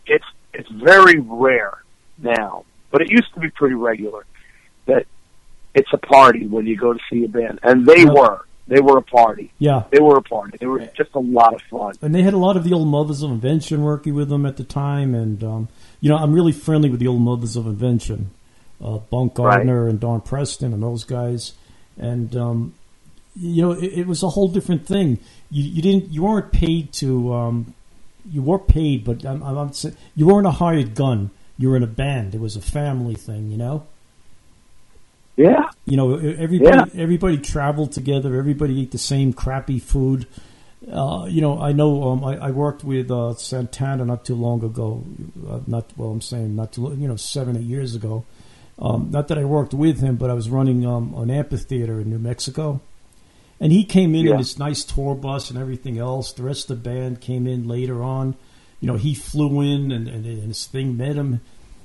it's 0.06 0.26
it's 0.54 0.70
very 0.70 1.20
rare 1.20 1.80
now, 2.20 2.64
but 2.92 3.02
it 3.02 3.10
used 3.10 3.34
to 3.34 3.40
be 3.40 3.50
pretty 3.50 3.74
regular 3.74 4.24
that 4.86 5.08
it's 5.76 5.90
a 5.94 5.98
party 5.98 6.46
when 6.48 6.66
you 6.66 6.76
go 6.78 6.94
to 6.94 7.00
see 7.10 7.24
a 7.26 7.28
band, 7.28 7.60
and 7.64 7.86
they 7.86 8.04
Yeah. 8.04 8.14
were. 8.14 8.46
They 8.66 8.80
were 8.80 8.98
a 8.98 9.02
party. 9.02 9.52
yeah. 9.60 9.84
They 9.92 10.00
were 10.00 10.16
a 10.16 10.22
party. 10.22 10.58
They 10.58 10.68
were 10.68 10.80
just 10.96 11.14
a 11.16 11.20
lot 11.20 11.54
of 11.54 11.62
fun. 11.64 11.96
And 12.02 12.16
they 12.16 12.22
had 12.22 12.34
a 12.34 12.38
lot 12.38 12.56
of 12.56 12.64
the 12.64 12.72
old 12.72 12.88
Mothers 12.88 13.22
of 13.22 13.30
Invention 13.30 13.84
working 13.84 14.14
with 14.14 14.30
them 14.30 14.46
at 14.46 14.56
the 14.56 14.64
time, 14.64 15.14
and 15.14 15.44
um, 15.44 15.68
you 16.00 16.10
know, 16.10 16.16
I'm 16.16 16.32
really 16.34 16.54
friendly 16.54 16.90
with 16.90 17.02
the 17.02 17.08
old 17.08 17.22
Mothers 17.22 17.58
of 17.58 17.68
Invention, 17.68 18.32
uh, 18.82 19.00
Bunk 19.00 19.38
Right. 19.38 19.56
Gardner 19.56 19.88
and 19.90 20.00
Don 20.00 20.22
Preston 20.22 20.72
and 20.74 20.82
those 20.82 21.04
guys, 21.04 21.52
and 21.98 22.34
um, 22.38 22.74
you 23.36 23.62
know, 23.64 23.72
it, 23.74 23.84
it 24.00 24.08
was 24.08 24.24
a 24.24 24.30
whole 24.30 24.48
different 24.48 24.86
thing. 24.88 25.20
You, 25.52 25.64
you 25.64 25.82
didn't, 25.82 26.12
you 26.12 26.24
weren't 26.24 26.54
paid 26.54 26.94
to, 26.94 27.34
um, 27.34 27.74
you 28.32 28.42
were 28.42 28.60
paid, 28.60 29.04
but 29.04 29.26
I'm, 29.26 29.44
I'm, 29.44 29.58
I'm 29.58 29.72
you 30.16 30.26
weren't 30.28 30.48
a 30.48 30.52
hired 30.52 30.96
gun. 30.96 31.32
You 31.58 31.70
were 31.70 31.76
in 31.78 31.84
a 31.84 31.88
band. 31.88 32.34
It 32.34 32.40
was 32.42 32.56
a 32.56 32.62
family 32.62 33.16
thing, 33.16 33.52
you 33.52 33.58
know. 33.58 33.86
Yeah, 35.36 35.70
You 35.86 35.98
know, 35.98 36.16
everybody 36.18 36.92
Yeah. 36.94 37.02
everybody 37.02 37.38
traveled 37.40 37.92
together. 37.92 38.36
Everybody 38.36 38.82
ate 38.82 38.92
the 38.92 38.98
same 39.00 39.34
crappy 39.34 39.80
food. 39.80 40.28
Uh, 40.92 41.26
you 41.30 41.42
know, 41.42 41.60
I 41.60 41.72
know 41.72 42.04
um, 42.10 42.24
I, 42.24 42.38
I 42.38 42.52
worked 42.52 42.84
with 42.84 43.10
uh, 43.10 43.34
Santana 43.36 44.06
not 44.06 44.26
too 44.26 44.36
long 44.36 44.64
ago. 44.64 45.04
Uh, 45.50 45.62
not 45.66 45.86
well, 45.98 46.10
I'm 46.12 46.22
saying 46.22 46.56
not 46.56 46.74
too 46.74 46.96
you 47.00 47.08
know 47.08 47.16
seven 47.16 47.56
eight 47.58 47.64
years 47.64 47.96
ago. 47.96 48.26
Um, 48.78 49.10
not 49.12 49.28
that 49.30 49.38
I 49.38 49.46
worked 49.46 49.74
with 49.74 50.00
him, 50.02 50.18
but 50.18 50.30
I 50.30 50.34
was 50.34 50.50
running 50.50 50.86
um, 50.86 51.14
an 51.16 51.32
amphitheater 51.32 52.00
in 52.02 52.10
New 52.10 52.20
Mexico, 52.20 52.82
and 53.60 53.72
he 53.72 53.84
came 53.86 54.14
in 54.14 54.26
Yeah. 54.26 54.32
in 54.34 54.38
this 54.38 54.60
nice 54.60 54.84
tour 54.84 55.16
bus 55.16 55.50
and 55.50 55.58
everything 55.58 55.98
else. 55.98 56.32
The 56.34 56.44
rest 56.44 56.70
of 56.70 56.84
the 56.84 56.90
band 56.90 57.22
came 57.22 57.48
in 57.48 57.68
later 57.68 58.04
on. 58.04 58.36
You 58.82 58.88
know, 58.88 58.98
he 58.98 59.14
flew 59.16 59.62
in 59.62 59.92
and, 59.92 60.08
and, 60.08 60.26
and 60.26 60.44
his 60.44 60.66
thing 60.66 60.98
met 60.98 61.16
him. 61.16 61.40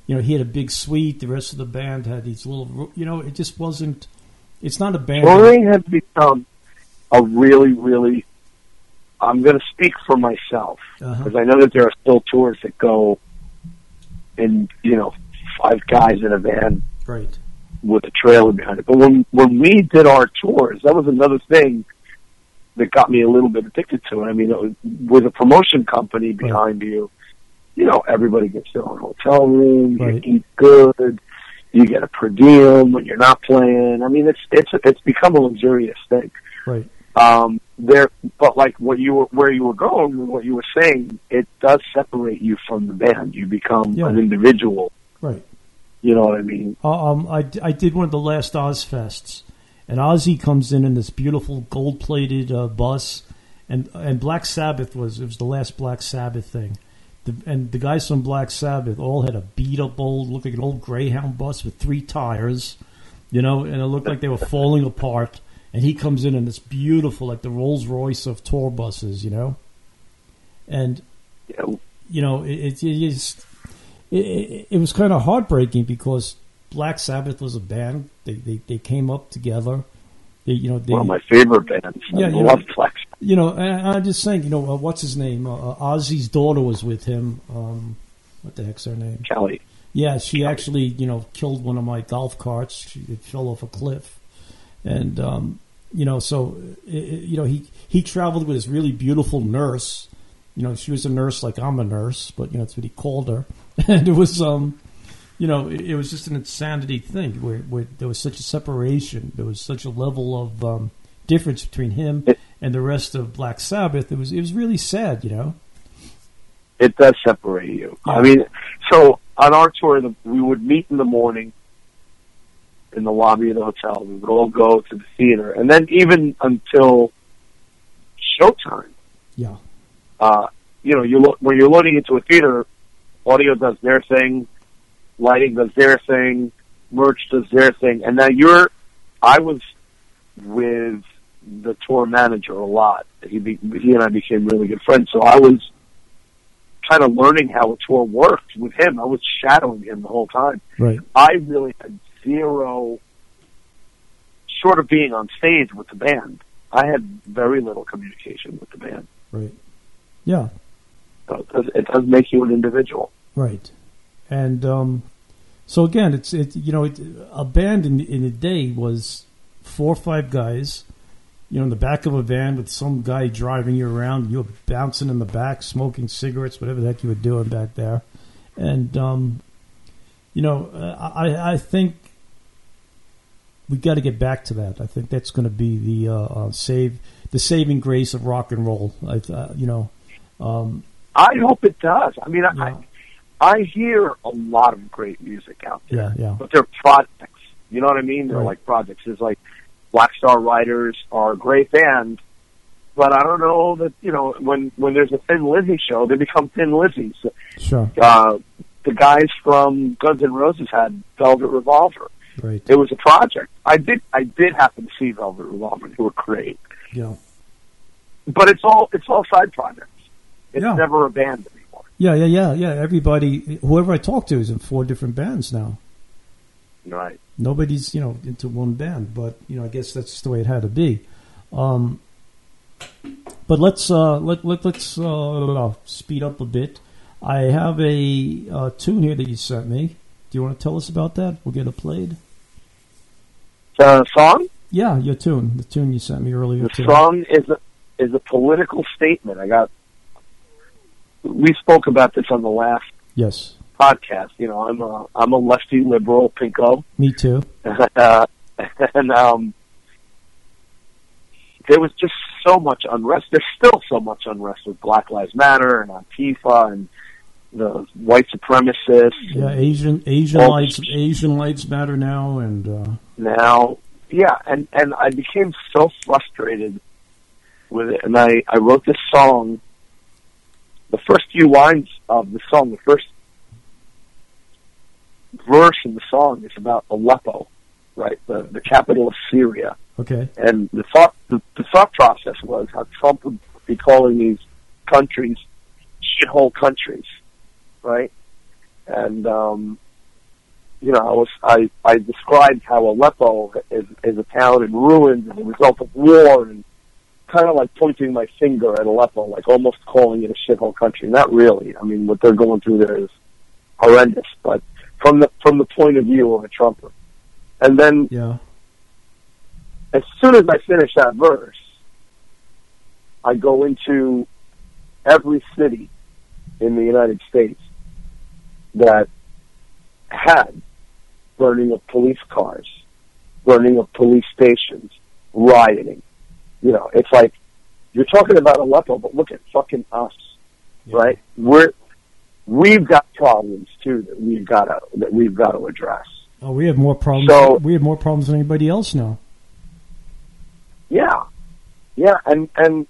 You 0.08 0.16
know, 0.16 0.20
he 0.22 0.32
had 0.32 0.40
a 0.42 0.44
big 0.46 0.70
suite. 0.72 1.20
The 1.20 1.28
rest 1.28 1.52
of 1.52 1.58
the 1.58 1.64
band 1.66 2.06
had 2.06 2.24
these 2.24 2.44
little. 2.46 2.90
You 2.96 3.04
know, 3.04 3.20
it 3.20 3.34
just 3.34 3.60
wasn't. 3.60 4.06
It's 4.60 4.80
not 4.80 4.94
a 4.96 4.98
band. 4.98 5.22
touring 5.24 5.66
has 5.66 5.82
become 5.82 6.46
a 7.12 7.22
really, 7.22 7.72
really. 7.74 8.24
I'm 9.20 9.42
going 9.42 9.58
to 9.58 9.64
speak 9.72 9.92
for 10.06 10.16
myself 10.16 10.78
Uh-huh. 11.00 11.24
because 11.24 11.36
I 11.36 11.44
know 11.44 11.60
that 11.60 11.72
there 11.72 11.82
are 11.84 11.92
still 12.00 12.20
tours 12.30 12.56
that 12.62 12.76
go 12.78 13.18
and 14.36 14.70
you 14.82 14.96
know, 14.96 15.12
five 15.60 15.80
guys 15.86 16.18
in 16.22 16.32
a 16.32 16.38
van 16.38 16.82
Right. 17.06 17.36
with 17.82 18.04
a 18.04 18.10
trailer 18.12 18.52
behind 18.52 18.78
it. 18.78 18.86
But 18.86 18.96
when 18.96 19.26
when 19.32 19.58
we 19.58 19.82
did 19.82 20.06
our 20.06 20.28
tours, 20.40 20.80
that 20.84 20.94
was 20.94 21.06
another 21.06 21.38
thing 21.50 21.84
that 22.76 22.90
got 22.92 23.10
me 23.10 23.22
a 23.22 23.28
little 23.28 23.48
bit 23.48 23.66
addicted 23.66 24.00
to 24.10 24.22
it. 24.22 24.26
I 24.26 24.32
mean, 24.32 24.50
it 24.52 24.58
was, 24.60 24.72
with 24.84 25.26
a 25.26 25.30
promotion 25.30 25.84
company 25.84 26.32
behind 26.32 26.80
you, 26.80 27.10
you 27.78 27.84
know, 27.84 28.02
everybody 28.08 28.48
gets 28.48 28.68
their 28.72 28.86
own 28.88 28.98
hotel 28.98 29.46
room. 29.46 29.96
Right. 29.96 30.24
You 30.24 30.34
eat 30.36 30.44
good. 30.56 31.20
You 31.70 31.86
get 31.86 32.02
a 32.02 32.08
per 32.08 32.28
diem 32.28 32.90
when 32.92 33.04
you're 33.04 33.16
not 33.28 33.40
playing. 33.42 34.02
I 34.02 34.08
mean, 34.08 34.26
it's 34.26 34.40
it's 34.50 34.70
it's 34.84 35.00
become 35.02 35.36
a 35.36 35.40
luxurious 35.40 35.98
thing. 36.08 36.30
Right. 36.66 36.88
Um, 37.14 37.60
there, 37.78 38.10
but 38.38 38.56
like 38.56 38.78
what 38.80 38.98
you 38.98 39.14
were, 39.14 39.24
where 39.26 39.52
you 39.52 39.64
were 39.64 39.74
going, 39.74 40.12
and 40.12 40.28
what 40.28 40.44
you 40.44 40.56
were 40.56 40.64
saying, 40.80 41.18
it 41.30 41.46
does 41.60 41.80
separate 41.94 42.40
you 42.42 42.56
from 42.66 42.86
the 42.88 42.94
band. 42.94 43.34
You 43.36 43.46
become 43.46 43.92
Yeah. 43.92 44.08
an 44.08 44.18
individual. 44.18 44.90
Right. 45.20 45.44
You 46.00 46.14
know 46.14 46.22
what 46.22 46.38
I 46.38 46.42
mean? 46.42 46.76
Uh, 46.82 47.12
um, 47.12 47.28
I, 47.28 47.44
I 47.62 47.72
did 47.72 47.94
one 47.94 48.04
of 48.06 48.10
the 48.12 48.18
last 48.18 48.54
Ozzfests, 48.54 49.42
and 49.88 49.98
Ozzy 49.98 50.40
comes 50.40 50.72
in 50.72 50.84
in 50.84 50.94
this 50.94 51.10
beautiful 51.10 51.62
gold 51.70 52.00
plated 52.00 52.50
uh, 52.50 52.66
bus, 52.68 53.22
and 53.68 53.88
and 53.94 54.18
Black 54.20 54.46
Sabbath 54.46 54.96
was 54.96 55.20
it 55.20 55.26
was 55.26 55.36
the 55.36 55.44
last 55.44 55.76
Black 55.76 56.00
Sabbath 56.02 56.46
thing, 56.46 56.78
the, 57.24 57.34
and 57.46 57.72
the 57.72 57.78
guys 57.78 58.08
from 58.08 58.22
Black 58.22 58.50
Sabbath 58.50 58.98
all 58.98 59.22
had 59.22 59.34
a 59.34 59.40
beat 59.40 59.80
up 59.80 59.98
old 60.00 60.28
look 60.28 60.44
like 60.44 60.54
an 60.54 60.60
old 60.60 60.80
Greyhound 60.80 61.36
bus 61.36 61.64
with 61.64 61.76
three 61.76 62.00
tires, 62.00 62.76
you 63.30 63.42
know, 63.42 63.64
and 63.64 63.76
it 63.76 63.86
looked 63.86 64.06
like 64.06 64.20
they 64.20 64.28
were 64.28 64.38
falling 64.38 64.84
apart. 64.84 65.40
And 65.72 65.82
he 65.82 65.92
comes 65.92 66.24
in 66.24 66.34
in 66.34 66.46
this 66.46 66.58
beautiful, 66.58 67.28
like 67.28 67.42
the 67.42 67.50
Rolls 67.50 67.86
Royce 67.86 68.26
of 68.26 68.42
tour 68.42 68.70
buses, 68.70 69.24
you 69.24 69.30
know, 69.30 69.56
and 70.66 71.02
you 72.08 72.22
know, 72.22 72.42
it, 72.42 72.54
it, 72.54 72.82
it, 72.82 73.02
it, 73.02 73.36
it, 74.10 74.66
it 74.70 74.78
was 74.78 74.92
kind 74.92 75.12
of 75.12 75.22
heartbreaking 75.22 75.84
because 75.84 76.36
Black 76.70 76.98
Sabbath 76.98 77.40
was 77.40 77.54
a 77.54 77.60
band. 77.60 78.08
They 78.24 78.34
they, 78.34 78.60
they 78.66 78.78
came 78.78 79.10
up 79.10 79.30
together. 79.30 79.84
They, 80.48 80.54
you 80.54 80.70
know, 80.70 80.78
they, 80.78 80.94
One 80.94 81.02
of 81.02 81.06
my 81.08 81.18
favorite 81.28 81.66
bands. 81.68 82.02
Yeah, 82.10 82.26
I 82.26 82.30
you 82.30 82.40
love 82.42 82.60
know- 82.66 82.74
Flex. 82.74 82.94
you 83.20 83.36
know, 83.36 83.50
and 83.52 83.86
I'm 83.86 84.02
just 84.02 84.22
saying, 84.22 84.44
you 84.44 84.48
know, 84.48 84.70
uh, 84.72 84.76
what's 84.76 85.02
his 85.02 85.14
name? 85.14 85.46
Uh, 85.46 85.72
uh, 85.72 85.76
Ozzy's 85.76 86.26
daughter 86.26 86.62
was 86.62 86.82
with 86.82 87.04
him. 87.04 87.42
Um, 87.54 87.96
what 88.40 88.56
the 88.56 88.64
heck's 88.64 88.86
her 88.86 88.96
name? 88.96 89.18
Kelly. 89.28 89.60
Yeah, 89.92 90.16
she 90.16 90.46
actually, 90.46 90.84
you 90.84 91.06
know, 91.06 91.26
killed 91.34 91.62
one 91.62 91.76
of 91.76 91.84
my 91.84 92.00
golf 92.00 92.38
carts. 92.38 92.74
She, 92.88 93.00
it 93.12 93.20
fell 93.20 93.46
off 93.48 93.62
a 93.62 93.66
cliff, 93.66 94.18
and 94.84 95.20
um, 95.20 95.58
you 95.92 96.06
know, 96.06 96.18
so 96.18 96.56
i 96.86 96.92
i 96.92 96.94
you 96.94 97.36
know, 97.36 97.44
he 97.44 97.66
he 97.86 98.00
traveled 98.02 98.46
with 98.46 98.56
this 98.56 98.68
really 98.68 98.92
beautiful 98.92 99.42
nurse. 99.42 100.08
You 100.56 100.62
know, 100.62 100.74
she 100.74 100.90
was 100.92 101.04
a 101.04 101.10
nurse 101.10 101.42
like 101.42 101.58
I'm 101.58 101.78
a 101.78 101.84
nurse, 101.84 102.30
but 102.30 102.52
you 102.52 102.58
know, 102.58 102.64
that's 102.64 102.74
what 102.76 102.84
he 102.84 102.90
called 102.90 103.28
her, 103.28 103.44
and 103.86 104.08
it 104.08 104.12
was, 104.12 104.40
um, 104.40 104.80
you 105.38 105.46
know, 105.46 105.68
it, 105.68 105.80
it 105.80 105.96
was 105.96 106.10
just 106.10 106.26
an 106.26 106.36
insanity 106.36 106.98
thing 106.98 107.40
where, 107.40 107.58
where 107.58 107.86
there 107.98 108.08
was 108.08 108.18
such 108.18 108.38
a 108.38 108.42
separation, 108.42 109.32
there 109.34 109.46
was 109.46 109.60
such 109.60 109.84
a 109.84 109.90
level 109.90 110.40
of 110.40 110.64
um, 110.64 110.90
difference 111.26 111.64
between 111.64 111.92
him 111.92 112.26
and 112.60 112.74
the 112.74 112.80
rest 112.80 113.14
of 113.14 113.34
Black 113.34 113.60
Sabbath. 113.60 114.10
It 114.10 114.18
was 114.18 114.32
it 114.32 114.40
was 114.40 114.52
really 114.52 114.76
sad, 114.76 115.22
you 115.22 115.30
know. 115.30 115.54
It 116.80 116.96
does 116.96 117.14
separate 117.24 117.70
you. 117.70 117.98
I 118.04 118.20
mean, 118.20 118.44
so 118.90 119.20
on 119.36 119.54
our 119.54 119.70
tour, 119.80 120.00
the, 120.00 120.14
we 120.24 120.40
would 120.40 120.62
meet 120.62 120.86
in 120.90 120.96
the 120.96 121.04
morning 121.04 121.52
in 122.92 123.04
the 123.04 123.12
lobby 123.12 123.50
of 123.50 123.56
the 123.56 123.64
hotel. 123.64 124.04
We 124.04 124.14
would 124.14 124.30
all 124.30 124.48
go 124.48 124.80
to 124.80 124.96
the 124.96 125.04
theater, 125.16 125.52
and 125.52 125.70
then 125.70 125.86
even 125.90 126.34
until 126.40 127.12
showtime, 128.40 128.90
Yeah, 129.36 129.56
uh, 130.18 130.48
you 130.82 130.94
know, 130.94 131.02
you 131.02 131.20
look 131.20 131.36
when 131.40 131.56
you're 131.58 131.68
loading 131.68 131.96
into 131.96 132.16
a 132.16 132.20
theater, 132.20 132.66
audio 133.26 133.54
does 133.54 133.76
their 133.82 134.00
thing, 134.00 134.48
lighting 135.18 135.54
does 135.54 135.70
their 135.76 135.98
thing, 136.06 136.52
merch 136.90 137.20
does 137.30 137.44
their 137.52 137.72
thing, 137.72 138.04
and 138.04 138.16
now 138.16 138.28
you're. 138.28 138.70
I 139.20 139.40
was 139.40 139.60
with 140.36 141.02
the 141.62 141.76
tour 141.86 142.06
manager 142.06 142.52
a 142.52 142.66
lot. 142.66 143.06
He 143.26 143.38
be, 143.38 143.56
he 143.56 143.92
and 143.92 144.02
I 144.02 144.08
became 144.08 144.46
really 144.46 144.68
good 144.68 144.82
friends, 144.82 145.08
so 145.12 145.20
I 145.20 145.38
was 145.38 145.70
kind 146.88 147.02
of 147.02 147.14
learning 147.14 147.48
how 147.48 147.72
a 147.72 147.76
tour 147.86 148.04
worked 148.04 148.56
with 148.56 148.72
him. 148.78 148.98
I 148.98 149.04
was 149.04 149.20
shadowing 149.42 149.82
him 149.82 150.02
the 150.02 150.08
whole 150.08 150.26
time. 150.26 150.60
right. 150.78 151.00
I 151.14 151.32
really 151.32 151.74
had 151.80 151.98
zero, 152.24 152.98
short 154.62 154.78
of 154.78 154.88
being 154.88 155.12
on 155.12 155.28
stage 155.38 155.72
with 155.74 155.88
the 155.88 155.96
band. 155.96 156.42
I 156.72 156.86
had 156.86 157.02
very 157.26 157.60
little 157.60 157.84
communication 157.84 158.58
with 158.60 158.70
the 158.70 158.78
band. 158.78 159.06
Right. 159.32 159.52
Yeah. 160.24 160.48
So 161.28 161.36
it 161.36 161.48
does, 161.48 161.64
it 161.74 161.86
does 161.86 162.04
make 162.06 162.32
you 162.32 162.44
an 162.44 162.52
individual. 162.52 163.10
Right. 163.34 163.70
And 164.30 164.64
um, 164.64 165.02
so 165.66 165.84
again, 165.84 166.14
it's 166.14 166.32
it 166.32 166.56
you 166.56 166.72
know 166.72 166.84
it, 166.84 167.00
a 167.32 167.44
band 167.44 167.86
in 167.86 168.00
in 168.00 168.22
the 168.22 168.30
day 168.30 168.70
was 168.70 169.24
four 169.62 169.92
or 169.92 169.96
five 169.96 170.30
guys, 170.30 170.84
you 171.50 171.58
know, 171.58 171.64
in 171.64 171.70
the 171.70 171.76
back 171.76 172.06
of 172.06 172.14
a 172.14 172.22
van 172.22 172.56
with 172.56 172.68
some 172.68 173.02
guy 173.02 173.28
driving 173.28 173.74
you 173.74 173.88
around. 173.88 174.30
You 174.30 174.42
were 174.42 174.48
bouncing 174.66 175.08
in 175.08 175.18
the 175.18 175.24
back, 175.24 175.62
smoking 175.62 176.08
cigarettes, 176.08 176.60
whatever 176.60 176.80
the 176.80 176.86
heck 176.88 177.02
you 177.02 177.08
were 177.08 177.14
doing 177.14 177.48
back 177.48 177.74
there. 177.74 178.02
And 178.56 178.96
um, 178.96 179.40
you 180.34 180.42
know, 180.42 180.70
uh, 180.72 181.12
I 181.14 181.52
I 181.52 181.56
think 181.56 181.96
we 183.68 183.76
got 183.76 183.94
to 183.94 184.00
get 184.00 184.18
back 184.18 184.44
to 184.46 184.54
that. 184.54 184.80
I 184.80 184.86
think 184.86 185.10
that's 185.10 185.30
going 185.30 185.44
to 185.44 185.50
be 185.50 185.78
the 185.78 186.12
uh, 186.12 186.20
uh, 186.22 186.52
save 186.52 186.98
the 187.30 187.38
saving 187.38 187.80
grace 187.80 188.14
of 188.14 188.24
rock 188.24 188.52
and 188.52 188.66
roll. 188.66 188.94
I 189.06 189.20
uh, 189.32 189.52
you 189.54 189.66
know. 189.66 189.90
Um, 190.40 190.84
I 191.14 191.34
hope 191.40 191.64
it 191.64 191.78
does. 191.80 192.14
I 192.22 192.28
mean, 192.28 192.44
Yeah. 192.54 192.76
I 193.40 193.60
hear 193.62 194.14
a 194.24 194.28
lot 194.30 194.72
of 194.74 194.90
great 194.90 195.20
music 195.20 195.62
out 195.66 195.82
there, 195.88 196.14
yeah, 196.18 196.24
yeah, 196.30 196.36
but 196.38 196.50
they're 196.52 196.66
projects. 196.82 197.40
You 197.70 197.80
know 197.80 197.86
what 197.86 197.96
I 197.98 198.02
mean? 198.02 198.28
They're 198.28 198.38
Right. 198.38 198.46
like 198.46 198.66
projects. 198.66 199.02
It's 199.06 199.20
like 199.20 199.38
Black 199.92 200.12
Star 200.14 200.38
Riders 200.40 200.96
are 201.12 201.32
a 201.32 201.36
great 201.36 201.70
band, 201.70 202.20
but 202.96 203.12
I 203.12 203.22
don't 203.22 203.40
know 203.40 203.76
that 203.76 203.92
you 204.02 204.10
know 204.12 204.34
when 204.40 204.72
when 204.76 204.94
there's 204.94 205.12
a 205.12 205.18
Thin 205.18 205.44
Lizzy 205.44 205.78
show, 205.78 206.06
they 206.06 206.16
become 206.16 206.48
Thin 206.48 206.70
Lizzies. 206.70 207.14
sure, 207.58 207.90
Uh, 208.00 208.38
the 208.84 208.92
guys 208.94 209.28
from 209.44 209.94
Guns 210.00 210.22
N' 210.22 210.32
Roses 210.32 210.68
had 210.70 211.02
Velvet 211.18 211.48
Revolver. 211.48 212.10
right, 212.42 212.62
It 212.68 212.76
was 212.76 212.90
a 212.90 212.96
project. 212.96 213.48
I 213.66 213.76
did 213.76 214.00
I 214.12 214.24
did 214.24 214.54
happen 214.54 214.86
to 214.86 214.90
see 214.98 215.12
Velvet 215.12 215.44
Revolver. 215.44 215.88
They 215.88 216.02
were 216.02 216.10
great, 216.12 216.58
yeah. 216.92 217.14
but 218.26 218.48
it's 218.48 218.64
all 218.64 218.88
it's 218.92 219.08
all 219.08 219.24
side 219.32 219.52
projects. 219.52 219.90
It's 220.52 220.62
Yeah. 220.64 220.74
never 220.74 221.04
a 221.06 221.10
band. 221.10 221.46
Yeah, 221.98 222.14
yeah, 222.14 222.26
yeah, 222.26 222.52
yeah. 222.54 222.70
Everybody, 222.74 223.58
whoever 223.60 223.92
I 223.92 223.98
talk 223.98 224.28
to, 224.28 224.36
is 224.38 224.50
in 224.50 224.58
four 224.60 224.84
different 224.84 225.14
bands 225.16 225.52
now. 225.52 225.78
Right. 226.86 227.18
Nobody's, 227.36 227.94
you 227.94 228.00
know, 228.00 228.16
into 228.24 228.48
one 228.48 228.74
band, 228.74 229.14
but 229.14 229.36
you 229.48 229.56
know, 229.58 229.64
I 229.64 229.68
guess 229.68 229.92
that's 229.92 230.10
just 230.12 230.24
the 230.24 230.30
way 230.30 230.40
it 230.40 230.46
had 230.46 230.62
to 230.62 230.68
be. 230.68 231.00
Um, 231.52 232.00
but 233.46 233.58
let's 233.58 233.90
uh, 233.90 234.18
let 234.18 234.44
let 234.44 234.64
let's 234.64 234.96
uh, 234.98 235.72
speed 235.84 236.22
up 236.22 236.40
a 236.40 236.44
bit. 236.44 236.80
I 237.20 237.38
have 237.50 237.80
a 237.80 238.44
uh, 238.50 238.70
tune 238.78 239.02
here 239.02 239.14
that 239.16 239.28
you 239.28 239.36
sent 239.36 239.66
me. 239.68 239.96
Do 240.30 240.38
you 240.38 240.42
want 240.42 240.58
to 240.58 240.62
tell 240.62 240.76
us 240.76 240.88
about 240.88 241.16
that? 241.16 241.38
We'll 241.44 241.52
get 241.52 241.66
it 241.66 241.76
played. 241.76 242.16
The 243.76 244.04
song 244.16 244.46
Yeah, 244.70 244.98
your 244.98 245.14
tune, 245.14 245.56
the 245.56 245.64
tune 245.64 245.92
you 245.92 245.98
sent 245.98 246.22
me 246.22 246.32
earlier 246.32 246.64
The 246.64 246.68
today. 246.70 246.86
song 246.86 247.24
is 247.28 247.48
a 247.48 247.58
is 247.98 248.14
a 248.14 248.18
political 248.20 248.84
statement. 248.94 249.40
I 249.40 249.46
got. 249.48 249.70
We 251.22 251.54
spoke 251.60 251.86
about 251.86 252.14
this 252.14 252.26
on 252.30 252.42
the 252.42 252.48
last 252.50 252.84
Yes, 253.14 253.54
podcast. 253.78 254.30
You 254.38 254.48
know, 254.48 254.68
I'm 254.68 254.80
a 254.80 255.06
I'm 255.14 255.32
a 255.32 255.38
lefty 255.38 255.80
liberal, 255.82 256.30
pinko, 256.30 256.84
me 256.96 257.12
too. 257.12 257.42
uh, 257.96 258.26
and 258.94 259.10
um, 259.12 259.54
there 261.68 261.80
was 261.80 261.92
just 262.00 262.14
so 262.46 262.58
much 262.58 262.84
unrest. 262.90 263.26
There's 263.30 263.44
still 263.56 263.82
so 263.88 264.00
much 264.00 264.22
unrest 264.26 264.60
with 264.66 264.80
Black 264.80 265.10
Lives 265.10 265.34
Matter 265.34 265.80
and 265.80 265.90
Antifa 265.90 266.72
and 266.72 266.88
the 267.52 267.86
white 267.94 268.26
supremacists. 268.28 269.12
Yeah, 269.22 269.50
Asian 269.50 270.02
Asian 270.06 270.40
Well- 270.40 270.50
lights 270.50 270.80
Asian 270.88 271.36
lights 271.36 271.66
matter 271.68 271.96
now, 271.96 272.38
and 272.38 272.68
uh, 272.68 272.90
now 273.16 273.78
yeah 274.10 274.36
and 274.46 274.66
and 274.72 274.94
i 274.94 275.10
became 275.10 275.52
so 275.76 275.90
frustrated 276.06 276.80
with 277.68 277.90
it 277.90 278.00
and 278.02 278.16
i 278.16 278.42
i 278.48 278.56
wrote 278.56 278.82
this 278.86 278.96
song 279.14 279.60
the 280.90 280.98
first 280.98 281.24
few 281.32 281.48
lines 281.48 281.88
of 282.08 282.32
the 282.32 282.40
song 282.50 282.70
the 282.70 282.78
first 282.78 283.06
verse 285.46 285.76
in 285.84 285.94
the 285.94 286.00
song 286.10 286.44
is 286.44 286.52
about 286.56 286.84
aleppo 286.90 287.46
right? 287.98 288.18
The 288.26 288.44
the 288.44 288.60
capital 288.60 289.08
of 289.08 289.14
syria. 289.30 289.76
Okay, 289.98 290.28
and 290.36 290.70
the 290.72 290.84
thought 290.94 291.14
the, 291.28 291.42
the 291.56 291.64
thought 291.72 291.92
process 291.92 292.36
was 292.42 292.68
how 292.72 292.86
trump 292.98 293.24
would 293.24 293.38
be 293.66 293.76
calling 293.76 294.18
these 294.18 294.38
countries 294.86 295.36
shithole 296.02 296.54
countries 296.54 297.04
right? 297.82 298.12
And 298.86 299.26
um 299.26 299.78
you 300.80 300.92
know, 300.92 301.00
I 301.00 301.12
was 301.12 301.28
I 301.42 301.70
I 301.84 301.98
described 301.98 302.62
how 302.62 302.86
Aleppo 302.88 303.52
is 303.70 303.84
is 304.04 304.16
a 304.16 304.22
town 304.22 304.62
in 304.62 304.72
ruins 304.72 305.28
as 305.28 305.36
a 305.36 305.42
result 305.44 305.80
of 305.80 305.94
war, 305.94 306.44
and 306.44 306.62
kind 307.28 307.46
of 307.48 307.56
like 307.56 307.74
pointing 307.74 308.12
my 308.12 308.26
finger 308.38 308.72
at 308.72 308.86
Aleppo, 308.86 309.26
like 309.26 309.48
almost 309.48 309.78
calling 309.86 310.22
it 310.22 310.30
a 310.30 310.34
shithole 310.50 310.74
country. 310.74 311.08
Not 311.08 311.32
really. 311.32 311.76
I 311.76 311.84
mean, 311.84 312.06
what 312.06 312.20
they're 312.20 312.32
going 312.32 312.60
through 312.60 312.78
there 312.78 312.96
is 312.96 313.10
horrendous, 313.76 314.26
but 314.42 314.62
from 315.00 315.20
the 315.20 315.30
from 315.42 315.58
the 315.58 315.66
point 315.66 315.96
of 315.96 316.04
view 316.04 316.34
of 316.34 316.44
a 316.44 316.48
Trumper. 316.48 316.90
And 317.60 317.78
then 317.78 318.08
yeah, 318.10 318.38
as 319.92 320.02
soon 320.20 320.34
as 320.34 320.44
I 320.48 320.58
finish 320.66 320.92
that 320.96 321.14
verse, 321.14 321.56
I 323.24 323.34
go 323.34 323.64
into 323.64 324.26
every 325.04 325.42
city 325.56 325.88
in 326.60 326.76
the 326.76 326.82
United 326.82 327.20
States 327.28 327.60
that 328.74 329.08
had 330.08 330.60
burning 331.36 331.72
of 331.72 331.86
police 331.86 332.18
cars, 332.28 332.66
burning 333.44 333.78
of 333.78 333.92
police 333.92 334.24
stations, 334.34 334.90
rioting. 335.32 336.02
You 336.62 336.72
know, 336.72 336.90
it's 336.92 337.10
like 337.12 337.32
you're 337.92 338.04
talking 338.06 338.36
about 338.36 338.58
Aleppo, 338.58 338.98
but 338.98 339.14
look 339.14 339.30
at 339.32 339.40
fucking 339.52 339.84
us, 339.92 340.12
right? 340.86 341.18
We're 341.36 341.72
we've 342.46 342.86
got 342.86 343.06
problems 343.14 343.68
too 343.84 344.02
that 344.08 344.20
we've 344.20 344.44
got 344.46 344.64
to 344.64 344.80
that 344.98 345.12
we've 345.12 345.34
got 345.34 345.52
to 345.52 345.66
address. 345.66 346.06
Oh, 346.42 346.52
we 346.52 346.66
have 346.66 346.76
more 346.78 346.94
problems. 346.94 347.30
So- 347.30 347.56
we 347.56 347.72
have 347.72 347.82
more 347.82 347.96
problems 347.96 348.26
than 348.26 348.36
anybody 348.36 348.68
else 348.68 348.94
now. 348.94 349.18
Yeah, 350.88 351.24
yeah, 351.96 352.14
and 352.24 352.48
and 352.56 352.86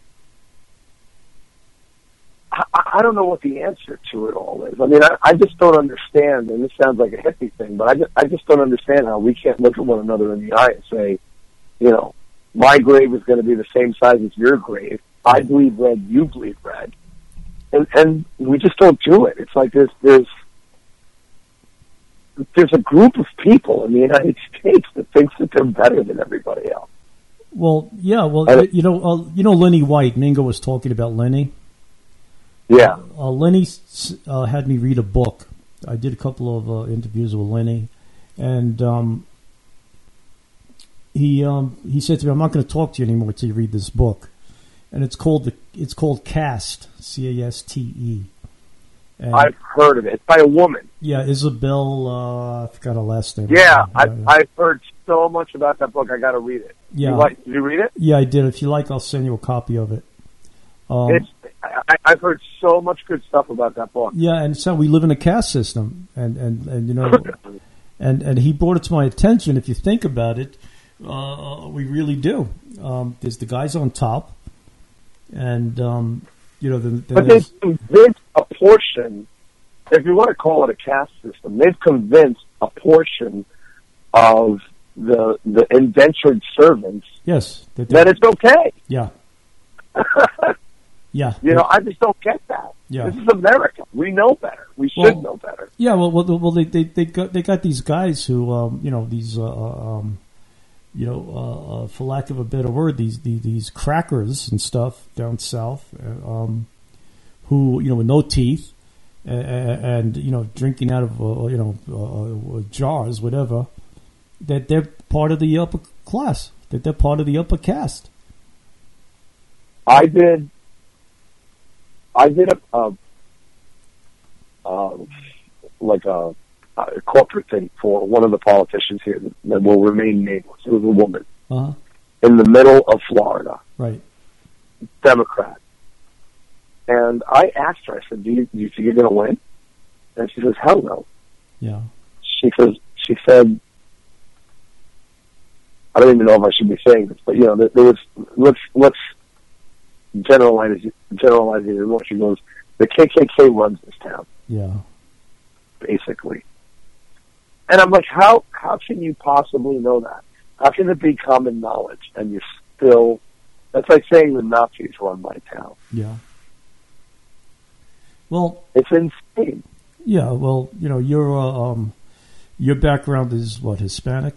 I, 2.53 2.63
I 2.95 3.03
don't 3.03 3.15
know 3.15 3.25
what 3.25 3.41
the 3.43 3.63
answer 3.63 3.99
to 4.13 4.29
it 4.29 4.35
all 4.35 4.65
is. 4.65 4.81
I 4.81 4.87
mean, 4.87 5.03
I, 5.03 5.17
I 5.23 5.33
just 5.35 5.59
don't 5.59 5.77
understand. 5.77 6.51
And 6.51 6.63
this 6.65 6.71
sounds 6.81 6.99
like 6.99 7.13
a 7.13 7.17
hippie 7.17 7.53
thing, 7.55 7.77
but 7.77 7.89
I 7.89 7.95
just 7.95 8.11
I 8.17 8.25
just 8.25 8.47
don't 8.47 8.61
understand 8.61 9.07
how 9.07 9.19
we 9.19 9.35
can't 9.35 9.61
look 9.61 9.77
at 9.79 9.85
one 9.85 9.99
another 10.01 10.33
in 10.33 10.47
the 10.47 10.53
eye 10.55 10.71
and 10.75 10.83
say, 10.91 11.19
you 11.81 11.91
know, 11.91 12.15
my 12.55 12.79
grave 12.79 13.15
is 13.15 13.23
going 13.25 13.39
to 13.39 13.43
be 13.45 13.55
the 13.55 13.67
same 13.75 13.95
size 13.95 14.21
as 14.25 14.37
your 14.37 14.57
grave. 14.57 15.01
I 15.25 15.43
bleed 15.43 15.79
red, 15.79 16.01
you 16.09 16.25
bleed 16.25 16.57
red, 16.63 16.93
and 17.73 17.87
and 17.95 18.25
we 18.39 18.59
just 18.59 18.77
don't 18.79 18.99
do 19.03 19.27
it. 19.27 19.37
It's 19.39 19.55
like 19.55 19.73
there's 19.73 19.91
there's 20.03 20.27
there's 22.55 22.73
a 22.73 22.79
group 22.79 23.17
of 23.19 23.27
people 23.39 23.85
in 23.85 23.93
the 23.93 23.99
United 24.01 24.37
States 24.61 24.87
that 24.95 25.09
thinks 25.13 25.35
that 25.39 25.51
they're 25.53 25.65
better 25.65 26.03
than 26.05 26.21
everybody 26.21 26.71
else. 26.71 26.89
Well, 27.53 27.91
yeah. 28.01 28.25
Well, 28.25 28.49
I- 28.49 28.69
you 28.73 28.83
know, 28.83 29.03
uh, 29.03 29.25
you 29.35 29.43
know, 29.43 29.53
Lenny 29.53 29.83
White. 29.83 30.17
Mingo 30.17 30.43
was 30.43 30.61
talking 30.61 30.93
about 30.93 31.15
Lenny. 31.15 31.53
Yeah. 32.69 32.97
Uh, 33.17 33.31
Lenny 33.31 33.67
uh, 34.27 34.45
had 34.45 34.69
me 34.69 34.77
read 34.77 34.99
a 34.99 35.03
book. 35.03 35.49
I 35.87 35.97
did 35.97 36.13
a 36.13 36.17
couple 36.17 36.57
of 36.59 36.71
uh, 36.71 36.93
interviews 36.93 37.35
with 37.35 37.47
Lenny, 37.47 37.89
and 38.37 38.81
um, 38.83 39.27
he 41.15 41.45
um, 41.45 41.77
he 41.91 42.01
said 42.01 42.21
to 42.21 42.27
me, 42.27 42.33
"I'm 42.33 42.39
not 42.39 42.53
going 42.53 42.65
to 42.65 42.71
talk 42.73 42.93
to 42.95 43.03
you 43.03 43.07
anymore 43.09 43.29
until 43.31 43.49
you 43.49 43.55
read 43.55 43.73
this 43.73 43.91
book." 43.91 44.31
And 44.93 45.05
it's 45.05 45.17
called 45.17 45.45
the 45.45 45.53
it's 45.75 45.95
called 45.95 46.25
Caste 46.25 46.89
C 47.03 47.41
A 47.43 47.47
S 47.47 47.63
T 47.63 47.81
E. 47.99 48.23
And 49.21 49.35
I've 49.35 49.57
heard 49.57 49.99
of 49.99 50.07
it. 50.07 50.15
It's 50.15 50.23
by 50.27 50.37
a 50.39 50.47
woman. 50.47 50.89
yeah, 51.01 51.25
Isabel. 51.27 52.07
Uh, 52.07 52.65
I 52.65 52.67
forgot 52.69 52.95
her 52.95 53.01
last 53.03 53.37
name. 53.37 53.49
Yeah, 53.51 53.87
Uh, 53.95 54.07
I, 54.29 54.37
I've 54.39 54.49
heard 54.57 54.81
so 55.07 55.29
much 55.29 55.55
about 55.57 55.79
that 55.81 55.93
book. 55.93 56.09
I 56.11 56.19
got 56.19 56.33
to 56.33 56.39
read 56.39 56.61
it. 56.61 56.77
yeah, 56.95 57.11
You 57.11 57.17
like, 57.17 57.45
did 57.45 57.53
you 57.55 57.61
read 57.61 57.81
it? 57.81 57.91
yeah, 57.97 58.17
I 58.19 58.23
did. 58.25 58.45
If 58.45 58.63
you 58.63 58.69
like, 58.69 58.91
I'll 58.93 59.01
send 59.01 59.25
you 59.25 59.35
a 59.35 59.39
copy 59.39 59.77
of 59.77 59.91
it. 59.91 60.05
Um, 60.89 61.11
It's. 61.17 61.27
I, 61.63 61.97
I've 62.05 62.21
heard 62.21 62.41
so 62.61 62.81
much 62.81 63.01
good 63.09 63.23
stuff 63.29 63.51
about 63.51 63.75
that 63.75 63.93
book. 63.93 64.13
Yeah, 64.15 64.41
and 64.41 64.57
so 64.57 64.73
we 64.75 64.87
live 64.87 65.03
in 65.03 65.11
a 65.11 65.17
caste 65.17 65.51
system, 65.51 66.07
and 66.15 66.37
and 66.37 66.67
and 66.69 66.87
you 66.89 66.95
know, 66.95 67.11
and 67.99 68.23
and 68.23 68.39
he 68.39 68.53
brought 68.53 68.77
it 68.77 68.85
to 68.85 68.93
my 68.93 69.05
attention. 69.05 69.57
If 69.57 69.69
you 69.69 69.75
think 69.75 70.05
about 70.05 70.39
it, 70.39 70.57
uh, 71.05 71.69
we 71.69 71.85
really 71.85 72.17
do. 72.17 72.49
Um, 72.83 73.17
there's 73.21 73.39
the 73.39 73.47
guys 73.47 73.77
on 73.77 73.91
top, 73.91 74.37
and 75.33 75.79
um, 75.81 76.23
you 76.61 76.71
know, 76.71 76.79
the, 76.79 76.91
the, 76.91 77.15
But 77.15 77.29
they've 77.29 77.61
convinced 77.61 78.21
a 78.35 78.45
portion, 78.45 79.27
if 79.91 80.05
you 80.05 80.15
want 80.15 80.29
to 80.29 80.35
call 80.35 80.65
it 80.65 80.71
a 80.71 80.75
caste 80.75 81.13
system, 81.23 81.59
they've 81.59 81.79
convinced 81.81 82.45
a 82.61 82.69
portion 82.69 83.45
of 84.13 84.61
the 84.97 85.39
the 85.45 85.67
indentured 85.71 86.43
servants 86.59 87.07
yes, 87.25 87.67
that 87.77 88.09
it's 88.09 88.21
okay. 88.25 88.73
yeah, 88.89 89.11
yeah, 91.13 91.35
You 91.43 91.55
know, 91.55 91.67
I 91.69 91.81
just 91.81 92.01
don't 92.01 92.21
get 92.21 92.41
that. 92.49 92.73
Yeah. 92.91 93.11
This 93.11 93.17
is 93.17 93.29
America. 93.29 93.85
We 93.93 94.11
know 94.11 94.35
better. 94.35 94.67
We 94.77 94.89
should 94.89 95.03
Well- 95.03 95.23
know 95.23 95.37
better. 95.37 95.71
Yeah, 95.77 95.95
well, 95.95 96.11
well, 96.11 96.39
well 96.39 96.51
they 96.51 96.65
they 96.65 96.85
they 96.85 97.05
got 97.05 97.33
they 97.33 97.43
got 97.43 97.63
these 97.63 97.81
guys 97.81 98.25
who, 98.25 98.51
um, 98.51 98.81
you 98.83 98.91
know, 98.91 99.07
these, 99.07 99.39
uh, 99.39 99.45
uh, 99.45 99.99
um, 99.99 100.19
you 100.99 101.07
know, 101.07 101.25
uh, 101.33 101.85
uh, 101.85 101.87
for 101.87 102.03
lack 102.03 102.29
of 102.29 102.41
a 102.41 102.45
better 102.45 102.69
word, 102.69 102.97
these 102.97 103.21
these, 103.21 103.43
these 103.43 103.71
crackers 103.71 104.49
and 104.49 104.61
stuff 104.61 105.07
down 105.15 105.39
south, 105.39 105.95
uh, 106.05 106.29
um, 106.29 106.67
who 107.45 107.81
you 107.81 107.89
know 107.89 107.95
with 107.95 108.09
no 108.09 108.21
teeth, 108.21 108.73
and, 109.25 109.85
and 109.85 110.17
you 110.17 110.33
know 110.33 110.49
drinking 110.57 110.91
out 110.91 111.05
of 111.05 111.21
uh, 111.21 111.47
you 111.47 111.57
know 111.57 111.79
uh, 111.89 112.57
uh, 112.59 112.63
jars, 112.73 113.21
whatever. 113.21 113.69
That 114.41 114.67
they're 114.67 114.89
part 115.09 115.31
of 115.31 115.39
the 115.39 115.57
upper 115.57 115.79
class. 116.05 116.51
That 116.71 116.83
they're 116.83 116.93
part 116.93 117.21
of 117.21 117.27
the 117.27 117.39
upper 117.39 117.59
caste. 117.59 118.11
I 119.87 120.07
did. 120.07 120.51
I 122.13 122.29
did 122.29 122.53
a, 122.53 122.77
a, 122.77 122.93
uh, 124.67 124.97
like 125.81 126.05
a, 126.07 126.35
a 126.97 127.01
corporate 127.03 127.49
thing 127.51 127.71
for 127.81 128.07
one 128.07 128.25
of 128.25 128.31
the 128.31 128.39
politicians 128.39 129.01
here 129.05 129.21
that, 129.45 129.63
will 129.63 129.81
remain 129.83 130.25
nameless. 130.25 130.61
It 130.65 130.73
was 130.73 130.83
a 130.85 130.87
woman 130.87 131.25
Uh 131.51 131.59
huh. 131.67 131.73
in 132.23 132.37
the 132.37 132.45
middle 132.49 132.81
of 132.89 133.01
Florida, 133.09 133.61
Right. 133.79 134.01
Democrat. 135.03 135.57
And 136.87 137.23
I 137.29 137.53
asked 137.57 137.81
her. 137.87 137.97
I 138.01 138.09
said, 138.09 138.23
"Do 138.25 138.31
you, 138.31 138.47
do 138.47 138.59
you 138.59 138.69
think 138.71 138.81
you're 138.87 138.95
going 138.95 139.09
to 139.09 139.15
win?" 139.15 139.39
And 140.17 140.31
she 140.33 140.41
says, 140.41 140.55
"Hell 140.61 140.81
no." 140.83 141.05
Yeah. 141.61 141.81
She 142.23 142.51
says, 142.59 142.71
"She 142.97 143.17
said." 143.29 143.61
I 145.95 146.01
don't 146.01 146.15
even 146.15 146.27
know 146.27 146.35
if 146.35 146.43
I 146.43 146.51
should 146.53 146.69
be 146.69 146.79
saying 146.87 147.09
this, 147.09 147.19
but 147.25 147.35
you 147.37 147.43
know, 147.47 147.57
there, 147.57 147.71
there 147.75 147.85
was 147.85 147.99
let's 148.37 148.59
let's 148.75 148.97
generalize 150.23 150.81
generalize 151.15 151.65
it 151.67 151.87
more. 151.87 152.05
She 152.05 152.15
goes, 152.15 152.39
"The 152.79 152.87
KKK 152.87 153.55
runs 153.55 153.79
this 153.85 153.95
town, 154.03 154.25
Yeah. 154.49 154.73
basically." 155.81 156.45
And 157.69 157.81
I'm 157.81 157.91
like, 157.91 158.07
"How 158.09 158.45
how 158.51 158.79
can 158.87 159.03
you 159.03 159.15
possibly 159.15 159.79
know 159.79 160.01
that? 160.01 160.23
How 160.59 160.71
can 160.71 160.89
it 160.89 160.99
be 161.01 161.15
common 161.17 161.61
knowledge 161.61 162.11
and 162.17 162.33
you're 162.33 162.43
still?" 162.77 163.21
That's 163.73 163.89
like 163.89 164.05
saying 164.11 164.33
the 164.35 164.43
Nazis 164.43 164.95
run 165.01 165.21
my 165.21 165.37
town. 165.53 165.75
Yeah. 165.93 166.15
Well, 168.31 168.63
It's 168.75 168.91
insane. 168.91 169.63
Yeah, 170.05 170.33
well, 170.33 170.71
you 170.81 170.89
know, 170.89 170.99
your 170.99 171.37
uh, 171.39 171.47
um, 171.73 171.93
your 172.59 172.75
background 172.77 173.33
is 173.33 173.61
what 173.61 173.79
Hispanic, 173.81 174.37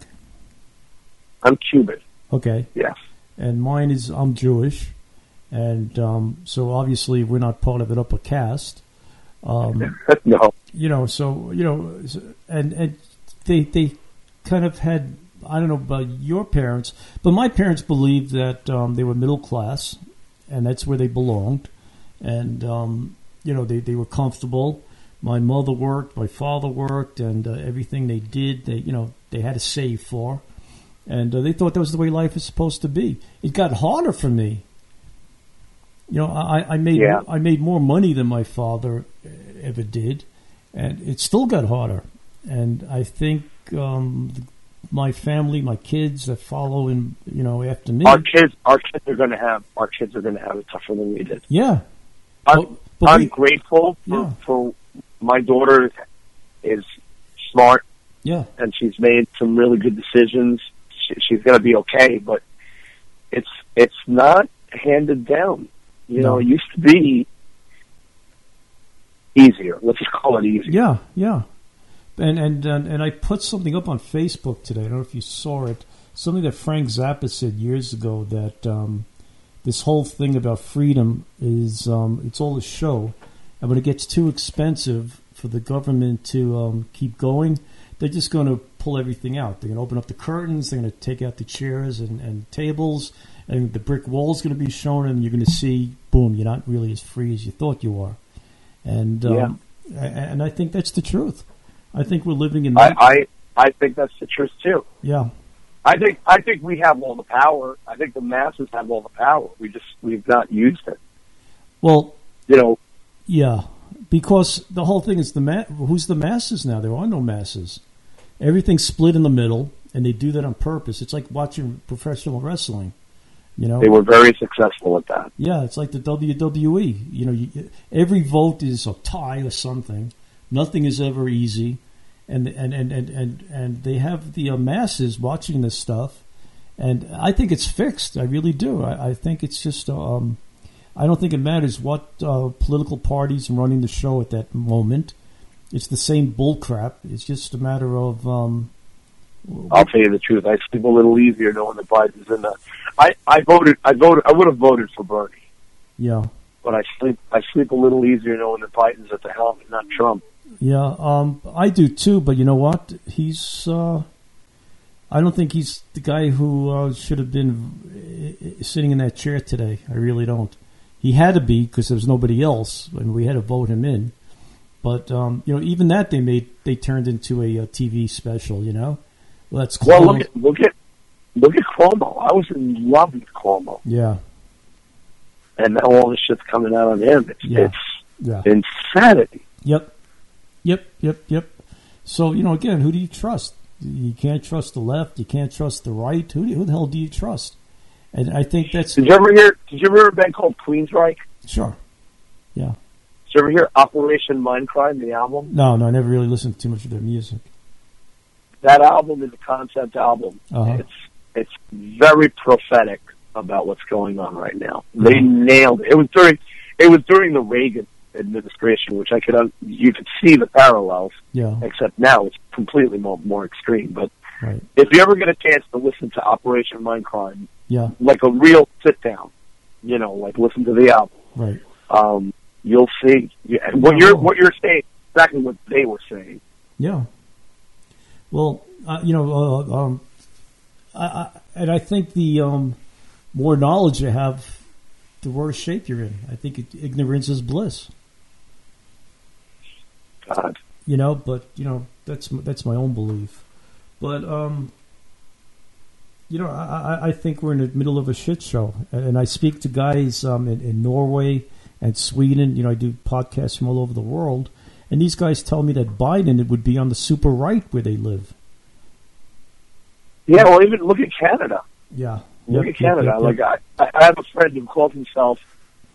I'm 1.42 1.56
Cuban. 1.56 1.98
okay, 2.32 2.66
Yes. 2.74 2.94
and 3.38 3.62
mine 3.62 3.90
is 3.90 4.10
I'm 4.10 4.34
Jewish, 4.34 4.90
and 5.50 5.98
um, 5.98 6.36
so 6.44 6.70
obviously 6.72 7.24
we're 7.24 7.38
not 7.38 7.60
part 7.62 7.80
of 7.80 7.90
an 7.90 7.98
upper 7.98 8.18
caste. 8.18 8.82
Um, 9.44 9.98
no. 10.26 10.52
you 10.74 10.88
know, 10.90 11.06
so 11.06 11.50
you 11.52 11.64
know, 11.64 12.02
and 12.48 12.72
and 12.74 12.98
they 13.44 13.64
they 13.64 13.96
kind 14.44 14.64
of 14.64 14.78
had 14.78 15.16
I 15.48 15.58
don't 15.58 15.68
know 15.68 15.74
about 15.74 16.08
your 16.20 16.44
parents, 16.44 16.92
but 17.22 17.32
my 17.32 17.48
parents 17.48 17.82
believed 17.82 18.32
that 18.32 18.68
um, 18.70 18.94
they 18.94 19.04
were 19.04 19.14
middle 19.14 19.38
class, 19.38 19.96
and 20.50 20.64
that's 20.66 20.86
where 20.86 20.98
they 20.98 21.08
belonged, 21.08 21.68
and 22.20 22.62
um, 22.64 23.16
you 23.44 23.54
know 23.54 23.64
they 23.64 23.78
they 23.80 23.94
were 23.94 24.06
comfortable. 24.06 24.82
My 25.20 25.38
mother 25.38 25.72
worked, 25.72 26.16
my 26.16 26.26
father 26.26 26.68
worked, 26.68 27.20
and 27.20 27.46
uh, 27.46 27.52
everything 27.52 28.06
they 28.06 28.18
did, 28.18 28.66
they 28.66 28.74
you 28.74 28.92
know 28.92 29.12
they 29.30 29.40
had 29.40 29.54
to 29.54 29.60
save 29.60 30.02
for, 30.02 30.42
and 31.06 31.34
uh, 31.34 31.40
they 31.40 31.52
thought 31.52 31.74
that 31.74 31.80
was 31.80 31.92
the 31.92 31.98
way 31.98 32.10
life 32.10 32.36
is 32.36 32.44
supposed 32.44 32.82
to 32.82 32.88
be. 32.88 33.18
It 33.42 33.52
got 33.52 33.74
harder 33.74 34.12
for 34.12 34.28
me. 34.28 34.62
You 36.10 36.18
know, 36.18 36.26
I, 36.26 36.74
I 36.74 36.76
made 36.76 37.00
Yeah. 37.00 37.22
I 37.28 37.38
made 37.38 37.60
more 37.60 37.80
money 37.80 38.12
than 38.12 38.26
my 38.26 38.44
father 38.44 39.04
uh, 39.24 39.28
ever 39.62 39.82
did, 39.82 40.24
and 40.74 41.00
it 41.08 41.20
still 41.20 41.46
got 41.46 41.64
harder. 41.66 42.02
And 42.48 42.86
I 42.90 43.02
think 43.04 43.44
um, 43.76 44.32
my 44.90 45.12
family, 45.12 45.60
my 45.62 45.76
kids 45.76 46.26
that 46.26 46.36
follow 46.40 46.88
in, 46.88 47.14
you 47.32 47.42
know, 47.42 47.62
after 47.62 47.92
me, 47.92 48.04
Our 48.04 48.20
kids, 48.20 48.54
our 48.66 48.78
kids 48.78 49.06
are 49.06 49.14
going 49.14 49.30
to 49.30 49.36
have, 49.38 49.62
our 49.76 49.86
kids 49.86 50.14
are 50.16 50.20
going 50.20 50.34
to 50.36 50.40
have 50.40 50.56
it 50.56 50.66
tougher 50.70 50.94
than 50.94 51.14
we 51.14 51.22
did. 51.24 51.42
yeah. 51.48 51.80
I'm, 52.46 52.76
But- 52.98 53.10
I'm 53.10 53.20
we- 53.20 53.26
grateful 53.26 53.96
for, 54.08 54.16
Yeah. 54.16 54.30
for 54.44 54.74
my 55.20 55.40
daughter 55.40 55.92
is 56.64 56.84
smart 57.52 57.84
yeah, 58.24 58.44
and 58.58 58.72
she's 58.74 58.98
made 59.00 59.26
some 59.38 59.56
really 59.56 59.78
good 59.78 59.96
decisions. 59.96 60.60
She, 61.06 61.14
she's 61.20 61.42
going 61.42 61.56
to 61.58 61.62
be 61.62 61.74
okay, 61.76 62.18
but 62.18 62.42
it's 63.32 63.48
it's 63.76 63.94
not 64.06 64.48
handed 64.70 65.26
down. 65.26 65.68
You 66.08 66.20
know, 66.20 66.38
it 66.38 66.46
used 66.46 66.70
to 66.74 66.80
be 66.80 67.26
easier. 69.34 69.78
Let's 69.82 69.98
just 69.98 70.12
call 70.12 70.38
it 70.38 70.44
easier. 70.44 70.70
yeah, 70.70 70.96
yeah. 71.14 71.42
And 72.18 72.38
and 72.38 72.66
and, 72.66 73.02
I 73.02 73.10
put 73.10 73.42
something 73.42 73.74
up 73.74 73.88
on 73.88 73.98
Facebook 73.98 74.62
today. 74.62 74.82
I 74.82 74.84
don't 74.84 74.96
know 74.96 75.00
if 75.00 75.14
you 75.14 75.22
saw 75.22 75.66
it. 75.66 75.84
Something 76.14 76.42
that 76.42 76.52
Frank 76.52 76.88
Zappa 76.88 77.30
said 77.30 77.54
years 77.54 77.94
ago 77.94 78.24
that 78.24 78.66
um, 78.66 79.06
this 79.64 79.82
whole 79.82 80.04
thing 80.04 80.36
about 80.36 80.60
freedom 80.60 81.24
is 81.40 81.88
um, 81.88 82.20
it's 82.26 82.38
all 82.38 82.58
a 82.58 82.62
show, 82.62 83.14
and 83.60 83.70
when 83.70 83.78
it 83.78 83.84
gets 83.84 84.04
too 84.04 84.28
expensive 84.28 85.22
for 85.32 85.48
the 85.48 85.60
government 85.60 86.22
to 86.24 86.58
um, 86.58 86.88
keep 86.92 87.16
going, 87.16 87.58
they're 87.98 88.10
just 88.10 88.30
going 88.30 88.46
to 88.46 88.56
pull 88.78 88.98
everything 88.98 89.38
out. 89.38 89.60
They're 89.60 89.68
going 89.68 89.76
to 89.76 89.82
open 89.82 89.96
up 89.96 90.06
the 90.06 90.14
curtains. 90.14 90.68
They're 90.68 90.80
going 90.80 90.92
to 90.92 90.98
take 90.98 91.22
out 91.22 91.38
the 91.38 91.44
chairs 91.44 91.98
and, 91.98 92.20
and 92.20 92.50
tables, 92.52 93.12
and 93.48 93.72
the 93.72 93.78
brick 93.78 94.06
wall 94.06 94.32
is 94.32 94.42
going 94.42 94.54
to 94.54 94.64
be 94.64 94.70
shown, 94.70 95.08
and 95.08 95.22
you're 95.22 95.32
going 95.32 95.44
to 95.44 95.50
see, 95.50 95.94
boom, 96.10 96.34
you're 96.34 96.44
not 96.44 96.62
really 96.66 96.92
as 96.92 97.00
free 97.00 97.32
as 97.32 97.46
you 97.46 97.52
thought 97.52 97.82
you 97.82 98.02
are. 98.02 98.16
And 98.84 99.24
um, 99.24 99.32
a- 99.96 100.00
and 100.00 100.42
I 100.42 100.50
think 100.50 100.72
that's 100.72 100.90
the 100.90 101.02
truth. 101.02 101.44
I 101.94 102.04
think 102.04 102.24
we're 102.24 102.32
living 102.34 102.64
in 102.64 102.76
I, 102.78 102.94
I 102.98 103.26
I 103.56 103.70
think 103.70 103.96
that's 103.96 104.12
the 104.20 104.26
truth 104.26 104.50
too. 104.62 104.84
yeah 105.02 105.30
I 105.84 105.96
think 105.98 106.20
I 106.26 106.40
think 106.40 106.62
we 106.62 106.78
have 106.78 107.02
all 107.02 107.16
the 107.16 107.24
power. 107.24 107.76
I 107.86 107.96
think 107.96 108.14
the 108.14 108.20
masses 108.20 108.68
have 108.72 108.90
all 108.90 109.00
the 109.00 109.08
power. 109.08 109.48
We 109.58 109.68
just 109.68 109.84
we've 110.00 110.26
not 110.28 110.52
used 110.52 110.86
it. 110.86 110.98
well 111.80 112.14
You 112.46 112.56
know, 112.56 112.78
yeah 113.26 113.62
because 114.10 114.64
the 114.70 114.84
whole 114.84 115.00
thing 115.00 115.18
is 115.18 115.32
the 115.32 115.40
ma- 115.40 115.64
who's 115.64 116.06
the 116.06 116.14
masses 116.14 116.64
now? 116.66 116.80
There 116.80 116.94
are 116.94 117.06
no 117.06 117.20
masses. 117.20 117.80
Everything's 118.40 118.84
split 118.84 119.16
in 119.16 119.22
the 119.22 119.30
middle, 119.30 119.70
and 119.94 120.04
they 120.04 120.12
do 120.12 120.32
that 120.32 120.44
on 120.44 120.54
purpose. 120.54 121.00
It's 121.00 121.12
like 121.12 121.26
watching 121.30 121.80
professional 121.86 122.40
wrestling. 122.40 122.92
You 123.56 123.68
know, 123.68 123.80
they 123.80 123.88
were 123.88 124.02
very 124.02 124.34
successful 124.38 124.96
at 124.98 125.06
that. 125.06 125.32
Yeah, 125.36 125.62
it's 125.64 125.76
like 125.76 125.92
the 125.92 125.98
WWE. 125.98 127.06
You 127.10 127.26
know, 127.26 127.32
you, 127.32 127.70
every 127.90 128.22
vote 128.22 128.62
is 128.62 128.86
a 128.86 128.94
tie 128.94 129.42
or 129.42 129.50
something. 129.50 130.12
Nothing 130.52 130.84
is 130.84 131.00
ever 131.00 131.28
easy, 131.28 131.78
and 132.28 132.46
and 132.46 132.72
and 132.74 132.92
and 132.92 133.08
and, 133.08 133.44
and 133.50 133.82
they 133.82 133.94
have 133.94 134.34
the 134.34 134.50
uh, 134.50 134.56
masses 134.56 135.18
watching 135.18 135.62
this 135.62 135.76
stuff, 135.76 136.22
and 136.76 137.08
I 137.18 137.32
think 137.32 137.50
it's 137.50 137.66
fixed. 137.66 138.16
I 138.18 138.24
really 138.24 138.52
do. 138.52 138.82
I, 138.82 139.08
I 139.08 139.14
think 139.14 139.42
it's 139.42 139.62
just. 139.62 139.88
Um, 139.88 140.36
I 140.94 141.06
don't 141.06 141.18
think 141.18 141.32
it 141.32 141.38
matters 141.38 141.80
what 141.80 142.12
uh, 142.22 142.50
political 142.58 142.98
parties 142.98 143.48
are 143.48 143.54
running 143.54 143.80
the 143.80 143.88
show 143.88 144.20
at 144.20 144.28
that 144.28 144.54
moment. 144.54 145.14
It's 145.72 145.86
the 145.86 145.96
same 145.96 146.30
bull 146.30 146.56
crap. 146.56 146.98
It's 147.02 147.24
just 147.24 147.54
a 147.54 147.58
matter 147.58 147.96
of 147.96 148.28
um, 148.28 148.68
I'll 149.70 149.84
tell 149.84 150.00
you 150.00 150.10
the 150.10 150.18
truth. 150.18 150.46
I 150.46 150.56
sleep 150.70 150.84
a 150.84 150.88
little 150.88 151.18
easier 151.18 151.52
knowing 151.52 151.76
that 151.76 151.88
Biden's 151.88 152.30
in 152.30 152.42
the. 152.42 152.54
I 152.98 153.14
I 153.26 153.40
voted. 153.40 153.76
I 153.84 153.92
voted. 153.92 154.24
I 154.26 154.32
would 154.32 154.46
have 154.46 154.56
voted 154.56 154.90
for 154.90 155.02
Bernie, 155.02 155.34
yeah, 155.98 156.24
but 156.62 156.74
I 156.74 156.82
sleep. 157.00 157.18
I 157.32 157.40
sleep 157.52 157.72
a 157.72 157.74
little 157.74 158.04
easier 158.04 158.36
knowing 158.36 158.60
that 158.60 158.72
Biden's 158.72 159.12
at 159.12 159.22
the 159.22 159.32
helm 159.32 159.60
and 159.60 159.70
not 159.70 159.86
Trump. 159.90 160.22
Yeah. 160.60 160.94
Um, 160.98 161.40
I 161.54 161.68
do 161.68 161.88
too. 161.88 162.20
But 162.20 162.36
you 162.36 162.44
know 162.44 162.54
what? 162.54 162.92
He's. 163.06 163.66
Uh, 163.68 164.02
I 165.10 165.20
don't 165.20 165.34
think 165.36 165.52
he's 165.52 165.82
the 165.92 166.00
guy 166.00 166.30
who 166.30 166.70
uh, 166.70 166.92
should 166.94 167.18
have 167.18 167.30
been 167.30 168.58
sitting 168.62 168.92
in 168.92 168.98
that 168.98 169.14
chair 169.14 169.40
today. 169.40 169.80
I 169.90 169.94
really 169.94 170.24
don't. 170.24 170.56
He 170.98 171.12
had 171.12 171.34
to 171.34 171.40
be 171.40 171.62
because 171.62 171.88
there 171.88 171.96
was 171.96 172.06
nobody 172.08 172.42
else, 172.42 172.88
and 172.96 173.12
we 173.12 173.26
had 173.26 173.34
to 173.34 173.40
vote 173.40 173.68
him 173.68 173.84
in. 173.84 174.12
But 174.82 175.10
um, 175.10 175.42
you 175.44 175.54
know, 175.54 175.62
even 175.62 175.88
that 175.88 176.10
they 176.10 176.20
made 176.20 176.48
they 176.64 176.76
turned 176.76 177.06
into 177.08 177.42
a, 177.42 177.58
uh 177.58 177.66
TV 177.66 178.08
special. 178.08 178.64
You 178.64 178.72
know, 178.72 178.98
let's 179.50 179.80
Well, 179.82 180.02
clone- 180.02 180.18
look 180.18 180.20
at 180.26 180.36
look 180.36 180.60
at 180.60 180.72
look 181.36 181.54
at 181.56 181.62
Cuomo. 181.76 182.16
I 182.20 182.32
was 182.32 182.50
in 182.50 182.90
love 182.90 183.14
with 183.14 183.24
Cuomo, 183.34 183.80
yeah, 183.84 184.16
and 185.58 185.74
now 185.74 185.80
all 185.86 186.10
this 186.10 186.20
shit's 186.20 186.42
coming 186.50 186.74
out 186.74 186.88
on 186.88 187.00
him. 187.02 187.28
It's 187.30 187.44
Yeah. 187.44 187.60
it's 187.66 187.76
yeah. 188.20 188.42
insanity. 188.46 189.42
Yep. 189.64 189.91
Yep, 190.64 190.86
yep, 191.00 191.18
yep. 191.28 191.48
So, 192.04 192.32
you 192.32 192.42
know, 192.42 192.52
again, 192.52 192.80
who 192.80 192.92
do 192.92 192.98
you 192.98 193.08
trust? 193.08 193.54
You 193.80 194.12
can't 194.12 194.44
trust 194.44 194.74
the 194.74 194.80
left. 194.80 195.18
You 195.18 195.24
can't 195.24 195.50
trust 195.52 195.84
the 195.84 195.90
right. 195.90 196.30
Who, 196.30 196.46
do, 196.46 196.54
who 196.54 196.64
the 196.64 196.72
hell 196.72 196.86
do 196.86 196.98
you 196.98 197.08
trust? 197.08 197.56
And 198.12 198.36
I 198.36 198.42
think 198.42 198.72
that's 198.72 198.94
Did 198.94 199.06
you 199.06 199.12
ever 199.14 199.32
hear? 199.32 199.56
Did 199.70 199.80
you 199.80 199.86
ever 199.88 199.96
hear 199.96 200.08
a 200.08 200.12
band 200.12 200.34
called 200.34 200.54
Queensryche? 200.58 201.16
sure. 201.46 201.76
Yeah. 202.54 202.72
Did 203.26 203.34
you 203.34 203.40
ever 203.40 203.50
hear 203.50 203.70
Operation 203.74 204.42
Mindcrime, 204.42 205.00
the 205.00 205.12
album? 205.12 205.48
No, 205.52 205.76
no, 205.76 205.86
I 205.86 205.90
never 205.90 206.08
really 206.08 206.26
listened 206.26 206.54
to 206.54 206.60
too 206.60 206.68
much 206.68 206.84
of 206.84 206.90
their 206.90 207.00
music. 207.00 207.38
That 208.60 208.80
album 208.82 209.22
is 209.22 209.32
a 209.32 209.36
concept 209.38 209.96
album. 209.96 210.38
Uh-huh. 210.52 210.78
It's 210.80 210.92
it's 211.34 211.50
very 211.72 212.28
prophetic 212.28 213.00
about 213.34 213.66
what's 213.66 213.82
going 213.88 214.18
on 214.18 214.34
right 214.36 214.54
now. 214.56 214.84
They 214.94 215.14
Mhm. 215.14 215.44
nailed 215.46 215.80
it. 215.80 215.88
It 215.92 215.96
was 215.96 216.08
during 216.14 216.38
it 216.78 216.90
was 216.90 217.00
during 217.08 217.32
the 217.32 217.40
Reagan 217.40 217.86
administration, 218.14 218.96
which 218.98 219.12
I 219.12 219.20
could 219.20 219.34
un- 219.34 219.52
you 219.60 219.92
could 219.92 220.06
see 220.22 220.36
the 220.36 220.46
parallels. 220.46 221.12
Yeah, 221.32 221.56
Except 221.62 221.98
now 221.98 222.26
it's 222.26 222.36
completely 222.52 222.98
more 222.98 223.18
more 223.24 223.44
extreme. 223.44 223.92
But 223.92 224.10
right. 224.42 224.62
if 224.76 224.88
you 224.92 225.00
ever 225.00 225.14
get 225.14 225.28
a 225.28 225.34
chance 225.34 225.64
to 225.72 225.78
listen 225.78 226.10
to 226.10 226.22
Operation 226.22 226.78
Mindcrime, 226.78 227.48
Yeah, 227.68 227.90
like 228.00 228.22
a 228.22 228.30
real 228.30 228.68
sit 228.84 229.00
down, 229.00 229.30
you 229.82 229.98
know, 229.98 230.12
like 230.14 230.38
listen 230.38 230.64
to 230.64 230.74
the 230.74 230.90
album, 230.90 231.16
right. 231.36 231.60
um, 231.90 232.32
you'll 232.62 232.90
see 233.04 233.30
yeah, 233.44 233.70
what 233.74 233.96
you're 233.98 234.16
what 234.16 234.36
you're 234.36 234.52
saying. 234.62 234.82
Exactly 235.14 235.40
what 235.40 235.56
they 235.68 235.84
were 235.84 236.00
saying. 236.10 236.40
Yeah. 236.78 237.04
Well, 238.30 238.64
uh, 238.86 239.00
you 239.04 239.12
know, 239.12 239.30
uh, 239.30 239.76
um, 239.76 240.00
I, 240.94 241.04
I, 241.04 241.30
and 241.54 241.70
I 241.70 241.78
think 241.78 242.14
the 242.14 242.40
um, 242.40 242.76
more 243.34 243.56
knowledge 243.58 244.00
you 244.00 244.08
have, 244.08 244.58
the 245.20 245.28
worse 245.30 245.56
shape 245.56 245.88
you're 245.88 246.00
in. 246.00 246.14
I 246.30 246.36
think 246.36 246.58
ignorance 246.74 247.28
is 247.28 247.42
bliss. 247.42 247.90
God. 250.28 250.58
you 250.86 250.96
know 250.96 251.14
but 251.14 251.44
you 251.56 251.64
know 251.64 251.86
that's 252.06 252.28
that's 252.28 252.64
my 252.66 252.74
own 252.74 252.92
belief 252.94 253.42
but 254.00 254.24
um 254.24 254.72
you 256.28 256.38
know 256.38 256.48
i 256.48 256.98
i 257.02 257.08
I 257.08 257.12
think 257.12 257.42
we're 257.42 257.52
in 257.52 257.58
the 257.58 257.68
middle 257.68 257.98
of 257.98 258.08
a 258.08 258.14
shit 258.14 258.42
show 258.42 258.74
and, 258.90 259.18
i 259.18 259.24
speak 259.24 259.60
to 259.62 259.68
guys 259.68 260.24
um 260.24 260.48
in, 260.48 260.60
in 260.60 260.82
norway 260.82 261.44
and 261.80 261.96
sweden 261.96 262.56
you 262.56 262.62
know 262.62 262.70
i 262.70 262.74
do 262.74 262.94
podcasts 263.04 263.58
from 263.58 263.68
all 263.68 263.78
over 263.78 263.92
the 263.94 264.00
world 264.00 264.50
and 264.90 265.00
these 265.00 265.14
guys 265.14 265.42
tell 265.42 265.62
me 265.62 265.72
that 265.72 265.98
biden 265.98 266.40
it 266.40 266.48
would 266.48 266.64
be 266.64 266.76
on 266.78 266.88
the 266.88 266.94
super 266.94 267.30
right 267.30 267.64
where 267.72 267.82
they 267.82 267.96
live 267.96 268.34
Yeah, 270.26 270.44
well, 270.44 270.62
even 270.62 270.80
look 270.80 271.00
at 271.00 271.10
Canada. 271.18 271.62
yeah 271.94 272.20
Look 272.48 272.66
Yep, 272.66 272.74
at 272.74 272.80
yep, 272.80 272.90
Canada. 272.96 273.12
yep, 273.20 273.38
Like. 273.38 273.60
I, 273.78 273.90
I 273.98 274.04
have 274.04 274.18
a 274.18 274.22
friend 274.24 274.52
who 274.52 274.64
calls 274.66 274.92
himself 274.92 275.38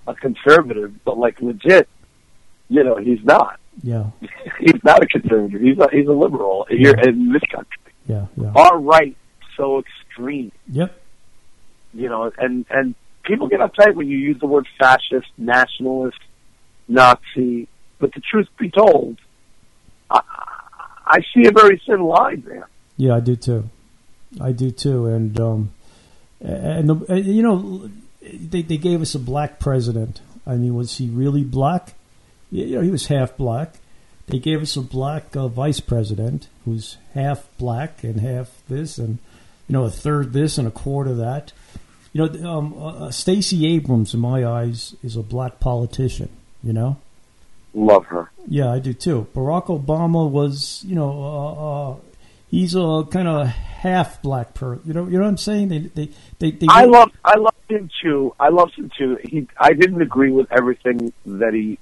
a 0.08 0.14
conservative, 0.16 1.04
but 1.04 1.18
like 1.18 1.42
legit, 1.42 1.90
you 2.70 2.84
know, 2.86 2.96
he's 2.96 3.22
not. 3.24 3.60
Yeah 3.84 4.06
He's 4.60 4.84
not 4.84 5.04
a 5.04 5.08
conservative. 5.08 5.62
He's 5.62 5.78
a, 5.78 5.88
he's 5.92 6.08
a 6.08 6.12
liberal 6.12 6.66
here 6.70 6.96
in 6.96 7.32
this 7.32 7.44
country. 7.52 7.94
yeah 8.08 8.26
yeah 8.36 8.52
Our 8.56 8.80
right 8.80 9.16
so 9.56 9.80
extreme, 9.80 10.52
yep 10.72 11.02
you 11.94 12.10
know, 12.10 12.32
and 12.38 12.66
and 12.70 12.96
people 13.24 13.48
get 13.48 13.62
upset 13.62 13.96
when 13.96 14.08
you 14.08 14.18
use 14.18 14.40
the 14.40 14.46
word 14.48 14.68
fascist, 14.80 15.28
nationalist, 15.38 16.20
Nazi. 16.88 17.68
But 18.00 18.14
the 18.14 18.22
truth 18.22 18.48
be 18.60 18.70
told, 18.70 19.18
I, 20.10 20.22
I 21.06 21.20
see 21.34 21.48
a 21.48 21.52
very 21.52 21.82
thin 21.86 22.02
line 22.02 22.44
there. 22.48 22.70
Yeah, 22.96 23.16
I 23.16 23.20
do 23.20 23.36
too. 23.36 23.70
I 24.40 24.52
do 24.52 24.70
too. 24.72 25.08
And 25.08 25.40
um, 25.40 25.74
and, 26.40 26.90
the, 26.90 26.96
and 27.10 27.26
you 27.26 27.42
know, 27.42 27.90
they 28.22 28.62
they 28.62 28.78
gave 28.78 29.02
us 29.02 29.16
a 29.16 29.20
black 29.20 29.60
president. 29.60 30.22
I 30.46 30.56
mean, 30.56 30.76
was 30.76 30.98
he 30.98 31.10
really 31.10 31.44
black? 31.44 31.96
You 32.52 32.78
know, 32.78 32.82
he 32.82 32.92
was 32.92 33.08
half 33.08 33.36
black. 33.38 33.76
They 34.28 34.40
gave 34.40 34.62
us 34.62 34.76
a 34.76 34.82
black 34.82 35.36
uh, 35.36 35.48
vice 35.48 35.80
president 35.80 36.48
who's 36.66 36.98
half 37.14 37.48
black 37.58 38.04
and 38.04 38.20
half 38.20 38.62
this, 38.68 38.98
and 38.98 39.20
you 39.68 39.74
know, 39.74 39.86
a 39.86 39.90
third 39.90 40.34
this 40.34 40.58
and 40.58 40.68
a 40.68 40.72
quarter 40.72 41.14
that. 41.16 41.54
You 42.14 42.28
know, 42.28 42.50
um, 42.50 42.76
uh, 42.78 43.12
Stacey 43.12 43.68
Abrams, 43.68 44.14
in 44.14 44.20
my 44.20 44.46
eyes, 44.46 44.96
is 45.04 45.16
a 45.16 45.24
black 45.24 45.60
politician. 45.60 46.30
You 46.64 46.74
know. 46.74 46.98
Love 47.74 48.06
her. 48.08 48.32
Yeah, 48.48 48.72
I 48.72 48.80
do 48.80 48.94
too. 48.94 49.28
Barack 49.36 49.66
Obama 49.68 50.30
was, 50.30 50.84
you 50.86 50.96
know, 50.96 51.12
uh, 51.12 51.92
uh, 51.92 51.96
he's 52.50 52.76
a 52.76 53.04
kind 53.12 53.28
of 53.28 53.48
half 53.48 54.22
black 54.22 54.54
person. 54.54 54.84
You 54.86 54.94
know, 54.94 55.06
you 55.06 55.18
know 55.18 55.24
what 55.24 55.30
I'm 55.30 55.38
saying? 55.38 55.68
They, 55.70 55.80
they, 55.80 56.10
they, 56.40 56.52
they 56.52 56.68
I 56.70 56.86
love 56.86 57.12
I 57.24 57.38
love 57.38 57.54
him 57.70 57.90
too. 58.02 58.34
I 58.40 58.50
love 58.50 58.72
him 58.74 58.90
too. 58.98 59.20
He 59.24 59.48
I 59.58 59.74
didn't 59.74 60.02
agree 60.02 60.32
with 60.32 60.52
everything 60.52 61.14
that 61.26 61.54
he 61.54 61.78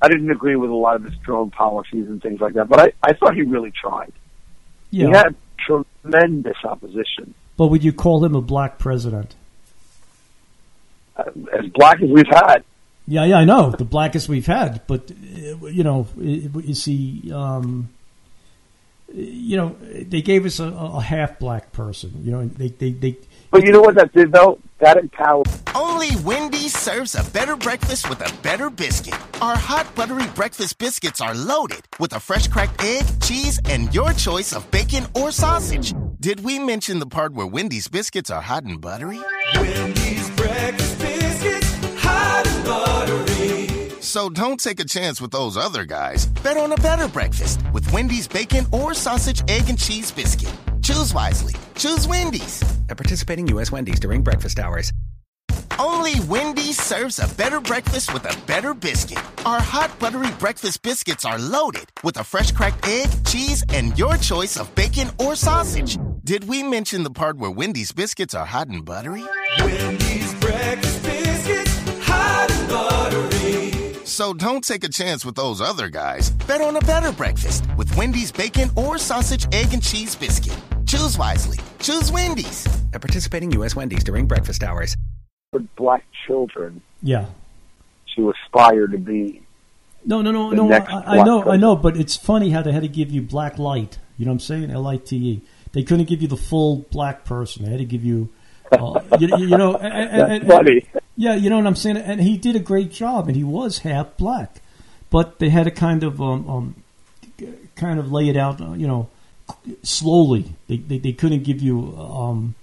I 0.00 0.08
didn't 0.08 0.30
agree 0.30 0.56
with 0.56 0.70
a 0.70 0.74
lot 0.74 0.96
of 0.96 1.04
his 1.04 1.16
drone 1.18 1.50
policies 1.50 2.06
and 2.06 2.22
things 2.22 2.40
like 2.40 2.54
that, 2.54 2.68
but 2.68 2.80
I, 2.80 2.92
I 3.02 3.12
thought 3.14 3.34
he 3.34 3.42
really 3.42 3.72
tried. 3.72 4.12
yeah. 4.90 5.06
He 5.06 5.12
had 5.12 5.34
tremendous 5.58 6.56
opposition. 6.64 7.34
But 7.56 7.68
would 7.68 7.82
you 7.82 7.92
call 7.92 8.24
him 8.24 8.34
a 8.34 8.40
black 8.40 8.78
president? 8.78 9.34
Uh, 11.16 11.24
as 11.52 11.66
black 11.74 12.00
as 12.00 12.08
we've 12.08 12.28
had. 12.28 12.62
Yeah, 13.08 13.24
yeah, 13.24 13.38
I 13.38 13.44
know 13.44 13.70
the 13.70 13.84
blackest 13.84 14.28
we've 14.28 14.46
had, 14.46 14.82
but 14.86 15.10
uh, 15.10 15.66
you 15.66 15.82
know, 15.82 16.06
you 16.16 16.74
see. 16.74 17.32
Um, 17.32 17.88
you 19.12 19.56
know, 19.56 19.74
they 19.80 20.20
gave 20.20 20.44
us 20.44 20.60
a, 20.60 20.66
a 20.66 21.00
half 21.00 21.38
black 21.38 21.72
person. 21.72 22.20
You 22.22 22.32
know, 22.32 22.46
they, 22.46 22.68
they, 22.68 22.90
they. 22.90 23.16
But 23.50 23.64
you 23.64 23.72
know 23.72 23.80
what 23.80 23.94
that 23.94 24.12
did 24.12 24.32
though? 24.32 24.58
That 24.78 24.96
empowered 24.96 25.48
Only 25.74 26.14
Wendy's 26.24 26.76
serves 26.76 27.14
a 27.14 27.28
better 27.30 27.56
breakfast 27.56 28.08
with 28.08 28.20
a 28.20 28.42
better 28.42 28.70
biscuit. 28.70 29.18
Our 29.42 29.56
hot 29.56 29.92
buttery 29.96 30.26
breakfast 30.34 30.78
biscuits 30.78 31.20
are 31.20 31.34
loaded 31.34 31.80
with 31.98 32.12
a 32.12 32.20
fresh 32.20 32.46
cracked 32.46 32.82
egg, 32.82 33.04
cheese, 33.20 33.60
and 33.64 33.92
your 33.92 34.12
choice 34.12 34.52
of 34.52 34.70
bacon 34.70 35.06
or 35.16 35.32
sausage. 35.32 35.94
Did 36.20 36.40
we 36.44 36.58
mention 36.60 37.00
the 37.00 37.06
part 37.06 37.32
where 37.34 37.46
Wendy's 37.46 37.88
biscuits 37.88 38.30
are 38.30 38.40
hot 38.40 38.64
and 38.64 38.80
buttery? 38.80 39.20
Wendy's 39.56 40.30
breakfast 40.30 40.98
biscuits, 41.00 41.74
hot 41.96 42.46
and 42.46 42.64
buttery. 42.64 44.00
So 44.00 44.30
don't 44.30 44.60
take 44.60 44.78
a 44.78 44.84
chance 44.84 45.20
with 45.20 45.32
those 45.32 45.56
other 45.56 45.84
guys. 45.84 46.26
Bet 46.26 46.56
on 46.56 46.72
a 46.72 46.76
better 46.76 47.08
breakfast 47.08 47.60
with 47.72 47.92
Wendy's 47.92 48.28
bacon 48.28 48.64
or 48.70 48.94
sausage, 48.94 49.42
egg, 49.48 49.68
and 49.68 49.78
cheese 49.78 50.12
biscuit. 50.12 50.52
Choose 50.82 51.12
wisely. 51.12 51.54
Choose 51.74 52.06
Wendy's. 52.06 52.77
At 52.88 52.96
participating 52.96 53.46
U.S. 53.48 53.70
Wendy's 53.70 54.00
during 54.00 54.22
breakfast 54.22 54.58
hours. 54.58 54.92
Only 55.78 56.18
Wendy's 56.26 56.80
serves 56.80 57.20
a 57.20 57.32
better 57.36 57.60
breakfast 57.60 58.12
with 58.12 58.24
a 58.24 58.46
better 58.46 58.74
biscuit. 58.74 59.18
Our 59.46 59.60
hot 59.60 59.96
buttery 60.00 60.30
breakfast 60.38 60.82
biscuits 60.82 61.24
are 61.24 61.38
loaded 61.38 61.84
with 62.02 62.16
a 62.16 62.24
fresh 62.24 62.50
cracked 62.50 62.86
egg, 62.88 63.08
cheese, 63.26 63.62
and 63.68 63.96
your 63.96 64.16
choice 64.16 64.56
of 64.56 64.74
bacon 64.74 65.10
or 65.20 65.36
sausage. 65.36 65.96
Did 66.24 66.44
we 66.44 66.64
mention 66.64 67.04
the 67.04 67.10
part 67.10 67.38
where 67.38 67.50
Wendy's 67.50 67.92
biscuits 67.92 68.34
are 68.34 68.44
hot 68.44 68.66
and 68.68 68.84
buttery? 68.84 69.24
Wendy's 69.60 70.34
breakfast 70.34 71.02
biscuits, 71.04 71.78
hot 72.00 72.50
and 72.50 72.68
buttery. 72.68 74.04
So 74.04 74.34
don't 74.34 74.64
take 74.64 74.82
a 74.82 74.88
chance 74.88 75.24
with 75.24 75.36
those 75.36 75.60
other 75.60 75.88
guys. 75.88 76.30
Bet 76.30 76.60
on 76.60 76.76
a 76.76 76.80
better 76.80 77.12
breakfast 77.12 77.64
with 77.76 77.94
Wendy's 77.94 78.32
bacon 78.32 78.70
or 78.74 78.98
sausage, 78.98 79.46
egg, 79.52 79.72
and 79.72 79.82
cheese 79.82 80.16
biscuit. 80.16 80.58
Choose 80.88 81.18
wisely. 81.18 81.58
Choose 81.80 82.10
Wendy's. 82.10 82.66
At 82.92 83.00
participating 83.02 83.52
U.S. 83.52 83.76
Wendy's 83.76 84.02
during 84.02 84.26
breakfast 84.26 84.62
hours. 84.64 84.96
black 85.76 86.04
children 86.26 86.80
Yeah. 87.02 87.26
to 88.16 88.30
aspire 88.32 88.86
to 88.86 88.98
be 88.98 89.42
No, 90.04 90.22
no, 90.22 90.32
no, 90.32 90.50
no. 90.50 90.72
I, 90.72 90.76
I 90.76 91.14
black 91.16 91.26
know, 91.26 91.44
I 91.44 91.56
know, 91.56 91.76
but 91.76 91.96
it's 91.96 92.16
funny 92.16 92.50
how 92.50 92.62
they 92.62 92.72
had 92.72 92.82
to 92.82 92.88
give 92.88 93.10
you 93.10 93.20
black 93.22 93.58
light. 93.58 93.98
You 94.16 94.24
know 94.24 94.30
what 94.32 94.36
I'm 94.36 94.40
saying? 94.40 94.70
L 94.70 94.86
I 94.86 94.96
T 94.96 95.16
E. 95.16 95.40
They 95.72 95.82
couldn't 95.82 96.06
give 96.08 96.22
you 96.22 96.28
the 96.28 96.36
full 96.36 96.86
black 96.90 97.24
person. 97.24 97.64
They 97.64 97.70
had 97.70 97.78
to 97.80 97.84
give 97.84 98.02
you, 98.04 98.30
uh, 98.72 99.00
you, 99.20 99.28
you 99.36 99.56
know, 99.58 99.76
and, 99.76 99.92
and- 99.92 100.10
that's 100.20 100.30
and- 100.40 100.46
funny. 100.48 100.86
Yeah, 101.20 101.34
you 101.34 101.50
know 101.50 101.56
what 101.56 101.66
I'm 101.66 101.74
saying? 101.74 101.96
And 101.96 102.20
he 102.20 102.36
did 102.36 102.54
a 102.54 102.60
great 102.60 102.92
job, 102.92 103.26
and 103.26 103.34
he 103.36 103.42
was 103.42 103.78
half 103.80 104.16
black. 104.16 104.62
but 105.10 105.40
they 105.40 105.48
had 105.48 105.64
to 105.64 105.70
kind 105.72 106.04
of 106.04 106.22
um, 106.22 106.48
um, 106.48 106.74
kind 107.74 107.98
of 107.98 108.12
lay 108.12 108.28
it 108.28 108.36
out, 108.36 108.60
uh, 108.60 108.72
you 108.74 108.86
know, 108.86 109.08
slowly. 109.82 110.54
They 110.68 110.76
they, 110.78 110.98
they 110.98 111.12
couldn't 111.12 111.42
give 111.44 111.60
you 111.60 111.96
um, 111.98 112.54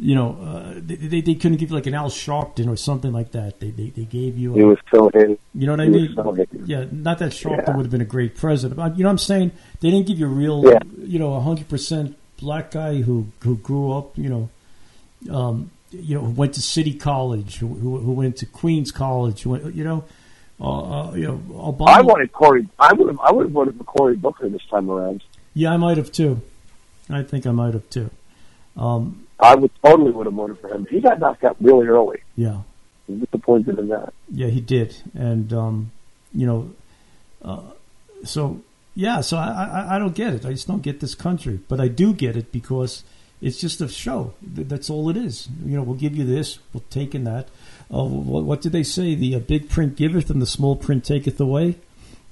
you 0.00 0.14
know, 0.14 0.38
uh, 0.40 0.74
they, 0.76 1.20
they 1.20 1.34
couldn't 1.34 1.56
give 1.58 1.70
you 1.70 1.74
like 1.74 1.86
an 1.86 1.94
Al 1.94 2.08
Sharpton 2.08 2.68
or 2.68 2.76
something 2.76 3.12
like 3.12 3.32
that. 3.32 3.58
They 3.58 3.70
they, 3.70 3.90
they 3.90 4.04
gave 4.04 4.38
you, 4.38 4.54
He 4.54 4.60
a, 4.60 4.66
was 4.66 4.78
so 4.94 5.10
hidden. 5.12 5.38
you 5.54 5.66
know 5.66 5.72
what 5.72 5.80
I 5.80 5.88
mean? 5.88 6.14
so. 6.14 6.36
Yeah, 6.66 6.84
not 6.92 7.18
that 7.18 7.32
Sharpton 7.32 7.66
Yeah. 7.66 7.76
would 7.76 7.82
have 7.86 7.90
been 7.90 8.00
a 8.00 8.04
great 8.04 8.36
president. 8.36 8.76
But, 8.76 8.96
you 8.96 9.02
know 9.02 9.08
what 9.08 9.12
I'm 9.14 9.18
saying? 9.18 9.50
They 9.80 9.90
didn't 9.90 10.06
give 10.06 10.18
you 10.20 10.26
a 10.26 10.28
real, 10.28 10.62
Yeah. 10.64 10.78
you 10.98 11.18
know, 11.18 11.30
100% 11.30 12.14
black 12.40 12.70
guy 12.70 13.02
who 13.02 13.26
who 13.40 13.56
grew 13.56 13.90
up, 13.90 14.16
you 14.16 14.28
know, 14.28 15.36
um, 15.36 15.72
you 15.90 16.14
know, 16.14 16.20
who 16.26 16.30
went 16.30 16.54
to 16.54 16.62
City 16.62 16.94
College, 16.94 17.56
who 17.56 17.66
who, 17.66 17.98
who 17.98 18.12
went 18.12 18.36
to 18.36 18.46
Queens 18.46 18.92
College, 18.92 19.42
who 19.42 19.50
went, 19.50 19.74
you 19.74 19.82
know, 19.82 20.04
uh, 20.60 21.08
uh, 21.08 21.12
you 21.14 21.26
know, 21.26 21.38
Obama. 21.50 21.88
I 21.88 22.02
wanted 22.02 22.32
Cory. 22.32 22.68
I 22.78 22.92
would 22.92 23.08
have. 23.08 23.18
I 23.18 23.32
would 23.32 23.46
have 23.46 23.52
voted 23.52 23.76
for 23.78 23.82
Cory 23.84 24.14
Booker 24.16 24.48
this 24.48 24.64
time 24.70 24.88
around. 24.88 25.24
Yeah, 25.54 25.72
I 25.72 25.76
might 25.76 25.96
have 25.96 26.12
too. 26.12 26.40
I 27.10 27.22
think 27.22 27.46
I 27.46 27.50
might 27.52 27.74
have 27.74 27.88
too. 27.90 28.10
Um, 28.76 29.26
I 29.40 29.54
would 29.54 29.70
totally 29.84 30.10
would 30.10 30.26
have 30.26 30.34
voted 30.34 30.58
for 30.58 30.68
him. 30.68 30.86
He 30.90 31.00
got 31.00 31.18
knocked 31.18 31.44
out 31.44 31.56
really 31.60 31.86
early. 31.86 32.22
yeah. 32.36 32.62
I'm 33.08 33.20
disappointed 33.20 33.78
in 33.78 33.88
that. 33.88 34.12
Yeah, 34.30 34.48
he 34.48 34.60
did, 34.60 34.94
and 35.14 35.50
um, 35.54 35.92
you 36.34 36.46
know, 36.46 36.70
uh, 37.42 37.62
so 38.22 38.60
yeah, 38.94 39.22
so 39.22 39.38
I, 39.38 39.46
I 39.48 39.96
I 39.96 39.98
don't 39.98 40.14
get 40.14 40.34
it. 40.34 40.44
I 40.44 40.50
just 40.50 40.68
don't 40.68 40.82
get 40.82 41.00
this 41.00 41.14
country, 41.14 41.58
but 41.68 41.80
I 41.80 41.88
do 41.88 42.12
get 42.12 42.36
it 42.36 42.52
because 42.52 43.04
it's 43.40 43.58
just 43.58 43.80
a 43.80 43.88
show. 43.88 44.34
That's 44.42 44.90
all 44.90 45.08
it 45.08 45.16
is. 45.16 45.48
You 45.64 45.76
know, 45.78 45.82
we'll 45.82 45.96
give 45.96 46.14
you 46.16 46.24
this, 46.24 46.58
we'll 46.74 46.84
take 46.90 47.14
in 47.14 47.24
that. 47.24 47.48
Uh, 47.90 48.04
what, 48.04 48.44
what 48.44 48.60
did 48.60 48.72
they 48.72 48.82
say? 48.82 49.14
The 49.14 49.36
uh, 49.36 49.38
big 49.38 49.70
print 49.70 49.96
giveth, 49.96 50.28
and 50.28 50.42
the 50.42 50.46
small 50.46 50.76
print 50.76 51.02
taketh 51.04 51.40
away, 51.40 51.76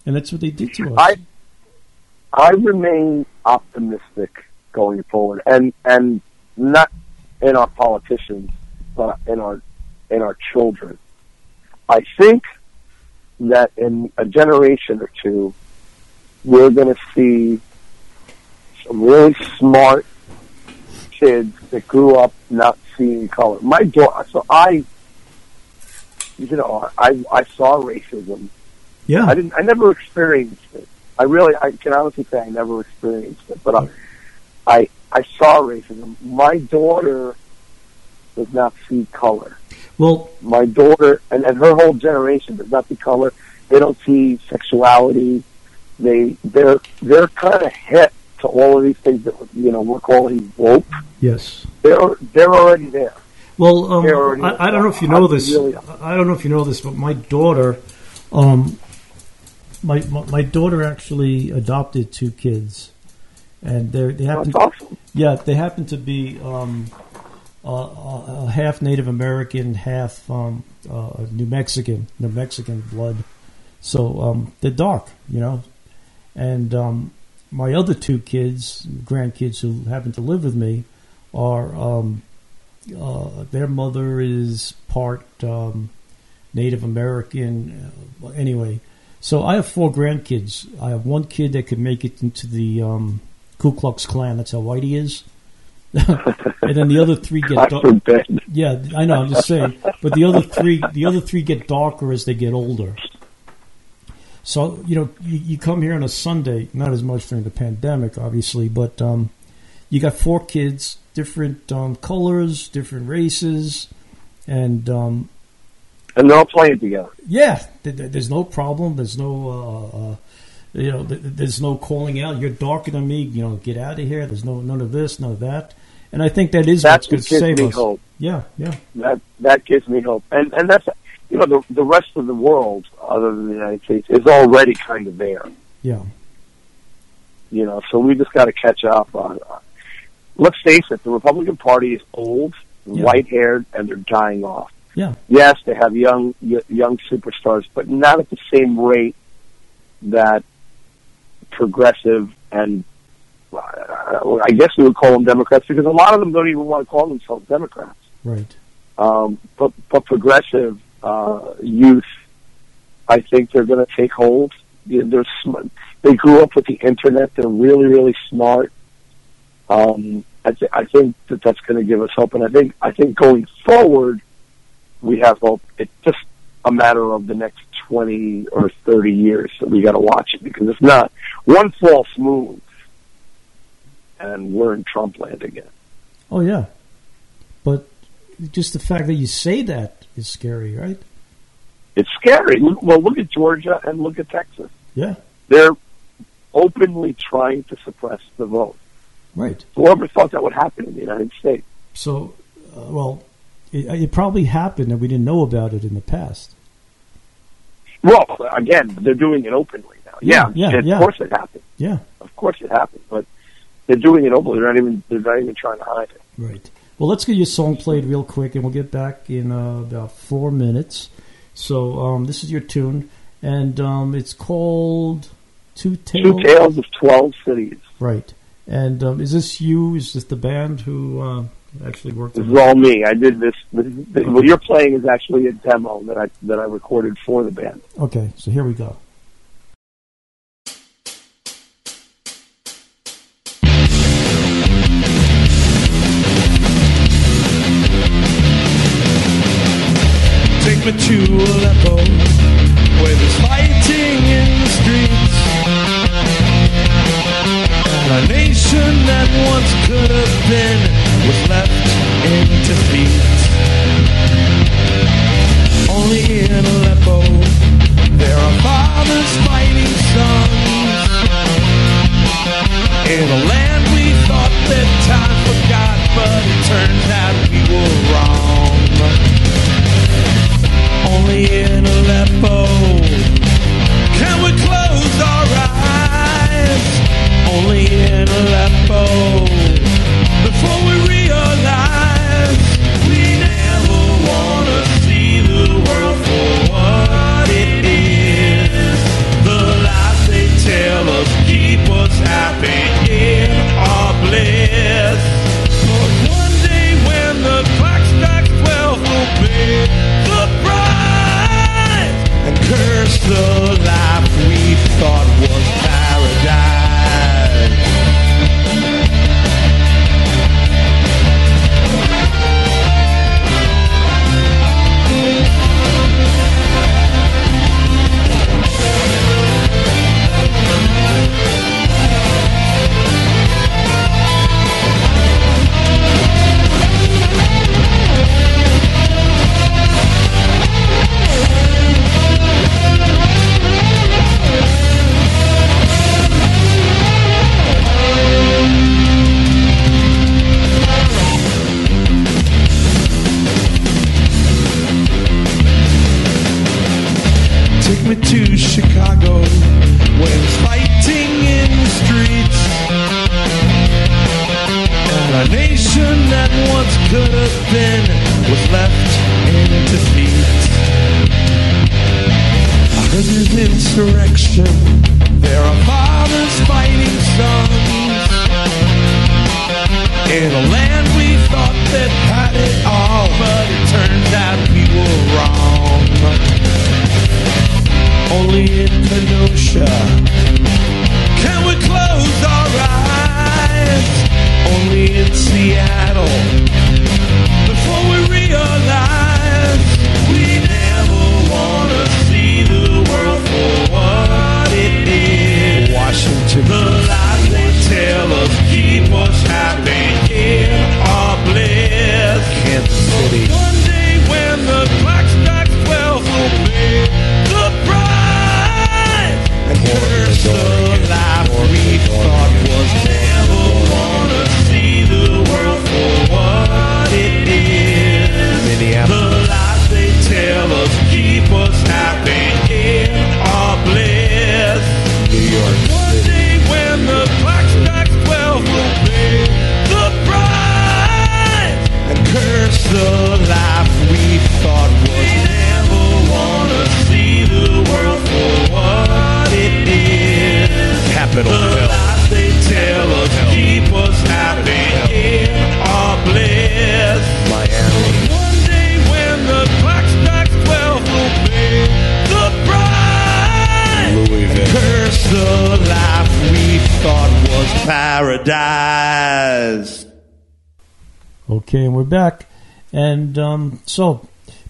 and 0.04 0.14
that's 0.14 0.30
what 0.30 0.42
they 0.42 0.50
did 0.50 0.74
to 0.74 0.94
us. 0.94 0.98
I 0.98 1.16
I 2.36 2.50
remain 2.50 3.26
optimistic 3.44 4.44
going 4.72 5.02
forward, 5.04 5.42
and 5.46 5.72
and 5.84 6.20
not 6.56 6.92
in 7.40 7.56
our 7.56 7.66
politicians, 7.66 8.50
but 8.94 9.18
in 9.26 9.40
our 9.40 9.62
in 10.10 10.22
our 10.22 10.36
children. 10.52 10.98
I 11.88 12.04
think 12.18 12.42
that 13.40 13.70
in 13.76 14.12
a 14.16 14.24
generation 14.24 15.00
or 15.00 15.10
two, 15.22 15.54
we're 16.44 16.70
going 16.70 16.94
to 16.94 17.00
see 17.14 17.60
some 18.84 19.02
really 19.02 19.34
smart 19.58 20.04
kids 21.10 21.54
that 21.70 21.86
grew 21.88 22.16
up 22.16 22.32
not 22.50 22.78
seeing 22.96 23.28
color. 23.28 23.58
My 23.60 23.82
daughter, 23.82 24.28
so 24.30 24.44
I, 24.50 24.84
you 26.38 26.56
know, 26.56 26.90
I 26.98 27.24
I 27.32 27.44
saw 27.44 27.80
racism 27.80 28.50
yeah, 29.06 29.26
I 29.26 29.34
didn't. 29.34 29.54
I 29.56 29.62
never 29.62 29.90
experienced 29.92 30.62
it. 30.74 30.88
I 31.18 31.24
really, 31.24 31.54
I 31.60 31.72
can 31.72 31.92
honestly 31.92 32.24
say 32.24 32.40
I 32.40 32.48
never 32.50 32.80
experienced 32.82 33.48
it. 33.50 33.62
But 33.64 33.74
I, 33.74 33.88
I, 34.66 34.88
I 35.12 35.22
saw 35.38 35.60
racism. 35.60 36.16
My 36.22 36.58
daughter 36.58 37.34
does 38.34 38.52
not 38.52 38.74
see 38.88 39.06
color. 39.12 39.56
well, 39.98 40.28
My 40.42 40.66
daughter 40.66 41.22
and, 41.30 41.44
and 41.44 41.56
her 41.58 41.74
whole 41.74 41.94
generation 41.94 42.56
does 42.56 42.70
not 42.70 42.86
see 42.88 42.96
color. 42.96 43.32
They 43.68 43.78
don't 43.78 43.98
see 44.04 44.38
sexuality. 44.48 45.42
They 45.98 46.36
they're 46.44 46.78
they're 47.00 47.28
kind 47.28 47.62
of 47.62 47.72
hit 47.72 48.12
to 48.40 48.46
all 48.48 48.76
of 48.76 48.84
these 48.84 48.98
things 48.98 49.24
that 49.24 49.34
you 49.54 49.72
know 49.72 49.80
we're 49.80 50.00
calling 50.00 50.52
woke. 50.58 50.84
yes. 51.20 51.66
They're 51.82 52.16
they're 52.34 52.54
already 52.54 52.86
there. 52.86 53.14
Well, 53.58 53.90
um, 53.90 54.04
already- 54.04 54.42
I, 54.42 54.66
I 54.66 54.70
don't 54.70 54.82
know 54.82 54.90
if 54.90 55.00
you 55.00 55.08
know 55.08 55.26
this. 55.26 55.50
Really? 55.50 55.74
I 56.02 56.14
don't 56.14 56.26
know 56.26 56.34
if 56.34 56.44
you 56.44 56.50
know 56.50 56.62
this, 56.64 56.82
but 56.82 56.94
my 56.94 57.14
daughter, 57.14 57.78
um, 58.30 58.78
my, 59.82 60.00
my 60.04 60.24
my 60.26 60.42
daughter 60.42 60.82
actually 60.82 61.50
adopted 61.50 62.12
two 62.12 62.30
kids, 62.30 62.90
and 63.62 63.92
they 63.92 64.12
they 64.12 64.24
happen. 64.24 64.50
That's 64.50 64.56
awesome. 64.80 64.96
Yeah, 65.14 65.34
they 65.36 65.54
happen 65.54 65.86
to 65.86 65.96
be 65.96 66.38
um, 66.40 66.86
uh, 67.64 67.84
uh, 67.84 68.46
half 68.46 68.82
Native 68.82 69.08
American, 69.08 69.74
half 69.74 70.30
um, 70.30 70.62
uh, 70.88 71.26
New 71.30 71.46
Mexican, 71.46 72.06
New 72.18 72.28
Mexican 72.28 72.82
blood. 72.82 73.16
So 73.80 74.20
um, 74.20 74.52
they're 74.60 74.70
dark, 74.70 75.08
you 75.28 75.40
know. 75.40 75.62
And 76.34 76.74
um, 76.74 77.12
my 77.50 77.72
other 77.72 77.94
two 77.94 78.18
kids, 78.18 78.86
grandkids 78.86 79.60
who 79.60 79.88
happen 79.88 80.12
to 80.12 80.20
live 80.20 80.44
with 80.44 80.54
me, 80.54 80.84
are 81.32 81.74
um, 81.74 82.22
uh, 82.98 83.44
their 83.50 83.66
mother 83.66 84.20
is 84.20 84.74
part 84.88 85.26
um, 85.42 85.90
Native 86.54 86.84
American. 86.84 87.92
Uh, 88.22 88.28
anyway, 88.28 88.80
so 89.20 89.42
I 89.42 89.56
have 89.56 89.66
four 89.66 89.92
grandkids. 89.92 90.66
I 90.80 90.90
have 90.90 91.06
one 91.06 91.24
kid 91.24 91.52
that 91.52 91.66
could 91.66 91.78
make 91.78 92.04
it 92.04 92.22
into 92.22 92.46
the 92.46 92.82
um, 92.82 93.20
Ku 93.58 93.72
Klux 93.72 94.06
Klan. 94.06 94.36
That's 94.36 94.52
how 94.52 94.60
white 94.60 94.82
he 94.82 94.96
is. 94.96 95.24
and 95.92 96.76
then 96.76 96.88
the 96.88 96.98
other 96.98 97.16
three 97.16 97.40
get 97.40 97.70
darker. 97.70 98.00
Yeah, 98.52 98.82
I 98.96 99.06
know. 99.06 99.22
I'm 99.22 99.28
just 99.28 99.46
saying. 99.46 99.78
But 100.02 100.12
the 100.12 100.24
other 100.24 100.42
three, 100.42 100.82
the 100.92 101.06
other 101.06 101.20
three 101.20 101.42
get 101.42 101.66
darker 101.66 102.12
as 102.12 102.24
they 102.24 102.34
get 102.34 102.52
older. 102.52 102.94
So 104.42 104.82
you 104.86 104.94
know, 104.94 105.08
you, 105.22 105.38
you 105.38 105.58
come 105.58 105.82
here 105.82 105.94
on 105.94 106.02
a 106.02 106.08
Sunday, 106.08 106.68
not 106.72 106.92
as 106.92 107.02
much 107.02 107.28
during 107.28 107.44
the 107.44 107.50
pandemic, 107.50 108.18
obviously, 108.18 108.68
but 108.68 109.00
um, 109.00 109.30
you 109.88 110.00
got 110.00 110.14
four 110.14 110.44
kids, 110.44 110.98
different 111.14 111.72
um, 111.72 111.96
colors, 111.96 112.68
different 112.68 113.08
races, 113.08 113.88
and 114.46 114.88
um, 114.90 115.28
And 116.16 116.30
they're 116.30 116.38
all 116.38 116.46
playing 116.46 116.78
together. 116.80 117.10
yeah, 117.28 117.56
th- 117.84 117.96
th- 117.96 118.10
there's 118.10 118.30
no 118.30 118.42
problem. 118.42 118.96
There's 118.96 119.18
no, 119.18 119.30
uh, 119.50 119.96
uh, 120.12 120.16
you 120.72 120.90
know, 120.90 121.02
there's 121.04 121.60
no 121.60 121.76
calling 121.76 122.20
out. 122.20 122.38
You're 122.38 122.50
darker 122.50 122.90
than 122.90 123.06
me. 123.06 123.22
You 123.22 123.42
know, 123.42 123.56
get 123.56 123.76
out 123.76 123.98
of 124.00 124.06
here. 124.08 124.26
There's 124.26 124.44
no 124.44 124.60
none 124.60 124.80
of 124.80 124.92
this, 124.92 125.20
none 125.20 125.32
of 125.32 125.40
that. 125.40 125.74
And 126.12 126.22
I 126.22 126.28
think 126.30 126.52
that 126.52 126.66
is 126.68 126.82
That's 126.82 127.10
what's 127.10 127.30
what 127.30 127.40
gives 127.40 127.60
me 127.60 127.68
us. 127.68 127.74
hope. 127.74 128.00
Yeah, 128.18 128.42
yeah, 128.56 128.74
that 128.96 129.20
that 129.40 129.64
gives 129.66 129.86
me 129.88 130.00
hope. 130.00 130.24
And 130.32 130.52
and 130.54 130.70
that's 130.70 130.86
you 131.28 131.36
know 131.38 131.44
the 131.46 131.62
the 131.68 131.84
rest 131.84 132.08
of 132.16 132.26
the 132.26 132.34
world 132.34 132.86
other 133.02 133.34
than 133.34 133.48
the 133.48 133.54
United 133.54 133.82
States 133.84 134.06
is 134.08 134.26
already 134.26 134.74
kind 134.74 135.06
of 135.06 135.18
there. 135.18 135.44
yeah. 135.82 136.02
You 137.50 137.64
know, 137.64 137.80
so 137.90 137.98
we 137.98 138.14
just 138.16 138.32
got 138.32 138.46
to 138.46 138.52
catch 138.52 138.84
up 138.84 139.14
on. 139.14 139.38
Uh, 139.48 139.58
let's 140.36 140.60
face 140.62 140.82
it, 140.90 141.02
the 141.04 141.10
Republican 141.10 141.56
Party 141.56 141.94
is 141.94 142.02
old, 142.12 142.54
Yeah. 142.86 143.04
white 143.04 143.28
haired, 143.28 143.66
and 143.72 143.88
they're 143.88 143.96
dying 143.96 144.44
off. 144.44 144.72
Yeah. 144.96 145.14
Yes, 145.28 145.58
they 145.66 145.74
have 145.74 145.94
young 145.94 146.34
young 146.40 146.96
superstars, 147.10 147.66
but 147.74 147.86
not 147.86 148.18
at 148.18 148.30
the 148.30 148.38
same 148.52 148.80
rate 148.80 149.14
that 150.02 150.42
progressive 151.50 152.30
and 152.50 152.82
uh, 153.52 154.38
I 154.42 154.50
guess 154.50 154.70
we 154.76 154.84
would 154.84 154.96
call 154.96 155.12
them 155.12 155.24
Democrats 155.24 155.66
because 155.66 155.84
a 155.84 155.90
lot 155.90 156.14
of 156.14 156.20
them 156.20 156.32
don't 156.32 156.48
even 156.48 156.64
want 156.64 156.86
to 156.86 156.90
call 156.90 157.06
themselves 157.06 157.46
Democrats. 157.46 157.98
Right. 158.24 158.56
Um, 158.98 159.38
but 159.58 159.72
but 159.90 160.06
progressive 160.06 160.80
uh, 161.02 161.54
youth, 161.62 162.04
I 163.06 163.20
think 163.20 163.52
they're 163.52 163.64
going 163.64 163.84
to 163.84 163.92
take 163.94 164.12
hold. 164.12 164.52
They're 164.86 165.26
sm- 165.42 165.68
they 166.02 166.14
grew 166.14 166.40
up 166.40 166.56
with 166.56 166.64
the 166.66 166.74
internet. 166.74 167.34
They're 167.34 167.48
really 167.48 167.86
really 167.86 168.16
smart. 168.30 168.72
Um, 169.68 170.24
I, 170.44 170.52
th- 170.52 170.70
I 170.72 170.84
think 170.84 171.16
that 171.26 171.42
that's 171.42 171.60
going 171.60 171.76
to 171.78 171.84
give 171.84 172.00
us 172.00 172.10
hope, 172.16 172.32
and 172.34 172.44
I 172.44 172.48
think 172.48 172.74
I 172.80 172.92
think 172.92 173.16
going 173.16 173.46
forward, 173.64 174.22
we 175.00 175.20
have 175.20 175.38
hope. 175.38 175.62
It's 175.78 175.92
just 176.04 176.18
a 176.64 176.72
matter 176.72 177.12
of 177.12 177.26
the 177.26 177.34
next 177.34 177.60
twenty 177.86 178.46
or 178.48 178.70
thirty 178.84 179.12
years 179.12 179.50
that 179.60 179.70
we 179.70 179.80
got 179.82 179.92
to 179.92 179.98
watch 179.98 180.34
it 180.34 180.42
because 180.42 180.68
it's 180.68 180.82
not 180.82 181.12
one 181.44 181.72
false 181.72 182.08
move, 182.18 182.60
and 184.18 184.52
we're 184.52 184.74
in 184.74 184.84
Trump 184.84 185.18
land 185.18 185.42
again. 185.42 185.68
Oh 186.30 186.40
yeah, 186.40 186.66
but 187.64 187.88
just 188.52 188.72
the 188.72 188.78
fact 188.78 189.06
that 189.06 189.14
you 189.14 189.26
say 189.26 189.62
that 189.62 190.06
is 190.16 190.28
scary, 190.28 190.76
right? 190.76 190.98
It's 191.94 192.10
scary. 192.20 192.60
Well, 192.60 193.00
look 193.00 193.16
at 193.18 193.30
Georgia 193.30 193.80
and 193.82 194.00
look 194.00 194.18
at 194.18 194.28
Texas. 194.28 194.70
Yeah. 194.94 195.14
They're 195.48 195.74
openly 196.52 197.14
trying 197.14 197.64
to 197.64 197.76
suppress 197.84 198.20
the 198.36 198.44
vote. 198.44 198.76
Right. 199.34 199.64
Whoever 199.74 200.06
thought 200.06 200.32
that 200.32 200.42
would 200.42 200.52
happen 200.52 200.86
in 200.86 200.94
the 200.94 201.00
United 201.00 201.32
States? 201.38 201.64
So, 201.94 202.34
uh, 202.76 202.80
well, 202.88 203.22
it, 203.72 203.86
it 204.02 204.12
probably 204.12 204.44
happened 204.44 204.90
and 204.92 205.00
we 205.00 205.08
didn't 205.08 205.24
know 205.24 205.42
about 205.42 205.72
it 205.72 205.84
in 205.84 205.94
the 205.94 206.00
past. 206.00 206.54
Well, 208.02 208.24
again, 208.52 208.96
they're 209.00 209.14
doing 209.14 209.44
it 209.44 209.52
openly 209.52 209.96
now. 210.06 210.18
Yeah, 210.22 210.52
Yeah, 210.54 210.70
yeah, 210.70 210.78
of 210.78 210.84
yeah. 210.86 210.98
course 210.98 211.20
it 211.20 211.30
happened. 211.30 211.62
Yeah. 211.76 211.98
Of 212.20 212.34
course 212.36 212.56
it 212.60 212.70
happened, 212.70 213.02
but 213.10 213.24
they're 213.86 213.96
doing 213.96 214.24
it 214.24 214.32
openly. 214.32 214.60
They're 214.60 214.72
not 214.72 214.76
even 214.80 215.02
they're 215.08 215.20
not 215.20 215.40
even 215.40 215.54
trying 215.54 215.78
to 215.78 215.84
hide 215.84 216.10
it. 216.10 216.20
Right. 216.38 216.70
Well, 216.98 217.08
let's 217.08 217.24
get 217.24 217.36
your 217.36 217.46
song 217.46 217.76
played 217.76 218.04
real 218.04 218.24
quick, 218.24 218.54
and 218.54 218.64
we'll 218.64 218.72
get 218.72 218.90
back 218.90 219.28
in 219.28 219.52
uh, 219.52 219.80
about 219.80 220.12
four 220.12 220.50
minutes. 220.50 221.10
So, 221.54 222.00
um, 222.00 222.24
this 222.24 222.42
is 222.42 222.50
your 222.50 222.60
tune, 222.62 223.10
and 223.42 223.78
um, 223.80 224.14
it's 224.14 224.32
called 224.32 225.28
Two 225.74 225.96
Tales. 225.96 226.36
Two 226.36 226.42
tales 226.42 226.78
of 226.78 226.84
twelve 226.92 227.32
cities. 227.44 227.78
Right. 228.00 228.32
And 228.66 229.02
um, 229.04 229.20
is 229.20 229.32
this 229.32 229.60
you? 229.60 229.94
Is 229.94 230.12
this 230.14 230.24
the 230.24 230.36
band 230.36 230.80
who 230.82 231.20
uh, 231.20 231.44
actually 231.84 232.14
worked. 232.14 232.34
This 232.34 232.46
is 232.46 232.54
all 232.56 232.74
me. 232.74 233.04
I 233.04 233.14
did 233.14 233.40
this. 233.40 233.54
this, 233.72 233.86
this 233.86 234.22
okay. 234.22 234.30
What 234.30 234.44
you're 234.44 234.58
playing 234.58 234.94
is 234.94 235.04
actually 235.06 235.46
a 235.46 235.52
demo 235.52 236.02
that 236.04 236.18
I 236.18 236.30
that 236.42 236.58
I 236.58 236.64
recorded 236.64 237.18
for 237.18 237.42
the 237.42 237.50
band. 237.50 237.80
Okay, 237.98 238.32
so 238.36 238.50
here 238.50 238.64
we 238.64 238.74
go. 238.74 238.96
Take 250.62 250.84
me 250.84 250.92
to 250.92 251.16
Aleppo, 251.32 251.96
where 253.02 253.14
there's 253.14 253.36
fighting 253.40 254.18
in 254.26 254.60
the 254.60 254.66
streets. 254.66 255.36
A 258.08 258.26
nation 258.28 259.06
that 259.06 259.28
once 259.46 259.70
could 259.86 260.10
have 260.10 260.36
been 260.48 261.05
was 261.26 261.48
left 261.48 261.70
in 262.24 262.46
defeat. 262.62 263.10
Only 265.90 266.22
in 266.44 266.64
Aleppo, 266.64 267.18
there 268.14 268.38
are 268.38 268.54
fathers 268.62 269.32
fighting 269.42 269.94
sons. 270.14 270.86
In 273.10 273.26
a 273.26 273.40
land 273.50 273.84
we 273.94 274.14
thought 274.28 274.54
that 274.70 274.88
time 275.10 275.38
forgot, 275.50 275.98
but 276.14 276.42
it 276.46 276.60
turns 276.70 277.06
out 277.22 277.34
we 277.50 277.60
were 277.74 277.94
wrong. 278.12 278.78
Only 281.10 281.42
in 281.50 281.82
Aleppo 281.86 282.56
can 284.14 284.36
we 284.44 284.52
close 284.62 285.16
our 285.34 285.46
eyes. 286.06 286.86
Only 287.50 287.86
in 287.90 288.28
Aleppo 288.28 289.46
the 313.28 313.76
life 313.84 314.48
we 314.48 314.74
thought 315.00 315.35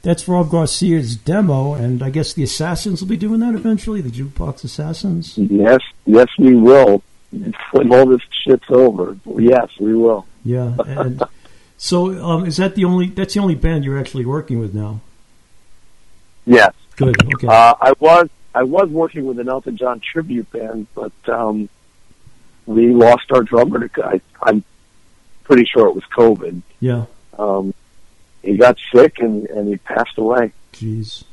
that's 0.07 0.29
Rob 0.29 0.51
Garcia's 0.51 1.17
demo, 1.17 1.75
and 1.75 2.01
I 2.01 2.11
guess 2.11 2.33
the 2.33 2.45
Assassins 2.45 3.01
will 3.01 3.09
be 3.09 3.17
doing 3.17 3.41
that 3.41 3.57
eventually, 3.57 4.01
the 4.01 4.09
Jukebox 4.09 4.63
Assassins. 4.63 5.37
Yes, 5.37 5.81
yes, 6.05 6.29
we 6.39 6.55
will. 6.55 7.03
When 7.73 7.93
all 7.93 8.07
this 8.07 8.21
shit's 8.45 8.71
over, 8.71 9.19
yes, 9.37 9.69
we 9.81 9.97
will. 9.97 10.25
Yeah. 10.45 10.77
And 10.87 11.21
so 11.77 12.25
um, 12.25 12.47
is 12.47 12.57
that 12.59 12.77
the 12.77 12.85
only, 12.85 13.09
that's 13.09 13.35
the 13.35 13.41
only 13.41 13.57
band 13.57 13.85
you're 13.85 13.99
actually 13.99 14.25
working 14.25 14.61
with 14.61 14.77
now? 14.77 15.01
Yes. 16.45 16.73
Good, 16.95 17.21
okay. 17.35 17.49
Uh, 17.49 17.75
I 17.81 17.93
was 17.99 18.29
I 18.55 18.63
was 18.63 18.89
working 18.89 19.27
with 19.27 19.41
an 19.41 19.49
Elton 19.49 19.77
John 19.77 19.99
tribute 19.99 20.49
band, 20.53 20.87
but 20.95 21.13
um, 21.29 21.69
we 22.65 22.95
lost 22.95 23.33
our 23.33 23.43
drummer. 23.43 23.89
To, 23.89 24.07
I, 24.07 24.21
I'm 24.41 24.63
pretty 25.43 25.65
sure 25.65 25.89
it 25.89 25.97
was 25.97 26.05
COVID. 26.17 26.63
yeah. 26.79 27.07
Um, 27.37 27.75
he 28.47 28.57
got 28.57 28.79
sick 28.95 29.19
and, 29.19 29.47
and 29.51 29.69
he 29.69 29.77
passed 29.77 30.17
away. 30.17 30.53
Jeez. 30.73 31.25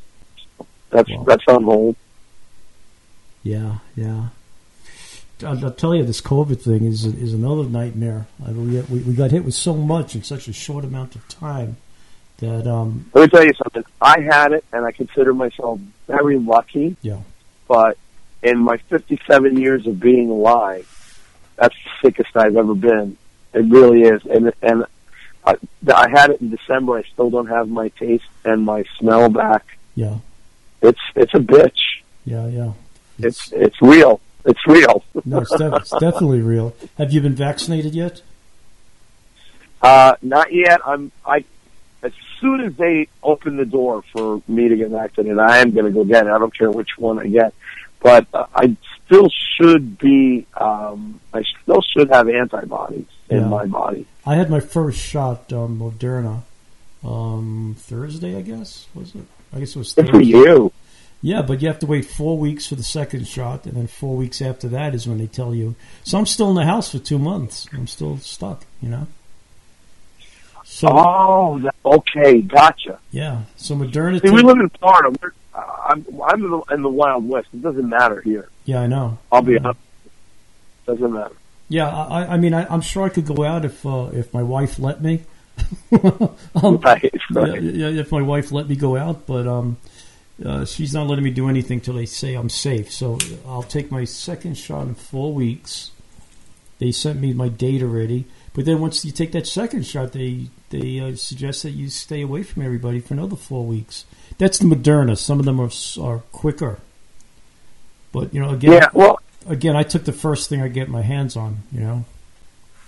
That's 0.90 1.10
Wow. 1.10 1.24
that's 1.28 1.44
on 1.48 1.64
hold. 1.64 1.96
Yeah, 3.44 3.78
yeah. 3.96 4.28
I'll, 5.44 5.66
I'll 5.66 5.72
tell 5.72 5.94
you, 5.96 6.04
this 6.04 6.22
COVID 6.22 6.62
thing 6.62 6.86
is 6.86 7.06
is 7.06 7.34
another 7.34 7.64
nightmare. 7.64 8.28
I, 8.46 8.52
we, 8.52 8.80
we 8.82 9.00
we 9.00 9.14
got 9.14 9.32
hit 9.32 9.44
with 9.44 9.56
so 9.56 9.74
much 9.74 10.16
in 10.16 10.24
such 10.24 10.48
a 10.48 10.54
short 10.54 10.86
amount 10.86 11.16
of 11.16 11.28
time 11.28 11.78
that 12.38 12.68
um 12.68 13.10
Let 13.14 13.22
me 13.24 13.28
tell 13.30 13.46
you 13.46 13.54
something. 13.56 13.84
I 14.02 14.20
had 14.22 14.54
it, 14.54 14.64
and 14.72 14.86
I 14.86 14.92
consider 14.92 15.34
myself 15.34 15.80
very 16.08 16.38
lucky. 16.40 16.96
yeah 17.02 17.22
But 17.68 17.98
in 18.42 18.60
my 18.60 18.78
57 18.90 19.58
years 19.58 19.88
of 19.88 20.00
being 20.00 20.30
alive, 20.30 20.88
that's 21.56 21.76
the 21.84 22.08
sickest 22.08 22.36
I've 22.38 22.56
ever 22.56 22.76
been. 22.76 23.18
It 23.54 23.66
really 23.70 24.04
is. 24.04 24.24
And 24.26 24.54
and 24.62 24.86
I, 25.46 25.56
I 25.94 26.10
had 26.10 26.30
it 26.32 26.42
in 26.42 26.50
December. 26.50 26.98
I 26.98 27.04
still 27.04 27.30
don't 27.30 27.48
have 27.48 27.68
my 27.70 27.90
taste 27.90 28.24
and 28.46 28.64
my 28.66 28.84
smell 29.00 29.30
back. 29.30 29.78
yeah 29.96 30.18
It's 30.82 31.00
it's 31.16 31.34
a 31.34 31.40
bitch. 31.40 31.80
yeah 32.26 32.48
yeah. 32.48 32.72
It's 33.20 33.52
it's 33.52 33.82
real. 33.82 34.20
It's 34.46 34.60
real. 34.68 35.04
no, 35.26 35.40
it's, 35.40 35.56
def- 35.56 35.74
it's 35.82 35.92
definitely 35.92 36.42
real. 36.42 36.74
Have 36.98 37.12
you 37.14 37.22
been 37.22 37.36
vaccinated 37.36 37.94
yet? 37.96 38.22
Uh, 39.82 40.16
not 40.22 40.52
yet. 40.54 40.80
I'm 40.86 41.12
I 41.26 41.44
as 42.02 42.12
soon 42.40 42.62
as 42.62 42.74
they 42.76 43.08
open 43.22 43.56
the 43.58 43.66
door 43.66 44.04
for 44.14 44.42
me 44.48 44.68
to 44.70 44.76
get 44.76 44.90
vaccinated, 44.90 45.40
I 45.40 45.58
am 45.60 45.72
going 45.72 45.86
to 45.86 45.92
go 45.92 46.04
get 46.04 46.26
it. 46.26 46.32
I 46.32 46.38
don't 46.40 46.56
care 46.58 46.72
which 46.72 46.98
one 46.98 47.20
I 47.20 47.28
get, 47.28 47.54
but 48.02 48.28
uh, 48.34 48.46
I 48.56 48.76
still 49.06 49.30
should 49.58 49.98
be. 49.98 50.46
Um, 50.56 51.20
I 51.34 51.44
still 51.62 51.82
should 51.82 52.10
have 52.10 52.28
antibodies 52.30 53.06
in 53.34 53.42
Yeah. 53.42 53.48
my 53.48 53.66
body. 53.66 54.06
I 54.26 54.36
had 54.36 54.50
my 54.50 54.60
first 54.60 55.00
shot, 55.00 55.52
um, 55.52 55.80
Moderna, 55.80 56.42
um, 57.04 57.76
Thursday, 57.78 58.38
I 58.38 58.42
guess 58.42 58.88
was 58.94 59.14
it? 59.16 59.26
I 59.54 59.60
guess 59.60 59.76
it 59.76 59.80
was 59.80 59.94
Good 59.94 60.10
for 60.10 60.22
you. 60.22 60.72
Yeah, 61.22 61.42
but 61.42 61.62
you 61.62 61.68
have 61.70 61.80
to 61.80 61.86
wait 61.86 62.06
four 62.06 62.38
weeks 62.38 62.68
for 62.68 62.76
the 62.76 62.84
second 62.84 63.28
shot, 63.28 63.66
and 63.66 63.76
then 63.76 63.88
four 63.88 64.16
weeks 64.18 64.42
after 64.42 64.68
that 64.70 64.94
is 64.94 65.08
when 65.08 65.18
they 65.20 65.28
tell 65.28 65.56
you. 65.56 65.76
So 66.04 66.18
I'm 66.18 66.26
still 66.26 66.50
in 66.50 66.56
the 66.56 66.66
house 66.66 66.92
for 66.92 67.00
two 67.00 67.18
months. 67.20 67.68
I'm 67.74 67.88
still 67.88 68.18
stuck, 68.18 68.66
you 68.82 68.90
know. 68.90 69.08
So 70.66 70.90
Oh, 70.92 71.62
okay, 71.86 72.42
gotcha. 72.42 73.00
yeah, 73.12 73.44
so 73.56 73.76
Moderna. 73.76 74.22
See, 74.22 74.32
we 74.32 74.42
live 74.42 74.58
in 74.60 74.70
Florida. 74.80 75.18
We're, 75.22 75.34
uh, 75.54 75.64
I'm, 75.90 76.06
I'm 76.28 76.44
in 76.44 76.52
the, 76.52 76.62
in 76.74 76.82
the 76.82 76.90
Wild 76.90 77.28
West. 77.28 77.48
It 77.54 77.62
doesn't 77.62 77.88
matter 77.88 78.22
here. 78.22 78.50
yeah, 78.66 78.82
I 78.82 78.88
know. 78.88 79.18
I'll 79.32 79.42
be 79.42 79.54
Yeah. 79.54 79.60
honest. 79.64 79.80
Doesn't 80.88 81.14
matter. 81.14 81.36
Yeah, 81.70 81.88
I, 81.90 82.34
I 82.34 82.38
mean, 82.38 82.54
I, 82.54 82.66
I'm 82.72 82.82
sure 82.82 83.04
I 83.04 83.10
could 83.10 83.26
go 83.26 83.44
out 83.44 83.66
if 83.66 83.86
uh, 83.86 84.10
if 84.14 84.34
my 84.34 84.44
wife 84.44 84.80
let 84.80 85.02
me. 85.02 85.24
um, 86.56 86.78
Right, 86.82 87.14
right. 87.32 87.62
yeah, 87.62 87.90
if 87.90 88.12
my 88.12 88.22
wife 88.22 88.52
let 88.52 88.68
me 88.68 88.76
go 88.76 88.98
out, 88.98 89.26
but 89.28 89.48
um, 89.48 89.78
uh, 90.44 90.66
she's 90.66 90.94
not 90.94 91.08
letting 91.08 91.24
me 91.24 91.32
do 91.32 91.48
anything 91.50 91.80
till 91.80 91.94
they 91.96 92.06
say 92.06 92.34
I'm 92.36 92.50
safe. 92.50 92.92
So 92.92 93.18
I'll 93.48 93.64
take 93.64 93.92
my 93.92 94.04
second 94.04 94.58
shot 94.58 94.88
in 94.88 94.96
four 94.96 95.34
weeks. 95.34 95.92
They 96.80 96.92
sent 96.92 97.20
me 97.22 97.34
my 97.34 97.50
date 97.50 97.82
already, 97.82 98.26
but 98.54 98.66
then 98.66 98.82
once 98.82 99.06
you 99.06 99.12
take 99.12 99.32
that 99.34 99.48
second 99.48 99.86
shot, 99.86 100.12
they 100.12 100.48
they 100.70 101.00
uh, 101.00 101.16
suggest 101.16 101.64
that 101.64 101.72
you 101.72 101.90
stay 101.90 102.22
away 102.22 102.44
from 102.44 102.64
everybody 102.64 103.00
for 103.00 103.14
another 103.14 103.36
four 103.36 103.66
weeks. 103.66 104.06
That's 104.38 104.58
the 104.58 104.66
Moderna. 104.66 105.18
Some 105.18 105.40
of 105.40 105.46
them 105.46 105.62
are 105.62 105.72
are 106.02 106.20
quicker, 106.32 106.80
but 108.12 108.34
you 108.34 108.40
know, 108.42 108.50
again, 108.50 108.74
Yeah, 108.74 108.88
well, 108.94 109.20
again, 109.48 109.76
I 109.76 109.84
took 109.84 110.04
the 110.06 110.14
first 110.14 110.50
thing 110.50 110.62
I 110.62 110.68
get 110.68 110.90
my 110.90 111.02
hands 111.02 111.36
on. 111.36 111.58
You 111.72 111.80
know, 111.82 112.06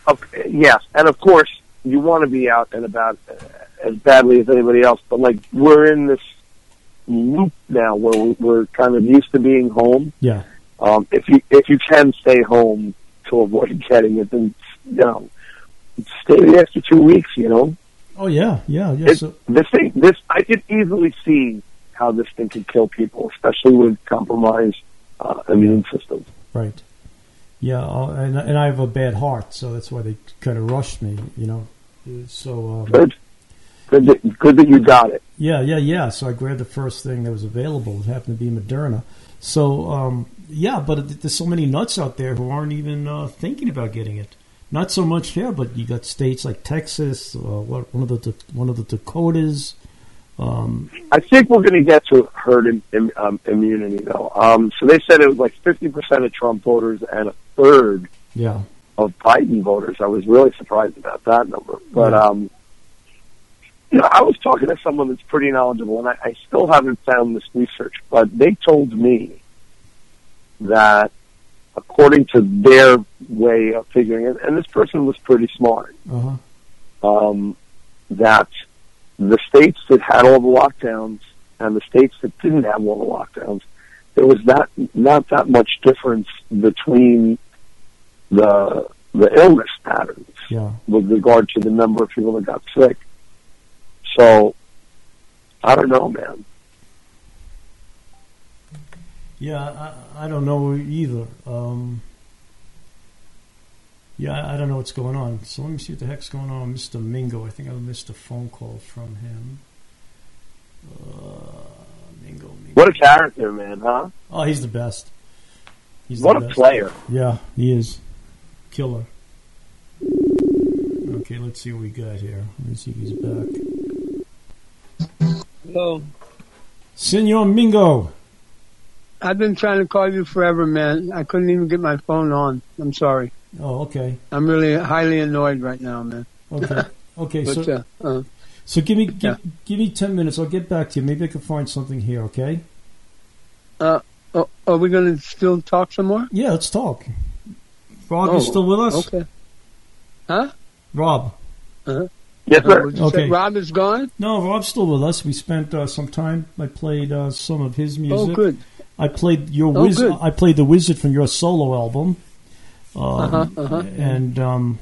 Okay, 0.07 0.49
yes, 0.49 0.79
and 0.93 1.07
of 1.07 1.19
course 1.19 1.49
you 1.83 1.99
want 1.99 2.21
to 2.23 2.27
be 2.29 2.49
out 2.49 2.69
and 2.73 2.85
about 2.85 3.17
uh, 3.29 3.33
as 3.83 3.95
badly 3.97 4.39
as 4.39 4.49
anybody 4.49 4.81
else, 4.81 5.01
but 5.09 5.19
like 5.19 5.37
we're 5.53 5.91
in 5.91 6.05
this 6.07 6.19
loop 7.07 7.53
now 7.69 7.95
where 7.95 8.19
we- 8.23 8.35
we're 8.39 8.65
kind 8.67 8.95
of 8.95 9.03
used 9.03 9.31
to 9.31 9.39
being 9.39 9.69
home. 9.69 10.11
yeah. 10.19 10.43
Um, 10.79 11.07
if 11.11 11.27
you 11.29 11.41
if 11.49 11.69
you 11.69 11.77
can 11.79 12.11
stay 12.13 12.41
home 12.41 12.93
to 13.29 13.41
avoid 13.41 13.81
getting 13.89 14.17
it, 14.17 14.29
then 14.29 14.53
you 14.85 14.95
know 14.97 15.29
stay 16.23 16.35
the 16.39 16.57
extra 16.59 16.81
two 16.81 17.01
weeks. 17.01 17.29
You 17.37 17.47
know, 17.49 17.75
Oh 18.17 18.27
yeah, 18.27 18.59
yeah, 18.67 18.91
yeah. 18.93 19.09
it, 19.11 19.19
So, 19.19 19.33
this 19.47 19.67
thing, 19.71 19.93
this 19.95 20.17
I 20.29 20.41
could 20.41 20.63
easily 20.69 21.13
see 21.23 21.61
how 21.93 22.11
this 22.11 22.27
thing 22.35 22.49
could 22.49 22.67
kill 22.67 22.87
people, 22.89 23.31
especially 23.33 23.75
with 23.77 24.03
compromised 24.05 24.81
uh, 25.19 25.41
immune 25.47 25.85
systems. 25.91 26.27
Right. 26.55 26.81
Yeah, 27.59 27.83
uh, 27.83 28.07
and 28.11 28.37
and 28.37 28.57
I 28.57 28.65
have 28.67 28.79
a 28.79 28.87
bad 28.87 29.15
heart, 29.15 29.53
so 29.53 29.73
that's 29.73 29.91
why 29.91 30.01
they 30.01 30.15
kind 30.39 30.57
of 30.57 30.71
rushed 30.71 31.01
me. 31.01 31.19
You 31.37 31.47
know. 31.47 31.67
So 32.27 32.69
um, 32.69 32.85
Good, 32.85 33.15
good, 33.87 34.05
that, 34.05 34.39
good 34.39 34.57
that 34.57 34.67
you 34.69 34.79
got 34.79 35.09
it. 35.11 35.21
yeah, 35.37 35.59
yeah, 35.61 35.77
yeah. 35.77 36.09
So 36.09 36.27
I 36.29 36.33
grabbed 36.33 36.59
the 36.59 36.65
first 36.65 37.03
thing 37.03 37.23
that 37.23 37.31
was 37.31 37.43
available. 37.43 37.99
It 37.99 38.05
happened 38.05 38.39
to 38.39 38.45
be 38.45 38.49
Moderna. 38.51 39.03
So 39.39 39.89
um, 39.91 40.27
yeah, 40.47 40.79
but 40.79 41.21
there's 41.21 41.35
so 41.35 41.45
many 41.45 41.65
nuts 41.65 41.97
out 41.99 42.17
there 42.17 42.35
who 42.35 42.49
aren't 42.49 42.71
even 42.71 43.07
uh, 43.07 43.27
thinking 43.27 43.67
about 43.69 43.91
getting 43.91 44.17
it. 44.17 44.35
Not 44.71 44.91
so 44.91 45.05
much 45.05 45.29
here, 45.29 45.51
but 45.51 45.75
you 45.75 45.85
got 45.85 46.05
states 46.05 46.45
like 46.45 46.63
Texas, 46.63 47.35
uh, 47.35 47.39
what 47.39 47.93
one 47.93 48.03
of 48.03 48.09
the 48.09 48.33
one 48.53 48.69
of 48.69 48.77
the 48.77 48.83
Dakotas. 48.83 49.73
Um, 50.37 50.89
I 51.11 51.19
think 51.21 51.49
we're 51.49 51.61
going 51.61 51.73
to 51.73 51.83
get 51.83 52.05
to 52.07 52.29
herd 52.33 52.67
im, 52.67 52.83
im, 52.91 53.11
um, 53.15 53.39
immunity, 53.45 54.03
though. 54.03 54.31
Um, 54.35 54.71
so 54.77 54.85
they 54.85 54.99
said 55.09 55.21
it 55.21 55.29
was 55.29 55.37
like 55.37 55.53
50% 55.63 56.25
of 56.25 56.33
Trump 56.33 56.63
voters 56.63 57.01
and 57.03 57.29
a 57.29 57.33
third 57.55 58.09
yeah, 58.35 58.61
of 58.97 59.17
Biden 59.19 59.61
voters. 59.63 59.97
I 60.01 60.07
was 60.07 60.27
really 60.27 60.51
surprised 60.57 60.97
about 60.97 61.23
that 61.23 61.47
number. 61.47 61.77
But, 61.93 62.11
Yeah. 62.11 62.19
um, 62.19 62.49
you 63.91 63.99
know, 63.99 64.09
I 64.11 64.23
was 64.23 64.37
talking 64.39 64.67
to 64.67 64.77
someone 64.83 65.07
that's 65.07 65.21
pretty 65.21 65.51
knowledgeable, 65.51 65.99
and 65.99 66.09
I, 66.09 66.17
I 66.21 66.35
still 66.47 66.67
haven't 66.67 66.99
found 67.05 67.33
this 67.35 67.47
research, 67.53 67.93
but 68.09 68.37
they 68.37 68.55
told 68.55 68.91
me 68.91 69.41
that 70.59 71.11
according 71.77 72.25
to 72.25 72.41
their 72.41 72.97
way 73.29 73.73
of 73.73 73.87
figuring 73.87 74.25
it, 74.25 74.37
and 74.43 74.57
this 74.57 74.67
person 74.67 75.05
was 75.05 75.17
pretty 75.17 75.47
smart, 75.55 75.95
uh 76.11 76.19
huh, 77.01 77.07
um, 77.29 77.55
that 78.09 78.47
the 79.17 79.37
states 79.47 79.79
that 79.89 80.01
had 80.01 80.25
all 80.25 80.39
the 80.39 80.59
lockdowns 80.59 81.19
and 81.59 81.75
the 81.75 81.81
states 81.81 82.15
that 82.21 82.37
didn't 82.39 82.63
have 82.63 82.85
all 82.85 82.99
the 82.99 83.41
lockdowns, 83.41 83.61
there 84.15 84.25
was 84.25 84.43
not 84.45 84.69
not 84.93 85.27
that 85.29 85.49
much 85.49 85.79
difference 85.83 86.27
between 86.49 87.37
the 88.29 88.87
the 89.13 89.33
illness 89.33 89.69
patterns 89.83 90.27
yeah. 90.49 90.71
with 90.87 91.09
regard 91.09 91.47
to 91.49 91.59
the 91.59 91.69
number 91.69 92.03
of 92.03 92.09
people 92.09 92.33
that 92.33 92.45
got 92.45 92.61
sick. 92.77 92.97
So 94.17 94.55
I 95.63 95.75
don't 95.75 95.89
know, 95.89 96.09
man. 96.09 96.45
Yeah, 99.39 99.61
I, 100.15 100.25
I 100.25 100.27
don't 100.27 100.45
know 100.45 100.73
either. 100.75 101.27
Um, 101.45 102.01
yeah, 104.17 104.31
I- 104.33 104.53
I 104.53 104.57
don't 104.57 104.69
know 104.69 104.77
what's 104.77 104.91
going 104.91 105.15
on. 105.15 105.43
So 105.43 105.61
let 105.63 105.71
me 105.71 105.77
see 105.77 105.93
what 105.93 105.99
the 105.99 106.05
heck's 106.05 106.29
going 106.29 106.49
on 106.49 106.71
with 106.73 106.81
Mr. 106.81 107.01
Mingo. 107.01 107.45
I 107.45 107.49
think 107.49 107.69
I 107.69 107.73
missed 107.73 108.09
a 108.09 108.13
phone 108.13 108.49
call 108.49 108.79
from 108.85 109.15
him. 109.17 109.59
Uh, 110.89 111.61
Mingo, 112.23 112.47
Mingo. 112.63 112.73
What 112.73 112.89
a 112.89 112.93
character, 112.93 113.51
man, 113.51 113.79
huh? 113.81 114.09
Oh, 114.31 114.43
he's 114.43 114.61
the 114.61 114.67
best. 114.67 115.09
He's 116.07 116.21
What 116.21 116.33
the 116.39 116.45
a 116.45 116.47
best. 116.47 116.55
player. 116.55 116.91
Yeah, 117.09 117.37
he 117.55 117.71
is. 117.77 117.99
Killer. 118.71 119.05
Okay, 120.03 121.37
let's 121.39 121.61
see 121.61 121.71
what 121.73 121.81
we 121.81 121.89
got 121.89 122.17
here. 122.19 122.43
Let 122.59 122.67
me 122.69 122.75
see 122.75 122.91
if 122.91 122.97
he's 122.97 123.13
back. 123.13 123.47
Hello. 125.65 126.01
Senor 126.95 127.45
Mingo. 127.45 128.11
I've 129.25 129.39
been 129.39 129.55
trying 129.55 129.79
to 129.79 129.87
call 129.87 130.13
you 130.13 130.23
forever, 130.23 130.67
man. 130.67 131.11
I 131.11 131.23
couldn't 131.23 131.49
even 131.49 131.67
get 131.67 131.79
my 131.79 131.97
phone 131.97 132.31
on. 132.31 132.61
I'm 132.79 132.93
sorry. 132.93 133.31
Oh, 133.59 133.81
okay. 133.81 134.17
I'm 134.31 134.47
really 134.47 134.75
highly 134.75 135.19
annoyed 135.19 135.61
right 135.61 135.81
now, 135.81 136.03
man. 136.03 136.25
Okay. 136.51 136.81
Okay, 137.17 137.45
But 137.45 137.63
so 137.63 137.83
uh, 138.03 138.05
uh, 138.05 138.23
So 138.65 138.81
give 138.81 138.97
me 138.97 139.05
give, 139.05 139.23
Yeah. 139.23 139.51
give 139.63 139.79
me 139.79 139.89
ten 139.89 140.17
minutes. 140.17 140.37
I'll 140.37 140.45
get 140.45 140.67
back 140.67 140.89
to 140.89 140.99
you. 140.99 141.05
Maybe 141.05 141.23
I 141.23 141.27
can 141.27 141.39
find 141.39 141.69
something 141.69 142.01
here. 142.01 142.23
Okay? 142.23 142.59
oh, 143.79 144.01
are 144.67 144.77
we 144.77 144.89
going 144.89 145.15
to 145.15 145.21
still 145.21 145.61
talk 145.61 145.93
some 145.93 146.07
more? 146.07 146.27
Yeah, 146.31 146.51
let's 146.51 146.69
talk. 146.69 147.05
Rob, 148.09 148.29
Oh, 148.31 148.33
you 148.35 148.41
still 148.41 148.65
with 148.65 148.79
us? 148.81 149.07
Okay. 149.07 149.25
Huh? 150.27 150.51
Rob. 150.93 151.33
Huh. 151.85 152.07
Yes, 152.47 152.65
Uh, 152.65 152.69
sir. 152.69 152.83
would 152.85 152.97
you 152.97 153.05
Okay. 153.05 153.29
Rob 153.29 153.55
is 153.55 153.71
gone? 153.71 154.11
No, 154.19 154.41
Rob's 154.45 154.67
still 154.67 154.87
with 154.87 155.03
us. 155.03 155.23
We 155.23 155.31
spent 155.31 155.73
uh, 155.73 155.87
some 155.87 156.09
time. 156.09 156.47
I 156.59 156.67
played 156.67 157.13
uh, 157.13 157.31
some 157.31 157.61
of 157.61 157.77
his 157.77 157.97
music. 157.97 158.29
Oh, 158.29 158.35
good. 158.35 158.57
I 158.97 159.07
played 159.09 159.49
your 159.49 159.75
Oh, 159.77 159.83
wizard. 159.83 160.13
I 160.21 160.29
played 160.29 160.55
the 160.55 160.65
wizard 160.65 160.97
from 160.97 161.11
your 161.11 161.27
solo 161.27 161.73
album. 161.75 162.15
Um, 162.95 163.01
Uh-huh, 163.03 163.47
uh-huh. 163.57 163.83
And 163.97 164.39
um, 164.39 164.79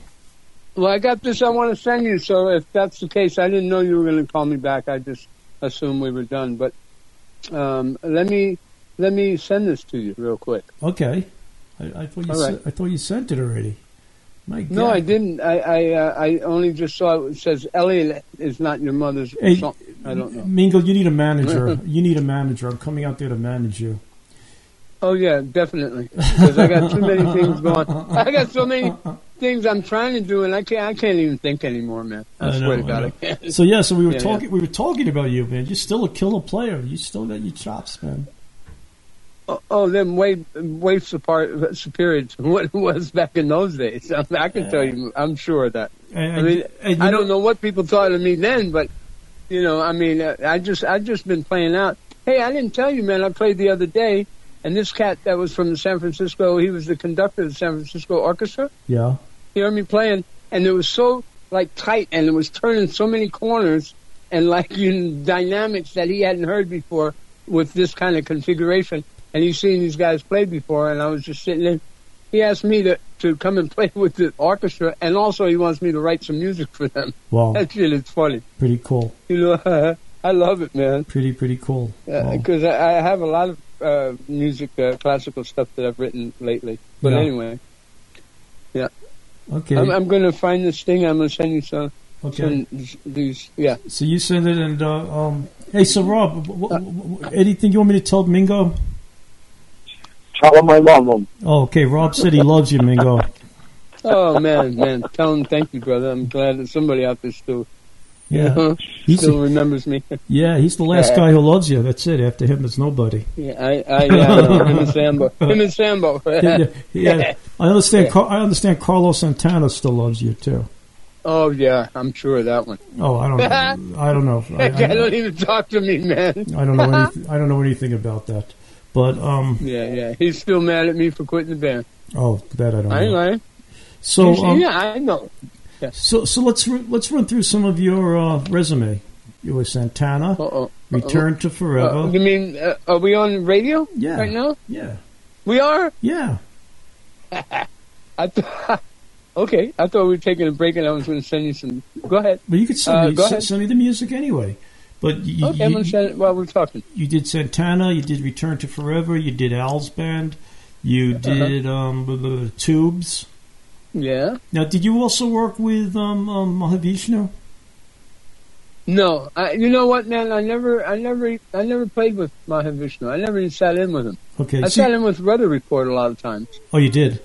Well, 0.76 0.92
I 0.92 1.00
got 1.00 1.22
this 1.24 1.42
I 1.42 1.50
want 1.50 1.76
to 1.76 1.76
send 1.82 2.06
you, 2.06 2.20
so 2.20 2.50
if 2.50 2.72
that's 2.74 3.00
the 3.00 3.08
case, 3.08 3.38
I 3.40 3.48
didn't 3.48 3.70
know 3.70 3.80
you 3.80 3.98
were 3.98 4.04
going 4.04 4.26
to 4.26 4.32
call 4.32 4.46
me 4.46 4.58
back. 4.58 4.88
I 4.88 5.00
just 5.00 5.28
assumed 5.62 6.02
we 6.02 6.12
were 6.12 6.24
done. 6.24 6.58
But 6.58 6.74
um, 7.52 7.98
let 8.04 8.28
me 8.28 8.58
let 8.98 9.14
me 9.14 9.38
send 9.38 9.68
this 9.68 9.84
to 9.86 9.98
you 9.98 10.14
real 10.18 10.38
quick. 10.38 10.64
okay, 10.82 11.26
I, 11.80 12.04
I 12.04 12.06
thought 12.08 12.28
you 12.28 12.34
right. 12.34 12.60
I 12.66 12.70
thought 12.70 12.86
you 12.86 12.98
sent 12.98 13.32
it 13.32 13.40
already. 13.40 13.76
No, 14.48 14.90
I 14.90 15.00
didn't. 15.00 15.40
I 15.42 15.60
I, 15.60 15.94
uh, 15.94 16.14
I 16.20 16.40
only 16.40 16.74
just 16.74 16.98
saw 16.98 17.24
it 17.28 17.38
says 17.38 17.66
Elliot 17.74 18.26
is 18.38 18.60
not 18.60 18.82
your 18.82 18.94
mother's. 18.94 19.34
Hey. 19.40 19.62
I 20.06 20.14
don't 20.14 20.34
know. 20.34 20.44
Mingle, 20.46 20.84
you 20.84 20.94
need 20.94 21.08
a 21.08 21.12
manager. 21.12 21.80
you 21.86 22.02
need 22.02 22.18
a 22.18 22.22
manager. 22.22 22.68
I'm 22.68 22.78
coming 22.78 23.06
out 23.06 23.18
there 23.18 23.30
to 23.30 23.36
manage 23.36 23.80
you. 23.80 24.00
Oh 25.02 25.14
yeah, 25.14 25.42
definitely. 25.42 26.10
Because 26.16 26.58
I 26.58 26.68
got 26.68 26.92
too 26.92 27.02
many 27.02 27.24
things 27.34 27.60
going. 27.60 27.90
I 27.90 28.32
got 28.32 28.50
so 28.52 28.66
many 28.66 28.94
things 29.38 29.66
I'm 29.66 29.84
trying 29.84 30.14
to 30.14 30.22
do, 30.22 30.44
and 30.44 30.56
I 30.56 30.64
can't. 30.64 30.82
I 30.82 30.94
can't 30.94 31.20
even 31.20 31.38
think 31.38 31.66
anymore, 31.66 32.06
man. 32.06 32.26
I, 32.40 32.48
I 32.48 32.52
know, 32.52 32.60
swear 32.60 32.78
to 32.78 32.84
God, 32.84 33.02
know. 33.02 33.08
I 33.08 33.12
can't. 33.12 33.54
So 33.54 33.64
yeah, 33.64 33.82
so 33.82 33.96
we 33.96 34.06
were 34.06 34.14
Yeah, 34.14 34.20
talking. 34.20 34.50
We 34.50 34.62
were 34.62 34.68
talking 34.68 35.10
about 35.10 35.30
you, 35.30 35.46
man. 35.46 35.66
You're 35.66 35.76
still 35.76 36.06
a 36.06 36.10
killer 36.10 36.40
player. 36.40 36.80
You 36.80 36.96
still 36.96 37.26
got 37.26 37.42
your 37.42 37.54
chops, 37.54 38.02
man. 38.02 38.28
Oh, 39.50 39.62
oh, 39.70 39.90
then 39.90 40.16
way 40.16 40.36
way 40.56 40.98
supar- 40.98 41.76
superior 41.76 42.22
to 42.22 42.42
what 42.44 42.66
it 42.66 42.74
was 42.74 43.12
back 43.12 43.36
in 43.36 43.50
those 43.50 43.78
days. 43.78 44.10
I, 44.10 44.26
I 44.40 44.48
can 44.48 44.72
tell 44.72 44.86
you, 44.86 45.12
I'm 45.18 45.36
sure 45.36 45.66
of 45.66 45.74
that. 45.74 45.92
And, 46.14 46.34
I 46.34 46.42
mean, 46.42 46.64
and 46.82 47.04
I 47.04 47.12
don't 47.12 47.28
know 47.28 47.40
what 47.40 47.60
people 47.60 47.84
thought 47.84 48.14
of 48.14 48.22
me 48.22 48.36
then, 48.36 48.72
but 48.72 48.90
you 49.50 49.62
know, 49.62 49.82
I 49.82 49.92
mean, 49.92 50.22
I 50.22 50.60
just 50.60 50.84
I 50.84 51.00
just 51.00 51.28
been 51.28 51.44
playing 51.44 51.76
out. 51.76 51.98
Hey, 52.26 52.42
I 52.42 52.52
didn't 52.52 52.74
tell 52.74 52.92
you, 52.92 53.04
man. 53.04 53.24
I 53.24 53.30
played 53.30 53.58
the 53.58 53.70
other 53.70 53.86
day, 53.86 54.26
and 54.64 54.76
this 54.76 54.92
cat 54.92 55.20
that 55.26 55.38
was 55.38 55.54
from 55.54 55.70
the 55.70 55.78
San 55.78 56.00
Francisco, 56.00 56.58
he 56.58 56.70
was 56.70 56.86
the 56.86 56.96
conductor 56.96 57.44
of 57.44 57.50
the 57.50 57.56
San 57.56 57.74
Francisco 57.74 58.18
Orchestra. 58.18 58.70
Yeah. 58.88 59.18
He 59.54 59.62
heard 59.62 59.74
me 59.74 59.84
playing, 59.84 60.24
and 60.52 60.66
it 60.66 60.72
was 60.72 60.88
so 60.88 61.24
like 61.52 61.76
tight, 61.76 62.08
and 62.12 62.28
it 62.28 62.32
was 62.32 62.50
turning 62.50 62.88
so 62.88 63.06
many 63.08 63.30
corners, 63.30 63.94
and 64.32 64.50
like 64.50 64.72
in 64.78 65.26
dynamics 65.26 65.94
that 65.94 66.10
he 66.10 66.22
hadn't 66.22 66.46
heard 66.46 66.70
before 66.70 67.14
with 67.48 67.74
this 67.74 67.94
kind 67.94 68.16
of 68.16 68.26
configuration. 68.26 69.04
And 69.34 69.44
he's 69.44 69.60
seen 69.60 69.80
these 69.80 69.96
guys 69.96 70.22
play 70.24 70.46
before, 70.46 70.92
and 70.92 71.02
I 71.02 71.08
was 71.08 71.24
just 71.24 71.44
sitting 71.44 71.64
there. 71.64 71.80
He 72.34 72.42
asked 72.42 72.64
me 72.64 72.82
to, 72.82 72.98
to 73.20 73.36
come 73.36 73.60
and 73.60 73.70
play 73.78 73.92
with 73.94 74.16
the 74.16 74.34
orchestra, 74.40 74.96
and 75.00 75.16
also 75.16 75.46
he 75.46 75.56
wants 75.56 75.82
me 75.84 75.92
to 75.92 76.00
write 76.00 76.24
some 76.24 76.40
music 76.40 76.68
for 76.72 76.88
them. 76.88 77.14
Wow, 77.30 77.54
That 77.58 77.72
shit 77.72 77.94
is 77.94 78.10
funny. 78.10 78.42
pretty 78.58 78.80
cool. 78.84 79.14
You 79.30 79.38
know, 79.64 79.96
I 80.24 80.32
love 80.32 80.62
it, 80.64 80.74
man. 80.74 81.04
Pretty 81.06 81.32
pretty 81.32 81.58
cool. 81.58 81.94
Wow. 82.08 82.36
Because 82.36 82.64
I, 82.64 82.98
I 82.98 83.02
have 83.02 83.22
a 83.22 83.26
lot 83.28 83.50
of 83.50 83.58
uh, 83.82 84.14
music, 84.28 84.72
uh, 84.80 84.98
classical 84.98 85.44
stuff 85.44 85.68
that 85.76 85.86
I've 85.86 86.00
written 86.00 86.34
lately. 86.40 86.80
But 87.04 87.12
Yeah. 87.14 87.20
anyway, 87.20 87.60
yeah. 88.74 88.88
Okay. 89.52 89.78
I'm, 89.78 89.92
I'm 89.92 90.08
going 90.08 90.24
to 90.24 90.32
find 90.32 90.66
this 90.66 90.82
thing. 90.82 91.06
I'm 91.06 91.18
going 91.18 91.30
to 91.30 91.36
send 91.36 91.52
you 91.52 91.62
some. 91.62 91.92
okay. 92.26 92.66
These, 93.06 93.50
yeah. 93.58 93.76
So 93.88 94.06
you 94.06 94.18
send 94.18 94.48
it, 94.48 94.58
and 94.58 94.82
uh, 94.82 95.28
um, 95.28 95.48
hey, 95.72 95.84
so 95.84 96.02
Rob, 96.02 96.48
w- 96.48 96.68
w- 96.70 96.92
w- 97.20 97.30
anything 97.38 97.74
you 97.74 97.80
want 97.80 97.90
me 97.92 98.00
to 98.00 98.06
tell 98.06 98.24
Mingo? 98.26 98.74
Tell 100.44 100.56
him 100.60 100.70
I 100.70 100.78
love 100.80 101.08
him. 101.08 101.28
Oh, 101.46 101.62
okay. 101.64 101.86
Rob 101.86 102.16
said 102.16 102.34
he 102.34 102.42
loves 102.42 102.72
you, 102.72 102.80
Mingo. 102.80 103.22
Oh 104.04 104.38
man, 104.40 104.76
man. 104.76 105.02
Tell 105.14 105.34
him 105.34 105.46
thank 105.46 105.74
you, 105.74 105.80
brother. 105.80 106.12
I'm 106.12 106.28
glad 106.28 106.58
that 106.58 106.68
somebody 106.68 107.06
out 107.06 107.22
there 107.22 107.32
still, 107.32 107.66
Yeah, 108.30 108.48
uh, 108.54 108.76
he's 109.06 109.20
still 109.22 109.40
remembers 109.40 109.88
me. 109.88 110.04
yeah, 110.28 110.58
he's 110.58 110.76
the 110.76 110.84
last 110.84 111.12
Yeah. 111.12 111.16
guy 111.16 111.32
who 111.32 111.40
loves 111.40 111.70
you. 111.70 111.82
That's 111.82 112.06
it. 112.08 112.20
After 112.20 112.46
him, 112.46 112.66
it's 112.66 112.78
nobody. 112.78 113.24
yeah, 113.38 113.54
I, 113.58 113.72
I, 113.90 114.04
yeah, 114.04 114.32
I 114.34 114.42
know. 114.42 114.66
Him 114.66 114.80
and 114.80 114.90
Sambo. 114.90 115.30
Him 115.40 115.62
and 115.62 115.72
Sambo. 115.74 116.22
yeah, 116.28 116.66
yeah. 116.92 117.34
I 117.62 117.68
understand. 117.68 118.12
Car- 118.12 118.30
I 118.30 118.42
understand. 118.42 118.82
Carlos 118.82 119.20
Santana 119.20 119.70
still 119.70 119.94
loves 119.94 120.22
you 120.22 120.34
too. 120.34 120.68
oh 121.24 121.52
yeah, 121.52 121.88
I'm 121.96 122.12
sure 122.12 122.40
of 122.40 122.46
that 122.46 122.68
one. 122.68 122.80
Oh, 123.00 123.18
I 123.18 123.28
don't. 123.30 123.38
Know. 123.38 124.00
I 124.00 124.12
don't 124.12 124.26
know. 124.26 124.44
I, 124.58 124.68
That 124.68 124.92
I, 124.92 124.96
don't 124.96 125.14
even 125.14 125.34
talk 125.38 125.70
to 125.70 125.80
me, 125.80 126.00
man. 126.00 126.34
I 126.58 126.66
don't 126.66 126.76
know. 126.76 126.92
Anything, 126.92 127.30
I 127.30 127.38
don't 127.38 127.48
know 127.48 127.62
anything 127.62 127.94
about 127.94 128.28
that. 128.28 128.54
But 128.94 129.18
um. 129.18 129.58
Yeah, 129.62 129.92
yeah. 129.94 130.14
He's 130.18 130.40
still 130.40 130.62
mad 130.62 130.88
at 130.88 130.96
me 130.96 131.10
for 131.10 131.24
quitting 131.26 131.50
the 131.50 131.56
band. 131.56 131.86
Oh, 132.16 132.42
that 132.56 132.76
I 132.76 132.82
don't 132.82 132.92
I 132.92 133.06
know. 133.06 133.12
lying. 133.12 133.42
So 134.02 134.36
um, 134.46 134.60
yeah, 134.60 134.78
I 134.78 135.00
know. 135.00 135.30
So 135.92 136.24
so 136.26 136.42
let's 136.42 136.68
let's 136.68 137.12
run 137.12 137.26
through 137.26 137.44
some 137.44 137.66
of 137.66 137.80
your 137.80 138.18
uh, 138.18 138.40
resume. 138.50 139.02
You 139.44 139.56
were 139.56 139.66
Santana, 139.66 140.34
Uh-oh. 140.40 140.72
Return 140.92 141.38
to 141.40 141.50
Forever. 141.50 141.90
Uh, 141.90 142.08
you 142.12 142.20
mean, 142.22 142.56
uh, 142.56 142.76
are 142.88 142.98
we 143.00 143.14
on 143.14 143.44
radio 143.44 143.86
yeah, 143.94 144.18
right 144.18 144.32
now? 144.32 144.56
yeah, 144.70 144.96
We 145.44 145.60
are? 145.60 145.92
yeah. 146.00 146.38
I 147.32 148.28
th- 148.28 148.48
okay, 149.38 149.74
I 149.78 149.88
thought 149.88 150.04
we 150.04 150.10
were 150.10 150.18
taking 150.18 150.48
a 150.48 150.52
break 150.52 150.76
and 150.78 150.88
I 150.88 150.92
was 150.92 151.06
going 151.06 151.22
to 151.22 151.28
send 151.28 151.44
you 151.44 151.54
some. 151.54 151.84
Go 152.08 152.18
ahead. 152.18 152.40
But 152.48 152.60
you 152.60 152.68
could 152.68 152.78
send, 152.78 152.98
Uh, 152.98 153.08
me, 153.10 153.16
go 153.16 153.24
send, 153.24 153.32
ahead. 153.34 153.44
send 153.44 153.60
me 153.62 153.66
the 153.66 153.76
music 153.76 154.12
anyway. 154.14 154.56
But 155.04 155.26
you, 155.26 155.46
Okay, 155.48 155.66
I'm 155.66 155.72
going 155.74 155.84
to 155.84 155.90
send 155.90 156.10
it 156.12 156.18
while 156.18 156.34
we're 156.34 156.46
talking. 156.46 156.82
you 156.96 157.08
did 157.08 157.28
Santana, 157.28 157.92
you 157.92 158.02
did 158.02 158.22
Return 158.22 158.58
to 158.60 158.68
Forever, 158.68 159.18
you 159.18 159.32
did 159.32 159.52
Al's 159.52 159.90
band, 159.90 160.38
you 160.82 161.16
Uh-huh. 161.24 161.48
did 161.48 161.66
um, 161.68 162.06
blah, 162.06 162.16
blah, 162.16 162.36
blah, 162.38 162.50
Tubes. 162.58 163.26
Yeah. 163.94 164.38
Now, 164.52 164.64
did 164.64 164.84
you 164.86 165.02
also 165.04 165.28
work 165.28 165.60
with 165.60 165.96
um, 165.96 166.30
um, 166.30 166.58
Mahavishnu? 166.60 167.30
No, 168.86 169.30
I, 169.36 169.52
you 169.54 169.70
know 169.70 169.88
what, 169.88 170.08
man? 170.08 170.32
I 170.32 170.42
never, 170.42 170.86
I 170.86 170.98
never, 170.98 171.38
I 171.54 171.64
never 171.64 171.86
played 171.86 172.16
with 172.18 172.32
Mahavishnu. 172.48 173.10
I 173.10 173.18
never 173.18 173.40
even 173.40 173.50
sat 173.52 173.78
in 173.78 173.94
with 173.94 174.08
him. 174.08 174.18
Okay. 174.40 174.60
I 174.64 174.68
see- 174.68 174.82
sat 174.82 174.92
in 174.92 175.04
with 175.04 175.20
Weather 175.20 175.48
Report 175.48 175.88
a 175.88 175.94
lot 175.94 176.12
of 176.12 176.22
times. 176.22 176.48
oh, 176.74 176.78
you 176.80 176.90
did. 176.90 177.22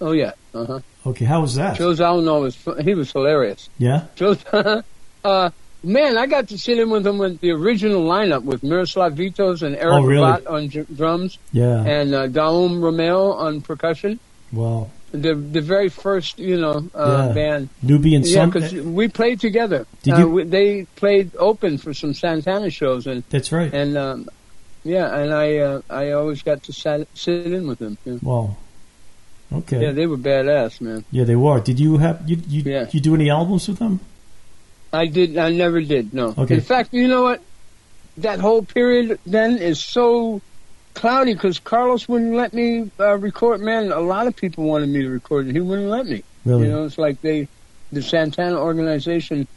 Oh 0.00 0.12
yeah. 0.12 0.32
Uh 0.52 0.64
huh. 0.66 0.80
Okay, 1.06 1.24
how 1.24 1.40
was 1.40 1.54
that? 1.54 1.76
Joe 1.78 1.92
Zawinul 1.92 2.40
was 2.42 2.84
he 2.84 2.94
was 2.94 3.12
hilarious. 3.12 3.68
Yeah. 3.78 4.06
Joe, 4.16 4.36
uh, 5.24 5.50
man, 5.84 6.16
I 6.18 6.26
got 6.26 6.48
to 6.48 6.58
sit 6.58 6.78
in 6.78 6.90
with 6.90 7.04
them 7.04 7.18
with 7.18 7.40
the 7.40 7.50
original 7.52 8.02
lineup 8.04 8.42
with 8.44 8.62
Miroslav 8.62 9.14
Vitous 9.14 9.62
and 9.62 9.76
Eric 9.76 9.92
Oh, 9.94 10.02
really? 10.02 10.46
On 10.46 10.68
dr- 10.68 10.96
drums 10.96 11.38
Yeah. 11.52 11.84
and 11.84 12.14
uh, 12.14 12.28
Daum 12.28 12.82
Romeo 12.82 13.32
on 13.32 13.60
percussion. 13.60 14.18
Wow. 14.52 14.90
The 15.12 15.34
the 15.34 15.60
very 15.60 15.88
first 15.90 16.38
you 16.40 16.56
know 16.60 16.88
uh, 16.94 17.26
Yeah. 17.28 17.34
band. 17.34 17.68
Nubian 17.82 18.22
Yeah, 18.24 18.46
because 18.46 18.72
we 18.72 19.06
played 19.08 19.38
together. 19.40 19.86
Did 20.02 20.14
uh, 20.14 20.18
you- 20.18 20.28
we, 20.30 20.44
they 20.44 20.84
played 20.96 21.36
open 21.36 21.78
for 21.78 21.94
some 21.94 22.14
Santana 22.14 22.70
shows 22.70 23.06
and 23.06 23.22
That's 23.30 23.52
right. 23.52 23.72
and 23.72 23.96
um, 23.96 24.28
yeah, 24.82 25.14
and 25.16 25.32
I 25.32 25.58
uh, 25.58 25.80
I 25.88 26.10
always 26.12 26.42
got 26.42 26.64
to 26.64 26.72
sat, 26.72 27.06
sit 27.14 27.46
in 27.52 27.66
with 27.68 27.78
them. 27.78 27.96
Yeah. 28.04 28.18
Wow. 28.22 28.56
Okay. 29.52 29.80
yeah, 29.82 29.92
they 29.92 30.06
were 30.06 30.16
badass, 30.18 30.80
man. 30.80 31.04
Yeah, 31.12 31.22
they 31.24 31.36
were. 31.36 31.60
Did 31.60 31.78
you 31.78 31.98
have 31.98 32.28
you 32.28 32.36
you, 32.48 32.62
Yeah. 32.66 32.88
you 32.90 33.00
do 33.00 33.14
any 33.14 33.30
albums 33.30 33.68
with 33.68 33.78
them? 33.78 34.00
I 34.94 35.06
did. 35.06 35.36
I 35.36 35.50
never 35.50 35.80
did. 35.80 36.14
No. 36.14 36.34
Okay. 36.36 36.54
In 36.54 36.60
fact, 36.60 36.90
you 36.92 37.08
know 37.08 37.22
what? 37.22 37.42
That 38.18 38.38
whole 38.40 38.62
period 38.62 39.18
then 39.26 39.58
is 39.58 39.84
so 39.84 40.40
cloudy 40.94 41.34
because 41.34 41.58
Carlos 41.58 42.08
wouldn't 42.08 42.34
let 42.34 42.54
me 42.54 42.90
uh, 42.98 43.18
record. 43.18 43.60
Man, 43.60 43.90
a 43.90 44.00
lot 44.00 44.26
of 44.26 44.36
people 44.36 44.64
wanted 44.64 44.88
me 44.88 45.02
to 45.02 45.08
record, 45.08 45.46
and 45.46 45.56
he 45.56 45.60
wouldn't 45.60 45.88
let 45.88 46.06
me. 46.06 46.22
Really? 46.44 46.66
You 46.66 46.72
know, 46.72 46.84
it's 46.84 46.98
like 46.98 47.20
they, 47.20 47.48
the 47.90 48.02
Santana 48.02 48.56
organization, 48.56 49.48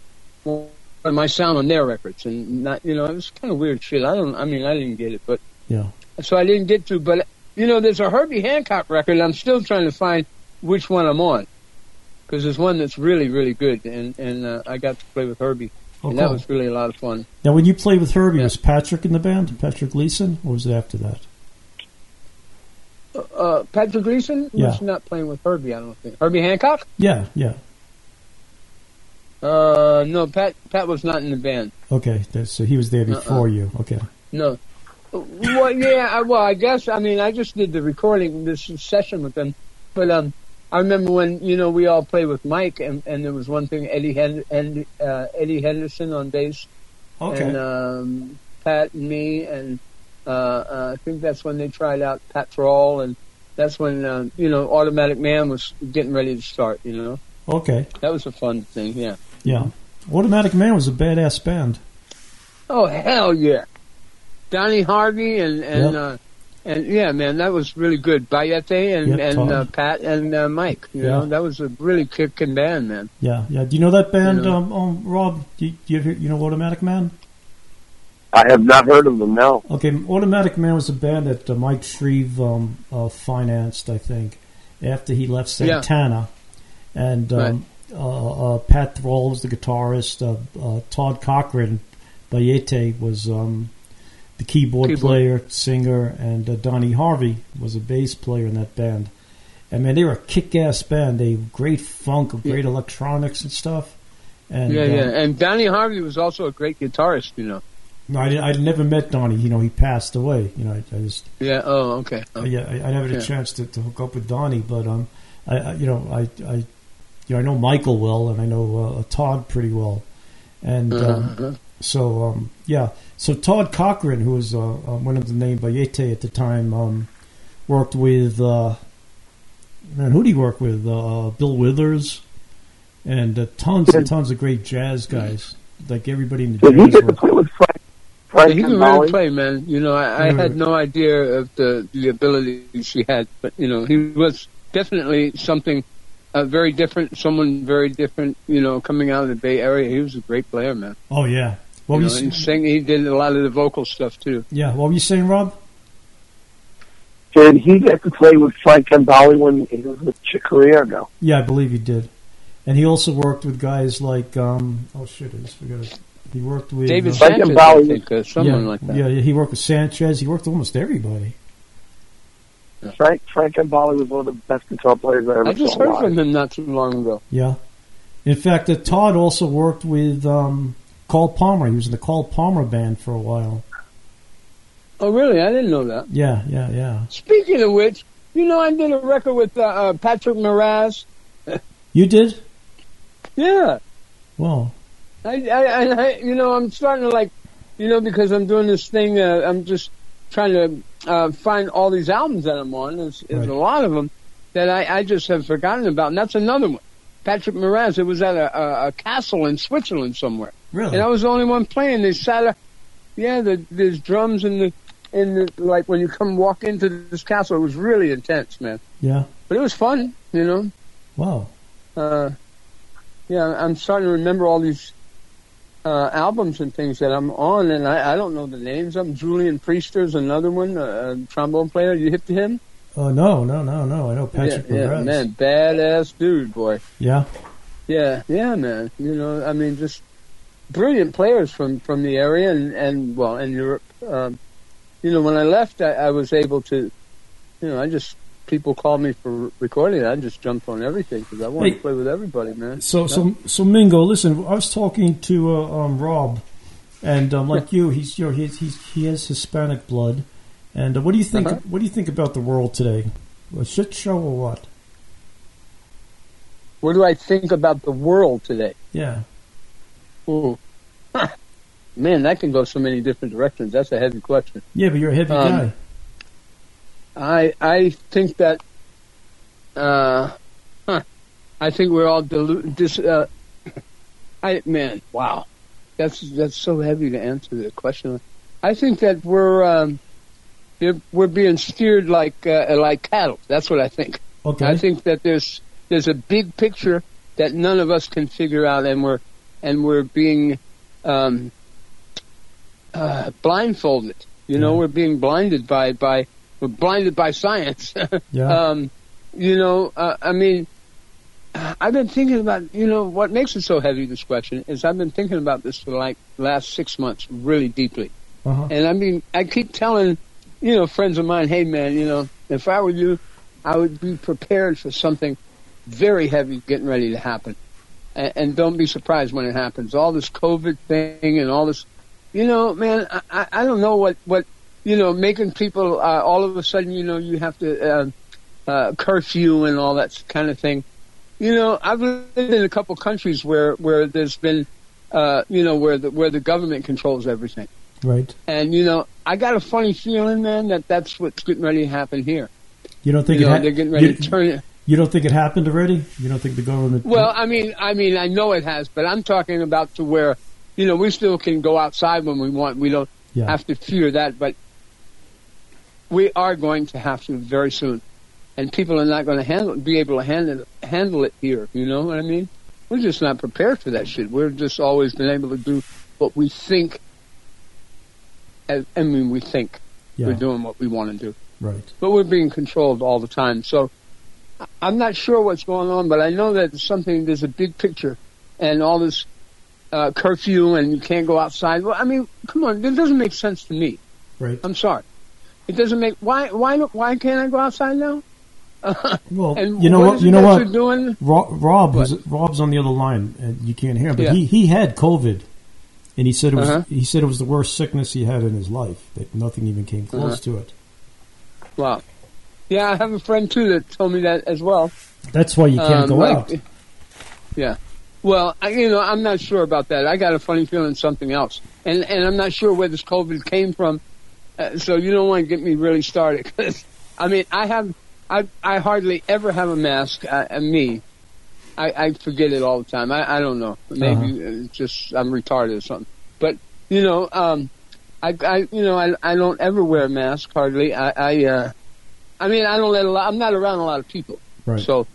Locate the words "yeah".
5.68-5.92, 18.40-18.44, 24.54-24.68, 26.98-27.26, 27.34-27.54, 35.72-36.10, 58.94-59.16, 59.44-59.68, 63.34-63.64, 65.94-66.18, 66.86-67.12, 71.04-71.10, 73.22-73.46, 73.50-73.64, 74.44-74.56, 85.78-85.82, 104.74-104.82, 104.86-105.10, 111.40-111.62, 112.44-112.62, 122.66-122.90, 138.36-138.48, 151.26-151.56, 154.52-154.74, 161.22-161.40, 168.64-168.68, 168.98-169.08, 169.08-169.22, 177.32-177.56, 186.10-186.42, 186.48-186.70, 186.72-187.08, 193.36-193.80, 213.16-213.42, 219.02-219.24, 223.30-223.46, 234.70-234.92, 234.92-235.02, 237.00-237.26, 237.88-238.24, 238.28-238.56, 253.02-253.08, 268.92-269.22, 274.76-274.90, 304.74-304.80, 308.32-308.70, 363.34-363.46, 380.16-380.28, 404.26-404.34, 412.70-412.92, 417.56-417.76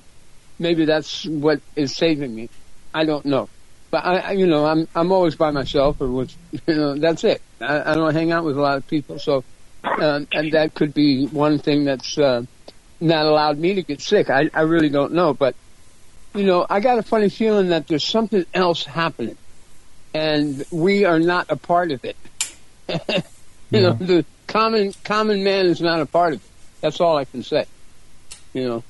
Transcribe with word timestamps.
maybe 0.59 0.85
that's 0.85 1.27
what 1.27 1.61
is 1.77 1.95
saving 1.95 2.35
me. 2.35 2.49
I 2.95 3.05
don't 3.05 3.25
know. 3.25 3.49
But 3.91 4.07
I, 4.07 4.33
you 4.33 4.47
know, 4.47 4.65
I'm 4.65 4.89
I'm 4.95 5.13
always 5.13 5.37
by 5.37 5.51
myself, 5.51 6.01
or 6.01 6.09
with, 6.09 6.35
you 6.67 6.75
know, 6.75 6.97
that's 6.97 7.25
it. 7.25 7.43
I, 7.61 7.93
I 7.93 7.95
don't 7.95 8.15
hang 8.15 8.33
out 8.33 8.45
with 8.45 8.57
a 8.57 8.61
lot 8.61 8.79
of 8.79 8.87
people, 8.89 9.19
so 9.19 9.45
um, 9.85 10.27
and 10.33 10.53
that 10.53 10.75
could 10.75 10.95
be 10.95 11.27
one 11.27 11.59
thing 11.59 11.85
that's 11.85 12.17
uh, 12.17 12.45
not 13.01 13.27
allowed 13.27 13.59
me 13.59 13.75
to 13.75 13.83
get 13.83 14.01
sick. 14.01 14.31
I 14.31 14.49
I 14.55 14.63
really 14.63 14.89
don't 14.89 15.13
know, 15.13 15.35
but 15.35 15.55
you 16.35 16.45
know, 16.45 16.67
I 16.69 16.81
got 16.81 16.99
a 16.99 17.03
funny 17.03 17.29
feeling 17.29 17.69
that 17.69 17.87
there's 17.87 18.05
something 18.05 18.47
else 18.55 18.85
happening, 18.85 19.37
and 20.15 20.65
we 20.71 21.05
are 21.05 21.19
not 21.19 21.51
a 21.51 21.57
part 21.57 21.93
of 21.93 22.03
it. 22.05 22.17
you 23.71 23.81
know, 23.81 23.93
the 23.93 24.25
common 24.47 24.95
common 25.05 25.45
man 25.45 25.67
is 25.67 25.83
not 25.83 26.01
a 26.01 26.07
part 26.07 26.35
of 26.35 26.41
it. 26.43 26.52
That's 26.83 27.01
all 27.01 27.17
I 27.17 27.25
can 27.25 27.43
say. 27.43 27.65
You 28.53 28.69
know. 28.69 28.85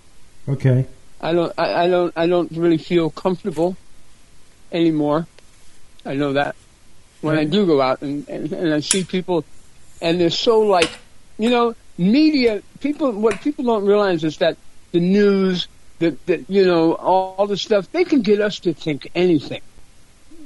Okay. 0.48 0.86
I 1.20 1.32
don't, 1.32 1.52
I, 1.56 1.84
I 1.84 1.88
don't, 1.88 2.12
I 2.16 2.26
don't 2.26 2.50
really 2.50 2.78
feel 2.78 3.08
comfortable 3.10 3.76
anymore. 4.72 5.28
I 6.04 6.14
know 6.14 6.32
that 6.32 6.56
when 7.20 7.38
I 7.38 7.44
do 7.44 7.64
go 7.64 7.80
out 7.80 8.02
and, 8.02 8.28
and, 8.28 8.52
and 8.52 8.74
I 8.74 8.80
see 8.80 9.04
people, 9.04 9.44
and 10.00 10.20
they're 10.20 10.30
so 10.30 10.60
like, 10.62 10.90
you 11.38 11.48
know, 11.48 11.76
media. 11.96 12.60
People, 12.80 13.12
what 13.12 13.40
people 13.40 13.64
don't 13.64 13.86
realize 13.86 14.24
is 14.24 14.38
that 14.38 14.56
the 14.90 14.98
news, 14.98 15.68
that 16.00 16.26
that 16.26 16.50
you 16.50 16.64
know, 16.64 16.94
all, 16.94 17.36
all 17.38 17.46
the 17.46 17.56
stuff, 17.56 17.90
they 17.92 18.02
can 18.02 18.22
get 18.22 18.40
us 18.40 18.58
to 18.60 18.74
think 18.74 19.08
anything. 19.14 19.60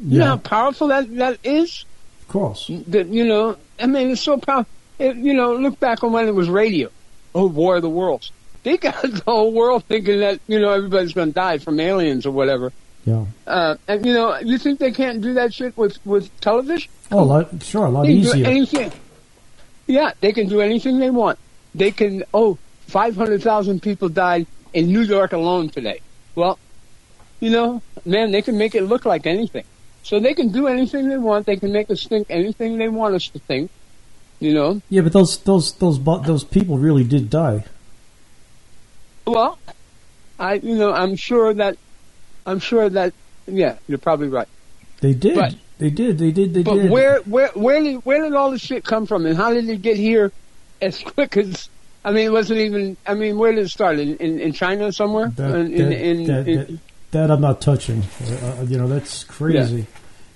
You 0.02 0.18
know 0.18 0.24
Yeah. 0.24 0.30
how 0.32 0.36
powerful 0.36 0.88
that 0.88 1.16
that 1.16 1.38
is. 1.42 1.86
Of 2.22 2.28
course. 2.28 2.70
That 2.88 3.06
you 3.06 3.24
know, 3.24 3.56
I 3.80 3.86
mean, 3.86 4.10
it's 4.10 4.20
so 4.20 4.36
powerful. 4.36 4.70
It, 4.98 5.16
you 5.16 5.32
know, 5.32 5.54
look 5.56 5.80
back 5.80 6.04
on 6.04 6.12
when 6.12 6.28
it 6.28 6.34
was 6.34 6.50
radio. 6.50 6.90
Oh, 7.36 7.46
War 7.46 7.76
of 7.76 7.82
the 7.82 7.90
Worlds. 7.90 8.32
They 8.62 8.78
got 8.78 9.00
the 9.02 9.22
whole 9.26 9.52
world 9.52 9.84
thinking 9.84 10.20
that 10.20 10.40
you 10.48 10.58
know 10.58 10.70
everybody's 10.72 11.12
going 11.12 11.28
to 11.28 11.34
die 11.34 11.58
from 11.58 11.78
aliens 11.78 12.24
or 12.26 12.30
whatever. 12.32 12.72
Yeah. 13.04 13.26
Uh, 13.46 13.76
and 13.86 14.04
you 14.04 14.12
know, 14.14 14.36
you 14.38 14.58
think 14.58 14.80
they 14.80 14.90
can't 14.90 15.20
do 15.20 15.34
that 15.34 15.54
shit 15.54 15.76
with 15.76 16.04
with 16.06 16.28
television? 16.40 16.90
Oh, 17.12 17.20
a 17.20 17.24
lot, 17.24 17.62
sure, 17.62 17.86
a 17.86 17.90
lot 17.90 18.06
They 18.06 18.14
easier. 18.14 18.46
anything. 18.46 18.90
Yeah, 19.86 20.12
they 20.20 20.32
can 20.32 20.48
do 20.48 20.60
anything 20.60 20.98
they 20.98 21.10
want. 21.10 21.38
They 21.74 21.90
can. 21.92 22.24
oh, 22.34 22.52
Oh, 22.52 22.58
five 22.88 23.14
hundred 23.16 23.42
thousand 23.42 23.82
people 23.82 24.08
died 24.08 24.46
in 24.72 24.86
New 24.86 25.02
York 25.02 25.32
alone 25.32 25.68
today. 25.68 26.00
Well, 26.34 26.58
you 27.40 27.50
know, 27.50 27.82
man, 28.04 28.30
they 28.32 28.42
can 28.42 28.56
make 28.58 28.74
it 28.74 28.82
look 28.82 29.04
like 29.04 29.26
anything. 29.26 29.64
So 30.02 30.18
they 30.20 30.34
can 30.34 30.48
do 30.48 30.66
anything 30.68 31.08
they 31.08 31.18
want. 31.18 31.46
They 31.46 31.56
can 31.56 31.72
make 31.72 31.90
us 31.90 32.06
think 32.06 32.28
anything 32.30 32.78
they 32.78 32.88
want 32.88 33.14
us 33.14 33.28
to 33.28 33.38
think. 33.40 33.70
You 34.40 34.52
know. 34.54 34.82
Yeah, 34.90 35.02
but 35.02 35.12
those 35.12 35.38
those 35.38 35.72
those 35.74 36.02
those 36.02 36.44
people 36.44 36.78
really 36.78 37.04
did 37.04 37.30
die. 37.30 37.64
Well, 39.26 39.58
I, 40.38 40.54
you 40.54 40.76
know, 40.76 40.92
I'm 40.92 41.16
sure 41.16 41.52
that, 41.54 41.76
I'm 42.44 42.60
sure 42.60 42.88
that, 42.88 43.12
yeah, 43.46 43.76
you're 43.88 43.98
probably 43.98 44.28
right. 44.28 44.48
They 45.00 45.14
did. 45.14 45.34
But- 45.34 45.54
they 45.78 45.90
did. 45.90 46.16
They 46.18 46.30
did. 46.30 46.54
They 46.54 46.62
But 46.62 46.74
did. 46.76 46.90
where, 46.90 47.18
where, 47.20 47.48
where 47.48 47.82
did, 47.82 47.96
where 48.06 48.22
did 48.22 48.32
all 48.32 48.50
this 48.50 48.62
shit 48.62 48.82
come 48.82 49.04
from, 49.04 49.26
and 49.26 49.36
how 49.36 49.52
did 49.52 49.68
it 49.68 49.82
get 49.82 49.98
here 49.98 50.32
as 50.80 51.02
quick 51.02 51.36
as? 51.36 51.68
I 52.02 52.12
mean, 52.12 52.24
it 52.24 52.32
wasn't 52.32 52.60
even. 52.60 52.96
I 53.06 53.12
mean, 53.12 53.36
where 53.36 53.52
did 53.52 53.66
it 53.66 53.68
start? 53.68 53.98
In 53.98 54.16
in, 54.16 54.40
in 54.40 54.52
China 54.54 54.90
somewhere? 54.90 55.28
That, 55.36 55.54
in, 55.54 55.72
that, 55.76 55.92
in, 55.92 56.24
that, 56.24 56.78
that, 57.10 57.30
I'm 57.30 57.42
not 57.42 57.60
touching. 57.60 58.04
Uh, 58.24 58.64
you 58.66 58.78
know, 58.78 58.88
that's 58.88 59.24
crazy. 59.24 59.86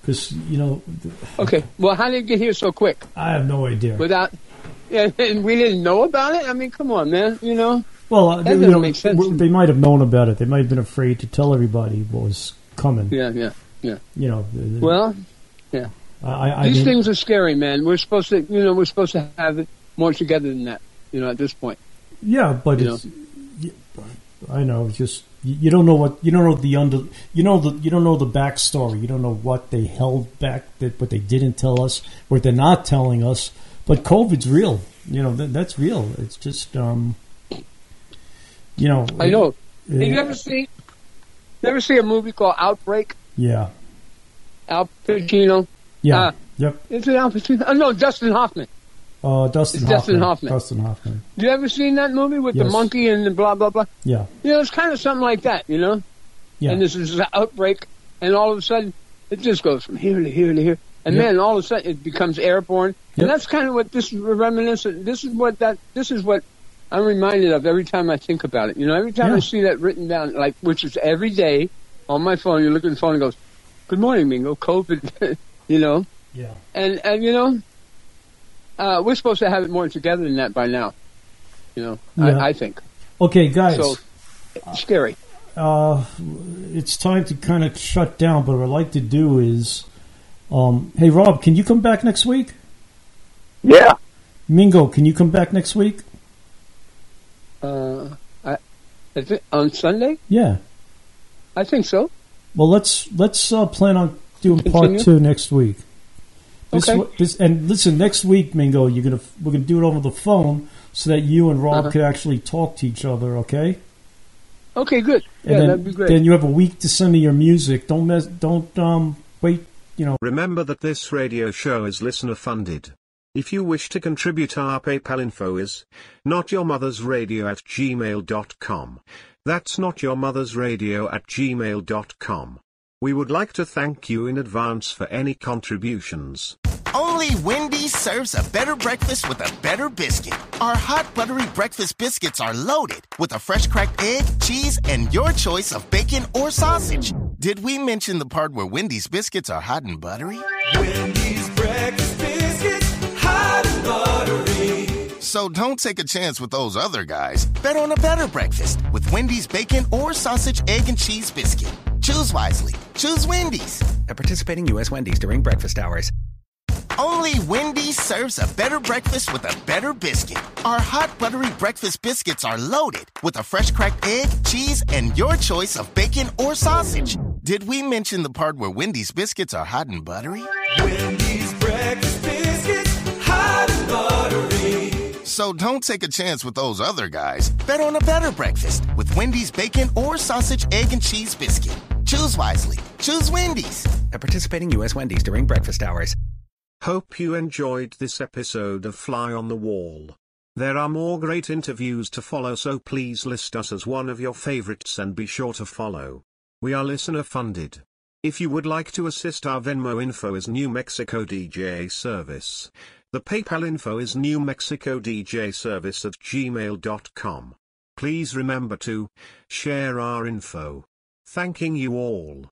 Because 0.01 0.33
you 0.33 0.59
know, 0.59 0.83
okay. 1.39 1.63
Well, 1.79 1.95
how 1.95 2.09
did 2.09 2.19
it 2.19 2.27
get 2.27 2.39
here 2.39 2.53
so 2.53 2.73
quick? 2.73 3.05
I 3.17 3.33
have 3.33 3.47
no 3.47 3.67
idea. 3.67 3.97
Without, 3.97 4.33
yeah, 4.91 5.11
and 5.19 5.45
we 5.45 5.57
didn't 5.57 5.83
know 5.83 6.05
about 6.05 6.35
it. 6.35 6.49
I 6.49 6.53
mean, 6.53 6.71
come 6.71 6.91
on, 6.91 7.11
man. 7.11 7.39
You 7.43 7.55
know. 7.55 7.85
well, 8.09 8.29
uh, 8.31 8.37
that 8.39 8.45
they, 8.45 8.51
you 8.53 8.57
doesn't 8.57 8.71
know, 8.73 8.79
make 8.81 8.97
sense. 8.97 9.21
they 9.39 9.49
might 9.49 9.69
have 9.69 9.79
known 9.79 10.01
about 10.03 10.29
it. 10.29 10.39
They 10.39 10.47
might 10.47 10.59
have 10.59 10.69
been 10.69 10.79
afraid 10.79 11.21
to 11.21 11.27
tell 11.27 11.53
everybody 11.55 12.03
what 12.03 12.25
was 12.25 12.55
coming. 12.77 13.09
Yeah, 13.11 13.31
yeah, 13.31 13.53
yeah. 13.83 13.99
You 14.17 14.29
know. 14.29 14.47
Well, 14.55 15.15
yeah. 15.73 15.89
I, 16.23 16.53
I 16.53 16.69
These 16.69 16.77
mean, 16.77 16.85
things 16.85 17.09
are 17.09 17.15
scary, 17.15 17.55
man. 17.55 17.85
We're 17.85 17.97
supposed 17.97 18.29
to, 18.31 18.41
you 18.41 18.63
know, 18.65 18.75
we're 18.75 18.85
supposed 18.85 19.13
to 19.13 19.29
have 19.39 19.59
it 19.59 19.69
more 19.97 20.13
together 20.13 20.49
than 20.49 20.65
that. 20.65 20.81
You 21.13 21.21
know, 21.21 21.31
at 21.31 21.39
this 21.39 21.53
point. 21.55 21.79
Yeah, 22.23 22.53
but 22.53 22.79
You 22.81 22.95
it's. 22.95 23.07
y- 23.63 23.71
I 24.51 24.65
know. 24.65 24.89
Just 24.91 25.25
you, 25.43 25.57
you 25.63 25.71
don't 25.71 25.87
know 25.87 25.95
what 25.95 26.19
you 26.23 26.31
don't 26.31 26.45
know 26.45 26.55
the 26.55 26.77
under 26.77 26.99
you 27.35 27.43
know 27.43 27.59
the 27.59 27.71
you 27.79 27.91
don't 27.91 28.05
know 28.05 28.17
the 28.17 28.27
backstory. 28.27 29.01
You 29.01 29.07
don't 29.07 29.23
know 29.23 29.35
what 29.35 29.71
they 29.71 29.85
held 29.87 30.39
back 30.39 30.65
that 30.79 31.01
what 31.01 31.11
they 31.11 31.19
didn't 31.19 31.55
tell 31.55 31.83
us, 31.83 32.03
what 32.29 32.43
they're 32.43 32.53
not 32.53 32.85
telling 32.85 33.25
us. 33.25 33.51
But 33.87 34.05
COVID's 34.05 34.49
real. 34.49 34.81
You 35.11 35.23
know 35.23 35.35
that, 35.37 35.53
that's 35.53 35.79
real. 35.79 36.11
It's 36.19 36.37
just 36.37 36.77
um. 36.77 37.15
You 38.77 38.89
know. 38.89 39.07
I 39.19 39.29
know. 39.29 39.47
it- 39.49 39.57
Did 39.99 40.09
you 40.09 40.19
ever 40.19 40.35
see? 40.35 40.69
You 41.63 41.69
ever 41.69 41.81
see 41.81 41.99
a 41.99 42.03
movie 42.03 42.33
called 42.33 42.55
Outbreak? 42.59 43.15
yeah. 43.37 43.71
Al 44.69 44.89
Pacino. 45.07 45.67
Yeah. 46.01 46.21
Uh, 46.29 46.33
yep. 46.59 46.81
Is 46.89 47.09
it 47.09 47.17
Al 47.17 47.31
Pacino? 47.33 47.65
Oh, 47.67 47.73
no, 47.73 47.93
Dustin 47.93 48.31
Hoffman. 48.33 48.69
Uh, 49.23 49.49
Dustin 49.49 49.81
Hoffman. 49.83 49.97
Dustin 49.99 50.19
Hoffman. 50.21 50.53
Dustin 50.53 50.79
Hoffman. 50.79 51.23
You 51.37 51.51
ever 51.51 51.69
seen 51.69 51.97
that 51.97 52.11
movie 52.13 52.39
with 52.39 52.57
the 52.57 52.65
monkey 52.65 53.09
and 53.09 53.27
the 53.27 53.31
blah 53.31 53.55
blah 53.55 53.71
blah? 53.71 53.85
Yeah. 54.05 54.27
You 54.43 54.53
know, 54.53 54.61
it's 54.61 54.71
kind 54.71 54.93
of 54.93 54.99
something 55.01 55.21
like 55.23 55.43
that. 55.43 55.65
You 55.69 55.79
know. 55.79 56.03
Yeah. 56.59 56.73
And 56.73 56.81
this 56.83 56.95
is 56.95 57.19
an 57.19 57.27
outbreak, 57.33 57.87
and 58.21 58.35
all 58.35 58.53
of 58.53 58.59
a 58.59 58.63
sudden, 58.63 58.93
it 59.31 59.41
just 59.41 59.63
goes 59.63 59.85
from 59.85 59.97
here 59.97 60.19
to 60.21 60.31
here 60.31 60.53
to 60.53 60.63
here, 60.63 60.79
and 61.05 61.15
Yep. 61.15 61.25
then 61.25 61.39
all 61.39 61.57
of 61.59 61.65
a 61.65 61.67
sudden 61.67 61.91
it 61.91 62.03
becomes 62.05 62.39
airborne. 62.39 62.95
Yep. 63.17 63.23
And 63.23 63.31
that's 63.31 63.47
kind 63.47 63.67
of 63.69 63.75
what 63.75 63.93
this 63.93 64.13
is 64.13 64.19
reminiscent. 64.21 65.05
This 65.05 65.25
is 65.25 65.35
what 65.35 65.59
that. 65.59 65.77
This 65.95 66.11
is 66.11 66.23
what 66.23 66.43
I'm 66.93 67.05
reminded 67.05 67.53
of 67.53 67.67
every 67.67 67.85
time 67.85 68.09
I 68.11 68.17
think 68.17 68.45
about 68.45 68.71
it. 68.71 68.77
You 68.79 68.87
know, 68.87 68.95
every 68.95 69.13
time 69.13 69.33
I 69.35 69.41
see 69.41 69.63
that 69.63 69.81
written 69.81 70.09
down, 70.09 70.35
like 70.35 70.55
which 70.63 70.83
is 70.85 70.97
every 70.97 71.31
day 71.31 71.69
on 72.09 72.23
my 72.23 72.37
phone. 72.37 72.63
You 72.63 72.71
look 72.71 72.85
at 72.85 72.91
the 72.91 72.97
phone 72.97 73.13
and 73.13 73.21
goes, 73.21 73.37
"Good 73.89 73.99
morning, 73.99 74.29
Mingo." 74.31 74.55
COVID. 74.55 75.37
you 75.69 75.79
know, 75.79 76.05
Yeah. 76.35 76.53
and 76.75 77.01
and 77.05 77.23
you 77.25 77.33
know, 77.33 77.61
uh, 78.81 79.03
we're 79.05 79.15
supposed 79.15 79.39
to 79.41 79.51
have 79.51 79.63
it 79.65 79.71
more 79.71 79.89
together 79.89 80.25
than 80.25 80.37
that 80.37 80.53
by 80.55 80.67
now. 80.67 80.95
You 81.77 81.83
know, 81.85 81.99
Yeah. 82.17 82.39
I, 82.39 82.49
I 82.49 82.53
think 82.53 82.81
Okay, 83.21 83.49
guys. 83.49 83.77
so. 83.77 83.95
It's 84.57 84.81
scary. 84.81 85.15
uh, 85.57 86.05
it's 86.73 86.97
time 86.97 87.25
to 87.27 87.35
kind 87.35 87.63
of 87.65 87.79
shut 87.79 88.19
down. 88.19 88.45
But 88.45 88.57
what 88.57 88.65
I'd 88.65 88.69
like 88.81 88.91
to 88.93 89.01
do 89.01 89.39
is, 89.39 89.85
um, 90.51 90.93
hey 90.97 91.11
Rob, 91.11 91.43
can 91.43 91.55
you 91.55 91.63
come 91.65 91.81
back 91.81 92.03
next 92.03 92.27
week? 92.27 92.55
Yeah. 93.63 93.93
Mingo, 94.49 94.89
can 94.89 95.05
you 95.05 95.15
come 95.15 95.31
back 95.31 95.53
next 95.53 95.77
week? 95.77 95.99
Uh, 97.63 98.09
I, 98.45 98.57
is 99.15 99.31
it 99.31 99.45
on 99.53 99.71
Sunday? 99.71 100.19
Yeah. 100.29 100.57
I 101.57 101.65
think 101.65 101.85
so. 101.85 102.11
Well, 102.57 102.69
let's 102.69 103.11
let's 103.13 103.53
uh, 103.53 103.67
plan 103.67 103.97
on 103.97 104.19
doing 104.41 104.59
Continue? 104.61 104.89
part 104.97 105.05
two 105.05 105.21
next 105.21 105.53
week. 105.53 105.77
This, 106.71 106.89
Okay. 106.89 107.11
this, 107.19 107.37
and 107.37 107.69
listen, 107.69 107.99
next 107.99 108.25
week, 108.25 108.55
Mingo, 108.55 108.87
you're 108.87 109.03
gonna 109.05 109.21
we're 109.43 109.53
gonna 109.53 109.65
do 109.65 109.79
it 109.83 109.85
over 109.87 109.99
the 110.01 110.11
phone 110.11 110.69
so 110.93 111.11
that 111.11 111.21
you 111.23 111.51
and 111.51 111.63
Rob 111.63 111.81
Uh-huh. 111.87 111.91
can 111.91 112.01
actually 112.03 112.39
talk 112.39 112.77
to 112.77 112.87
each 112.87 113.05
other. 113.05 113.37
Okay. 113.39 113.79
Okay, 114.77 115.01
good. 115.01 115.25
And 115.43 115.51
yeah, 115.53 115.59
then, 115.59 115.67
that'd 115.69 115.85
be 115.85 115.93
great. 115.93 116.09
Then 116.09 116.25
you 116.25 116.31
have 116.33 116.45
a 116.45 116.47
week 116.63 116.79
to 116.81 116.89
send 116.89 117.13
me 117.13 117.19
your 117.19 117.33
music. 117.33 117.89
Don't 117.89 118.07
mess. 118.07 118.27
Don't 118.27 118.77
um 118.79 119.17
wait. 119.43 119.65
You 119.97 120.07
know. 120.07 120.17
Remember 120.23 120.63
that 120.65 120.81
this 120.81 121.11
radio 121.13 121.51
show 121.51 121.85
is 121.85 122.01
listener 122.03 122.37
funded. 122.37 122.93
If 123.35 123.53
you 123.53 123.63
wish 123.63 123.89
to 123.91 124.01
contribute 124.01 124.57
our 124.59 124.81
PayPal 124.81 125.21
info 125.21 125.57
is 125.57 125.85
notyourmothersradio 126.27 127.51
at 127.51 127.59
gmail.com. 127.65 129.01
That's 129.45 129.77
notyourmothersradio 129.77 131.13
at 131.13 131.27
gmail.com. 131.27 132.61
We 133.03 133.13
would 133.13 133.31
like 133.31 133.53
to 133.55 133.65
thank 133.65 134.11
you 134.11 134.27
in 134.27 134.37
advance 134.37 134.91
for 134.91 135.07
any 135.07 135.35
contributions. 135.35 136.57
Only 136.95 137.35
Wendy's 137.45 137.97
serves 137.97 138.35
a 138.35 138.43
better 138.51 138.75
breakfast 138.75 139.29
with 139.29 139.41
a 139.41 139.63
better 139.63 139.89
biscuit. 139.89 140.35
Our 140.61 140.77
hot 140.77 141.13
buttery 141.15 141.47
breakfast 141.55 141.99
biscuits 141.99 142.41
are 142.41 142.53
loaded 142.53 143.07
with 143.19 143.33
a 143.33 143.39
fresh 143.39 143.69
cracked 143.69 144.03
egg, 144.03 144.25
cheese, 144.41 144.79
and 144.85 145.13
your 145.15 145.33
choice 145.33 145.73
of 145.73 145.89
bacon 145.91 146.25
or 146.35 146.51
sausage. 146.51 147.13
Did 147.39 147.63
we 147.63 147.79
mention 147.79 148.19
the 148.19 148.27
part 148.27 148.53
where 148.53 148.67
Wendy's 148.67 149.07
biscuits 149.07 149.49
are 149.51 149.61
hot 149.61 149.85
and 149.85 150.01
buttery? 150.01 150.41
Wendy's 150.75 151.49
breakfast 151.51 152.19
biscuits, 152.19 152.93
hot 153.21 153.65
and 153.67 153.85
buttery. 153.85 155.21
So 155.21 155.49
don't 155.49 155.79
take 155.79 156.01
a 156.01 156.05
chance 156.05 156.41
with 156.41 156.51
those 156.51 156.77
other 156.77 157.05
guys. 157.05 157.47
Bet 157.63 157.77
on 157.77 157.93
a 157.93 157.97
better 157.97 158.27
breakfast 158.27 158.81
with 158.93 159.09
Wendy's 159.13 159.47
bacon 159.47 159.87
or 159.93 160.13
sausage, 160.13 160.61
egg, 160.69 160.89
and 160.89 160.99
cheese 160.99 161.31
biscuit. 161.31 161.73
Choose 162.03 162.33
wisely. 162.33 162.75
Choose 162.95 163.29
Wendy's. 163.29 163.81
At 164.09 164.17
participating 164.17 164.67
U.S. 164.69 164.91
Wendy's 164.91 165.21
during 165.21 165.41
breakfast 165.41 165.79
hours. 165.79 166.11
Only 166.99 167.39
Wendy's 167.41 168.01
serves 168.01 168.39
a 168.39 168.47
better 168.55 168.81
breakfast 168.81 169.33
with 169.33 169.45
a 169.45 169.57
better 169.67 169.95
biscuit. 169.95 170.39
Our 170.65 170.81
hot 170.81 171.11
buttery 171.19 171.51
breakfast 171.59 172.03
biscuits 172.03 172.45
are 172.45 172.59
loaded 172.59 173.11
with 173.23 173.37
a 173.39 173.43
fresh 173.43 173.71
cracked 173.71 174.07
egg, 174.07 174.29
cheese, 174.45 174.83
and 174.89 175.17
your 175.17 175.37
choice 175.37 175.77
of 175.77 175.93
bacon 175.95 176.29
or 176.39 176.55
sausage. 176.55 177.17
Did 177.43 177.67
we 177.67 177.83
mention 177.83 178.23
the 178.23 178.31
part 178.31 178.57
where 178.57 178.71
Wendy's 178.71 179.11
biscuits 179.13 179.55
are 179.55 179.65
hot 179.65 179.87
and 179.87 180.05
buttery? 180.05 180.45
Wendy's 180.79 181.53
breakfast 181.55 182.23
biscuits, 182.23 182.99
hot 183.23 183.71
and 183.71 183.89
buttery. 183.89 185.25
So 185.25 185.53
don't 185.53 185.83
take 185.83 186.03
a 186.03 186.09
chance 186.09 186.45
with 186.45 186.55
those 186.55 186.81
other 186.81 187.09
guys. 187.09 187.51
Bet 187.51 187.81
on 187.81 187.97
a 187.97 188.01
better 188.01 188.31
breakfast 188.33 188.85
with 188.97 189.15
Wendy's 189.17 189.51
bacon 189.51 189.89
or 189.97 190.19
sausage, 190.19 190.67
egg, 190.73 190.93
and 190.93 191.03
cheese 191.03 191.35
biscuit. 191.35 191.77
Choose 192.05 192.37
wisely. 192.37 192.79
Choose 192.99 193.31
Wendy's. 193.31 193.87
At 194.13 194.21
participating 194.21 194.71
U.S. 194.73 194.95
Wendy's 194.95 195.23
during 195.23 195.47
breakfast 195.47 195.83
hours. 195.83 196.15
Hope 196.85 197.21
you 197.21 197.35
enjoyed 197.35 197.95
this 197.99 198.23
episode 198.23 198.87
of 198.87 198.95
Fly 198.95 199.35
on 199.35 199.49
the 199.49 199.57
Wall. 199.57 200.17
There 200.57 200.79
are 200.79 200.89
more 200.89 201.21
great 201.21 201.51
interviews 201.51 202.09
to 202.11 202.23
follow 202.23 202.55
so 202.55 202.79
please 202.79 203.27
list 203.27 203.55
us 203.55 203.71
as 203.71 203.87
one 203.87 204.09
of 204.09 204.19
your 204.19 204.33
favorites 204.33 204.99
and 204.99 205.15
be 205.15 205.27
sure 205.27 205.53
to 205.55 205.67
follow. 205.67 206.23
We 206.63 206.73
are 206.73 206.83
listener 206.83 207.23
funded. 207.23 207.83
If 208.23 208.41
you 208.41 208.49
would 208.49 208.65
like 208.65 208.93
to 208.93 209.07
assist 209.07 209.47
our 209.47 209.61
Venmo 209.61 210.03
info 210.03 210.35
is 210.35 210.49
New 210.49 210.71
Mexico 210.71 211.27
DJ 211.27 211.93
Service. 211.93 212.71
The 213.13 213.21
PayPal 213.21 213.67
info 213.69 213.99
is 213.99 214.17
New 214.17 214.41
Mexico 214.41 214.99
DJ 214.99 215.55
Service 215.55 216.07
at 216.07 216.15
gmail.com. 216.15 217.57
Please 217.99 218.35
remember 218.35 218.79
to 218.79 219.11
share 219.51 220.01
our 220.01 220.27
info. 220.27 220.87
Thanking 221.27 221.77
you 221.77 221.95
all. 221.95 222.51